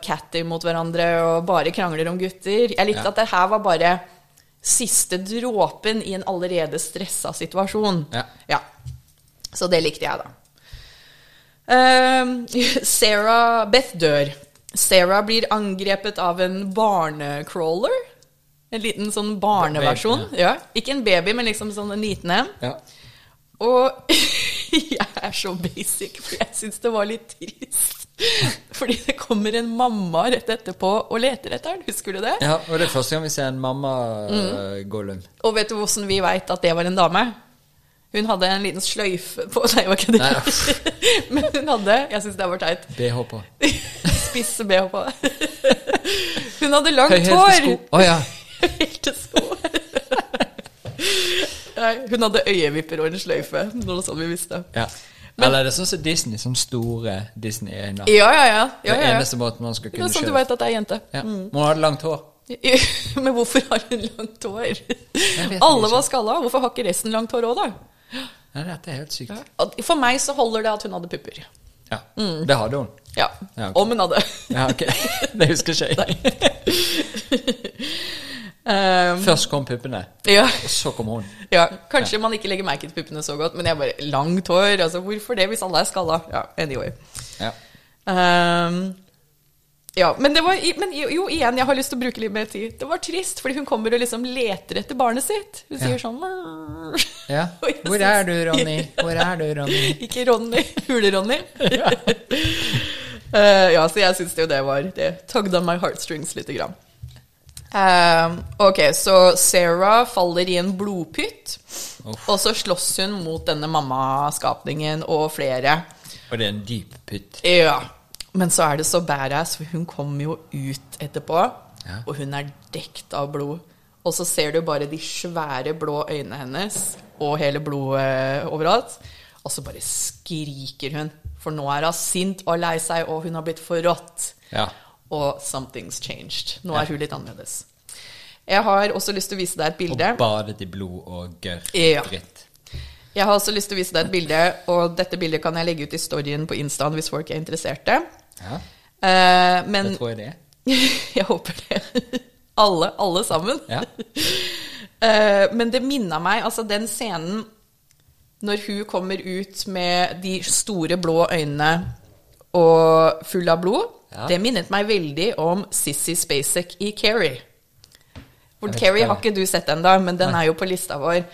catty 0.00 0.40
mot 0.48 0.62
hverandre 0.64 1.06
og 1.20 1.42
bare 1.48 1.72
krangler 1.74 2.08
om 2.08 2.16
gutter. 2.20 2.72
Jeg 2.72 2.86
likte 2.88 3.02
Ja. 3.04 3.10
at 3.10 3.18
det 3.20 3.26
her 3.28 3.48
var 3.52 3.60
bare 3.60 3.90
siste 4.68 5.18
dråpen 5.22 6.02
i 6.04 6.14
en 6.18 6.26
allerede 6.28 6.78
stressa 6.82 7.32
situasjon. 7.32 8.04
Ja. 8.48 8.60
Så 9.52 9.68
det 9.72 9.80
likte 9.84 10.04
jeg, 10.04 10.20
da. 10.20 10.34
Uh, 11.68 12.44
Sarah 12.98 13.64
Beth 13.70 13.96
dør. 14.00 14.32
Sarah 14.74 15.24
blir 15.24 15.48
angrepet 15.50 16.20
av 16.20 16.40
en 16.44 16.60
barnecrawler. 16.76 17.96
En 18.70 18.84
liten 18.84 19.12
sånn 19.12 19.38
barneversjon. 19.40 20.26
Baby, 20.28 20.42
Ja. 20.42 20.56
Ikke 20.76 20.92
en 20.92 21.04
baby, 21.04 21.32
men 21.32 21.48
liksom 21.48 21.72
sånn 21.72 21.94
en 21.94 22.04
liten 22.04 22.34
en. 22.34 22.50
Ja. 22.60 22.74
Og 23.64 24.12
jeg 24.98 25.08
er 25.16 25.32
så 25.34 25.54
basic, 25.58 26.20
for 26.20 26.36
jeg 26.36 26.54
syns 26.54 26.82
det 26.84 26.92
var 26.94 27.08
litt 27.08 27.32
trist. 27.32 27.97
Fordi 28.78 28.94
det 29.06 29.14
kommer 29.18 29.54
en 29.58 29.68
mamma 29.78 30.24
rett 30.34 30.48
etterpå 30.50 30.88
og 31.10 31.18
leter 31.22 31.54
etter 31.56 31.76
den. 31.76 31.84
Husker 31.86 32.16
du 32.16 32.20
det? 32.24 32.36
ja, 32.42 32.56
og 32.68 32.78
det 32.78 32.86
er 32.88 32.92
første 32.92 33.14
gang 33.16 33.24
vi 33.26 33.30
ser 33.34 33.48
en 33.52 33.60
mamma 33.62 33.92
Mm. 34.28 34.48
uh, 34.54 34.80
Gollum. 34.90 35.20
Og 35.46 35.54
vet 35.56 35.68
du 35.70 35.76
hvordan 35.78 36.08
vi 36.10 36.18
veit 36.24 36.50
at 36.50 36.62
det 36.66 36.74
var 36.76 36.88
en 36.90 36.98
dame? 36.98 37.22
Hun 38.16 38.24
hadde 38.24 38.48
en 38.48 38.62
liten 38.64 38.80
sløyfe 38.80 39.44
på 39.52 39.60
Nei, 39.74 39.82
det 39.82 39.88
var 39.90 39.98
ikke 40.00 40.12
det. 40.14 40.20
Nei. 40.22 40.34
Men 41.36 41.44
hun 41.52 41.68
hadde 41.74 41.96
Jeg 42.14 42.22
syns 42.24 42.38
det 42.40 42.46
var 42.48 42.62
teit. 42.62 42.86
BH 42.96 43.18
på. 43.30 43.42
Spisse 44.28 44.64
BH 44.64 44.86
på. 44.94 45.02
Hun 46.62 46.72
hadde 46.78 46.94
langt 46.96 47.28
hår. 47.34 47.68
Å 47.92 48.00
ja. 48.02 48.16
Høyhælte 48.62 49.12
sko. 49.14 49.44
Nei, 51.78 51.92
hun 52.10 52.24
hadde 52.26 52.42
øyevipper 52.50 53.02
og 53.04 53.10
en 53.12 53.20
sløyfe. 53.22 53.66
Noe 53.84 54.02
sånt 54.02 54.18
vi 54.20 54.30
visste. 54.32 54.64
ja. 54.76 54.88
Eller 55.38 55.60
er 55.60 55.68
det 55.68 55.74
sånn 55.76 55.86
som 55.86 56.00
Disney? 56.02 56.38
Sånn 56.40 56.56
store 56.58 57.14
Disney-øyne? 57.38 58.08
Ja, 58.10 58.30
ja, 58.34 58.46
ja. 58.46 58.64
ja, 58.82 58.94
ja, 58.94 58.96
Det 58.96 59.10
eneste 59.12 59.38
måten 59.38 59.62
man 59.68 59.76
skal 59.76 59.92
Det 59.94 60.02
er 60.02 60.10
sånn 60.10 60.26
du 60.26 60.32
vet 60.34 60.50
at 60.50 60.58
det 60.58 60.66
er 60.66 60.74
jente. 60.74 60.98
Ja. 61.14 61.22
Men 61.22 61.44
hun 61.52 61.62
ha 61.62 61.74
langt 61.78 62.02
hår. 62.02 62.24
Men 63.22 63.34
hvorfor 63.36 63.62
har 63.70 63.84
hun 63.90 64.02
langt 64.08 64.48
hår? 64.48 64.82
Alle 65.60 65.92
var 65.92 66.02
skalla. 66.06 66.40
Hvorfor 66.42 66.64
har 66.64 66.74
ikke 66.74 66.88
resten 66.88 67.14
langt 67.14 67.32
hår 67.36 67.46
òg, 67.52 67.62
da? 67.62 68.24
Ja, 68.56 68.64
dette 68.72 68.90
er 68.90 69.02
helt 69.04 69.14
sykt. 69.14 69.30
Ja. 69.36 69.68
For 69.84 70.00
meg 70.00 70.18
så 70.24 70.34
holder 70.34 70.64
det 70.66 70.72
at 70.74 70.88
hun 70.88 70.96
hadde 70.96 71.10
pupper. 71.12 71.42
Ja, 71.88 72.02
det 72.18 72.56
hadde 72.56 72.82
hun. 72.82 72.88
Ja. 73.16 73.28
Ja, 73.56 73.70
okay. 73.70 73.72
Om 73.80 73.88
hun 73.94 74.02
hadde. 74.04 74.22
Ja, 74.52 74.66
ok. 74.68 74.82
Det 75.38 75.48
husker 75.48 75.72
ikke 75.72 76.04
jeg. 76.08 76.16
Um, 78.68 79.22
Først 79.24 79.48
kom 79.48 79.64
puppene, 79.64 80.02
ja, 80.28 80.42
og 80.44 80.68
så 80.68 80.90
kom 80.92 81.06
hun. 81.08 81.24
ja. 81.50 81.62
Kanskje 81.88 82.18
man 82.20 82.34
ikke 82.36 82.50
legger 82.52 82.66
merke 82.68 82.84
til 82.84 82.92
puppene 82.92 83.22
så 83.24 83.38
godt, 83.40 83.54
men 83.56 83.64
jeg 83.64 83.78
bare 83.80 84.08
Langt 84.12 84.50
hår, 84.52 84.82
altså 84.84 85.00
hvorfor 85.00 85.38
det 85.38 85.46
hvis 85.48 85.62
alle 85.64 85.80
er 85.80 85.88
skalla? 85.88 86.18
Ja, 86.28 86.42
anyway. 86.60 86.90
Ja. 87.40 87.54
Um, 88.04 88.82
ja, 89.96 90.10
men 90.18 90.34
det 90.36 90.42
var 90.44 90.58
Men 90.78 90.92
jo, 90.92 91.08
jo, 91.10 91.24
igjen, 91.32 91.56
jeg 91.58 91.66
har 91.66 91.76
lyst 91.78 91.90
til 91.92 91.98
å 91.98 92.02
bruke 92.02 92.20
litt 92.22 92.34
mer 92.34 92.44
tid. 92.50 92.76
Det 92.80 92.86
var 92.88 93.00
trist, 93.02 93.40
fordi 93.42 93.56
hun 93.58 93.66
kommer 93.68 93.94
og 93.96 94.02
liksom 94.02 94.26
leter 94.26 94.82
etter 94.82 94.98
barnet 94.98 95.24
sitt. 95.24 95.64
Hun 95.70 95.80
sier 95.80 95.96
Ja. 95.96 96.02
sånn 96.04 96.20
ja. 97.28 97.46
Hvor 97.88 98.04
er 98.04 98.28
du, 98.28 98.34
Ronny? 98.50 98.76
Hvor 99.00 99.16
er 99.16 99.40
du, 99.40 99.46
Ronny? 99.62 99.80
Ikke 100.06 100.26
Ronny. 100.28 100.64
Hule-Ronny. 100.90 101.40
Eh, 103.28 103.74
ja, 103.74 103.82
så 103.92 104.00
jeg 104.00 104.16
syns 104.16 104.32
jo 104.40 104.46
det 104.48 104.62
var 104.64 104.86
Det 104.96 105.08
on 105.36 105.66
my 105.66 105.74
heartstrings 105.76 106.30
lite 106.32 106.54
grann. 106.56 106.72
Eh, 107.74 108.36
ok, 108.64 108.78
så 108.96 109.36
Sarah 109.36 110.06
faller 110.08 110.48
i 110.48 110.56
en 110.56 110.72
blodpytt, 110.78 111.58
Uff. 112.08 112.28
og 112.28 112.38
så 112.40 112.54
slåss 112.56 112.86
hun 113.02 113.18
mot 113.24 113.44
denne 113.46 113.68
mammaskapningen 113.68 115.02
og 115.08 115.30
flere. 115.36 115.82
Og 116.30 116.38
det 116.38 116.46
er 116.46 116.52
en 116.54 116.64
dyp 116.68 116.94
pytt. 117.08 117.40
Ja. 117.44 117.78
Men 118.32 118.50
så 118.52 118.62
er 118.72 118.76
det 118.80 118.86
så 118.86 119.00
badass, 119.04 119.56
for 119.56 119.64
hun 119.72 119.84
kommer 119.88 120.22
jo 120.24 120.38
ut 120.52 120.98
etterpå, 121.00 121.42
Ja. 121.88 122.02
og 122.06 122.16
hun 122.16 122.34
er 122.34 122.50
dekt 122.72 123.12
av 123.14 123.30
blod. 123.32 123.60
Og 124.04 124.14
så 124.14 124.24
ser 124.24 124.52
du 124.52 124.60
bare 124.62 124.86
de 124.86 124.98
svære 124.98 125.74
blå 125.78 126.04
øynene 126.08 126.36
hennes 126.36 126.96
og 127.20 127.38
hele 127.38 127.60
blodet 127.60 128.44
overalt. 128.48 128.98
Og 129.44 129.50
så 129.52 129.62
bare 129.64 129.80
skriker 129.80 130.96
hun, 130.96 131.10
for 131.38 131.50
nå 131.50 131.64
er 131.70 131.84
hun 131.84 131.92
sint 131.92 132.42
og 132.46 132.58
lei 132.58 132.78
seg, 132.78 133.08
og 133.08 133.22
hun 133.22 133.34
har 133.34 133.42
blitt 133.42 133.60
forrådt. 133.60 134.32
Ja. 134.52 134.66
Og 135.10 135.40
something's 135.40 136.02
changed. 136.04 136.58
Nå 136.68 136.76
er 136.76 136.90
hun 136.90 137.00
litt 137.00 137.12
annerledes. 137.16 137.62
Jeg 138.48 138.64
har 138.64 138.92
også 138.96 139.12
lyst 139.12 139.30
til 139.32 139.38
å 139.38 139.42
vise 139.42 139.60
deg 139.60 139.72
et 139.72 139.78
bilde. 139.78 140.12
Og 140.14 140.20
badet 140.20 140.60
i 140.64 140.68
blod 140.68 141.06
og 141.06 141.38
gørr. 141.44 141.70
Ja. 141.76 142.02
Dritt. 142.04 142.44
Jeg 143.14 143.26
har 143.26 143.34
også 143.34 143.52
lyst 143.52 143.70
til 143.72 143.76
å 143.76 143.80
vise 143.80 143.96
deg 143.96 144.06
et 144.06 144.12
bilde, 144.12 144.40
og 144.70 144.96
dette 144.96 145.18
bildet 145.18 145.42
kan 145.42 145.56
jeg 145.58 145.66
legge 145.66 145.88
ut 145.88 145.94
i 145.96 146.00
storyen 146.00 146.44
på 146.46 146.56
Instaen 146.60 146.94
hvis 146.94 147.08
folk 147.12 147.30
er 147.32 147.40
interesserte. 147.40 148.02
Ja, 148.38 148.60
Uh, 148.98 149.62
men 149.70 149.92
det 149.92 149.98
tror 149.98 150.08
jeg 150.10 150.18
det 150.18 150.32
jeg 151.14 151.24
håper 151.28 151.60
det. 151.68 151.82
Alle, 152.58 152.90
alle 152.98 153.20
sammen. 153.24 153.60
Ja. 153.70 153.84
uh, 153.86 155.44
men 155.58 155.70
det 155.70 155.84
minna 155.86 156.18
meg, 156.18 156.42
altså 156.42 156.64
den 156.66 156.88
scenen 156.90 157.44
når 158.42 158.64
hun 158.66 158.82
kommer 158.90 159.22
ut 159.22 159.62
med 159.66 160.18
de 160.22 160.40
store 160.42 160.98
blå 160.98 161.26
øynene 161.30 161.94
og 162.54 163.24
full 163.28 163.48
av 163.48 163.60
blod, 163.62 163.94
Ja. 164.12 164.26
det 164.26 164.40
minnet 164.40 164.70
meg 164.70 164.86
veldig 164.88 165.34
om 165.38 165.66
Sissy 165.70 166.14
Spacek 166.16 166.76
i 166.80 166.92
Carrie. 166.92 167.42
Keri 168.60 168.72
Carrie 168.78 169.06
har 169.06 169.16
ikke 169.20 169.34
du 169.34 169.44
sett 169.46 169.68
ennå, 169.68 169.98
men 170.02 170.16
den 170.16 170.34
er 170.34 170.46
jo 170.48 170.54
på 170.54 170.66
lista 170.66 170.96
vår. 170.98 171.24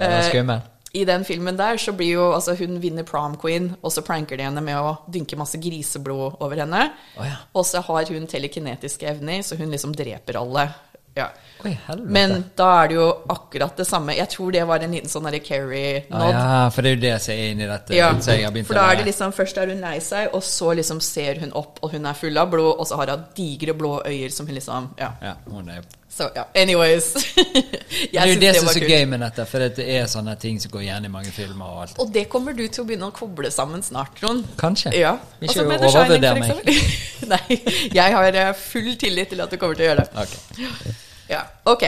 Skummel. 0.00 0.62
I 0.94 1.04
den 1.04 1.24
filmen 1.26 1.56
der 1.58 1.76
så 1.76 1.92
blir 1.92 2.12
jo 2.14 2.32
altså 2.32 2.54
hun 2.58 2.78
vinner 2.82 3.02
prom 3.06 3.36
queen, 3.36 3.76
og 3.82 3.90
så 3.92 4.02
pranker 4.06 4.38
de 4.38 4.44
henne 4.46 4.62
med 4.62 4.76
å 4.78 4.96
dynke 5.10 5.36
masse 5.36 5.58
griseblod 5.58 6.36
over 6.40 6.56
henne. 6.62 6.92
Oh, 7.18 7.26
ja. 7.26 7.36
Og 7.54 7.66
så 7.66 7.82
har 7.82 8.04
hun 8.14 8.26
telekinetiske 8.30 9.06
evner, 9.10 9.42
så 9.42 9.58
hun 9.58 9.70
liksom 9.74 9.94
dreper 9.94 10.38
alle. 10.38 10.68
Ja. 11.14 11.28
Oi. 11.64 11.72
Men 12.02 12.32
da 12.58 12.66
er 12.82 12.88
det 12.90 12.96
jo 12.98 13.06
akkurat 13.32 13.76
det 13.78 13.86
samme. 13.88 14.12
Jeg 14.18 14.28
tror 14.34 14.52
det 14.52 14.64
var 14.68 14.82
en 14.84 14.92
liten 14.92 15.08
sånn 15.08 15.24
derre 15.24 15.38
Ah, 15.40 15.46
Carrie-nod. 15.46 16.30
ja, 16.34 16.70
for 16.74 16.82
det 16.84 16.90
er 16.90 16.96
jo 16.96 17.00
det 17.04 17.12
jeg 17.12 17.22
ser 17.24 17.42
inn 17.46 17.60
i 17.64 17.68
dette. 17.70 17.94
Ja, 17.96 18.10
for 18.12 18.74
da 18.74 18.90
er 18.90 18.96
det 19.00 19.06
liksom 19.08 19.32
Først 19.32 19.56
er 19.62 19.70
hun 19.72 19.80
lei 19.80 19.96
seg, 20.04 20.34
og 20.34 20.42
så 20.44 20.74
liksom 20.76 21.00
ser 21.00 21.40
hun 21.40 21.52
opp, 21.56 21.78
og 21.82 21.94
hun 21.94 22.04
er 22.10 22.18
full 22.18 22.36
av 22.38 22.50
blod, 22.52 22.74
og 22.78 22.86
så 22.90 22.98
har 23.00 23.14
hun 23.14 23.24
digre 23.36 23.74
blå 23.78 24.00
øyer 24.04 24.34
som 24.34 24.46
hun 24.46 24.58
liksom 24.58 24.90
Ja. 25.00 25.12
Ja, 25.22 25.36
hun 25.48 25.70
er 25.70 25.86
Så 26.14 26.28
ja, 26.36 26.44
anyways. 26.54 27.08
Det 28.12 28.20
er 28.20 28.28
jo 28.28 28.40
det 28.40 28.52
som 28.56 28.68
er 28.68 28.72
så 28.72 28.80
kult. 28.80 28.90
gøy 28.90 29.06
med 29.10 29.20
dette, 29.24 29.46
for 29.50 29.58
det 29.58 29.86
er 29.96 30.04
sånne 30.06 30.36
ting 30.38 30.60
som 30.62 30.70
går 30.70 30.84
igjen 30.84 31.04
i 31.08 31.08
mange 31.10 31.32
filmer 31.34 31.64
og 31.64 31.80
alt. 31.82 31.96
Og 31.98 32.12
det 32.14 32.28
kommer 32.28 32.52
du 32.54 32.66
til 32.68 32.84
å 32.84 32.86
begynne 32.86 33.08
å 33.08 33.14
koble 33.16 33.50
sammen 33.50 33.82
snart, 33.82 34.14
Trond. 34.20 34.44
Kanskje. 34.60 34.92
Ja. 34.94 35.16
Ikke 35.40 35.64
Altså 35.64 35.88
overvurder 35.88 36.38
meg. 36.38 36.70
Nei, 37.32 37.58
jeg 37.94 38.14
har 38.14 38.38
eh, 38.44 38.52
full 38.54 38.92
tillit 39.00 39.32
til 39.32 39.40
at 39.42 39.50
du 39.50 39.56
kommer 39.56 39.74
til 39.74 39.88
å 39.88 39.90
gjøre 39.90 40.04
det. 40.04 40.22
Ok. 40.22 40.94
Ja, 41.28 41.42
ok. 41.64 41.84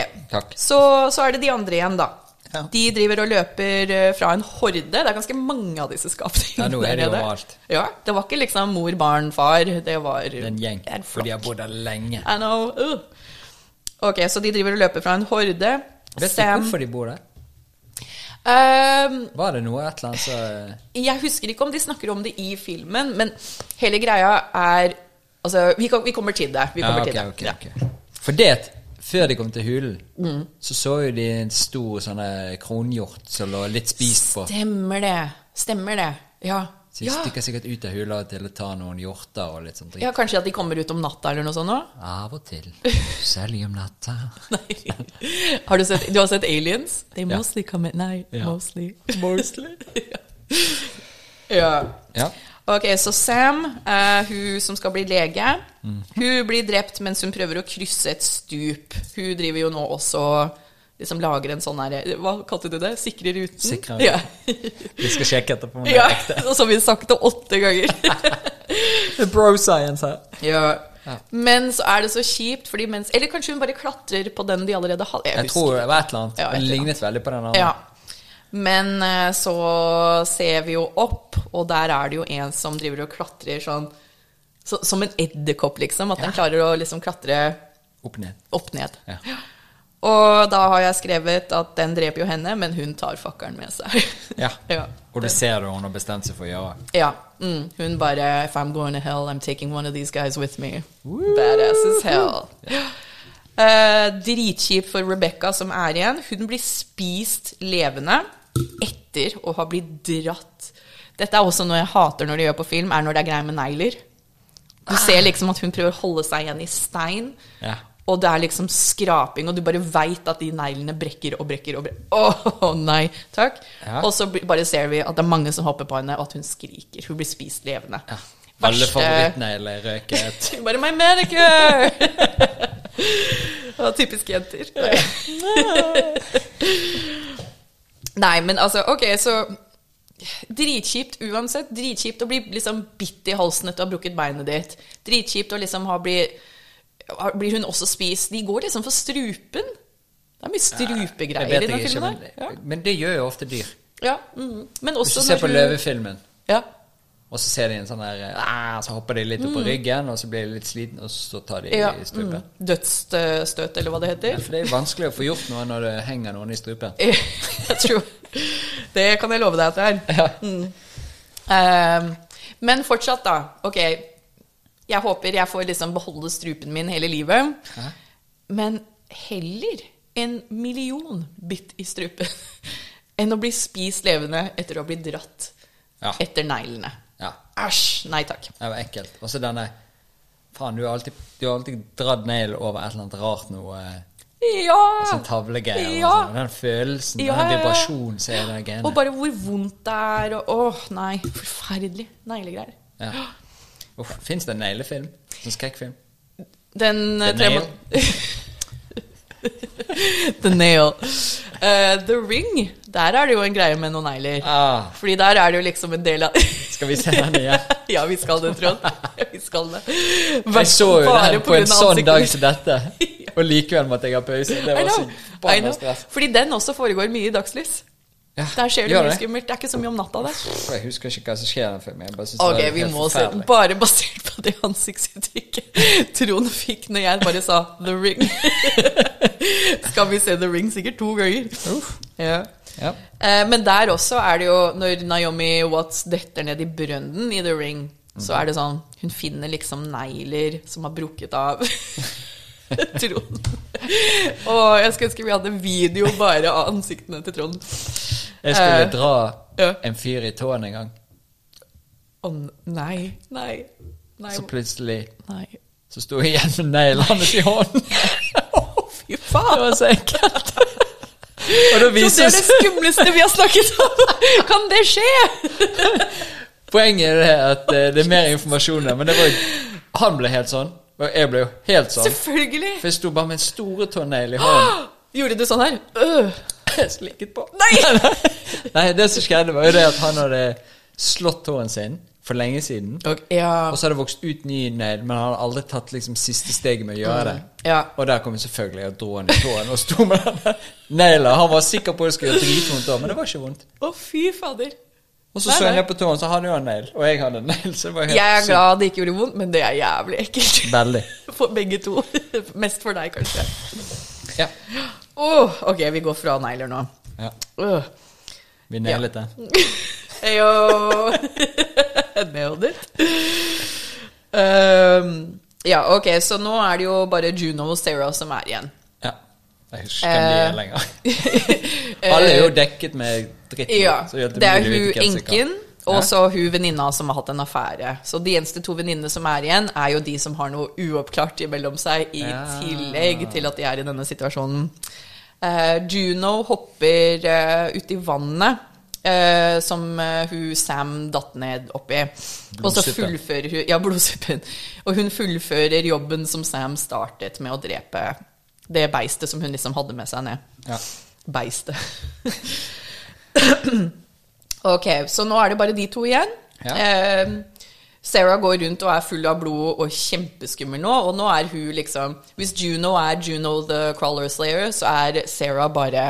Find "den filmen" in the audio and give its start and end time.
151.69-152.17, 231.73-232.03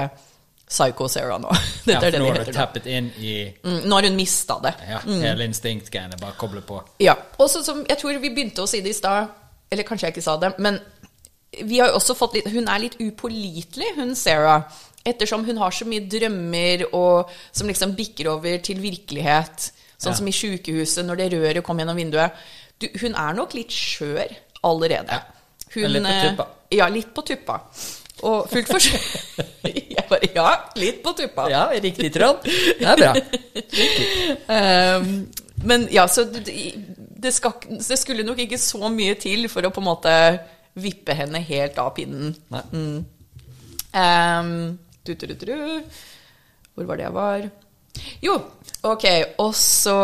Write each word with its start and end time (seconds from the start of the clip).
Psycho 0.69 1.07
Sarah 1.09 1.39
nå. 1.41 1.49
Ja, 1.89 1.97
for 2.03 2.11
det 2.13 2.21
nå 2.21 2.29
har 2.29 2.43
du 2.45 2.51
tappet 2.53 2.85
inn 2.91 3.09
i 3.17 3.34
Mm, 3.63 3.79
Nå 3.89 3.95
har 3.97 4.07
hun 4.09 4.17
mista 4.19 4.59
det. 4.63 4.73
ja, 4.91 4.99
hele 5.07 5.47
instinktgreiene. 5.49 6.19
Bare 6.21 6.35
koble 6.39 6.61
på. 6.61 6.81
Ja. 7.01 7.15
Og 7.39 7.49
så 7.49 7.63
som 7.65 7.81
jeg 7.88 7.97
tror 8.01 8.19
vi 8.21 8.29
begynte 8.35 8.61
å 8.63 8.69
si 8.69 8.81
det 8.84 8.91
i 8.93 8.97
stad, 8.97 9.31
eller 9.71 9.84
kanskje 9.88 10.07
jeg 10.09 10.15
ikke 10.17 10.25
sa 10.27 10.35
det, 10.39 10.53
men 10.63 10.77
vi 11.51 11.79
har 11.79 11.89
jo 11.89 11.95
også 11.95 12.15
fått 12.17 12.33
litt 12.35 12.47
Hun 12.51 12.67
er 12.67 12.81
litt 12.83 12.97
upålitelig, 12.99 13.93
hun 13.95 14.15
Sarah. 14.15 14.67
Ettersom 15.07 15.45
hun 15.47 15.57
har 15.61 15.71
så 15.71 15.85
mye 15.87 16.03
drømmer 16.11 16.83
og 16.91 17.29
som 17.55 17.67
liksom 17.69 17.93
bikker 17.95 18.27
over 18.33 18.57
til 18.59 18.81
virkelighet. 18.83 19.71
Sånn 19.97 20.11
Ja. 20.13 20.17
som 20.19 20.27
i 20.27 20.31
sjukehuset, 20.35 21.05
når 21.07 21.15
det 21.17 21.31
røret 21.33 21.63
kom 21.63 21.79
gjennom 21.79 21.95
vinduet. 21.97 22.31
Du, 22.77 22.87
hun 23.01 23.15
er 23.15 23.33
nok 23.33 23.53
litt 23.57 23.71
skjør 23.73 24.35
allerede. 24.67 25.21
Hun, 25.73 25.87
Litt 25.89 26.03
på 26.03 26.11
eh, 26.11 26.27
tuppa. 26.27 26.47
Ja, 26.71 26.87
litt 26.91 27.13
på 27.15 27.23
tuppa. 27.25 27.55
Og 28.27 28.49
fullt 28.49 28.67
for 28.67 28.79
Jeg 29.67 30.05
bare 30.09 30.29
Ja, 30.35 30.51
litt 30.75 31.01
på 31.03 31.13
tuppa. 31.17 31.47
Ja, 31.49 31.63
riktig, 31.73 32.11
Trond. 32.13 32.43
Det 32.43 32.85
er 32.85 32.97
bra. 32.97 33.13
Ehm, 34.47 35.27
men 35.63 35.87
ja, 35.91 36.07
så 36.07 36.23
det, 36.23 36.43
det, 37.17 37.33
skal, 37.33 37.51
det 37.89 37.97
skulle 37.99 38.23
nok 38.27 38.39
ikke 38.39 38.59
så 38.61 38.89
mye 38.93 39.15
til 39.19 39.47
for 39.49 39.65
å 39.65 39.73
på 39.73 39.81
en 39.81 39.89
måte 39.89 40.13
vippe 40.77 41.15
henne 41.17 41.41
helt 41.43 41.77
av 41.81 41.93
pinnen. 41.97 42.35
Nei. 42.53 42.63
Ehm, 43.97 44.77
du, 45.03 45.13
du, 45.15 45.33
du. 45.33 45.83
Hvor 46.75 46.85
var 46.89 46.99
det 46.99 47.07
jeg 47.07 47.15
var? 47.15 47.47
Jo, 48.21 48.35
ok, 48.85 49.05
og 49.41 49.55
så 49.57 49.97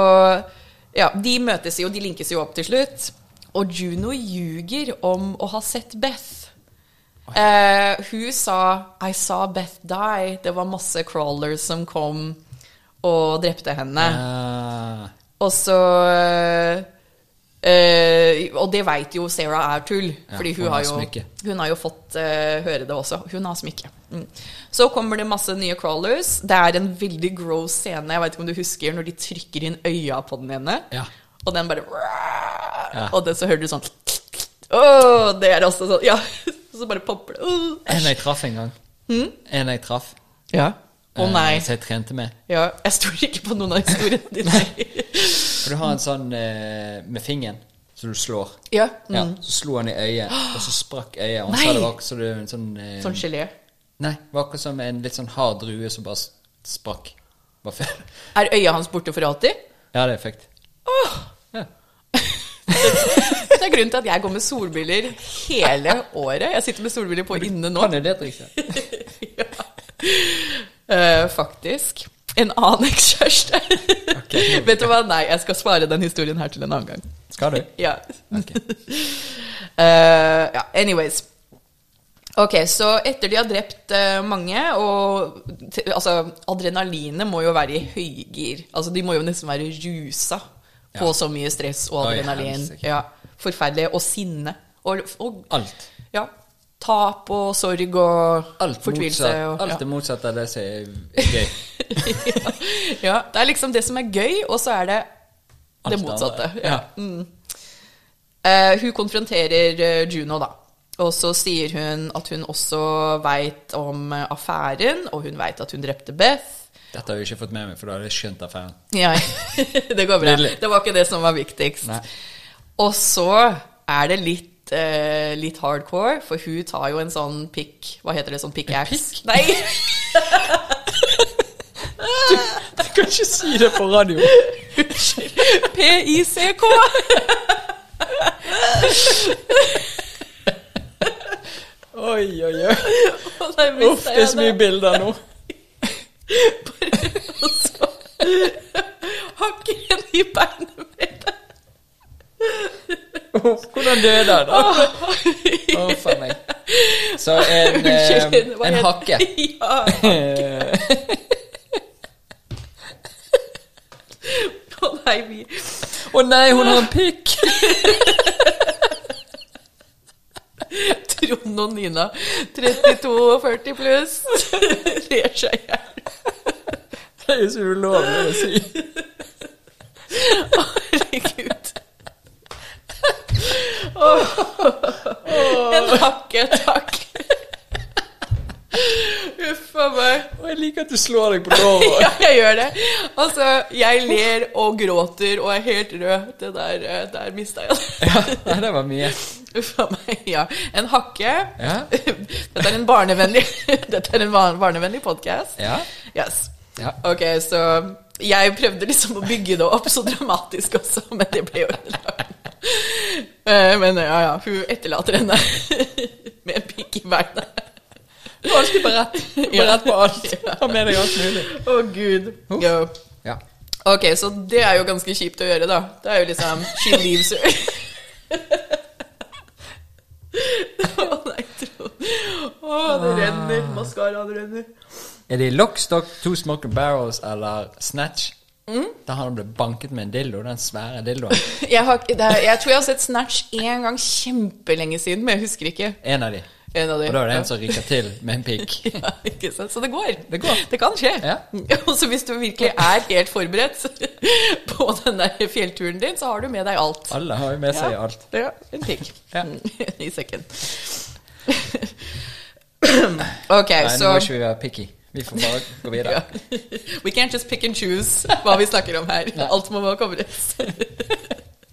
Ja, 0.94 1.08
de 1.18 1.40
møtes 1.42 1.80
jo, 1.82 1.90
de 1.90 2.02
linkes 2.04 2.30
jo 2.30 2.42
opp 2.42 2.54
til 2.58 2.68
slutt. 2.68 3.12
Og 3.58 3.70
Juno 3.74 4.12
ljuger 4.14 4.94
om 5.06 5.34
å 5.42 5.48
ha 5.50 5.62
sett 5.62 5.96
Beth. 6.02 6.52
Uh, 7.34 7.96
hun 8.12 8.32
sa 8.36 8.58
'I 9.02 9.14
saw 9.14 9.48
Beth 9.54 9.80
die'. 9.82 10.38
Det 10.44 10.54
var 10.54 10.66
masse 10.70 11.04
crawlers 11.04 11.62
som 11.66 11.86
kom 11.86 12.36
og 13.04 13.42
drepte 13.42 13.74
henne. 13.74 14.02
Ah, 14.02 15.10
Og 15.40 15.52
så 15.52 15.78
eh, 17.64 18.50
Og 18.60 18.72
det 18.74 18.84
veit 18.86 19.16
jo 19.18 19.28
Sarah 19.32 19.74
er 19.76 19.86
tull, 19.88 20.10
Ja, 20.12 20.38
fordi 20.38 20.54
hun 20.58 20.66
hun 20.66 20.74
har, 20.74 20.84
jo, 20.84 21.24
hun 21.48 21.60
har 21.64 21.72
jo 21.72 21.78
fått 21.80 22.18
uh, 22.20 22.60
høre 22.66 22.86
det 22.86 22.96
også. 22.96 23.22
Hun 23.32 23.46
har 23.50 23.56
smykke. 23.60 23.90
Mm. 24.12 24.26
Så 24.72 24.90
kommer 24.94 25.18
det 25.18 25.26
masse 25.28 25.56
nye 25.58 25.76
crawlers. 25.80 26.36
Det 26.44 26.58
er 26.58 26.78
en 26.80 26.92
veldig 27.00 27.34
gross 27.38 27.80
scene. 27.84 28.14
Jeg 28.14 28.22
vet 28.24 28.36
ikke 28.36 28.44
om 28.46 28.50
du 28.52 28.56
husker 28.58 28.94
når 28.94 29.08
de 29.10 29.16
trykker 29.26 29.68
inn 29.70 29.80
øya 29.88 30.22
på 30.28 30.40
den 30.42 30.52
ene, 30.60 30.82
Ja. 30.94 31.06
og 31.46 31.54
den 31.54 31.68
bare 31.72 31.84
Ja. 32.94 33.10
Og 33.12 33.26
det, 33.26 33.38
så 33.38 33.48
hører 33.50 33.62
du 33.62 33.68
sånn 33.68 33.82
oh, 34.74 35.32
det 35.40 35.50
er 35.56 35.66
også 35.66 35.88
sånn 35.90 36.06
Ja. 36.06 36.20
Så 36.74 36.88
bare 36.90 37.04
popper 37.06 37.36
det. 37.38 37.44
Oh. 37.46 37.78
En 37.86 38.02
jeg 38.02 38.18
traff 38.18 38.40
en 38.48 38.56
gang. 38.58 38.72
En 39.54 39.70
jeg 39.70 39.82
traff. 39.84 40.16
Ja. 40.54 40.72
Å 41.16 41.24
eh, 41.28 41.32
nei. 41.34 41.60
Som 41.62 41.72
jeg 41.76 41.82
trente 41.84 42.14
med. 42.18 42.30
Ja, 42.50 42.70
jeg 42.86 42.94
stoler 42.96 43.24
ikke 43.28 43.42
på 43.50 43.54
noen 43.60 43.72
av 43.76 43.80
historiene 43.84 44.30
dine. 44.34 44.52
For 45.64 45.70
du 45.70 45.76
har 45.80 45.92
en 45.94 46.00
sånn 46.02 46.32
eh, 46.34 47.04
med 47.06 47.22
fingeren 47.22 47.58
som 47.94 48.10
du 48.12 48.16
slår. 48.18 48.50
ja. 48.74 48.88
Ja, 49.10 49.24
Mm. 49.24 49.36
så 49.42 49.52
slo 49.60 49.76
han 49.78 49.88
i 49.90 49.94
øyet, 49.94 50.32
og 50.56 50.62
så 50.62 50.72
sprakk 50.74 51.18
øyet. 51.22 51.44
Og 51.44 51.50
han 51.54 51.60
sa 51.62 51.74
det 51.74 51.82
var 51.84 52.00
som 52.02 52.18
det 52.20 52.32
en 52.38 52.48
sånn 52.50 52.78
eh, 52.82 53.02
Sånn 53.06 53.14
gelé. 53.16 53.46
Nei, 54.04 54.12
det 54.18 54.34
var 54.34 54.42
akkurat 54.48 54.62
som 54.66 54.80
en 54.84 55.02
litt 55.06 55.14
sånn 55.16 55.30
hard 55.36 55.60
drue 55.62 55.90
som 55.94 56.04
bare 56.04 56.16
sprakk. 56.66 57.14
Bare. 57.64 57.86
Er 58.42 58.50
øyet 58.58 58.74
hans 58.74 58.88
borte 58.92 59.14
for 59.14 59.22
alltid? 59.30 59.54
Ja, 59.94 60.08
det 60.08 60.14
er 60.16 60.18
effekt. 60.18 60.48
Ja. 61.54 61.64
Det 62.64 63.70
er 63.70 63.72
grunnen 63.72 63.92
til 63.94 63.98
at 64.02 64.06
jeg 64.10 64.22
går 64.26 64.32
med 64.34 64.42
solbriller 64.44 65.04
hele 65.48 65.94
året. 66.20 66.50
Jeg 66.58 66.64
sitter 66.66 66.84
med 66.84 66.92
solbriller 66.92 67.24
på 67.24 67.36
inne 67.46 67.70
nå. 67.72 67.80
Kan 67.86 67.94
jo 67.94 68.00
det 68.04 68.18
trikset? 68.20 68.50
Eh, 70.90 71.28
faktisk. 71.32 72.08
En 72.36 72.52
annen 72.58 72.88
ekskjæreste. 72.92 73.60
Vet 74.66 74.80
du 74.82 74.88
hva? 74.90 75.04
Nei, 75.06 75.24
jeg 75.30 75.40
skal 75.44 75.56
spare 75.60 75.88
den 75.90 76.02
historien 76.06 76.38
her 76.42 76.50
til 76.54 76.64
en 76.66 76.72
annen 76.74 76.88
gang. 76.96 77.04
Skal 77.34 77.54
du? 77.56 77.62
Ja. 77.82 77.96
Okay. 78.34 78.62
Uh, 79.78 80.50
ja, 80.58 80.64
anyways. 80.74 81.24
Ok, 82.42 82.56
så 82.66 82.96
etter 83.06 83.30
de 83.30 83.38
har 83.38 83.46
drept 83.46 83.94
uh, 83.94 84.24
mange, 84.26 84.58
og 84.82 85.44
altså, 85.94 86.16
adrenalinet 86.50 87.28
må 87.30 87.44
jo 87.46 87.52
være 87.54 87.76
i 87.78 87.84
høygir. 87.94 88.64
Altså, 88.74 88.90
de 88.94 89.04
må 89.06 89.14
jo 89.14 89.26
nesten 89.26 89.50
være 89.52 89.70
rusa 89.84 90.40
på 90.94 91.06
Ja. 91.10 91.14
så 91.18 91.28
mye 91.30 91.50
stress 91.54 91.88
og 91.94 92.08
adrenalin. 92.12 92.66
Oi, 92.74 92.80
Ja, 92.86 93.00
forferdelig. 93.42 93.88
Og 93.94 94.02
sinne. 94.02 94.56
Og, 94.84 95.00
og 95.22 95.44
Alt. 95.54 95.86
ja, 96.14 96.26
tap 96.84 97.30
og 97.34 97.54
sorg 97.56 97.96
og 97.96 98.54
Alt, 98.64 98.82
fortvilelse. 98.84 99.24
motsatt, 99.24 99.46
og, 99.48 99.62
alt 99.66 99.80
det 99.80 99.88
motsatte 99.88 100.32
av 100.32 100.40
det 100.42 100.48
som 100.52 100.64
er 100.64 101.30
gøy. 101.36 101.46
ja. 102.34 102.56
ja. 103.08 103.20
Det 103.34 103.42
er 103.44 103.50
liksom 103.50 103.76
det 103.76 103.84
som 103.88 104.00
er 104.02 104.10
gøy, 104.12 104.42
og 104.50 104.60
så 104.62 104.76
er 104.82 104.90
det 104.92 105.00
det 105.90 106.02
motsatte. 106.04 106.50
Ja. 106.64 106.80
Mm. 106.98 107.24
Eh, 108.44 108.74
hun 108.82 108.92
konfronterer 108.96 109.80
eh, 109.80 110.04
Juno, 110.12 110.40
da. 110.42 110.52
Og 111.02 111.10
så 111.16 111.32
sier 111.34 111.72
hun 111.74 112.10
at 112.14 112.28
hun 112.30 112.44
også 112.52 112.82
veit 113.24 113.74
om 113.78 114.12
affæren, 114.14 115.08
og 115.12 115.26
hun 115.26 115.40
veit 115.40 115.64
at 115.64 115.72
hun 115.74 115.82
drepte 115.84 116.14
Beth. 116.14 116.60
Dette 116.94 117.10
har 117.10 117.18
jeg 117.18 117.32
ikke 117.32 117.40
fått 117.48 117.56
med 117.56 117.72
meg, 117.72 117.78
for 117.80 117.90
da 117.90 117.98
har 117.98 118.06
jeg 118.06 118.14
skjønt 118.14 118.44
affæren. 118.46 118.76
Ja, 118.94 119.16
det 119.98 120.06
går 120.10 120.22
bra. 120.22 120.36
Det 120.38 120.70
var 120.70 120.84
ikke 120.84 120.94
det 121.00 121.08
som 121.10 121.26
var 121.26 121.34
viktigst. 121.34 121.88
Nei. 121.90 122.02
Og 122.84 122.94
så 122.98 123.32
er 123.90 124.12
det 124.12 124.20
litt, 124.22 124.53
eh, 124.74 125.34
litt 125.40 125.60
hardcore, 125.64 126.20
for 126.26 126.42
hun 126.42 126.64
tar 126.68 126.90
jo 126.92 127.02
en 127.04 127.12
sånn 127.14 127.44
pick 127.54 127.98
Hva 128.04 128.16
heter 128.18 128.36
det? 128.36 128.42
Sånn 128.44 128.56
pickaxe? 128.56 129.24
Nei! 129.30 129.44
Du 132.04 132.84
kan 132.96 133.08
ikke 133.08 133.26
si 133.26 133.58
det 133.58 133.70
på 133.74 133.86
radio. 133.90 134.20
P-I-C-K! 135.76 136.64
Oi, 141.94 142.44
oi, 142.44 142.54
oi. 142.54 142.76
Uff, 143.88 144.04
det 144.06 144.22
er 144.22 144.26
så 144.26 144.38
mye 144.38 144.54
bilder 144.58 145.00
nå. 145.00 145.14
Og 147.44 147.50
så 147.56 147.90
hakker 149.42 149.76
den 149.90 150.04
i 150.14 150.26
beinet 150.36 150.86
mitt. 151.00 151.30
Uff, 152.42 153.24
Hvordan 153.44 154.02
døde 154.02 154.34
han? 154.34 154.50
Å, 154.50 155.86
faen 156.00 156.20
meg. 156.22 156.32
Så 157.20 157.32
en, 157.44 157.86
eh, 157.86 158.12
Unnskyld, 158.16 158.56
en 158.66 158.74
hakke. 158.86 159.18
Ja. 159.64 159.86
Å 164.84 164.88
nei, 165.06 165.18
vi 165.28 165.44
Å 166.16 166.22
nei, 166.28 166.48
hun 166.52 166.68
har 166.68 166.78
en 166.82 166.88
pikk! 166.92 167.26
Trond 171.24 171.60
og 171.60 171.74
Nina, 171.78 172.06
32 172.56 173.12
og 173.14 173.42
40 173.44 173.76
pluss, 173.78 174.14
ler 175.12 175.32
seg 175.38 175.54
i 175.54 175.62
hjel. 175.68 175.90
Det 177.24 177.36
er 177.36 177.40
jo 177.44 177.50
så 177.54 177.60
ulovlig 177.72 178.20
å 178.20 178.34
si. 178.36 178.54
Herregud. 180.56 181.66
Åh. 183.96 184.22
En 185.78 185.88
hakke, 186.04 186.42
takk. 186.66 186.92
Uff 189.52 189.76
a 189.78 189.88
meg. 189.94 190.18
Og 190.42 190.46
jeg 190.50 190.58
liker 190.60 190.82
at 190.82 190.82
du 190.94 190.98
slår 191.02 191.36
deg 191.36 191.48
på 191.48 191.58
låret. 191.60 192.00
Ja, 192.04 192.10
jeg 192.24 192.38
gjør 192.40 192.58
det. 192.60 192.68
Altså, 193.24 193.48
jeg 193.76 194.04
ler 194.10 194.46
og 194.62 194.78
gråter 194.80 195.42
og 195.42 195.50
er 195.56 195.64
helt 195.66 195.94
rød. 196.02 196.28
Det 196.40 196.52
der, 196.56 196.86
eh, 196.94 197.04
der 197.14 197.32
mista 197.38 197.66
jeg 197.66 197.78
det. 197.78 198.12
Ja, 198.46 198.60
det 198.62 198.72
var 198.76 198.86
mye. 198.90 199.10
Uff 199.60 199.74
a 199.82 199.86
meg. 199.92 200.24
Ja. 200.30 200.46
En 200.74 200.88
hakke. 200.90 201.34
Ja. 201.60 201.76
Dette 201.92 202.64
er 202.70 202.78
en 202.78 202.88
barnevennlig 202.90 203.44
Dette 203.68 204.14
er 204.18 204.24
en 204.26 204.32
barnevennlig 204.34 205.02
podkast. 205.06 205.60
Ja. 205.62 205.80
Yes. 206.18 206.48
Ja. 206.80 206.94
Ok, 207.06 207.22
så 207.44 207.60
jeg 208.24 208.54
prøvde 208.58 208.88
liksom 208.90 209.18
å 209.20 209.26
bygge 209.26 209.58
det 209.60 209.66
opp 209.66 209.90
så 209.94 210.02
dramatisk 210.06 210.80
også, 210.80 211.04
men 211.14 211.26
det 211.34 211.44
ble 211.50 211.66
jo. 211.66 211.70
Eh, 213.46 213.74
Men 213.82 213.98
ja, 214.00 214.20
ja, 214.24 214.34
hun 214.46 214.62
etterlater 214.72 215.18
henne 215.20 215.38
med 216.48 216.56
en 216.56 216.68
pikk 216.70 217.02
i 217.02 217.04
beinet. 217.10 217.62
Du 218.44 218.50
alltid 218.52 218.84
beredt. 218.84 219.16
Beredt 219.52 219.84
på 219.84 219.94
alt. 219.94 220.34
Ta 220.60 220.68
med 220.68 220.88
deg 220.90 220.96
alt 221.00 221.18
mulig. 221.24 221.44
Å, 221.66 221.68
gud. 221.96 222.26
Yo. 222.64 222.76
Ja. 223.24 223.38
Ok, 223.88 224.04
så 224.20 224.30
det 224.50 224.64
er 224.64 224.76
jo 224.80 224.84
ganske 224.88 225.16
kjipt 225.16 225.42
å 225.44 225.48
gjøre, 225.48 225.68
da. 225.70 225.80
Det 226.04 226.10
er 226.12 226.18
jo 226.24 226.28
liksom 226.32 226.64
She 226.84 226.92
leaves 227.00 227.32
her. 227.36 227.44
Å 231.04 231.06
nei, 231.30 231.44
Trond. 231.60 231.98
Å, 232.64 232.78
det 233.04 233.12
renner. 233.20 233.62
Maskaraen 233.76 234.30
renner. 234.34 234.66
Er 235.32 235.38
det 235.40 235.52
Lockstock, 235.56 236.06
Two 236.24 236.36
Smoker 236.40 236.72
Barrels 236.72 237.20
eller 237.24 237.70
Snatch? 237.84 238.22
Da 239.08 239.14
har 239.14 239.24
han 239.28 239.36
blitt 239.36 239.56
banket 239.58 239.92
med 239.92 240.04
en 240.08 240.12
dildo. 240.12 240.44
Den 240.44 240.58
svære 240.58 241.02
dildoen. 241.04 241.36
Jeg, 241.70 241.84
har, 241.84 241.98
det 242.08 242.20
er, 242.20 242.38
jeg 242.46 242.60
tror 242.64 242.72
jeg 242.72 242.78
har 242.80 242.86
sett 242.88 243.02
Snatch 243.04 243.44
én 243.60 243.84
gang 243.84 243.98
kjempelenge 244.00 245.00
siden, 245.04 245.26
men 245.26 245.36
jeg 245.36 245.44
husker 245.48 245.66
ikke. 245.72 245.90
En 246.04 246.24
av 246.24 246.32
de. 246.36 246.40
En 246.76 246.90
av 246.90 247.00
de. 247.04 247.08
Og 247.08 247.14
da 247.14 247.20
er 247.22 247.28
det 247.30 247.36
en 247.38 247.46
som 247.46 247.60
rykker 247.62 247.84
til 247.86 248.08
med 248.26 248.34
en 248.40 248.44
pikk. 248.48 248.72
Ja, 248.96 249.12
ikke 249.30 249.52
sant? 249.54 249.70
Så 249.74 249.82
det 249.84 249.92
går. 249.94 250.08
Det 250.32 250.40
går. 250.42 250.64
Det 250.72 250.80
kan 250.82 250.96
skje. 250.98 251.12
Ja. 251.22 251.36
Og 251.88 251.94
så 252.00 252.08
hvis 252.10 252.24
du 252.26 252.34
virkelig 252.42 252.72
er 252.74 253.04
helt 253.12 253.30
forberedt 253.30 253.84
på 254.72 254.88
den 255.04 255.22
der 255.22 255.38
fjellturen 255.54 256.00
din, 256.02 256.18
så 256.18 256.32
har 256.32 256.42
du 256.42 256.50
med 256.50 256.66
deg 256.66 256.80
alt. 256.82 257.12
Alle 257.14 257.38
har 257.38 257.54
jo 257.54 257.62
med 257.62 257.78
seg 257.78 257.94
alt. 258.00 258.26
Ja, 258.34 258.50
en 258.74 258.82
pikk 258.88 259.12
Ja. 259.36 259.46
i 260.02 260.10
sekken. 260.14 260.42
ok, 262.84 263.70
Nei, 263.70 263.84
nå 263.84 263.96
så 263.98 264.10
må 264.12 264.18
ikke 264.20 264.34
vi 264.34 264.42
være 264.44 264.60
picky. 264.66 264.88
Vi 265.14 265.22
får 265.24 265.38
bare 265.44 265.60
gå 265.84 265.92
videre. 265.94 266.12
ja. 266.18 266.22
We 267.06 267.12
can't 267.14 267.30
just 267.34 267.46
pick 267.50 267.64
and 267.68 267.76
choose 267.78 268.26
hva 268.44 268.58
vi 268.58 268.66
snakker 268.66 268.98
om 268.98 269.06
her. 269.14 269.30
Alt 269.46 269.70
må 269.72 269.82
bare 269.84 269.98
covres. 270.02 270.56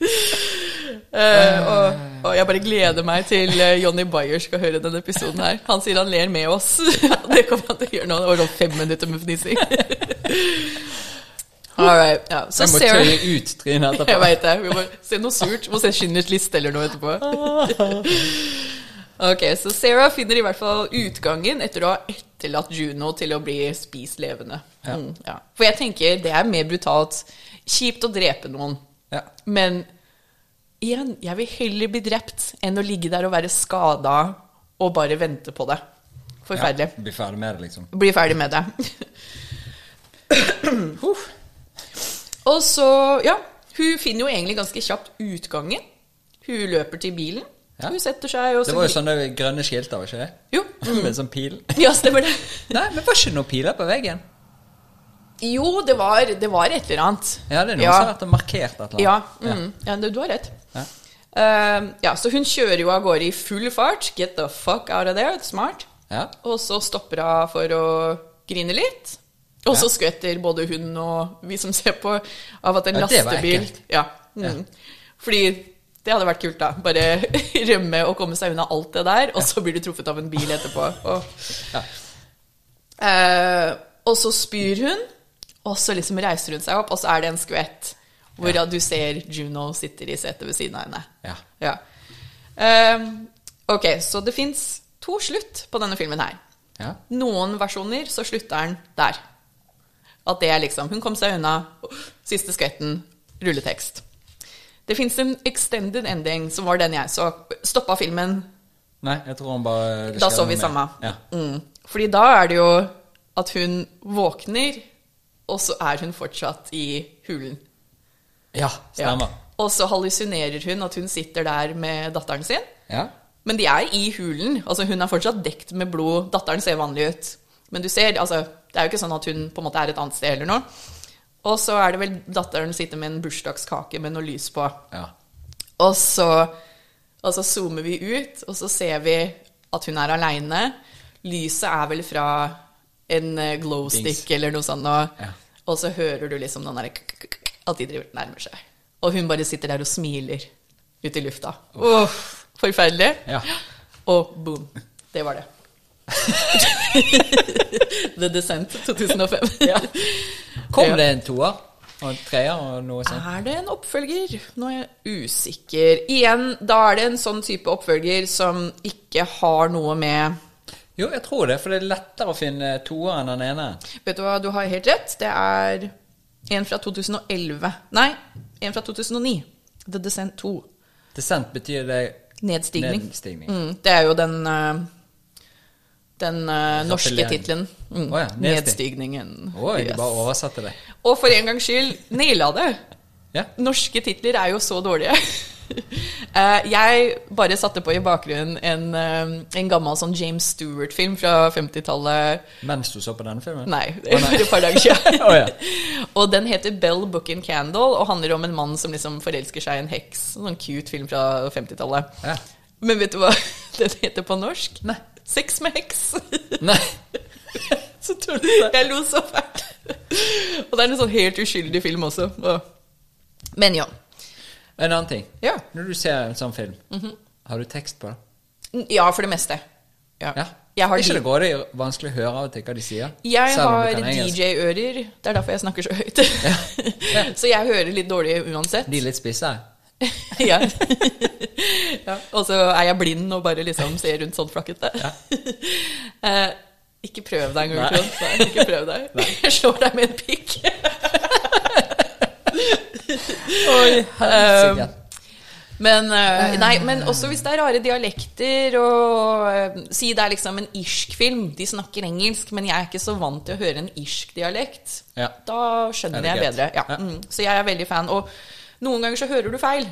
Eh, 0.01 1.66
og, 1.66 1.97
og 2.22 2.36
jeg 2.36 2.47
bare 2.47 2.60
gleder 2.62 3.05
meg 3.06 3.24
til 3.27 3.51
Jonny 3.51 3.81
Johnny 3.82 4.05
Bayer 4.12 4.39
skal 4.43 4.62
høre 4.62 4.78
denne 4.82 5.01
episoden 5.02 5.43
her. 5.43 5.59
Han 5.66 5.82
sier 5.82 5.98
han 5.98 6.10
ler 6.12 6.31
med 6.32 6.47
oss. 6.52 6.77
det 7.35 7.47
kommer 7.51 7.72
han 7.72 7.81
til 7.81 7.89
å 7.89 7.97
gjøre 7.98 8.10
nå. 8.10 8.18
Det 8.22 8.31
var 8.31 8.43
sånn 8.44 8.52
fem 8.60 8.77
minutter 8.78 9.10
med 9.10 9.24
fnising. 9.24 9.59
All 11.81 11.97
right. 11.97 12.27
Ja. 12.31 12.44
Så 12.52 12.66
Jeg 12.66 12.72
må 12.72 12.81
Sarah 12.82 13.06
tøye 13.06 13.36
ut 13.36 13.55
trynet 13.62 13.86
Jeg 13.86 14.01
etterpå. 14.02 14.20
veit 14.20 14.43
det. 14.44 14.55
Vi 14.62 14.74
må 14.74 14.85
se 15.10 15.20
noe 15.22 15.35
surt. 15.35 15.66
Vi 15.68 15.72
Må 15.74 15.81
se 15.82 15.93
Schindlers 15.97 16.31
liste 16.32 16.60
eller 16.60 16.77
noe 16.77 16.89
etterpå. 16.90 17.10
Ok, 19.20 19.43
så 19.60 19.68
Sarah 19.68 20.09
finner 20.09 20.39
i 20.40 20.40
hvert 20.40 20.56
fall 20.56 20.86
utgangen 20.97 21.59
etter 21.60 21.85
å 21.85 21.90
ha 21.93 21.98
etterlatt 22.09 22.70
Juno 22.72 23.10
til 23.12 23.35
å 23.36 23.40
bli 23.44 23.59
spist 23.77 24.16
levende. 24.22 24.62
Ja. 24.81 24.94
Mm, 24.97 25.10
ja. 25.27 25.35
For 25.52 25.66
jeg 25.66 25.77
tenker 25.77 26.22
det 26.24 26.32
er 26.32 26.48
mer 26.48 26.64
brutalt. 26.70 27.18
Kjipt 27.68 28.06
å 28.06 28.09
drepe 28.14 28.48
noen. 28.48 28.78
Ja. 29.11 29.24
Men 29.51 29.82
igjen, 30.81 31.16
jeg 31.23 31.39
vil 31.41 31.51
heller 31.59 31.93
bli 31.93 32.03
drept 32.05 32.55
enn 32.65 32.78
å 32.81 32.85
ligge 32.85 33.11
der 33.12 33.27
og 33.28 33.35
være 33.35 33.51
skada 33.53 34.16
og 34.81 34.93
bare 34.97 35.19
vente 35.20 35.53
på 35.55 35.66
det. 35.69 35.78
Forferdelig. 36.47 36.89
Ja, 36.97 37.05
bli 37.05 37.12
ferdig 37.15 37.39
med 37.39 37.55
det, 37.55 37.62
liksom. 37.69 37.87
Bli 37.93 38.11
ferdig 38.16 38.37
med 38.39 38.55
det. 38.55 38.62
og 42.51 42.61
så, 42.62 42.91
ja 43.27 43.35
Hun 43.74 43.97
finner 43.99 44.23
jo 44.23 44.28
egentlig 44.31 44.57
ganske 44.59 44.82
kjapt 44.82 45.11
utgangen. 45.23 45.82
Hun 46.47 46.61
løper 46.70 47.01
til 47.03 47.15
bilen. 47.16 47.47
Ja. 47.81 47.89
Hun 47.89 48.01
setter 48.03 48.28
seg 48.28 48.59
og 48.59 48.66
Det 48.69 48.74
var 48.77 48.85
jo 48.89 48.93
sånne 48.93 49.15
grønne 49.37 49.65
skilter, 49.65 50.01
var 50.01 50.11
ikke 50.11 50.20
det? 50.20 50.31
Jo. 50.57 50.65
Med 51.01 51.11
en 51.12 51.16
sånn 51.23 51.31
pil. 51.32 51.61
Ja, 51.81 51.95
stemmer 51.97 52.27
det. 52.27 52.35
Nei, 52.74 52.87
men 52.95 53.07
var 53.07 53.16
ikke 53.16 53.32
noen 53.37 53.49
piler 53.49 53.77
på 53.78 53.87
veggen? 53.89 54.20
Jo, 55.41 55.81
det 55.87 55.95
var, 55.99 56.27
det 56.41 56.49
var 56.53 56.71
et 56.75 56.91
eller 56.91 57.03
annet. 57.07 57.31
Ja, 57.51 57.65
det 57.65 57.73
er 57.75 57.77
noen 57.81 57.85
Ja. 57.87 57.93
som 57.99 58.29
har 58.29 58.33
markert 58.39 58.81
et 58.81 58.95
eller 58.95 59.01
Ja, 59.05 59.15
mm, 59.41 59.73
ja 59.87 59.97
du, 59.97 60.11
du 60.11 60.21
har 60.21 60.29
rett. 60.29 60.51
Ja. 60.75 60.85
Eh, 61.41 61.89
ja, 62.03 62.12
så 62.19 62.31
hun 62.33 62.45
kjører 62.45 62.81
jo 62.83 62.91
av 62.91 63.03
gårde 63.03 63.29
i 63.29 63.33
full 63.33 63.71
fart. 63.71 64.12
Get 64.17 64.37
the 64.37 64.49
fuck 64.49 64.91
out 64.91 65.07
of 65.09 65.17
there. 65.17 65.39
Smart. 65.43 65.87
Ja. 66.11 66.27
Og 66.45 66.59
så 66.61 66.81
stopper 66.83 67.23
hun 67.23 67.49
for 67.53 67.69
å 67.77 67.85
grine 68.51 68.75
litt. 68.75 69.17
Og 69.67 69.77
så 69.77 69.87
Ja. 69.87 69.95
skvetter 69.95 70.39
både 70.43 70.67
hun 70.67 70.97
og 70.97 71.39
vi 71.45 71.57
som 71.61 71.73
ser 71.73 71.93
på, 71.93 72.19
av 72.65 72.77
at 72.77 72.87
en 72.89 72.95
Ja, 72.97 73.01
lastebil. 73.07 73.69
Ja. 73.89 74.05
Mm. 74.37 74.65
Fordi 75.21 75.43
det 76.03 76.12
hadde 76.15 76.25
vært 76.27 76.41
kult, 76.41 76.59
da. 76.59 76.73
Bare 76.73 77.21
rømme 77.71 78.07
og 78.09 78.17
komme 78.17 78.37
seg 78.37 78.53
unna 78.55 78.67
alt 78.71 78.93
det 78.97 79.05
der, 79.05 79.33
og 79.37 79.43
så 79.45 79.61
blir 79.62 79.75
du 79.77 79.81
truffet 79.85 80.09
av 80.09 80.19
en 80.19 80.31
bil 80.33 80.49
etterpå. 80.51 80.87
Og, 81.05 81.23
Ja. 81.75 81.83
eh, 83.01 83.75
og 84.07 84.17
så 84.17 84.33
spyr 84.35 84.81
hun, 84.89 85.03
og 85.69 85.78
så 85.78 85.95
liksom 85.97 86.20
reiser 86.23 86.57
hun 86.57 86.65
seg 86.65 86.81
opp, 86.81 86.93
og 86.95 87.01
så 87.01 87.12
er 87.15 87.24
det 87.24 87.32
en 87.32 87.41
skvett 87.41 87.95
hvor 88.41 88.57
du 88.70 88.78
ser 88.81 89.20
Juno 89.28 89.70
sitter 89.77 90.09
i 90.09 90.16
setet 90.16 90.47
ved 90.49 90.57
siden 90.57 90.78
av 90.78 90.87
henne. 90.87 91.01
Ja. 91.27 91.35
Ja. 91.61 91.74
Um, 92.97 93.09
ok, 93.69 93.99
så 94.01 94.23
det 94.24 94.32
fins 94.37 94.81
to 95.03 95.19
slutt 95.20 95.66
på 95.70 95.81
denne 95.82 95.99
filmen 96.01 96.23
her. 96.23 96.39
Ja. 96.81 96.95
Noen 97.12 97.59
versjoner 97.61 98.09
så 98.09 98.24
slutter 98.24 98.70
den 98.70 98.78
der. 98.97 99.19
At 100.28 100.41
det 100.41 100.51
er 100.53 100.61
liksom 100.62 100.89
Hun 100.89 101.01
kom 101.01 101.16
seg 101.16 101.37
unna. 101.37 101.59
Siste 102.24 102.55
skvetten. 102.57 103.03
Rulletekst. 103.41 104.03
Det 104.89 104.97
fins 104.97 105.19
en 105.23 105.35
extended 105.47 106.07
ending, 106.09 106.49
som 106.53 106.66
var 106.69 106.81
den 106.81 106.97
jeg 106.97 107.12
så. 107.12 107.31
Stoppa 107.65 107.97
filmen. 108.01 108.41
Nei, 109.07 109.16
jeg 109.28 109.37
tror 109.39 109.55
han 109.55 109.65
bare 109.65 110.19
Da 110.20 110.28
så 110.32 110.45
vi 110.49 110.59
samme. 110.61 110.87
Ja. 111.05 111.15
Mm. 111.32 111.61
Fordi 111.89 112.09
da 112.12 112.24
er 112.41 112.51
det 112.51 112.59
jo 112.59 112.70
at 113.41 113.53
hun 113.57 113.87
våkner, 114.03 114.81
og 115.51 115.60
så 115.62 115.77
er 115.82 116.01
hun 116.05 116.14
fortsatt 116.16 116.70
i 116.77 117.05
hulen. 117.28 117.59
ja, 118.55 118.70
stemmer. 118.94 119.31
Og 119.60 119.68
så 119.70 119.86
hallusinerer 119.86 120.62
hun 120.64 120.86
at 120.86 120.94
hun 120.97 121.09
sitter 121.09 121.44
der 121.44 121.74
med 121.74 122.14
datteren 122.14 122.44
sin. 122.47 122.62
Ja. 122.89 123.09
Men 123.44 123.59
de 123.59 123.66
er 123.66 123.90
i 123.93 124.09
hulen. 124.16 124.62
Altså 124.66 124.86
Hun 124.89 125.02
er 125.02 125.10
fortsatt 125.10 125.43
dekt 125.44 125.72
med 125.72 125.90
blod. 125.93 126.31
Datteren 126.32 126.62
ser 126.64 126.81
vanlig 126.81 127.09
ut. 127.09 127.28
Men 127.70 127.82
du 127.82 127.89
ser, 127.89 128.18
altså, 128.20 128.44
det 128.72 128.78
er 128.81 128.86
jo 128.86 128.93
ikke 128.93 129.02
sånn 129.02 129.14
at 129.14 129.28
hun 129.31 129.44
på 129.55 129.62
en 129.62 129.68
måte 129.68 129.82
er 129.82 129.93
et 129.93 130.01
annet 130.01 130.16
sted 130.16 130.35
eller 130.35 130.48
noe. 130.48 130.62
Og 131.48 131.56
så 131.60 131.77
er 131.81 131.93
det 131.93 132.01
vel 132.02 132.16
datteren 132.28 132.74
sitter 132.77 133.01
med 133.01 133.14
en 133.14 133.22
bursdagskake 133.24 134.01
med 134.02 134.12
noe 134.12 134.27
lys 134.27 134.51
på. 134.52 134.66
Ja. 134.93 135.06
Og 135.81 135.94
så, 135.97 136.28
og 137.22 137.36
så 137.36 137.44
zoomer 137.47 137.86
vi 137.86 137.97
ut, 138.01 138.43
og 138.48 138.56
så 138.59 138.68
ser 138.68 138.98
vi 139.05 139.16
at 139.72 139.86
hun 139.89 140.01
er 140.02 140.12
aleine. 140.16 140.64
Lyset 141.24 141.68
er 141.70 141.86
vel 141.89 142.02
fra 142.05 142.27
en 143.11 143.39
eh, 143.39 143.57
glow 143.62 143.89
stick 143.91 144.05
Dings. 144.24 144.31
eller 144.37 144.51
noe 144.55 144.62
sånt. 144.66 144.87
Og, 144.87 145.20
Ja. 145.20 145.31
og 145.66 145.78
så 145.78 145.91
hører 145.97 146.28
du 146.31 146.39
liksom 146.39 146.65
den 146.66 146.77
derre 146.78 146.93
At 147.66 147.78
de 147.78 147.87
driver 147.87 148.07
nærmer 148.16 148.41
seg. 148.41 148.57
Og 149.03 149.12
hun 149.12 149.28
bare 149.28 149.45
sitter 149.45 149.69
der 149.69 149.81
og 149.85 149.89
smiler 149.89 150.41
ut 151.05 151.16
i 151.16 151.20
lufta. 151.24 151.53
Åh, 151.77 152.09
forferdelig. 152.61 153.15
Ja. 153.28 153.41
Og 154.07 154.35
boom. 154.45 154.69
Det 155.12 155.24
var 155.24 155.35
det. 155.41 155.45
The 158.19 158.28
Descent 158.28 158.70
2005. 158.87 159.39
Kom 160.74 160.97
det 160.99 161.07
en 161.15 161.20
toer? 161.24 161.59
Og 162.01 162.16
treer 162.24 162.57
og 162.57 162.85
noe 162.89 163.05
sånt? 163.05 163.20
Er 163.28 163.43
det 163.45 163.55
en 163.61 163.66
oppfølger? 163.74 164.39
Nå 164.57 164.70
er 164.70 164.77
jeg 164.78 165.24
usikker. 165.27 165.99
Igjen, 166.09 166.47
da 166.65 166.78
er 166.91 166.97
det 166.97 167.05
en 167.11 167.19
sånn 167.20 167.43
type 167.45 167.69
oppfølger 167.73 168.24
som 168.31 168.70
ikke 168.89 169.27
har 169.41 169.69
noe 169.73 169.93
med 170.01 170.39
Jo, 170.99 171.09
jeg 171.15 171.23
tror 171.25 171.47
det, 171.49 171.61
for 171.62 171.71
det 171.73 171.81
er 171.83 171.89
lettere 171.89 172.33
å 172.33 172.37
finne 172.37 172.73
toer 172.85 173.21
enn 173.21 173.31
den 173.33 173.43
ene. 173.47 173.69
Vet 174.05 174.17
du 174.19 174.23
hva, 174.23 174.39
du 174.43 174.51
har 174.53 174.67
helt 174.69 174.87
rett. 174.91 175.15
Det 175.21 175.29
er 175.31 175.87
en 176.57 176.65
fra 176.69 176.79
2011. 176.83 177.71
Nei, 177.97 178.09
en 178.61 178.73
fra 178.77 178.83
2009. 178.85 179.43
The 179.87 179.99
Descent 180.03 180.37
2. 180.43 180.53
Descent 181.17 181.53
betyr 181.55 181.87
det 181.89 182.01
Nedstigning. 182.43 183.03
nedstigning. 183.07 183.49
Mm, 183.51 183.71
det 183.85 183.93
er 183.93 184.03
jo 184.09 184.15
den 184.17 184.35
eh, 184.47 184.81
den 186.21 186.43
eh, 186.49 186.83
norske 186.89 187.25
tittelen. 187.29 187.67
Mm, 187.91 188.07
oh, 188.12 188.19
ja, 188.21 188.27
nedstig- 188.37 188.41
Nedstigningen. 188.61 189.31
Oi, 189.57 189.79
Yes. 189.87 189.97
bare 189.97 190.21
oversatte 190.25 190.62
det. 190.67 190.73
Og 191.05 191.17
for 191.19 191.33
en 191.33 191.47
gangs 191.49 191.65
skyld 191.65 191.97
naila 192.12 192.51
det. 192.57 192.69
Ja. 193.35 193.45
Norske 193.59 194.01
titler 194.05 194.37
er 194.37 194.51
jo 194.53 194.59
så 194.61 194.81
dårlige. 194.85 195.15
Eh, 196.30 196.66
jeg 196.70 197.06
bare 197.34 197.56
satte 197.59 197.80
på 197.82 197.90
i 197.90 198.01
bakgrunnen 198.05 198.55
en, 198.62 198.82
eh, 198.94 199.32
en 199.59 199.70
gammel 199.70 199.97
sånn 199.98 200.12
James 200.14 200.47
Stewart-film 200.55 201.16
fra 201.18 201.48
50-tallet. 201.51 202.44
Mens 202.70 202.92
du 202.94 203.01
så 203.02 203.16
på 203.18 203.26
denne 203.26 203.42
filmen? 203.42 203.66
Nei, 203.70 203.97
det 204.05 204.20
for 204.22 204.36
et 204.38 204.52
par 204.52 204.62
dager 204.62 204.78
siden. 204.84 205.18
oh, 205.26 205.34
ja. 205.34 205.48
Og 206.20 206.30
den 206.30 206.47
heter 206.47 206.76
Bell 206.78 207.02
Book 207.10 207.32
and 207.34 207.42
Candle 207.42 207.98
og 207.98 208.06
handler 208.06 208.36
om 208.36 208.47
en 208.47 208.55
mann 208.55 208.76
som 208.78 208.94
liksom 208.94 209.18
forelsker 209.24 209.64
seg 209.64 209.80
i 209.80 209.82
en 209.82 209.90
heks. 209.90 210.22
En 210.38 210.47
sånn 210.47 210.60
cute 210.62 210.94
film 210.94 211.10
fra 211.10 211.51
50-tallet. 211.51 212.22
Ja. 212.22 212.36
Men 212.86 213.02
vet 213.02 213.16
du 213.16 213.20
hva 213.24 213.32
den 213.80 213.97
heter 214.05 214.26
på 214.26 214.38
norsk? 214.38 214.78
Nei. 214.86 215.01
Sex 215.26 215.59
med 215.66 215.74
heks. 215.74 216.05
Nei. 216.62 216.78
så 218.06 218.14
tullete. 218.22 218.70
Jeg 218.70 218.86
lo 218.86 219.02
så 219.06 219.24
fælt. 219.26 219.66
Og 220.68 220.78
det 220.78 220.84
er 220.84 220.86
en 220.86 221.01
sånn 221.02 221.12
helt 221.12 221.42
uskyldig 221.42 221.82
film 221.82 222.06
også. 222.06 222.30
Men 223.59 223.82
ja. 223.82 223.90
En 224.81 224.89
annen 224.89 225.09
ting. 225.11 225.27
Ja. 225.44 225.59
Når 225.77 225.90
du 225.90 225.94
ser 225.98 226.31
en 226.31 226.39
sånn 226.39 226.55
film, 226.57 226.74
har 227.47 227.61
du 227.61 227.69
tekst 227.69 228.01
på 228.01 228.11
det? 228.11 228.86
Ja, 228.94 229.11
for 229.12 229.27
det 229.27 229.31
meste. 229.32 229.59
Ja. 230.20 230.32
Ja. 230.36 230.47
Ikke 230.81 231.16
det 231.16 231.23
går 231.24 231.43
det 231.44 231.48
vanskelig 231.77 232.12
å 232.12 232.15
høre 232.15 232.31
av 232.40 232.47
til 232.55 232.62
hva 232.65 232.74
de 232.77 232.82
sier? 232.85 233.11
jeg 233.27 233.57
har. 233.59 233.90
DJ-ører. 233.98 235.01
Det 235.20 235.32
er 235.32 235.36
derfor 235.36 235.52
jeg 235.52 235.62
snakker 235.65 235.82
så 235.85 235.97
høyt. 235.98 236.23
så 237.40 237.51
jeg 237.51 237.66
hører 237.66 237.90
litt 237.93 238.09
dårlig 238.09 238.39
uansett. 238.48 238.89
De 238.89 239.01
er 239.01 239.09
litt 239.09 239.19
spisse? 239.19 239.51
ja. 240.51 240.61
ja. 242.09 242.16
Og 242.32 242.47
så 242.48 242.57
er 242.70 242.86
jeg 242.89 242.98
blind 243.02 243.35
og 243.36 243.43
bare 243.44 243.66
liksom 243.66 243.98
ser 244.01 244.23
rundt 244.23 244.39
sånn 244.39 244.48
flakkete. 244.52 244.93
eh, 246.24 246.47
ikke 247.11 247.27
prøv 247.27 247.52
deg 247.57 247.74
engang. 247.74 247.98
Trond. 248.16 248.47
Ikke 248.47 248.69
prøv 248.70 248.89
deg. 248.89 249.07
Jeg 249.44 249.57
slår 249.59 249.82
deg 249.85 249.98
med 249.98 250.09
en 250.09 250.19
pikk. 250.23 250.57
Oi, 253.81 254.01
um, 254.20 254.82
Men, 255.81 256.11
eh, 256.12 256.59
nei, 256.61 256.74
men 256.85 257.07
også 257.09 257.31
hvis 257.31 257.41
det 257.45 257.55
er 257.55 257.62
rare 257.62 257.81
dialekter 257.81 258.74
og 258.82 259.47
eh, 259.49 259.78
Si 259.97 260.11
det 260.12 260.24
er 260.27 260.35
liksom 260.35 260.61
en 260.61 260.69
irsk 260.77 261.15
film. 261.16 261.47
De 261.57 261.66
snakker 261.66 262.05
engelsk, 262.05 262.53
men 262.57 262.69
jeg 262.69 262.77
er 262.77 262.89
ikke 262.91 263.01
så 263.01 263.15
vant 263.20 263.47
til 263.49 263.57
å 263.57 263.62
høre 263.62 263.87
en 263.87 263.93
irsk 263.97 264.35
dialekt. 264.37 264.99
Ja. 265.16 265.31
Da 265.49 265.61
skjønner 265.97 266.20
Er 266.20 266.35
jeg 266.35 266.51
bedre. 266.51 266.70
Ja. 266.77 266.85
Ja. 266.85 266.99
Mm. 267.01 267.23
Så 267.28 267.47
jeg 267.47 267.55
er 267.55 267.65
veldig 267.70 267.89
fan. 267.89 268.12
Og 268.12 268.28
noen 268.81 269.02
ganger 269.05 269.20
så 269.20 269.28
hører 269.28 269.52
du 269.52 269.59
feil. 269.61 269.85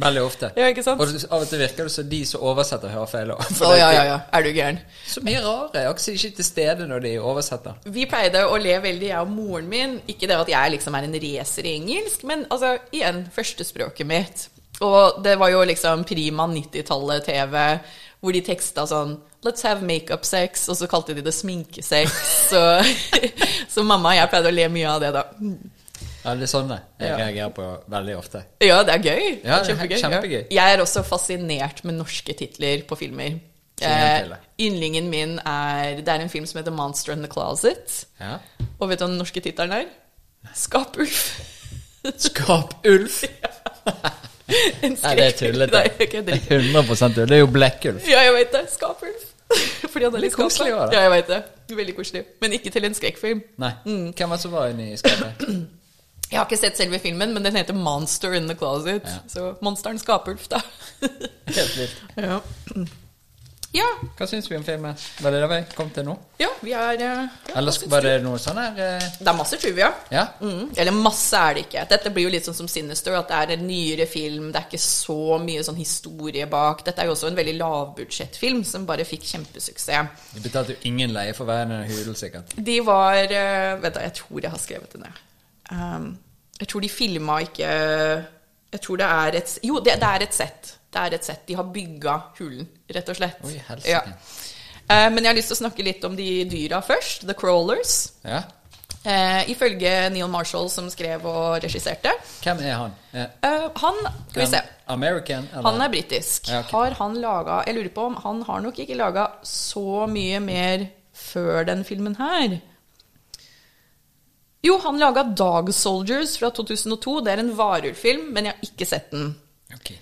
Veldig 0.00 0.22
ofte. 0.24 0.50
Ja, 0.60 0.68
ikke 0.68 0.84
sant? 0.84 1.00
Og 1.00 1.08
av 1.32 1.44
og 1.44 1.48
til 1.48 1.62
virker 1.62 1.88
det 1.88 1.94
som 1.94 2.08
de 2.08 2.20
som 2.28 2.44
oversetter, 2.44 2.92
hører 2.92 3.08
feil 3.10 3.32
òg. 3.32 3.42
Oh, 3.64 3.72
ja, 3.76 3.88
ja, 3.94 4.04
ja. 4.10 4.18
Er 4.36 4.44
du 4.44 4.50
gæren? 4.52 4.80
Så 5.08 5.22
mye 5.24 5.40
rare. 5.44 5.70
Jeg 5.80 5.88
er 5.88 6.16
ikke 6.18 6.36
til 6.38 6.48
stede 6.48 6.88
når 6.90 7.04
de 7.06 7.14
oversetter. 7.20 7.80
Vi 7.94 8.06
pleide 8.10 8.44
å 8.48 8.60
le 8.60 8.76
veldig, 8.84 9.08
jeg 9.14 9.24
og 9.24 9.32
moren 9.32 9.68
min. 9.72 9.98
Ikke 10.12 10.28
det 10.28 10.36
at 10.36 10.52
jeg 10.52 10.76
liksom 10.76 10.96
er 10.98 11.08
en 11.08 11.20
racer 11.24 11.68
i 11.68 11.76
engelsk, 11.80 12.24
men 12.28 12.44
altså, 12.52 12.76
igjen, 12.92 13.24
førstespråket 13.32 14.08
mitt. 14.08 14.46
Og 14.82 15.22
det 15.24 15.36
var 15.40 15.52
jo 15.52 15.64
liksom 15.68 16.04
prima 16.08 16.46
90-tallet 16.50 17.28
TV, 17.28 17.58
hvor 18.22 18.34
de 18.36 18.44
teksta 18.46 18.86
sånn 18.88 19.20
Let's 19.42 19.64
have 19.66 19.82
makeup 19.82 20.22
sex, 20.22 20.68
og 20.70 20.76
så 20.78 20.86
kalte 20.86 21.16
de 21.16 21.22
det 21.26 21.32
sminkesex. 21.34 22.12
Så, 22.52 22.60
så 23.74 23.82
mamma 23.82 24.12
og 24.12 24.20
jeg 24.20 24.30
pleide 24.30 24.52
å 24.52 24.54
le 24.54 24.66
mye 24.70 24.92
av 24.92 25.00
det, 25.02 25.10
da. 25.16 25.24
Ja, 26.24 26.34
det 26.38 26.48
er 26.54 26.66
det? 26.68 26.80
jeg 27.00 27.08
Ja. 27.08 27.16
reagerer 27.16 27.48
på 27.56 27.68
veldig 27.90 28.16
ofte. 28.16 28.42
Ja, 28.62 28.82
det 28.82 28.94
er 28.94 28.98
gøy. 29.02 29.40
Ja, 29.44 29.58
det 29.58 29.70
er 29.70 29.74
kjempegøy. 29.74 29.98
kjempegøy. 30.00 30.44
Ja. 30.50 30.62
Jeg 30.62 30.74
er 30.74 30.80
også 30.84 31.02
fascinert 31.02 31.84
med 31.84 31.94
norske 31.94 32.32
titler 32.38 32.82
på 32.88 32.96
filmer. 32.96 33.38
Eh, 33.82 34.28
yndlingen 34.60 35.08
min 35.10 35.38
er 35.44 35.96
Det 35.96 36.08
er 36.08 36.20
en 36.22 36.28
film 36.30 36.46
som 36.46 36.58
heter 36.60 36.70
Monster 36.70 37.12
in 37.12 37.18
the 37.22 37.26
Closet. 37.32 38.04
Ja. 38.20 38.36
Og 38.78 38.88
vet 38.88 38.98
du 39.00 39.04
hva 39.04 39.08
den 39.10 39.18
norske 39.18 39.40
tittelen 39.40 39.72
er? 39.72 39.84
Skapulf. 40.54 41.40
Skapulf! 42.18 43.24
En 44.82 44.96
Nei, 45.02 45.14
det 45.16 45.24
er 45.24 45.36
tullete. 45.38 45.72
Nei, 45.72 45.84
er 46.00 46.06
kødder 46.12 46.34
ikke. 46.34 46.56
100 46.58 47.14
tull. 47.14 47.28
Det 47.28 47.36
er 47.36 47.38
jo 47.40 47.46
Blekkulf. 47.46 48.08
Ja, 48.10 48.20
jeg 48.26 48.32
vet 48.34 48.52
det. 48.52 48.64
Skapulf. 48.72 49.22
Fordi 49.92 50.04
han 50.04 50.14
er 50.14 50.20
Litt 50.26 50.34
koselig. 50.36 50.68
Ja, 50.74 50.88
jeg 51.06 51.10
vet 51.10 51.30
det. 51.30 51.38
Veldig 51.76 51.94
koselig. 51.96 52.24
Men 52.42 52.52
ikke 52.52 52.70
til 52.74 52.84
en 52.84 52.94
skrekkfilm. 52.94 53.40
Nei. 53.62 53.70
Mm. 53.86 54.10
Hvem 54.12 54.28
var 54.28 54.36
det 54.36 54.42
som 54.42 54.52
var 54.52 54.66
inne 54.74 54.90
i 54.92 54.96
skapet? 55.00 55.46
Jeg 56.32 56.40
har 56.40 56.48
ikke 56.48 56.56
sett 56.62 56.78
selve 56.80 56.96
filmen, 57.02 57.34
men 57.36 57.44
den 57.44 57.56
heter 57.58 57.76
Monster 57.76 58.32
in 58.32 58.48
the 58.48 58.56
Closet. 58.56 59.04
Ja. 59.04 59.20
Så 59.28 59.52
monsteren 59.60 60.00
Skapulf, 60.00 60.48
da. 60.48 60.62
Helt 61.58 61.74
vilt. 61.76 61.98
ja. 62.16 62.38
ja. 63.76 63.88
Hva 64.16 64.28
syns 64.30 64.48
vi 64.48 64.56
om 64.56 64.62
filmen? 64.64 64.96
Var 65.20 65.34
det 65.34 65.42
det 65.42 65.48
vi 65.50 65.58
kom 65.76 65.90
til 65.92 66.06
nå? 66.06 66.14
Ja, 66.40 66.48
vi 66.64 66.72
er 66.72 67.02
ja, 67.02 67.10
Eller 67.52 67.76
var 67.92 68.06
det 68.06 68.14
noe 68.24 68.38
sånn 68.40 68.56
her 68.62 68.80
eh, 68.80 69.04
Det 69.18 69.28
er 69.28 69.36
masse 69.36 69.58
trivia. 69.60 69.90
Ja? 70.14 70.22
Mm. 70.40 70.70
Eller 70.72 70.96
masse 70.96 71.36
er 71.36 71.58
det 71.58 71.66
ikke. 71.66 71.82
Dette 71.90 72.12
blir 72.14 72.24
jo 72.24 72.30
litt 72.32 72.48
sånn 72.48 72.56
som 72.56 72.70
Sinister, 72.70 73.16
at 73.18 73.28
det 73.28 73.40
er 73.42 73.52
en 73.58 73.66
nyere 73.68 74.06
film. 74.08 74.46
Det 74.54 74.62
er 74.62 74.70
ikke 74.70 74.80
så 74.80 75.36
mye 75.42 75.64
sånn 75.68 75.80
historie 75.82 76.46
bak. 76.48 76.80
Dette 76.86 77.04
er 77.04 77.10
jo 77.10 77.16
også 77.18 77.28
en 77.28 77.36
veldig 77.42 77.58
lavbudsjettfilm 77.60 78.62
som 78.68 78.88
bare 78.88 79.04
fikk 79.08 79.28
kjempesuksess. 79.34 80.32
De 80.32 80.46
betalte 80.48 80.78
jo 80.78 80.88
ingen 80.88 81.12
leie 81.12 81.36
for 81.36 81.44
hver 81.48 81.68
en 81.68 81.84
hudel, 81.92 82.16
sikkert. 82.16 82.56
De 82.56 82.78
var 82.88 83.20
eh, 83.20 83.76
Vent, 83.84 83.92
da, 83.98 84.08
jeg 84.08 84.16
tror 84.22 84.40
jeg 84.40 84.56
har 84.56 84.64
skrevet 84.64 84.96
det 84.96 85.04
ned. 85.04 85.28
Um, 85.72 86.12
jeg 86.60 86.68
tror 86.68 86.84
de 86.84 86.88
filma 86.92 87.38
ikke 87.40 87.68
Jeg 87.68 88.80
tror 88.84 88.98
det 89.00 89.06
er 89.08 89.36
et 89.40 89.52
Jo, 89.64 89.78
det, 89.80 89.96
det 90.02 90.08
er 90.08 90.24
et 90.26 90.36
sett. 90.36 90.72
Det 90.92 91.00
er 91.00 91.16
et 91.16 91.24
sett. 91.24 91.46
De 91.48 91.56
har 91.56 91.68
bygga 91.72 92.16
hulen, 92.38 92.66
rett 92.92 93.08
og 93.08 93.16
slett. 93.16 93.44
Oi, 93.48 93.56
ja. 93.88 94.02
uh, 94.04 95.08
men 95.08 95.22
jeg 95.22 95.30
har 95.30 95.38
lyst 95.38 95.52
til 95.52 95.56
å 95.56 95.62
snakke 95.64 95.86
litt 95.86 96.04
om 96.04 96.18
de 96.18 96.28
dyra 96.50 96.82
først. 96.84 97.24
The 97.28 97.36
Crawlers. 97.38 98.12
Ja? 98.28 98.42
Uh, 99.02 99.42
ifølge 99.50 99.90
Neil 100.14 100.28
Marshall, 100.30 100.68
som 100.70 100.86
skrev 100.92 101.24
og 101.26 101.56
regisserte. 101.64 102.12
Hvem 102.44 102.60
er 102.62 102.76
han? 102.78 102.92
Eh, 103.10 103.64
han 103.82 103.98
Skal 104.28 104.42
vi 104.44 104.46
se. 104.52 104.60
American? 104.92 105.48
Eller? 105.50 105.64
Han 105.66 105.80
er 105.82 105.90
britisk. 105.90 106.46
Ja, 106.52 106.60
okay. 106.60 106.70
Har 106.76 106.98
han 107.00 107.16
laga 107.18 107.62
Jeg 107.66 107.74
lurer 107.80 107.94
på 107.96 108.04
om 108.12 108.18
han 108.22 108.42
har 108.46 108.60
nok 108.62 108.78
ikke 108.78 108.98
laga 109.00 109.26
så 109.42 110.06
mye 110.06 110.38
mer 110.44 110.86
før 111.12 111.64
den 111.66 111.82
filmen 111.88 112.14
her. 112.20 112.60
Jo, 114.62 114.76
han 114.84 114.98
laga 115.00 115.24
Dog 115.26 115.72
Soldiers 115.74 116.36
fra 116.38 116.50
2002. 116.54 117.20
Det 117.26 117.32
er 117.32 117.40
en 117.42 117.52
varulvfilm, 117.58 118.28
men 118.34 118.46
jeg 118.46 118.54
har 118.56 118.66
ikke 118.68 118.86
sett 118.86 119.08
den. 119.10 119.32
Ok. 119.74 119.92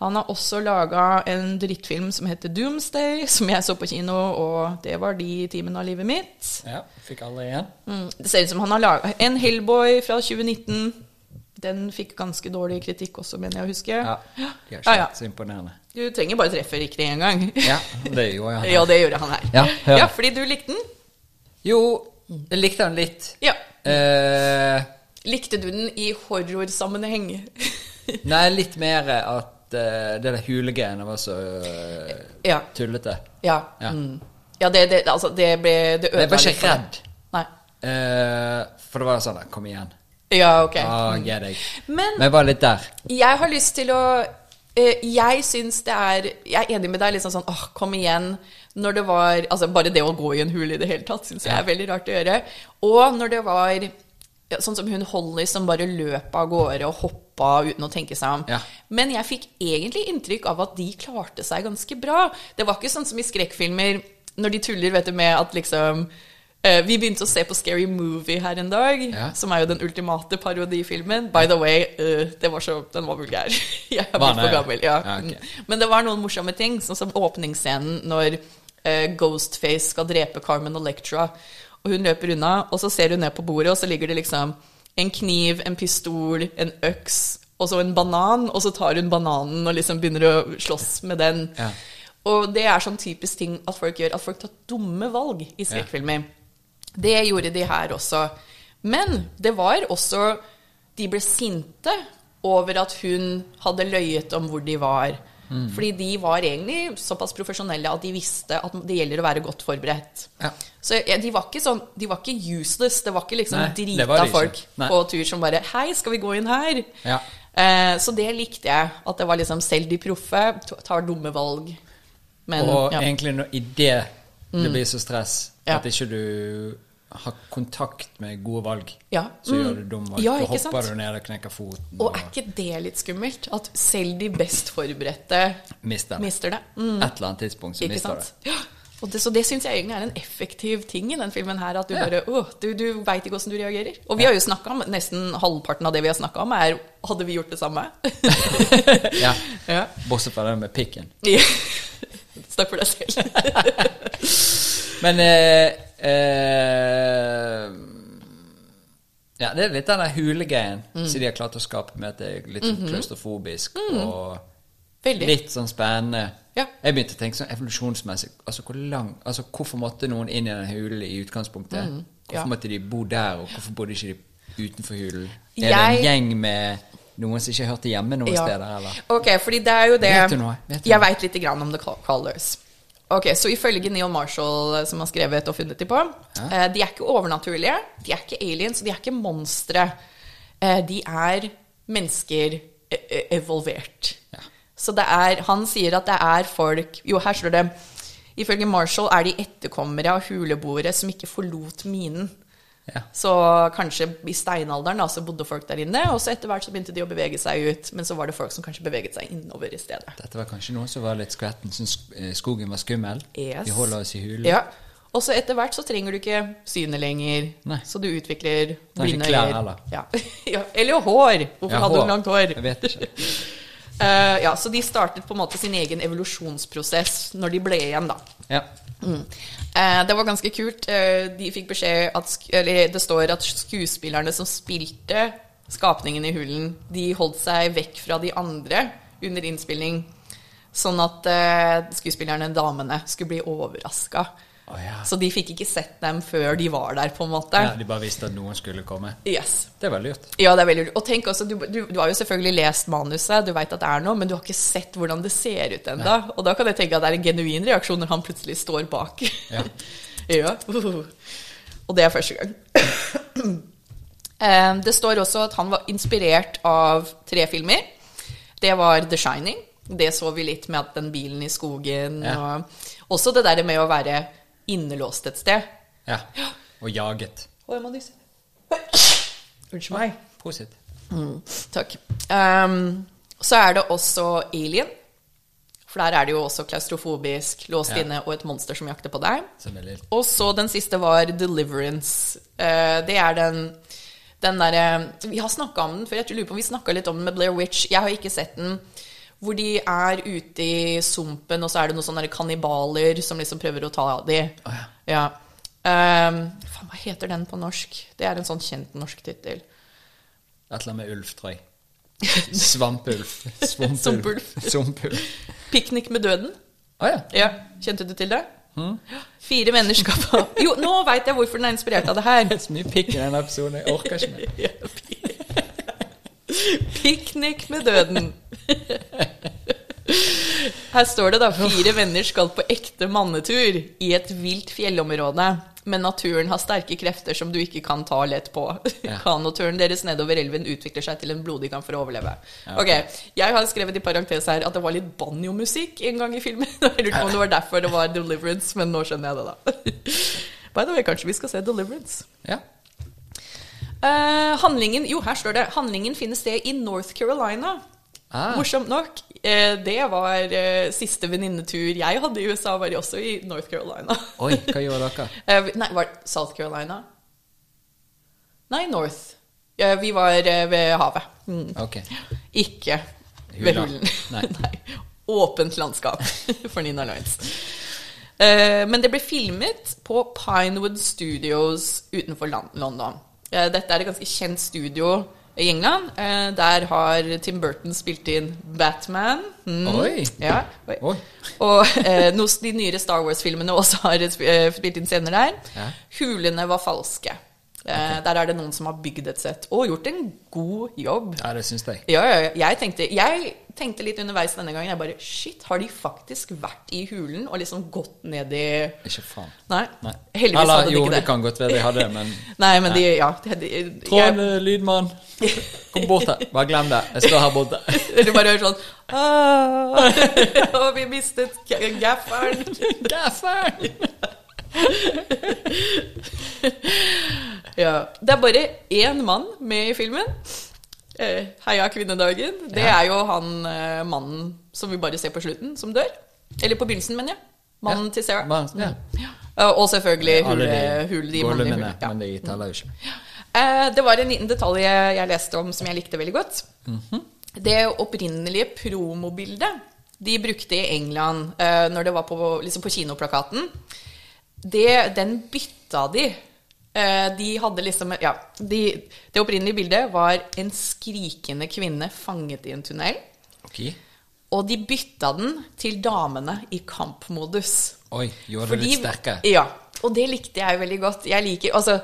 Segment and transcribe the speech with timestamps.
[0.00, 4.78] Han har også laga en drittfilm som heter Doomsday, som jeg så på kino, og
[4.84, 6.50] det var de timene av livet mitt.
[6.64, 7.66] Ja, fikk alle igjen.
[7.88, 10.92] Mm, det ser ut som han har laga en Hellboy fra 2019.
[11.60, 13.98] Den fikk ganske dårlig kritikk også, mener jeg å huske.
[14.00, 15.08] Ja, de er ikke Ja, ja.
[15.16, 15.74] så imponerende.
[15.92, 17.44] Du trenger bare treffe riktig én gang.
[17.60, 17.76] Ja,
[18.08, 18.72] det gjorde jeg.
[18.78, 19.48] Ja, det gjorde han her.
[19.52, 19.66] Ja,
[20.00, 20.80] ja, fordi du likte den?
[21.68, 21.80] Jo,
[22.30, 23.34] jeg likte han litt.
[23.44, 23.52] Ja.
[23.84, 24.82] Eh,
[25.30, 27.30] Likte du den i horrorsammenheng?
[28.32, 32.14] nei, litt mer at uh, det der hulegreiene var så uh,
[32.46, 32.60] ja.
[32.74, 33.18] tullete.
[33.44, 33.60] Ja.
[33.80, 33.92] Ja.
[33.92, 34.20] Mm.
[34.60, 36.98] Ja, det, det, altså, det ble Det Jeg var ikke redd.
[37.32, 37.44] Nei.
[37.80, 38.58] Eh,
[38.90, 39.88] for det var sånn Kom igjen.
[40.30, 40.76] Ja, ok.
[40.84, 41.62] Ah, get deg.
[41.88, 42.84] Men Men jeg var litt der.
[43.08, 44.02] jeg har lyst til å
[44.76, 47.14] Jeg syns det er Jeg er enig med deg.
[47.14, 48.36] liksom sånn, åh, kom igjen.
[48.78, 51.26] Når det var Altså, bare det å gå i en hule i det hele tatt
[51.26, 52.36] syns jeg er veldig rart å gjøre.
[52.86, 53.88] Og når det var
[54.50, 58.16] ja, sånn som hun Holly som bare løp av gårde og hoppa uten å tenke
[58.18, 58.46] seg om.
[58.50, 58.58] Ja.
[58.90, 62.28] Men jeg fikk egentlig inntrykk av at de klarte seg ganske bra.
[62.58, 64.02] Det var ikke sånn som i skrekkfilmer,
[64.40, 67.86] når de tuller vet du, med at liksom uh, Vi begynte å se på Scary
[67.90, 69.30] Movie her en dag, Ja.
[69.38, 71.30] som er jo den ultimate parodifilmen.
[71.34, 73.54] By the way, uh, det var så, den var vulgær.
[73.90, 74.82] Jeg er blitt for gammel.
[74.82, 74.98] Ja.
[75.06, 75.36] Ja, ok.
[75.38, 75.66] Mm.
[75.70, 78.40] Men det var noen morsomme ting, sånn som åpningsscenen når
[79.18, 81.28] Ghostface skal drepe Carmen Electra.
[81.84, 84.20] Og hun løper unna, og så ser hun ned på bordet, og så ligger det
[84.20, 84.54] liksom
[85.00, 87.20] en kniv, en pistol, en øks
[87.60, 91.20] og så en banan, og så tar hun bananen og liksom begynner å slåss med
[91.20, 91.42] den.
[91.58, 91.68] Ja.
[92.30, 95.66] Og det er sånn typisk ting at folk gjør, at folk tar dumme valg i
[95.68, 96.24] skrekkfilmer.
[96.96, 98.22] Det gjorde de her også.
[98.82, 100.38] Men det var også
[100.98, 101.92] De ble sinte
[102.44, 105.14] over at hun hadde løyet om hvor de var.
[105.74, 109.64] Fordi de var egentlig såpass profesjonelle at de visste at det gjelder å være godt
[109.66, 110.28] forberedt.
[110.42, 110.52] Ja.
[110.80, 113.00] Så ja, de var ikke sånn De var ikke useless.
[113.04, 114.88] Det var ikke liksom Nei, drita folk Nei.
[114.92, 116.82] på tur som bare Hei, skal vi gå inn her?
[117.04, 117.18] Ja.
[117.50, 118.92] Eh, så det likte jeg.
[119.04, 120.44] At det var liksom selv de proffe
[120.86, 121.74] tar dumme valg.
[122.50, 122.94] Men og.
[122.94, 123.02] Mm.
[123.02, 123.98] egentlig når, i det
[124.50, 125.34] det blir så stress
[125.70, 126.22] at ikke du
[127.12, 129.24] har kontakt med gode valg, Ja.
[129.42, 129.64] så Mm.
[129.64, 130.22] gjør du dumme valg.
[130.24, 130.88] Ja, da hopper sant?
[130.88, 133.48] du ned og knekker foten Og er ikke det litt skummelt?
[133.52, 136.20] At selv de best forberedte mister det.
[136.24, 136.60] mister det?
[136.76, 137.02] Mm.
[137.02, 138.32] Et eller annet tidspunkt så Ikke mister sant?
[138.44, 138.54] Ja.
[139.02, 141.74] Og det, så det syns jeg egentlig er en effektiv ting i den filmen her.
[141.78, 142.04] At du Ja.
[142.04, 143.96] bare åh, du, du veit ikke åssen du reagerer.
[144.10, 146.78] Og vi har jo snakka om Nesten halvparten av det vi har snakka om, er
[147.02, 147.90] Hadde vi gjort det samme?
[149.20, 149.32] Ja.
[149.66, 149.86] ja.
[150.08, 151.10] Bortsett fra det med pikken.
[152.50, 153.24] Snakk for deg selv.
[155.02, 155.72] Men eh,
[156.02, 157.70] eh,
[159.40, 161.06] Ja, det er litt den der hulegreien Mm.
[161.08, 164.40] som de har klart å skape med at det er litt sånn klaustrofobisk og Mhm.
[165.04, 165.26] Veldig.
[165.26, 166.30] litt sånn spennende.
[166.56, 166.66] Ja.
[166.84, 170.50] Jeg begynte å tenke sånn evolusjonsmessig altså hvor lang, altså Hvorfor måtte noen inn i
[170.50, 171.84] den hulen i utgangspunktet?
[171.88, 172.04] Mhm.
[172.32, 172.42] ja.
[172.42, 174.16] Hvorfor måtte de bo der, og hvorfor bodde ikke
[174.56, 175.28] de utenfor hulen?
[175.56, 176.78] Er Jeg- det en gjeng med
[177.18, 178.46] noen som ikke hørte hjemme noen Ja.
[178.46, 178.90] steder, eller?
[179.08, 180.56] Ok, fordi det er jo det Vet du noe?
[180.68, 182.58] Vet du Jeg veit lite grann om The Callers.
[183.10, 186.82] Ok, Så ifølge Neil Marshall, eh, som har skrevet og funnet dem på eh, De
[186.82, 187.76] er ikke overnaturlige,
[188.06, 189.90] de er ikke aliens, de er ikke monstre.
[190.62, 191.48] Eh, de er
[191.90, 192.60] mennesker
[193.30, 194.16] evolvert.
[194.34, 194.42] Ja.
[194.74, 197.60] Så det er Han sier at det er folk Jo, her står det
[198.36, 202.30] Ifølge Marshall er de etterkommere av huleboere som ikke forlot minen.
[202.94, 203.02] Ja.
[203.14, 203.32] Så
[203.76, 207.04] kanskje i steinalderen så bodde folk der inne, og så etter hvert så begynte de
[207.04, 207.92] å bevege seg ut.
[207.96, 210.14] Men så var det folk som kanskje beveget seg innover i stedet.
[210.20, 213.22] Dette var kanskje noen som var litt skvetten, syntes eh, skogen var skummel.
[213.38, 213.66] Yes.
[213.68, 214.48] De holder oss i hulen.
[214.50, 214.64] Ja.
[215.10, 217.48] Og så etter hvert så trenger du ikke synet lenger.
[217.70, 217.80] Nei.
[217.86, 219.32] Så du utvikler blinde øyne.
[219.32, 220.04] klær Ja.
[220.54, 220.62] ja.
[220.74, 221.48] Eller hår.
[221.58, 222.54] Hvorfor Ja, hadde hun langt hår?
[222.54, 223.10] Jeg vet ikke.
[224.00, 228.08] Eh, ja, Så de startet på en måte sin egen evolusjonsprosess når de ble igjen,
[228.08, 228.16] da.
[228.48, 228.62] Ja.
[229.00, 229.24] Mm.
[229.76, 230.88] Uh, det var ganske kult.
[230.88, 235.30] Uh, de fikk beskjed at Eller det står at skuespillerne som spilte
[235.70, 238.88] skapningen i hullen, de holdt seg vekk fra de andre
[239.22, 240.02] under innspilling.
[240.74, 241.26] Sånn at
[241.94, 244.24] skuespillerne, damene, skulle bli overraska.
[244.70, 244.96] Å, ja.
[245.04, 247.58] Så de fikk ikke sett dem før de var der, på en måte.
[247.58, 247.72] ja.
[247.78, 249.12] De bare visste at noen skulle komme.
[249.26, 249.68] Yes.
[249.82, 250.28] Det var lurt.
[250.38, 250.96] Ja, det er veldig lurt.
[251.00, 253.88] Og tenk også, du, du, du har jo selvfølgelig lest manuset, du veit at det
[253.90, 256.18] er noe, men du har ikke sett hvordan det ser ut ennå.
[256.36, 258.86] Og da kan jeg tenke at det er en genuin reaksjon når han plutselig står
[258.92, 259.24] bak.
[259.50, 259.64] Ja.
[260.42, 260.54] ja.
[260.70, 262.54] Og det er første gang.
[264.40, 267.82] Eh, Det står også at han var inspirert av tre filmer.
[268.60, 269.58] Det var The Shining.
[269.84, 272.22] Det så vi litt med at den bilen i skogen.
[272.24, 274.22] Og også det der med å være
[274.72, 275.62] innelåst et sted.
[276.08, 276.18] ja.
[276.80, 277.42] Og jaget.
[277.68, 278.12] Og jeg må nyse.
[279.72, 280.14] Unnskyld meg.
[280.40, 280.76] Positivt.
[281.74, 281.96] Takk.
[282.32, 283.04] Um,
[283.42, 284.24] så er det også
[284.54, 284.88] Alien.
[285.90, 288.04] For der er det jo også klaustrofobisk, låst Ja.
[288.04, 289.42] inne og et monster som jakter på deg.
[290.10, 292.38] Og så den siste var Deliverance.
[292.58, 293.74] Uh, det er den
[294.40, 296.16] den derre Vi har snakka om den før.
[296.16, 297.90] Jeg lurer på om vi snakka litt om den med Blair Witch.
[297.90, 298.78] Jeg har ikke sett den.
[299.40, 303.60] Hvor de er ute i sumpen, og så er det noen sånne kannibaler som liksom
[303.62, 304.50] prøver å ta dem.
[304.68, 304.84] Oh, ja.
[305.08, 305.24] ja.
[305.80, 307.96] Um, faen, hva heter den på norsk?
[308.20, 309.62] Det er en sånn kjent norsk tittel.
[309.64, 311.62] Et eller annet med ulv, tror jeg.
[312.52, 313.32] Svampulv.
[313.72, 314.44] Svampulv.
[314.60, 315.28] Sumpulv.
[315.72, 316.52] Piknik med døden.
[317.00, 317.20] Å ja.
[317.32, 318.42] Ja, Kjente du til det?
[319.40, 322.44] Fire mennesker på Jo, nå veit jeg hvorfor den er inspirert av det her.
[322.48, 323.80] Det er så mye pikk i den episoden.
[323.80, 325.16] Jeg orker ikke mer.
[326.50, 328.32] Ja, Piknik med døden.
[330.90, 335.50] Her står det da fire venner skal på ekte mannetur i et vilt fjellområde.
[335.88, 338.66] Men naturen har sterke krefter som du ikke kan ta lett på.
[339.06, 339.16] Ja.
[339.22, 342.34] Kanoturen deres nedover elven utvikler seg til en blodig kamp for å overleve.
[342.76, 342.90] Ok,
[343.38, 346.68] Jeg har skrevet i parentes her at det var litt banjomusikk en gang i filmen.
[346.84, 349.46] Jeg lurte på om det var derfor det var Deliverance, men nå skjønner jeg det,
[349.48, 349.54] da.
[350.76, 352.26] By the way, kanskje vi skal se Deliverance.
[352.46, 352.60] Ja.
[354.02, 355.64] Eh, handlingen Jo, her står det.
[355.74, 357.78] Handlingen finner sted i North Carolina.
[358.30, 358.54] Ah.
[358.56, 359.20] Morsomt nok.
[359.42, 364.14] eh, det var eh, siste venninnetur jeg hadde i USA, var også i North Carolina.
[364.38, 365.28] Oi, hva gjorde dere?
[365.46, 367.00] Eh, nei, var det South Carolina?
[368.70, 369.34] Nei, North.
[369.80, 370.36] Eh, vi var
[370.70, 371.26] ved havet.
[371.50, 371.72] Mm.
[371.82, 372.02] Okay.
[372.54, 373.00] Ikke
[373.56, 373.86] ved Hula.
[373.86, 374.08] hulen.
[374.30, 374.44] Nei.
[374.62, 375.00] Nei.
[375.30, 376.22] Åpent landskap
[376.72, 377.34] for Nina Lines.
[378.40, 383.18] Eh, men det ble filmet på Pinewood Studios utenfor London.
[383.50, 385.12] Eh, dette er et ganske kjent studio
[385.58, 386.12] i England.
[386.16, 389.42] Eh, der har Tim Burton spilt inn Batman.
[389.66, 389.88] Mm.
[389.94, 390.24] Oi.
[390.40, 390.62] Ja.
[390.88, 390.96] Oi.
[391.12, 391.16] Oi.
[391.66, 395.56] Og eh, noe de nyere Star Wars-filmene også har spilt inn scener der.
[395.76, 395.88] Ja.
[396.20, 397.34] Hulene var falske.
[397.80, 398.20] Okay.
[398.24, 400.18] Der er det noen som har bygd et sett og gjort en
[400.52, 401.30] god jobb.
[401.40, 402.02] Ja, det syns jeg.
[402.12, 402.50] Ja, ja, ja.
[402.60, 404.90] Jeg tenkte, jeg tenkte litt underveis denne gangen.
[404.92, 408.64] Jeg bare Shit, har de faktisk vært i hulen og liksom gått ned i
[409.08, 409.50] Ikke faen.
[409.72, 409.82] Nei.
[410.04, 410.14] Nei.
[410.36, 411.26] Heldigvis Eller, hadde de jo, ikke det det.
[411.30, 413.30] kan godt være de hadde det, men Nei, men de Ja.
[413.44, 413.68] De, de,
[414.12, 415.10] jeg, eh, lydmann.
[415.94, 416.44] Kom bort her.
[416.52, 417.00] Bare glem det.
[417.16, 417.80] Jeg står her borte.
[418.28, 418.80] du bare hører sånn
[419.10, 419.96] «Ah,
[420.84, 422.62] Og vi mistet gaffelen.
[423.10, 423.96] Gafferen!
[427.80, 427.94] Ja.
[428.20, 428.62] Det er bare
[428.92, 430.26] én mann med i filmen.
[431.20, 432.54] Eh, Heia kvinnedagen.
[432.72, 433.00] Det Ja.
[433.02, 436.08] er jo han eh, mannen som vi bare ser på slutten, som dør.
[436.62, 437.38] Eller på begynnelsen, mener jeg.
[437.82, 438.10] Mannen Ja.
[438.16, 438.46] til Sarah.
[438.48, 438.88] Man, ja.
[439.58, 441.94] Eh, Og selvfølgelig hule, hule de mannlige.
[442.02, 442.08] Ja.
[442.08, 442.90] men de teller jo ikke.
[443.54, 446.62] Eh, Det var en liten detalj jeg leste om som jeg likte veldig godt.
[446.86, 447.20] Mhm.
[447.62, 449.80] Det opprinnelige promobildet
[450.22, 453.68] de brukte i England når det var på, liksom på kinoplakaten,
[454.62, 456.34] det, den bytta de.
[456.94, 458.32] Eh, De hadde liksom Ja.
[458.58, 458.80] De,
[459.32, 463.16] det opprinnelige bildet var en skrikende kvinne fanget i en tunnel.
[463.64, 463.92] Okay.
[464.50, 467.94] Og de bytta den til damene i kampmodus.
[468.10, 469.40] Oi, gjorde det litt sterkere.
[469.46, 469.62] Ja,
[470.02, 471.26] og det likte jeg veldig godt.
[471.30, 472.00] Jeg liker, altså,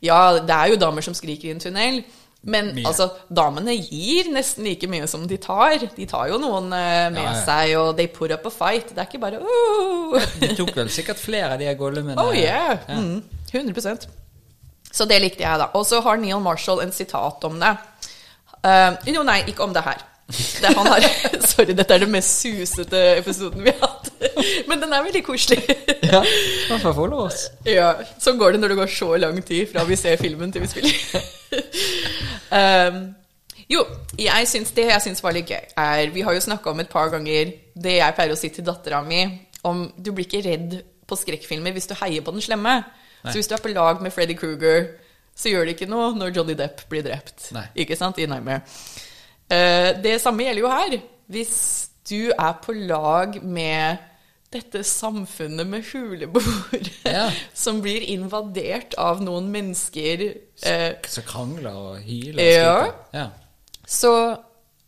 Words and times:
ja, 0.00 0.38
det 0.40 0.54
er 0.56 0.70
jo 0.72 0.78
damer 0.80 1.04
som 1.04 1.12
skriker 1.18 1.50
i 1.50 1.52
en 1.52 1.60
tunnel, 1.60 1.98
men 2.40 2.70
Mye. 2.72 2.86
altså, 2.88 3.10
damene 3.28 3.74
gir 3.76 4.30
nesten 4.32 4.64
like 4.64 4.88
mye 4.88 5.04
som 5.12 5.26
de 5.28 5.36
tar. 5.36 5.76
De 5.92 6.06
tar 6.08 6.30
jo 6.32 6.38
noen 6.40 6.72
eh, 6.72 7.10
med 7.12 7.20
Ja, 7.20 7.34
ja. 7.34 7.42
seg, 7.44 7.74
og 7.76 7.90
they 7.98 8.08
put 8.08 8.32
up 8.32 8.46
a 8.48 8.50
fight. 8.54 8.94
Det 8.94 9.02
er 9.04 9.10
ikke 9.10 9.20
bare 9.20 9.42
oh. 9.44 10.16
De 10.40 10.54
tok 10.56 10.72
vel 10.80 10.88
sikkert 10.88 11.20
flere 11.20 11.52
av 11.52 11.60
de 11.60 11.68
golemene. 11.76 12.16
oh 12.16 12.32
yeah, 12.32 12.80
mm, 12.88 13.20
100 13.52 14.08
Så 14.90 15.06
det 15.06 15.20
likte 15.22 15.44
jeg, 15.44 15.58
da. 15.60 15.70
Og 15.78 15.86
så 15.86 16.00
har 16.04 16.18
Neil 16.18 16.42
Marshall 16.42 16.82
en 16.82 16.92
sitat 16.94 17.44
om 17.46 17.58
det. 17.60 17.74
Uh, 18.60 18.96
jo, 19.08 19.22
nei, 19.26 19.42
ikke 19.48 19.64
om 19.64 19.74
det 19.74 19.84
her. 19.86 20.02
Det 20.30 20.70
han 20.76 20.86
har, 20.86 21.04
sorry, 21.50 21.74
dette 21.74 21.94
er 21.94 22.04
den 22.04 22.12
mest 22.12 22.42
susete 22.42 22.98
episoden 23.18 23.64
vi 23.64 23.72
har 23.74 23.80
hatt. 23.86 24.10
Men 24.68 24.82
den 24.82 24.92
er 24.92 25.06
veldig 25.06 25.22
koselig. 25.26 25.62
Ja, 26.06 26.20
i 26.22 26.78
får 26.82 26.94
fall 26.96 27.14
oss. 27.16 27.46
Ja, 27.66 27.94
sånn 28.22 28.38
går 28.40 28.54
det 28.54 28.62
når 28.62 28.74
det 28.74 28.80
går 28.82 28.92
så 28.94 29.14
lang 29.18 29.40
tid 29.46 29.70
fra 29.70 29.86
vi 29.88 29.98
ser 29.98 30.20
filmen 30.20 30.52
til 30.54 30.64
vi 30.64 30.70
spiller. 30.70 31.24
um, 32.54 33.02
jo, 33.74 33.84
jeg 34.18 34.50
syns 34.50 34.74
det 34.76 34.86
jeg 34.90 35.06
syns 35.06 35.24
var 35.24 35.34
litt 35.36 35.50
gøy, 35.50 35.66
er 35.78 36.14
Vi 36.14 36.24
har 36.26 36.36
jo 36.36 36.46
snakka 36.46 36.72
om 36.72 36.82
et 36.82 36.92
par 36.92 37.10
ganger 37.14 37.54
det 37.74 37.98
jeg 37.98 38.16
pleier 38.16 38.34
å 38.34 38.38
si 38.38 38.52
til 38.54 38.66
dattera 38.66 39.02
mi, 39.06 39.24
om 39.66 39.88
du 39.96 40.12
blir 40.12 40.28
ikke 40.28 40.46
redd 40.46 40.80
på 41.10 41.18
skrekkfilmer 41.18 41.74
hvis 41.74 41.90
du 41.90 41.96
heier 41.98 42.22
på 42.22 42.34
den 42.34 42.44
slemme. 42.44 42.80
Så 43.24 43.34
hvis 43.36 43.48
du 43.50 43.54
er 43.54 43.62
på 43.64 43.72
lag 43.74 44.00
med 44.02 44.12
Freddy 44.14 44.34
Kruger, 44.38 44.86
så 45.36 45.48
gjør 45.52 45.64
det 45.68 45.74
ikke 45.76 45.88
noe 45.90 46.10
når 46.16 46.34
Johnny 46.36 46.54
Depp 46.58 46.82
blir 46.90 47.02
drept. 47.06 47.50
Nei. 47.56 47.66
Ikke 47.84 47.96
sant? 47.96 48.18
I 48.18 48.26
Nightmare. 48.28 48.62
Eh, 49.50 49.90
det 50.02 50.18
samme 50.22 50.44
gjelder 50.46 50.62
jo 50.64 50.70
her. 50.72 50.96
Hvis 51.30 51.56
du 52.10 52.30
er 52.32 52.54
på 52.64 52.72
lag 52.74 53.36
med 53.42 54.06
dette 54.50 54.80
samfunnet 54.82 55.66
med 55.70 55.84
huleboere 55.92 56.80
Ja. 57.06 57.28
som 57.54 57.78
blir 57.84 58.02
invadert 58.10 58.96
av 58.98 59.20
noen 59.22 59.46
mennesker 59.52 60.24
eh, 60.66 60.96
Så 61.06 61.22
krangler 61.22 61.70
og 61.70 62.00
hyler 62.02 62.40
og 62.42 62.50
Ja. 62.50 63.20
Ja. 63.20 63.26
så 63.86 64.10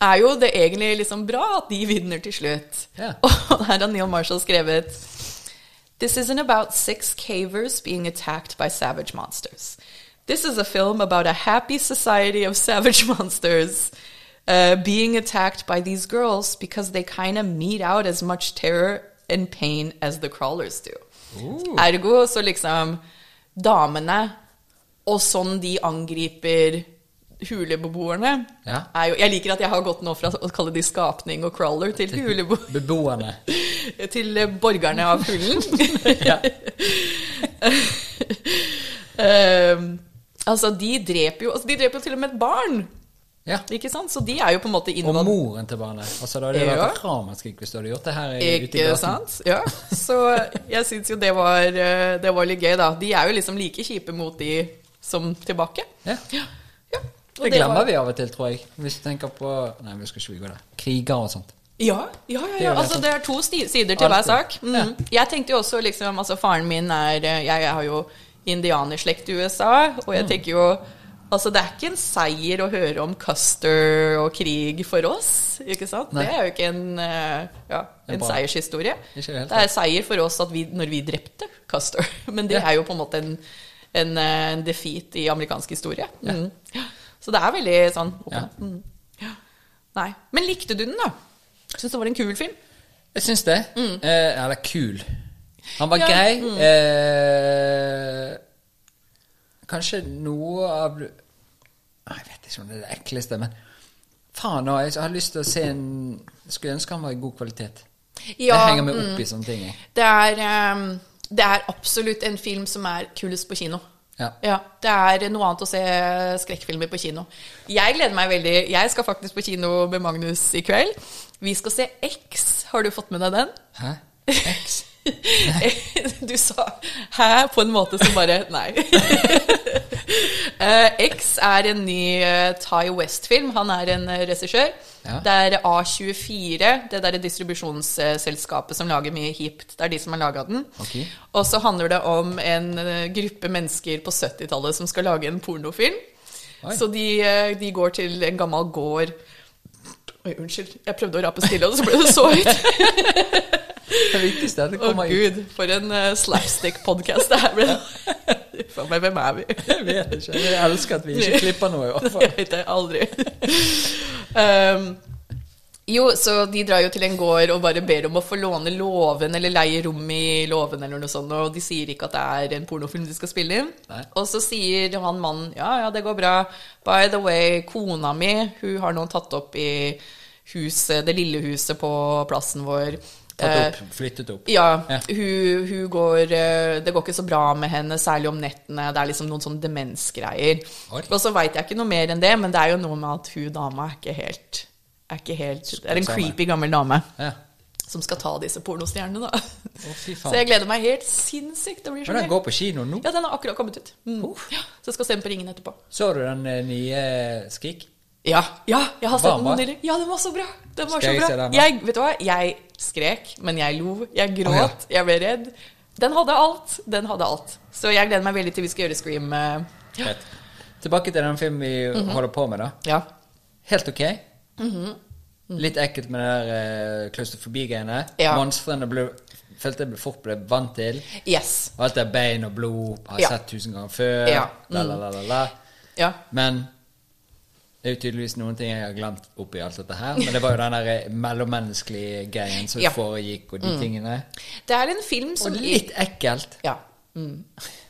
er 0.03 0.17
jo 0.19 0.33
det 0.43 0.51
egentlig 0.59 0.97
liksom 1.05 1.23
bra 1.29 1.45
at 1.61 1.69
de 1.71 1.79
vinner 1.87 2.19
til 2.19 2.35
slutt. 2.35 2.81
Ja. 2.99 3.13
Og 3.55 3.61
her 3.69 3.79
har 3.79 3.87
Neil 3.87 4.09
Marshall 4.11 4.41
skrevet 4.43 4.91
This 6.03 6.17
isn't 6.17 6.41
about 6.41 6.75
six 6.75 7.15
cavers 7.15 7.81
being 7.81 8.09
attacked 8.09 8.59
by 8.59 8.67
savage 8.67 9.15
monsters. 9.15 9.77
This 10.27 10.45
is 10.45 10.59
a 10.59 10.65
film 10.65 11.01
about 11.01 11.29
a 11.29 11.33
happy 11.33 11.79
society 11.79 12.43
of 12.43 12.57
savage 12.69 13.07
monsters 13.07 13.93
uh, 14.49 14.75
being 14.75 15.17
attacked 15.17 15.65
by 15.65 15.81
these 15.81 16.07
girls 16.07 16.57
because 16.57 16.91
they 16.91 17.05
kind 17.05 17.39
of 17.39 17.47
mete 17.47 17.81
out 17.81 18.05
as 18.05 18.21
much 18.21 18.57
terror 18.57 19.05
and 19.31 19.49
pain 19.49 19.95
as 20.03 20.19
the 20.19 20.29
crawlers 20.29 20.81
do. 20.81 20.91
Ooh. 21.41 21.77
Ergo 21.79 22.27
så 22.27 22.43
liksom 22.43 22.99
damene 23.55 24.33
og 25.07 25.21
sånn 25.23 25.61
de 25.63 25.77
angriper 25.87 26.83
hulebeboerne 27.49 28.33
Ja. 28.67 28.83
jo, 29.09 29.15
Jeg 29.19 29.31
liker 29.31 29.53
at 29.55 29.61
jeg 29.61 29.69
har 29.73 29.83
gått 29.83 30.03
nå 30.03 30.15
fra 30.19 30.31
å 30.31 30.49
kalle 30.55 30.73
de 30.75 30.83
skapning 30.83 31.45
og 31.45 31.55
crawler 31.57 31.93
til 31.97 32.11
hulebo... 32.15 32.57
Beboerne. 32.73 33.35
til 34.15 34.37
eh, 34.39 34.47
borgerne 34.63 35.07
av 35.15 35.23
hulen. 35.29 35.63
Ja. 36.29 36.39
Ehm, 39.23 39.99
altså, 40.49 40.71
de 40.75 40.97
dreper 41.07 41.45
jo 41.47 41.51
altså, 41.53 41.69
De 41.69 41.77
dreper 41.77 41.99
jo 41.99 42.03
til 42.07 42.15
og 42.17 42.21
med 42.23 42.33
et 42.33 42.39
barn. 42.41 42.79
ja. 43.47 43.59
Ikke 43.77 43.91
sant? 43.93 44.11
Så 44.13 44.23
de 44.25 44.39
er 44.41 44.55
jo 44.55 44.63
på 44.63 44.71
en 44.71 44.75
måte 44.77 44.95
Og 45.05 45.19
moren 45.27 45.67
til 45.69 45.77
barnet. 45.79 46.09
Altså, 46.23 46.41
da 46.41 46.49
hadde 46.49 46.63
det 46.63 46.71
vært 46.71 46.97
et 46.97 47.05
ramaskrik 47.05 47.61
hvis 47.61 47.75
du 47.75 47.79
hadde 47.79 47.93
gjort 47.93 48.09
det 48.09 48.15
her 48.17 48.33
ute 48.39 48.47
i 48.81 48.87
gaten. 48.87 48.97
sant? 49.03 49.37
Ja. 49.47 49.61
Så 49.93 50.17
jeg 50.71 50.89
syns 50.89 51.13
jo 51.13 51.19
det 51.21 51.35
var, 51.37 51.61
eh, 51.69 52.17
det 52.23 52.35
var 52.35 52.49
litt 52.49 52.63
gøy, 52.65 52.77
da. 52.81 52.89
De 52.99 53.13
er 53.13 53.29
jo 53.29 53.37
liksom 53.37 53.61
like 53.61 53.85
kjipe 53.87 54.17
mot 54.17 54.39
de 54.41 54.55
som 55.03 55.35
tilbake. 55.35 55.85
Ja. 56.09 56.17
Ja. 56.33 56.47
Det 57.35 57.51
glemmer 57.53 57.75
var- 57.81 57.85
vi 57.87 57.95
av 57.97 58.09
og 58.09 58.17
til, 58.17 58.29
tror 58.31 58.49
jeg. 58.51 58.61
Hvis 58.79 58.99
du 59.01 59.09
tenker 59.09 59.29
på 59.29 59.75
Nei, 59.83 59.95
vi 59.97 60.07
skal 60.07 60.21
ikke 60.23 60.41
gå 60.43 60.49
der. 60.53 60.61
Kriger 60.79 61.15
og 61.17 61.31
sånt. 61.31 61.53
Ja, 61.81 62.07
ja, 62.29 62.41
ja, 62.41 62.59
ja. 62.63 62.75
Altså, 62.79 63.01
det 63.01 63.11
er 63.11 63.19
to 63.25 63.41
sider 63.43 63.95
til 63.97 64.07
hver 64.09 64.23
sak. 64.23 64.59
Mm. 64.63 64.97
Jeg 65.11 65.29
tenkte 65.31 65.51
jo 65.53 65.59
også 65.59 65.81
liksom 65.83 66.19
Altså, 66.19 66.37
faren 66.39 66.67
min 66.69 66.91
er 66.91 67.17
eh, 67.25 67.45
Jeg 67.47 67.71
har 67.73 67.83
jo 67.83 68.05
indianerslekt 68.47 69.29
i 69.29 69.33
USA, 69.41 69.87
og 70.07 70.07
Mm. 70.09 70.15
jeg 70.15 70.29
tenker 70.29 70.51
jo 70.53 70.77
Altså, 71.33 71.49
det 71.51 71.63
er 71.63 71.71
ikke 71.79 71.91
en 71.91 71.97
seier 71.97 72.59
å 72.61 72.69
høre 72.71 72.99
om 73.01 73.15
Custer 73.15 74.19
og 74.21 74.35
krig 74.35 74.85
for 74.85 75.01
oss, 75.09 75.61
ikke 75.67 75.87
sant? 75.89 76.13
Nei. 76.13 76.27
Det 76.27 76.35
er 76.35 76.43
jo 76.45 76.51
ikke 76.53 76.67
en, 76.69 76.99
eh, 76.99 77.47
ja, 77.71 77.81
en 78.09 78.21
seiershistorie. 78.21 78.95
Det 79.15 79.25
Det 79.27 79.51
er 79.51 79.67
seier 79.69 80.03
for 80.05 80.19
oss 80.21 80.39
vi, 80.51 80.67
når 80.67 80.91
vi 80.91 81.01
drepte 81.01 81.47
Custer. 81.67 82.05
Men 82.31 82.47
det 82.49 82.61
Ja. 82.61 82.69
er 82.69 82.75
jo 82.75 82.83
på 82.83 82.93
en 82.93 82.99
måte 82.99 83.15
en, 83.15 83.39
en, 83.95 84.19
eh, 84.19 84.53
en 84.53 84.63
defeat 84.63 85.17
i 85.17 85.27
amerikansk 85.29 85.71
historie. 85.71 86.05
Mm. 86.23 86.51
Ja. 86.75 86.83
Så 87.23 87.31
det 87.35 87.41
er 87.41 87.55
veldig 87.55 87.77
sånn 87.95 88.13
Ja. 88.33 88.47
mm. 88.59 88.83
Nei. 89.95 90.09
Men 90.33 90.47
likte 90.49 90.75
du 90.75 90.87
den, 90.87 90.97
da? 90.97 91.11
Syns 91.77 91.93
det 91.93 91.99
var 92.01 92.09
en 92.09 92.17
kul 92.17 92.37
film? 92.37 92.55
Jeg 93.15 93.23
syns 93.27 93.43
det. 93.45 93.59
Eh, 93.77 94.45
eller 94.45 94.57
kul. 94.65 95.03
Han 95.79 95.91
var 95.91 96.01
Ja, 96.01 96.07
grei. 96.09 96.33
Eh, 96.67 98.37
kanskje 99.69 100.03
noe 100.07 100.69
av 100.69 101.01
Jeg 101.03 102.25
vet 102.27 102.49
ikke 102.49 102.63
om 102.63 102.69
det 102.69 102.77
er 102.77 102.81
det 102.81 102.99
ekleste, 102.99 103.39
men 103.39 103.53
faen 104.35 104.69
òg. 104.69 104.81
jeg 104.95 105.03
har 105.03 105.13
lyst 105.13 105.33
til 105.33 105.41
å 105.41 105.45
se 105.45 105.63
en 105.63 106.21
skulle 106.49 106.75
ønske 106.75 106.95
han 106.95 107.03
var 107.03 107.11
i 107.15 107.21
god 107.21 107.37
kvalitet. 107.37 107.85
Ja, 108.39 108.57
jeg 108.57 108.69
henger 108.69 108.83
meg 108.83 108.97
opp 108.97 109.21
i 109.21 109.25
sånne 109.25 109.45
ting. 109.45 109.63
Det 109.97 110.05
er, 110.05 110.73
um, 110.75 111.01
det 111.31 111.45
er 111.45 111.65
absolutt 111.69 112.23
en 112.27 112.39
film 112.39 112.67
som 112.67 112.85
er 112.87 113.05
kulest 113.19 113.49
på 113.49 113.55
kino. 113.55 113.79
Ja. 114.23 114.31
Ja, 114.47 114.59
Det 114.83 114.93
er 115.27 115.33
noe 115.35 115.49
annet 115.49 115.65
å 115.65 115.69
se 115.69 115.83
skrekkfilmer 116.45 116.91
på 116.91 117.01
kino. 117.03 117.27
Jeg 117.71 117.99
gleder 117.99 118.15
meg 118.17 118.31
veldig. 118.33 118.55
Jeg 118.73 118.95
skal 118.95 119.07
faktisk 119.07 119.37
på 119.39 119.45
kino 119.51 119.75
med 119.91 120.03
Magnus 120.05 120.47
i 120.59 120.63
kveld. 120.65 120.97
Vi 121.43 121.55
skal 121.59 121.75
se 121.75 121.89
X. 122.07 122.49
Har 122.71 122.87
du 122.87 122.91
fått 122.95 123.11
med 123.15 123.23
deg 123.25 123.37
den? 123.41 123.53
Hæ? 123.83 123.93
X? 124.31 124.83
Du 126.29 126.37
sa 126.39 126.63
'hæ' 127.17 127.49
på 127.55 127.61
en 127.61 127.73
måte 127.75 127.99
som 127.99 128.15
bare 128.15 128.45
Nei. 128.55 128.71
Eh, 130.63 130.91
X 131.11 131.39
er 131.43 131.67
en 131.73 131.81
ny 131.87 132.23
eh, 132.23 132.53
Ty 132.61 132.91
West-film. 132.95 133.51
Han 133.57 133.71
er 133.71 133.89
en 133.97 134.05
eh, 134.09 134.23
regissør. 134.29 134.69
Ja. 135.03 135.19
Det 135.25 135.33
er 135.33 135.57
A24, 135.67 136.71
det 136.93 137.01
derre 137.03 137.19
distribusjonsselskapet 137.23 138.79
som 138.79 138.91
lager 138.91 139.15
mye 139.15 139.33
hipt. 139.35 139.75
Det 139.75 139.87
er 139.87 139.93
de 139.93 139.99
som 139.99 140.15
har 140.15 140.23
laga 140.23 140.45
den. 140.47 140.63
Okay. 140.85 141.05
Og 141.35 141.47
så 141.49 141.59
handler 141.65 141.91
det 141.91 142.01
om 142.07 142.37
en 142.39 142.71
eh, 142.79 143.09
gruppe 143.15 143.51
mennesker 143.51 144.05
på 144.05 144.15
70-tallet 144.15 144.79
som 144.79 144.91
skal 144.91 145.09
lage 145.11 145.31
en 145.31 145.43
pornofilm. 145.43 145.99
Oi. 146.63 146.77
Så 146.79 146.87
de, 146.87 147.07
eh, 147.21 147.59
de 147.59 147.73
går 147.75 147.97
til 147.99 148.23
en 148.23 148.39
gammel 148.39 148.71
gård 148.75 149.15
Oi, 150.23 150.37
unnskyld. 150.39 150.77
Jeg 150.87 150.95
prøvde 151.01 151.19
å 151.19 151.23
rape 151.25 151.43
stille, 151.43 151.67
og 151.67 151.75
så 151.75 151.83
ble 151.83 151.99
det 151.99 152.13
så 152.15 152.29
høyt. 152.31 152.47
Det 154.13 154.21
viktigste 154.23 154.63
er 154.63 154.77
Å 154.77 154.81
kommer 154.81 155.11
ut. 155.11 155.13
gud, 155.35 155.41
for 155.53 155.73
en 155.73 155.91
uh, 155.91 156.13
slapstick-podkast 156.17 157.33
det 157.33 157.41
her 157.43 157.57
ble. 157.57 157.67
Faen 158.75 158.91
meg, 158.91 159.01
hvem 159.05 159.23
er 159.23 159.39
vi? 159.39 159.47
Jeg 159.69 159.87
vet 159.87 160.19
ikke. 160.19 160.37
Jeg 160.39 160.59
elsker 160.67 160.99
at 160.99 161.09
vi 161.09 161.17
ikke 161.19 161.41
klipper 161.47 161.73
noe, 161.73 161.89
i 161.89 161.95
hvert 161.97 162.13
fall. 162.13 162.25
Jeg 162.27 162.37
vet 162.37 162.53
det 162.53 162.63
aldri. 162.77 163.07
um, 164.37 164.93
jo, 165.93 166.05
så 166.15 166.45
de 166.47 166.63
drar 166.63 166.85
jo 166.85 166.91
til 166.95 167.03
en 167.09 167.17
gård 167.19 167.51
og 167.51 167.63
bare 167.65 167.83
ber 167.83 168.07
om 168.07 168.21
å 168.21 168.23
få 168.23 168.37
låne 168.39 168.71
låven 168.71 169.35
eller 169.35 169.51
leie 169.51 169.81
rom 169.83 170.11
i 170.15 170.47
låven 170.47 170.85
eller 170.87 171.03
noe 171.03 171.11
sånt, 171.11 171.33
og 171.35 171.51
de 171.55 171.63
sier 171.65 171.91
ikke 171.91 172.07
at 172.07 172.15
det 172.15 172.23
er 172.23 172.55
en 172.61 172.69
pornofilm 172.71 173.05
de 173.09 173.17
skal 173.17 173.31
spille 173.33 173.59
inn. 173.63 173.71
Nei. 173.91 174.03
Og 174.15 174.29
så 174.31 174.41
sier 174.45 174.95
han 175.03 175.21
mannen 175.21 175.51
ja, 175.59 175.73
ja, 175.83 175.91
det 175.95 176.05
går 176.07 176.15
bra. 176.19 176.35
By 176.87 177.11
the 177.11 177.19
way, 177.23 177.65
kona 177.67 178.15
mi, 178.15 178.35
hun 178.61 178.79
har 178.85 178.95
nå 178.95 179.09
tatt 179.11 179.35
opp 179.35 179.59
i 179.59 179.99
huset, 180.53 181.03
det 181.07 181.17
lille 181.19 181.43
huset 181.43 181.79
på 181.81 181.91
plassen 182.31 182.63
vår. 182.67 183.01
Tatt 183.37 183.49
Eh, 183.49 183.67
opp, 183.83 183.95
flyttet 183.97 184.31
opp. 184.31 184.49
ja, 184.49 184.67
Ja. 184.89 184.99
Hun, 185.09 185.67
hun 185.69 185.87
går 185.91 186.33
eh, 186.33 186.81
Det 186.85 186.93
går 186.93 187.03
ikke 187.03 187.15
så 187.17 187.25
bra 187.27 187.55
med 187.55 187.71
henne, 187.73 187.97
særlig 187.99 188.29
om 188.29 188.37
nettene. 188.41 188.91
Det 188.93 189.01
er 189.03 189.07
liksom 189.13 189.29
noen 189.31 189.41
sånne 189.41 189.61
demensgreier. 189.63 190.61
Oi. 190.93 191.03
Og 191.09 191.21
så 191.21 191.33
veit 191.33 191.55
jeg 191.57 191.65
ikke 191.65 191.77
noe 191.79 191.89
mer 191.89 192.13
enn 192.13 192.21
det, 192.21 192.35
men 192.39 192.53
det 192.53 192.61
er 192.61 192.75
jo 192.75 192.83
noe 192.83 192.97
med 192.97 193.09
at 193.21 193.31
hun 193.35 193.53
dama 193.53 193.87
er 193.89 193.97
ikke 194.01 194.15
helt 194.19 194.67
er 195.13 195.19
ikke 195.21 195.35
helt, 195.37 195.73
er 195.85 195.99
en 196.01 196.07
creepy 196.09 196.47
gammel 196.49 196.71
dame 196.73 196.97
Ja. 197.21 197.33
som 197.89 198.01
skal 198.01 198.17
ta 198.17 198.31
disse 198.41 198.61
pornostjernene, 198.65 199.21
da. 199.29 199.41
Fy 199.83 200.15
Så 200.23 200.33
jeg 200.33 200.47
gleder 200.49 200.65
meg 200.71 200.81
helt 200.87 201.05
sinnssykt. 201.05 201.83
Det 201.85 201.93
blir 201.93 202.07
så 202.07 202.13
Men 202.15 202.23
den 202.23 202.31
går 202.31 202.41
på 202.47 202.51
kino 202.57 202.85
nå. 202.89 203.03
Ja, 203.05 203.11
den 203.13 203.25
har 203.27 203.35
akkurat 203.37 203.57
kommet 203.59 203.77
ut. 203.77 203.93
Mm. 204.09 204.23
Ja, 204.55 204.63
så 204.81 204.89
jeg 204.89 204.95
skal 204.97 205.05
se 205.11 205.15
den 205.19 205.23
på 205.27 205.29
Ringen 205.35 205.49
etterpå. 205.53 205.75
Så 205.93 206.13
du 206.17 206.21
den 206.25 206.47
eh, 206.47 206.63
nye 206.65 207.03
Skrik? 207.53 207.89
Ja, 208.25 208.43
ja, 208.71 208.79
jeg 209.03 209.11
har 209.11 209.19
sett 209.19 209.45
den 209.45 209.57
nylig. 209.59 209.79
Ja, 209.83 209.97
den 209.99 210.09
var 210.09 210.19
så 210.23 210.31
bra. 210.33 210.45
Den 210.77 210.89
var 210.91 211.01
Skal 211.03 211.21
så 211.21 211.27
bra. 211.27 211.37
den, 211.49 211.53
jeg, 211.59 211.81
vet 211.83 211.95
du 211.95 212.01
hva? 212.01 212.13
Jeg 212.23 212.57
skrek, 212.79 213.33
men 213.43 213.59
jeg 213.59 213.81
lo. 213.81 214.07
Jeg 214.15 214.35
gråt, 214.37 214.87
Å, 214.87 214.91
jeg 214.95 215.05
ble 215.09 215.17
redd. 215.21 215.49
Den 215.99 216.13
hadde 216.17 216.37
alt. 216.39 216.77
Den 216.87 217.07
hadde 217.11 217.25
alt. 217.27 217.57
Så 217.75 217.91
jeg 217.93 218.07
gleder 218.09 218.23
meg 218.25 218.35
veldig 218.39 218.55
til 218.55 218.63
vi 218.63 218.69
skal 218.69 218.87
gjøre 218.87 218.95
Scream. 219.01 219.33
eh, 219.33 219.65
Ja. 219.99 220.15
Tilbake 220.83 221.13
til 221.13 221.23
den 221.23 221.37
filmen 221.37 221.61
vi 221.61 221.89
Mhm. 222.01 222.09
holder 222.11 222.29
på 222.29 222.47
med, 222.49 222.59
da. 222.59 222.71
ja. 222.87 223.01
Helt 223.71 223.89
ok. 223.89 224.01
Mhm. 224.59 224.95
Litt 225.51 225.77
ekkelt 225.77 226.09
med 226.11 226.21
det 226.21 226.47
der 226.49 227.05
uh, 227.05 227.11
klaustrofobigreiene. 227.11 228.07
Ja. 228.19 228.37
Monstrene 228.37 228.87
ble, 228.89 229.09
følte 229.61 229.85
jeg 229.85 229.99
fort 229.99 230.23
ble 230.23 230.37
vant 230.49 230.75
til. 230.75 231.03
Yes. 231.27 231.73
Alt 231.79 231.95
det 231.95 232.07
bein 232.13 232.45
og 232.45 232.55
blod 232.55 232.99
har 233.09 233.19
Ja. 233.21 233.29
sett 233.29 233.47
tusen 233.49 233.73
ganger 233.75 233.89
før. 233.89 234.29
Ja. 234.29 234.45
Mm. 234.71 234.75
La, 234.75 234.83
la, 234.83 234.95
la, 234.97 235.11
la, 235.11 235.23
la. 235.23 235.49
Ja. 235.99 236.13
Men 236.33 236.69
det 237.83 237.91
er 237.91 237.95
jo 237.97 238.01
tydeligvis 238.05 238.37
noen 238.39 238.55
ting 238.55 238.69
jeg 238.71 238.83
har 238.85 238.93
glemt 238.95 239.25
oppi 239.43 239.59
alt 239.59 239.75
dette 239.81 239.97
her. 239.99 240.19
Men 240.21 240.37
det 240.37 240.43
var 240.45 240.53
jo 240.55 240.59
den 240.61 240.75
der 240.77 240.91
eh, 240.93 241.09
mellommenneskelige 241.25 242.21
greien 242.31 242.69
som 242.71 242.81
Ja. 242.81 242.93
Mm. 242.93 242.95
foregikk, 242.95 243.53
og 243.53 243.63
de 243.65 243.73
tingene. 243.81 244.13
Det 244.69 244.77
er 244.77 244.93
en 244.93 245.03
film 245.03 245.33
som 245.37 245.51
Og 245.53 245.59
litt 245.59 245.91
ekkelt. 245.99 246.59
Ja. 246.63 246.77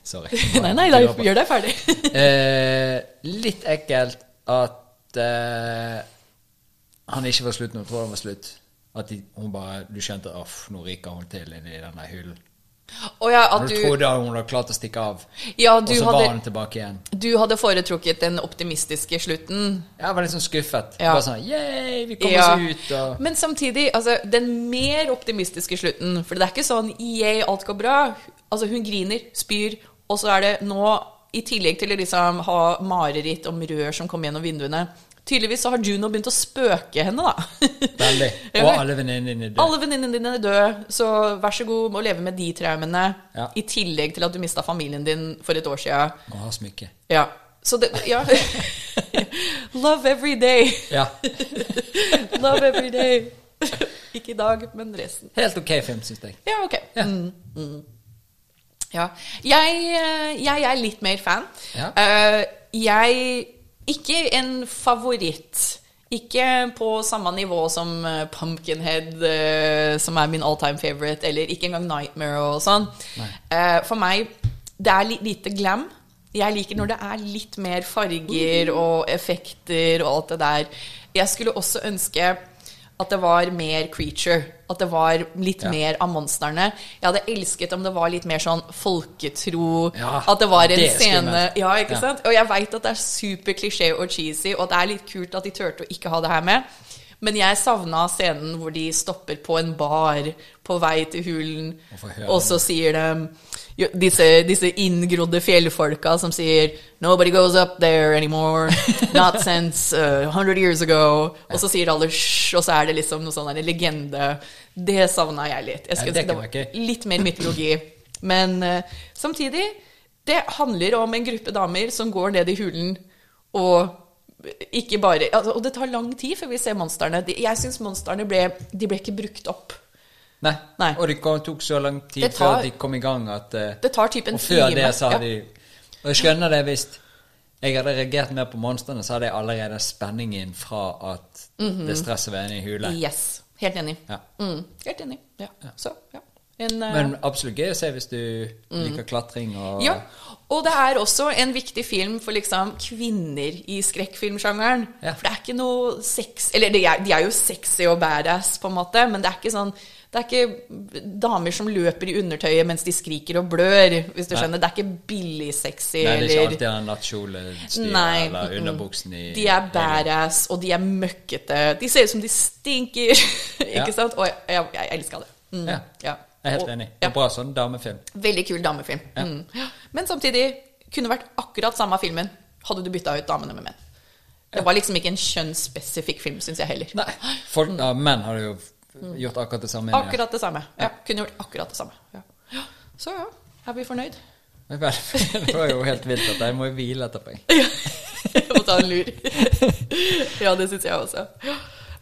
Sorry. 0.02 0.32
Nei, 0.64 0.73
nei, 0.74 0.89
da, 0.90 1.02
gjør 1.05 1.36
deg 1.43 1.47
ferdig. 1.51 1.74
Eh, 2.23 2.97
litt 3.28 3.62
ekkelt 3.69 4.24
at 4.51 5.20
eh, 5.20 6.01
han 7.12 7.28
ikke 7.28 7.44
var 7.47 7.55
slutt 7.56 7.77
når 7.77 7.85
hun 7.85 7.90
tror 7.93 8.02
han 8.06 8.16
var 8.16 8.20
slutt. 8.20 8.51
At 8.97 9.09
de, 9.09 9.20
hun 9.36 9.52
bare 9.52 9.85
Du 9.89 10.01
skjønte 10.05 10.32
at 10.36 10.56
nå 10.73 10.82
ryker 10.85 11.14
hun 11.16 11.28
til 11.32 11.52
inni 11.56 11.78
denne 11.81 12.09
hyllen. 12.10 12.40
Og 13.24 13.30
ja, 13.32 13.46
at 13.54 13.64
du 13.66 13.72
du, 13.72 13.76
trodde 13.80 14.09
hun 14.20 14.34
hadde 14.34 14.42
klart 14.50 14.70
å 14.70 14.74
stikke 14.76 15.02
av, 15.02 15.22
ja, 15.56 15.74
og 15.74 15.86
du, 15.88 15.94
så 15.96 16.06
var 16.06 16.26
hun 16.28 16.42
tilbake 16.44 16.78
igjen. 16.78 16.98
du 17.10 17.30
hadde 17.40 17.56
foretrukket 17.59 18.20
den 18.22 18.38
optimistiske 18.42 19.20
slutten. 19.22 19.78
Jeg 20.00 20.16
var 20.16 20.26
litt 20.26 20.34
sånn 20.34 20.44
skuffet. 20.44 20.98
Ja. 21.00 21.14
Bare 21.16 21.24
sånn 21.26 21.46
Yay, 21.46 22.04
vi 22.10 22.18
kommer 22.20 22.42
oss 22.42 22.66
ut, 22.68 22.92
og 22.98 23.22
Men 23.24 23.38
samtidig, 23.38 23.88
altså, 23.96 24.18
den 24.28 24.50
mer 24.70 25.10
optimistiske 25.14 25.78
slutten 25.80 26.20
For 26.26 26.36
det 26.36 26.46
er 26.46 26.52
ikke 26.54 26.66
sånn 26.66 26.92
yay, 26.98 27.40
alt 27.46 27.64
går 27.66 27.78
bra. 27.78 27.96
Altså, 28.52 28.68
hun 28.70 28.84
griner, 28.86 29.24
spyr, 29.36 29.78
og 30.10 30.20
så 30.20 30.34
er 30.36 30.44
det 30.44 30.52
nå, 30.68 30.92
i 31.32 31.40
tillegg 31.48 31.80
til 31.80 31.94
å 31.94 31.96
liksom 31.96 32.42
ha 32.44 32.60
mareritt 32.84 33.48
om 33.48 33.62
rør 33.70 33.96
som 33.96 34.10
kommer 34.10 34.28
gjennom 34.28 34.44
vinduene 34.44 34.84
Tydeligvis 35.24 35.61
så 35.62 35.70
har 35.70 35.78
Juno 35.86 36.09
begynt 36.11 36.27
å 36.27 36.35
spøke 36.35 37.05
henne, 37.07 37.23
da. 37.23 37.69
Veldig. 38.01 38.28
Og 38.65 38.70
alle 38.73 38.97
venninnene 38.99 39.31
dine 39.31 39.51
døde. 39.53 39.62
Alle 39.62 39.78
venninnene 39.78 40.16
dine 40.16 40.32
er 40.35 40.43
døde, 40.43 40.65
så 40.90 41.11
vær 41.43 41.55
så 41.55 41.66
god 41.69 41.94
å 41.94 42.03
leve 42.03 42.24
med 42.27 42.35
de 42.39 42.49
traumene. 42.59 43.05
Ja. 43.36 43.47
I 43.55 43.62
tillegg 43.70 44.16
til 44.16 44.27
at 44.27 44.35
du 44.35 44.40
mista 44.43 44.65
familien 44.66 45.07
din 45.07 45.28
for 45.47 45.59
et 45.59 45.69
år 45.70 45.78
sia. 45.78 46.03
Og 46.32 46.43
har 46.43 46.57
smykke. 46.59 46.90
Ja. 47.12 47.28
Så 47.62 47.78
det 47.78 47.93
Ja. 48.11 48.24
Love 49.85 50.11
every 50.11 50.35
day. 50.35 50.73
Ja. 50.90 51.07
Love 52.43 52.66
every 52.73 52.90
day. 52.90 53.31
Ikke 54.15 54.35
i 54.35 54.36
dag, 54.36 54.66
men 54.74 54.90
resten. 54.99 55.31
Helt 55.39 55.57
ok 55.57 55.70
film, 55.86 56.03
syns 56.03 56.19
jeg. 56.23 56.35
Ja, 56.47 56.59
ok. 56.65 56.74
Ja. 56.97 57.07
Mm. 57.07 57.82
Ja. 58.93 59.09
Jeg, 59.44 59.78
eh, 60.03 60.44
jeg 60.44 60.66
er 60.66 60.74
litt 60.82 61.03
mer 61.03 61.23
fan. 61.23 61.47
Ja. 61.78 61.94
Uh, 61.94 62.43
jeg 62.74 63.47
Ikke 63.90 64.26
en 64.34 64.66
favoritt. 64.68 65.78
Ikke 66.12 66.44
på 66.76 66.88
samme 67.06 67.32
nivå 67.34 67.64
som 67.72 68.04
eh, 68.04 68.26
Pumpkinhead, 68.30 69.14
eh, 69.24 69.96
som 70.02 70.18
er 70.20 70.28
min 70.28 70.44
all 70.44 70.59
time 70.60 70.78
favorite, 70.78 71.24
eller 71.26 71.48
ikke 71.48 71.70
engang 71.70 71.88
Nightmare 71.88 72.42
og 72.52 72.60
sånn. 72.62 72.86
Eh, 73.48 73.80
for 73.88 73.96
meg 74.00 74.28
det 74.82 74.92
er 74.92 75.24
lite 75.24 75.52
glam. 75.54 75.86
Jeg 76.34 76.56
liker 76.56 76.78
når 76.78 76.92
det 76.92 76.98
er 77.04 77.24
litt 77.24 77.59
mer 77.60 77.84
farger 77.86 78.70
og 78.72 79.09
effekter 79.12 80.04
og 80.04 80.10
alt 80.12 80.32
det 80.32 80.38
der. 80.42 80.84
Jeg 81.14 81.28
skulle 81.28 81.56
også 81.56 81.82
ønske 81.88 82.30
at 83.03 83.11
det 83.12 83.19
var 83.23 83.51
mer 83.55 83.89
creature. 83.93 84.45
At 84.73 84.79
det 84.81 84.89
var 84.91 85.24
litt 85.37 85.62
Ja. 85.66 85.70
mer 85.70 85.97
av 86.01 86.09
monstrene. 86.09 86.70
Jeg 87.03 87.11
hadde 87.11 87.24
elsket 87.29 87.73
om 87.77 87.83
det 87.85 87.93
var 87.93 88.09
litt 88.15 88.24
mer 88.24 88.39
sånn 88.41 88.62
folketro. 88.73 89.93
Ja, 89.99 90.23
at 90.27 90.39
det 90.41 90.49
var 90.49 90.65
en 90.65 90.79
det 90.79 90.93
scene. 90.97 91.51
Ja, 91.57 91.74
ikke 91.83 91.93
Ja. 91.97 92.01
sant? 92.01 92.20
Og 92.24 92.33
jeg 92.33 92.49
veit 92.49 92.74
at 92.74 92.83
det 92.83 92.91
er 92.91 92.95
super 93.03 93.53
klisjé 93.53 93.93
og 93.99 94.09
cheesy, 94.09 94.55
og 94.57 94.69
det 94.70 94.79
er 94.79 94.87
litt 94.87 95.07
kult 95.12 95.35
at 95.35 95.45
de 95.45 95.51
turte 95.51 95.85
å 95.85 95.89
ikke 95.91 96.09
ha 96.11 96.20
det 96.20 96.31
her 96.31 96.41
med. 96.43 96.62
Men 97.23 97.39
jeg 97.39 97.59
savna 97.61 98.09
scenen 98.11 98.57
hvor 98.59 98.73
de 98.74 98.89
stopper 98.94 99.39
på 99.44 99.61
en 99.61 99.73
bar 99.78 100.27
på 100.66 100.78
vei 100.82 101.05
til 101.11 101.23
hulen, 101.27 101.69
Og 102.27 102.40
så 102.43 102.59
sier 102.59 102.99
de 102.99 103.28
disse, 103.99 104.27
disse 104.47 104.70
inngrodde 104.82 105.40
fjellfolka 105.40 106.16
som 106.19 106.32
sier 106.35 106.74
'Nobody 107.01 107.31
goes 107.31 107.55
up 107.55 107.78
there 107.81 108.16
anymore. 108.16 108.70
Not 109.15 109.40
since 109.47 109.93
uh, 109.97 110.28
100 110.28 110.59
years 110.59 110.82
ago.' 110.82 111.35
Og 111.49 111.61
så 111.61 111.69
sier 111.69 111.90
alle 111.90 112.07
'hysj', 112.07 112.57
og 112.57 112.65
så 112.65 112.73
er 112.73 112.86
det 112.86 112.97
liksom 112.97 113.23
noe 113.23 113.32
sånn 113.32 113.49
en 113.55 113.65
legende. 113.65 114.39
Det 114.74 115.11
savna 115.11 115.47
jeg 115.49 115.65
litt. 115.65 115.89
Jeg 115.89 115.97
skulle 115.97 116.19
ønske 116.19 116.59
det 116.59 116.66
var 116.66 116.74
litt 116.74 117.07
mer 117.07 117.23
mytologi. 117.23 117.78
Men 118.32 118.62
uh, 118.62 118.82
samtidig, 119.15 119.65
det 120.27 120.43
handler 120.59 120.99
om 120.99 121.15
en 121.15 121.24
gruppe 121.24 121.51
damer 121.51 121.90
som 121.90 122.11
går 122.12 122.31
ned 122.31 122.49
i 122.49 122.59
hulen 122.59 122.97
og 123.53 124.02
ikke 124.73 124.98
bare 125.01 125.28
altså, 125.32 125.52
Og 125.56 125.62
det 125.62 125.73
tar 125.74 125.86
lang 125.86 126.12
tid 126.19 126.36
før 126.36 126.48
vi 126.48 126.59
ser 126.59 126.74
monstrene. 126.74 127.24
Jeg 127.28 127.56
syns 127.59 127.81
monstrene 127.81 128.24
ble, 128.28 128.51
de 128.73 128.86
ble 128.90 128.98
ikke 128.98 129.14
brukt 129.16 129.48
opp. 129.48 129.73
Nei. 130.43 130.55
Nei. 130.78 130.94
Og 130.98 131.06
det 131.09 131.20
tok 131.23 131.60
så 131.62 131.78
lang 131.81 132.01
tid 132.10 132.23
tar- 132.32 132.56
før 132.56 132.62
de 132.62 132.70
kom 132.70 132.94
i 132.94 132.98
gang 132.98 133.28
at 133.31 133.55
eh, 133.55 133.74
Det 133.82 133.93
tar 133.93 134.09
typ 134.09 134.28
en 134.28 134.35
Og 134.35 134.40
før 134.40 134.69
time. 134.69 134.74
det 134.81 134.94
så 134.94 135.10
Ja. 135.12 135.19
de 135.19 135.32
Og 136.05 136.10
jeg 136.10 136.16
skjønner 136.16 136.51
det 136.51 136.64
hvis 136.64 136.86
jeg 137.62 137.77
hadde 137.77 137.93
reagert 137.94 138.32
mer 138.32 138.44
på 138.51 138.56
monstrene, 138.59 139.05
så 139.05 139.12
hadde 139.12 139.27
jeg 139.27 139.35
allerede 139.39 139.78
spenningen 139.78 140.52
fra 140.55 141.12
at 141.12 141.48
det 141.59 141.97
stresset 141.98 142.32
var 142.32 142.48
inne 142.48 142.59
i 142.59 142.64
hule. 142.64 142.90
Yes, 142.93 143.43
Helt 143.60 143.77
enig. 143.77 143.97
Ja. 144.09 144.16
Mm, 144.40 144.64
helt 144.85 145.01
enig. 145.01 145.19
Ja. 145.39 145.47
Så, 145.77 145.93
ja. 146.12 146.19
En, 146.59 146.83
eh, 146.83 146.93
Men 146.95 147.16
absolutt 147.23 147.57
gøy 147.59 147.70
å 147.73 147.77
se 147.77 147.89
hvis 147.95 148.11
du 148.11 148.19
liker 148.70 149.07
klatring 149.09 149.57
og 149.57 149.83
ja. 149.85 149.97
Og 150.53 150.61
det 150.66 150.73
er 150.77 150.99
også 151.01 151.31
en 151.41 151.55
viktig 151.55 151.85
film 151.87 152.19
for 152.20 152.37
liksom 152.37 152.74
kvinner 152.77 153.55
i 153.73 153.79
skrekkfilmsjangeren. 153.81 154.85
Ja. 155.01 155.15
For 155.16 155.24
det 155.24 155.31
er 155.31 155.41
ikke 155.41 155.57
noe 155.57 155.95
sex 156.05 156.51
Eller 156.53 156.69
de 156.74 156.83
er, 156.85 157.01
de 157.01 157.15
er 157.16 157.24
jo 157.24 157.31
sexy 157.33 157.87
og 157.89 157.99
badass, 158.03 158.59
på 158.61 158.69
en 158.69 158.77
måte, 158.77 159.07
men 159.09 159.24
det 159.24 159.31
er 159.31 159.39
ikke 159.41 159.55
sånn 159.55 159.73
det 160.12 160.20
er 160.20 160.27
ikke 160.27 161.05
damer 161.23 161.55
som 161.57 161.70
løper 161.73 162.11
i 162.12 162.19
undertøyet 162.20 162.66
mens 162.69 162.83
de 162.85 162.93
skriker 162.93 163.39
og 163.41 163.47
blør, 163.55 163.95
hvis 164.12 164.27
du 164.29 164.35
Nei. 164.35 164.41
skjønner. 164.43 164.61
Det 164.61 164.69
er 164.69 164.74
ikke 164.74 164.99
billig 165.09 165.55
sexy 165.57 166.03
Nei, 166.05 166.16
det 166.20 166.27
er 166.27 166.35
ikke 166.35 166.51
alltid 166.51 166.66
en 166.69 166.91
nattkjole 166.91 167.45
eller 167.87 168.59
underbuksen 168.59 169.15
i 169.16 169.23
De 169.33 169.47
er 169.49 169.70
badass, 169.73 170.43
og 170.53 170.61
de 170.61 170.74
er 170.77 170.85
møkkete. 170.85 171.62
De 171.81 171.89
ser 171.89 172.05
ut 172.05 172.12
som 172.12 172.20
de 172.20 172.29
stinker. 172.29 173.16
Ja. 173.73 173.87
ikke 173.87 173.95
sant? 173.97 174.12
Og 174.20 174.27
jeg, 174.27 174.35
jeg, 174.53 174.66
jeg 174.74 174.89
elska 174.99 175.23
det. 175.23 175.31
Mm, 175.57 175.65
Ja. 175.70 175.79
ja. 176.05 176.15
Jeg 176.43 176.51
er 176.51 176.56
helt 176.56 176.62
Og- 176.62 176.69
enig. 176.74 176.86
ja. 176.89 176.94
Det 177.01 177.09
er 177.09 177.14
bra 177.14 177.28
sånn 177.28 177.55
damefilm. 177.55 177.98
Veldig 178.14 178.47
kul 178.48 178.62
damefilm. 178.62 179.01
Mm. 179.16 179.44
Men 179.93 180.06
samtidig 180.06 180.55
kunne 180.94 181.09
vært 181.09 181.24
akkurat 181.39 181.77
samme 181.77 181.98
filmen 182.02 182.31
hadde 182.69 182.85
du 182.85 182.90
bytta 182.90 183.16
ut 183.19 183.27
damene 183.28 183.55
med 183.55 183.64
menn. 183.64 183.74
Det 184.52 184.64
var 184.64 184.74
liksom 184.74 184.97
ikke 184.97 185.09
en 185.09 185.16
kjønnsspesifikk 185.16 186.20
film, 186.20 186.40
syns 186.40 186.59
jeg 186.59 186.66
heller. 186.69 186.86
Nei, 186.94 187.06
folk, 187.48 187.70
ja, 187.78 187.93
menn 187.94 188.20
har 188.27 188.36
jo 188.39 188.56
gjort 189.16 189.36
akkurat 189.40 189.60
det 189.62 189.70
samme. 189.70 189.93
Akkurat 189.97 190.31
det 190.32 190.40
samme. 190.40 190.60
Ja, 190.78 190.90
kunne 191.06 191.24
gjort 191.24 191.39
akkurat 191.40 191.69
det 191.69 191.77
samme. 191.77 191.93
Ja. 192.14 192.20
Ja. 192.52 192.60
Så 192.98 193.10
ja, 193.16 193.24
er 193.66 193.73
vi 193.73 193.85
fornøyd? 193.85 194.12
Det 194.69 194.81
var 195.55 195.69
jo 195.73 195.82
helt 195.82 196.05
vilt 196.06 196.28
at 196.35 196.39
jeg 196.40 196.55
må 196.55 196.69
hvile 196.74 197.05
etterpå. 197.09 197.31
jeg. 197.31 197.66
Jeg 198.32 198.44
må 198.48 198.62
ta 198.64 198.77
en 198.78 198.86
lur. 198.89 199.05
Ja, 200.40 200.55
det 200.55 200.69
syns 200.70 200.85
jeg 200.85 200.94
også. 200.94 201.27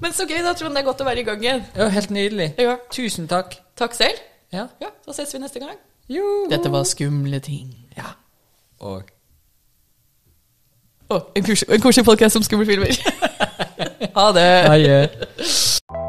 Men 0.01 0.13
så 0.13 0.27
gøy, 0.29 0.43
da, 0.45 0.53
Trond. 0.55 0.75
Det 0.77 0.83
er 0.83 0.87
godt 0.87 1.01
å 1.01 1.07
være 1.09 1.23
i 1.23 1.25
gang 1.27 1.41
igjen. 1.43 1.63
Ja, 1.77 1.89
helt 1.89 2.11
nydelig. 2.15 2.51
Ja. 2.61 2.77
Tusen 2.93 3.27
takk. 3.31 3.57
Takk 3.77 3.95
selv. 3.97 4.21
Ja. 4.53 4.67
Ja, 4.81 4.89
Så 5.07 5.13
ses 5.13 5.35
vi 5.35 5.39
neste 5.39 5.59
gang. 5.59 5.79
Jo. 6.09 6.47
Dette 6.51 6.73
var 6.73 6.83
skumle 6.85 7.39
ting. 7.39 7.75
Ja. 7.97 8.15
Og 8.81 9.03
oh, 11.11 11.21
en 11.37 11.81
koselig 11.81 12.05
podkast 12.05 12.37
om 12.37 12.43
skumle 12.43 12.67
filmer. 12.67 12.95
ha 14.19 14.33
det. 14.33 14.51
Adjø. 14.71 15.07
Skumle 15.39 16.00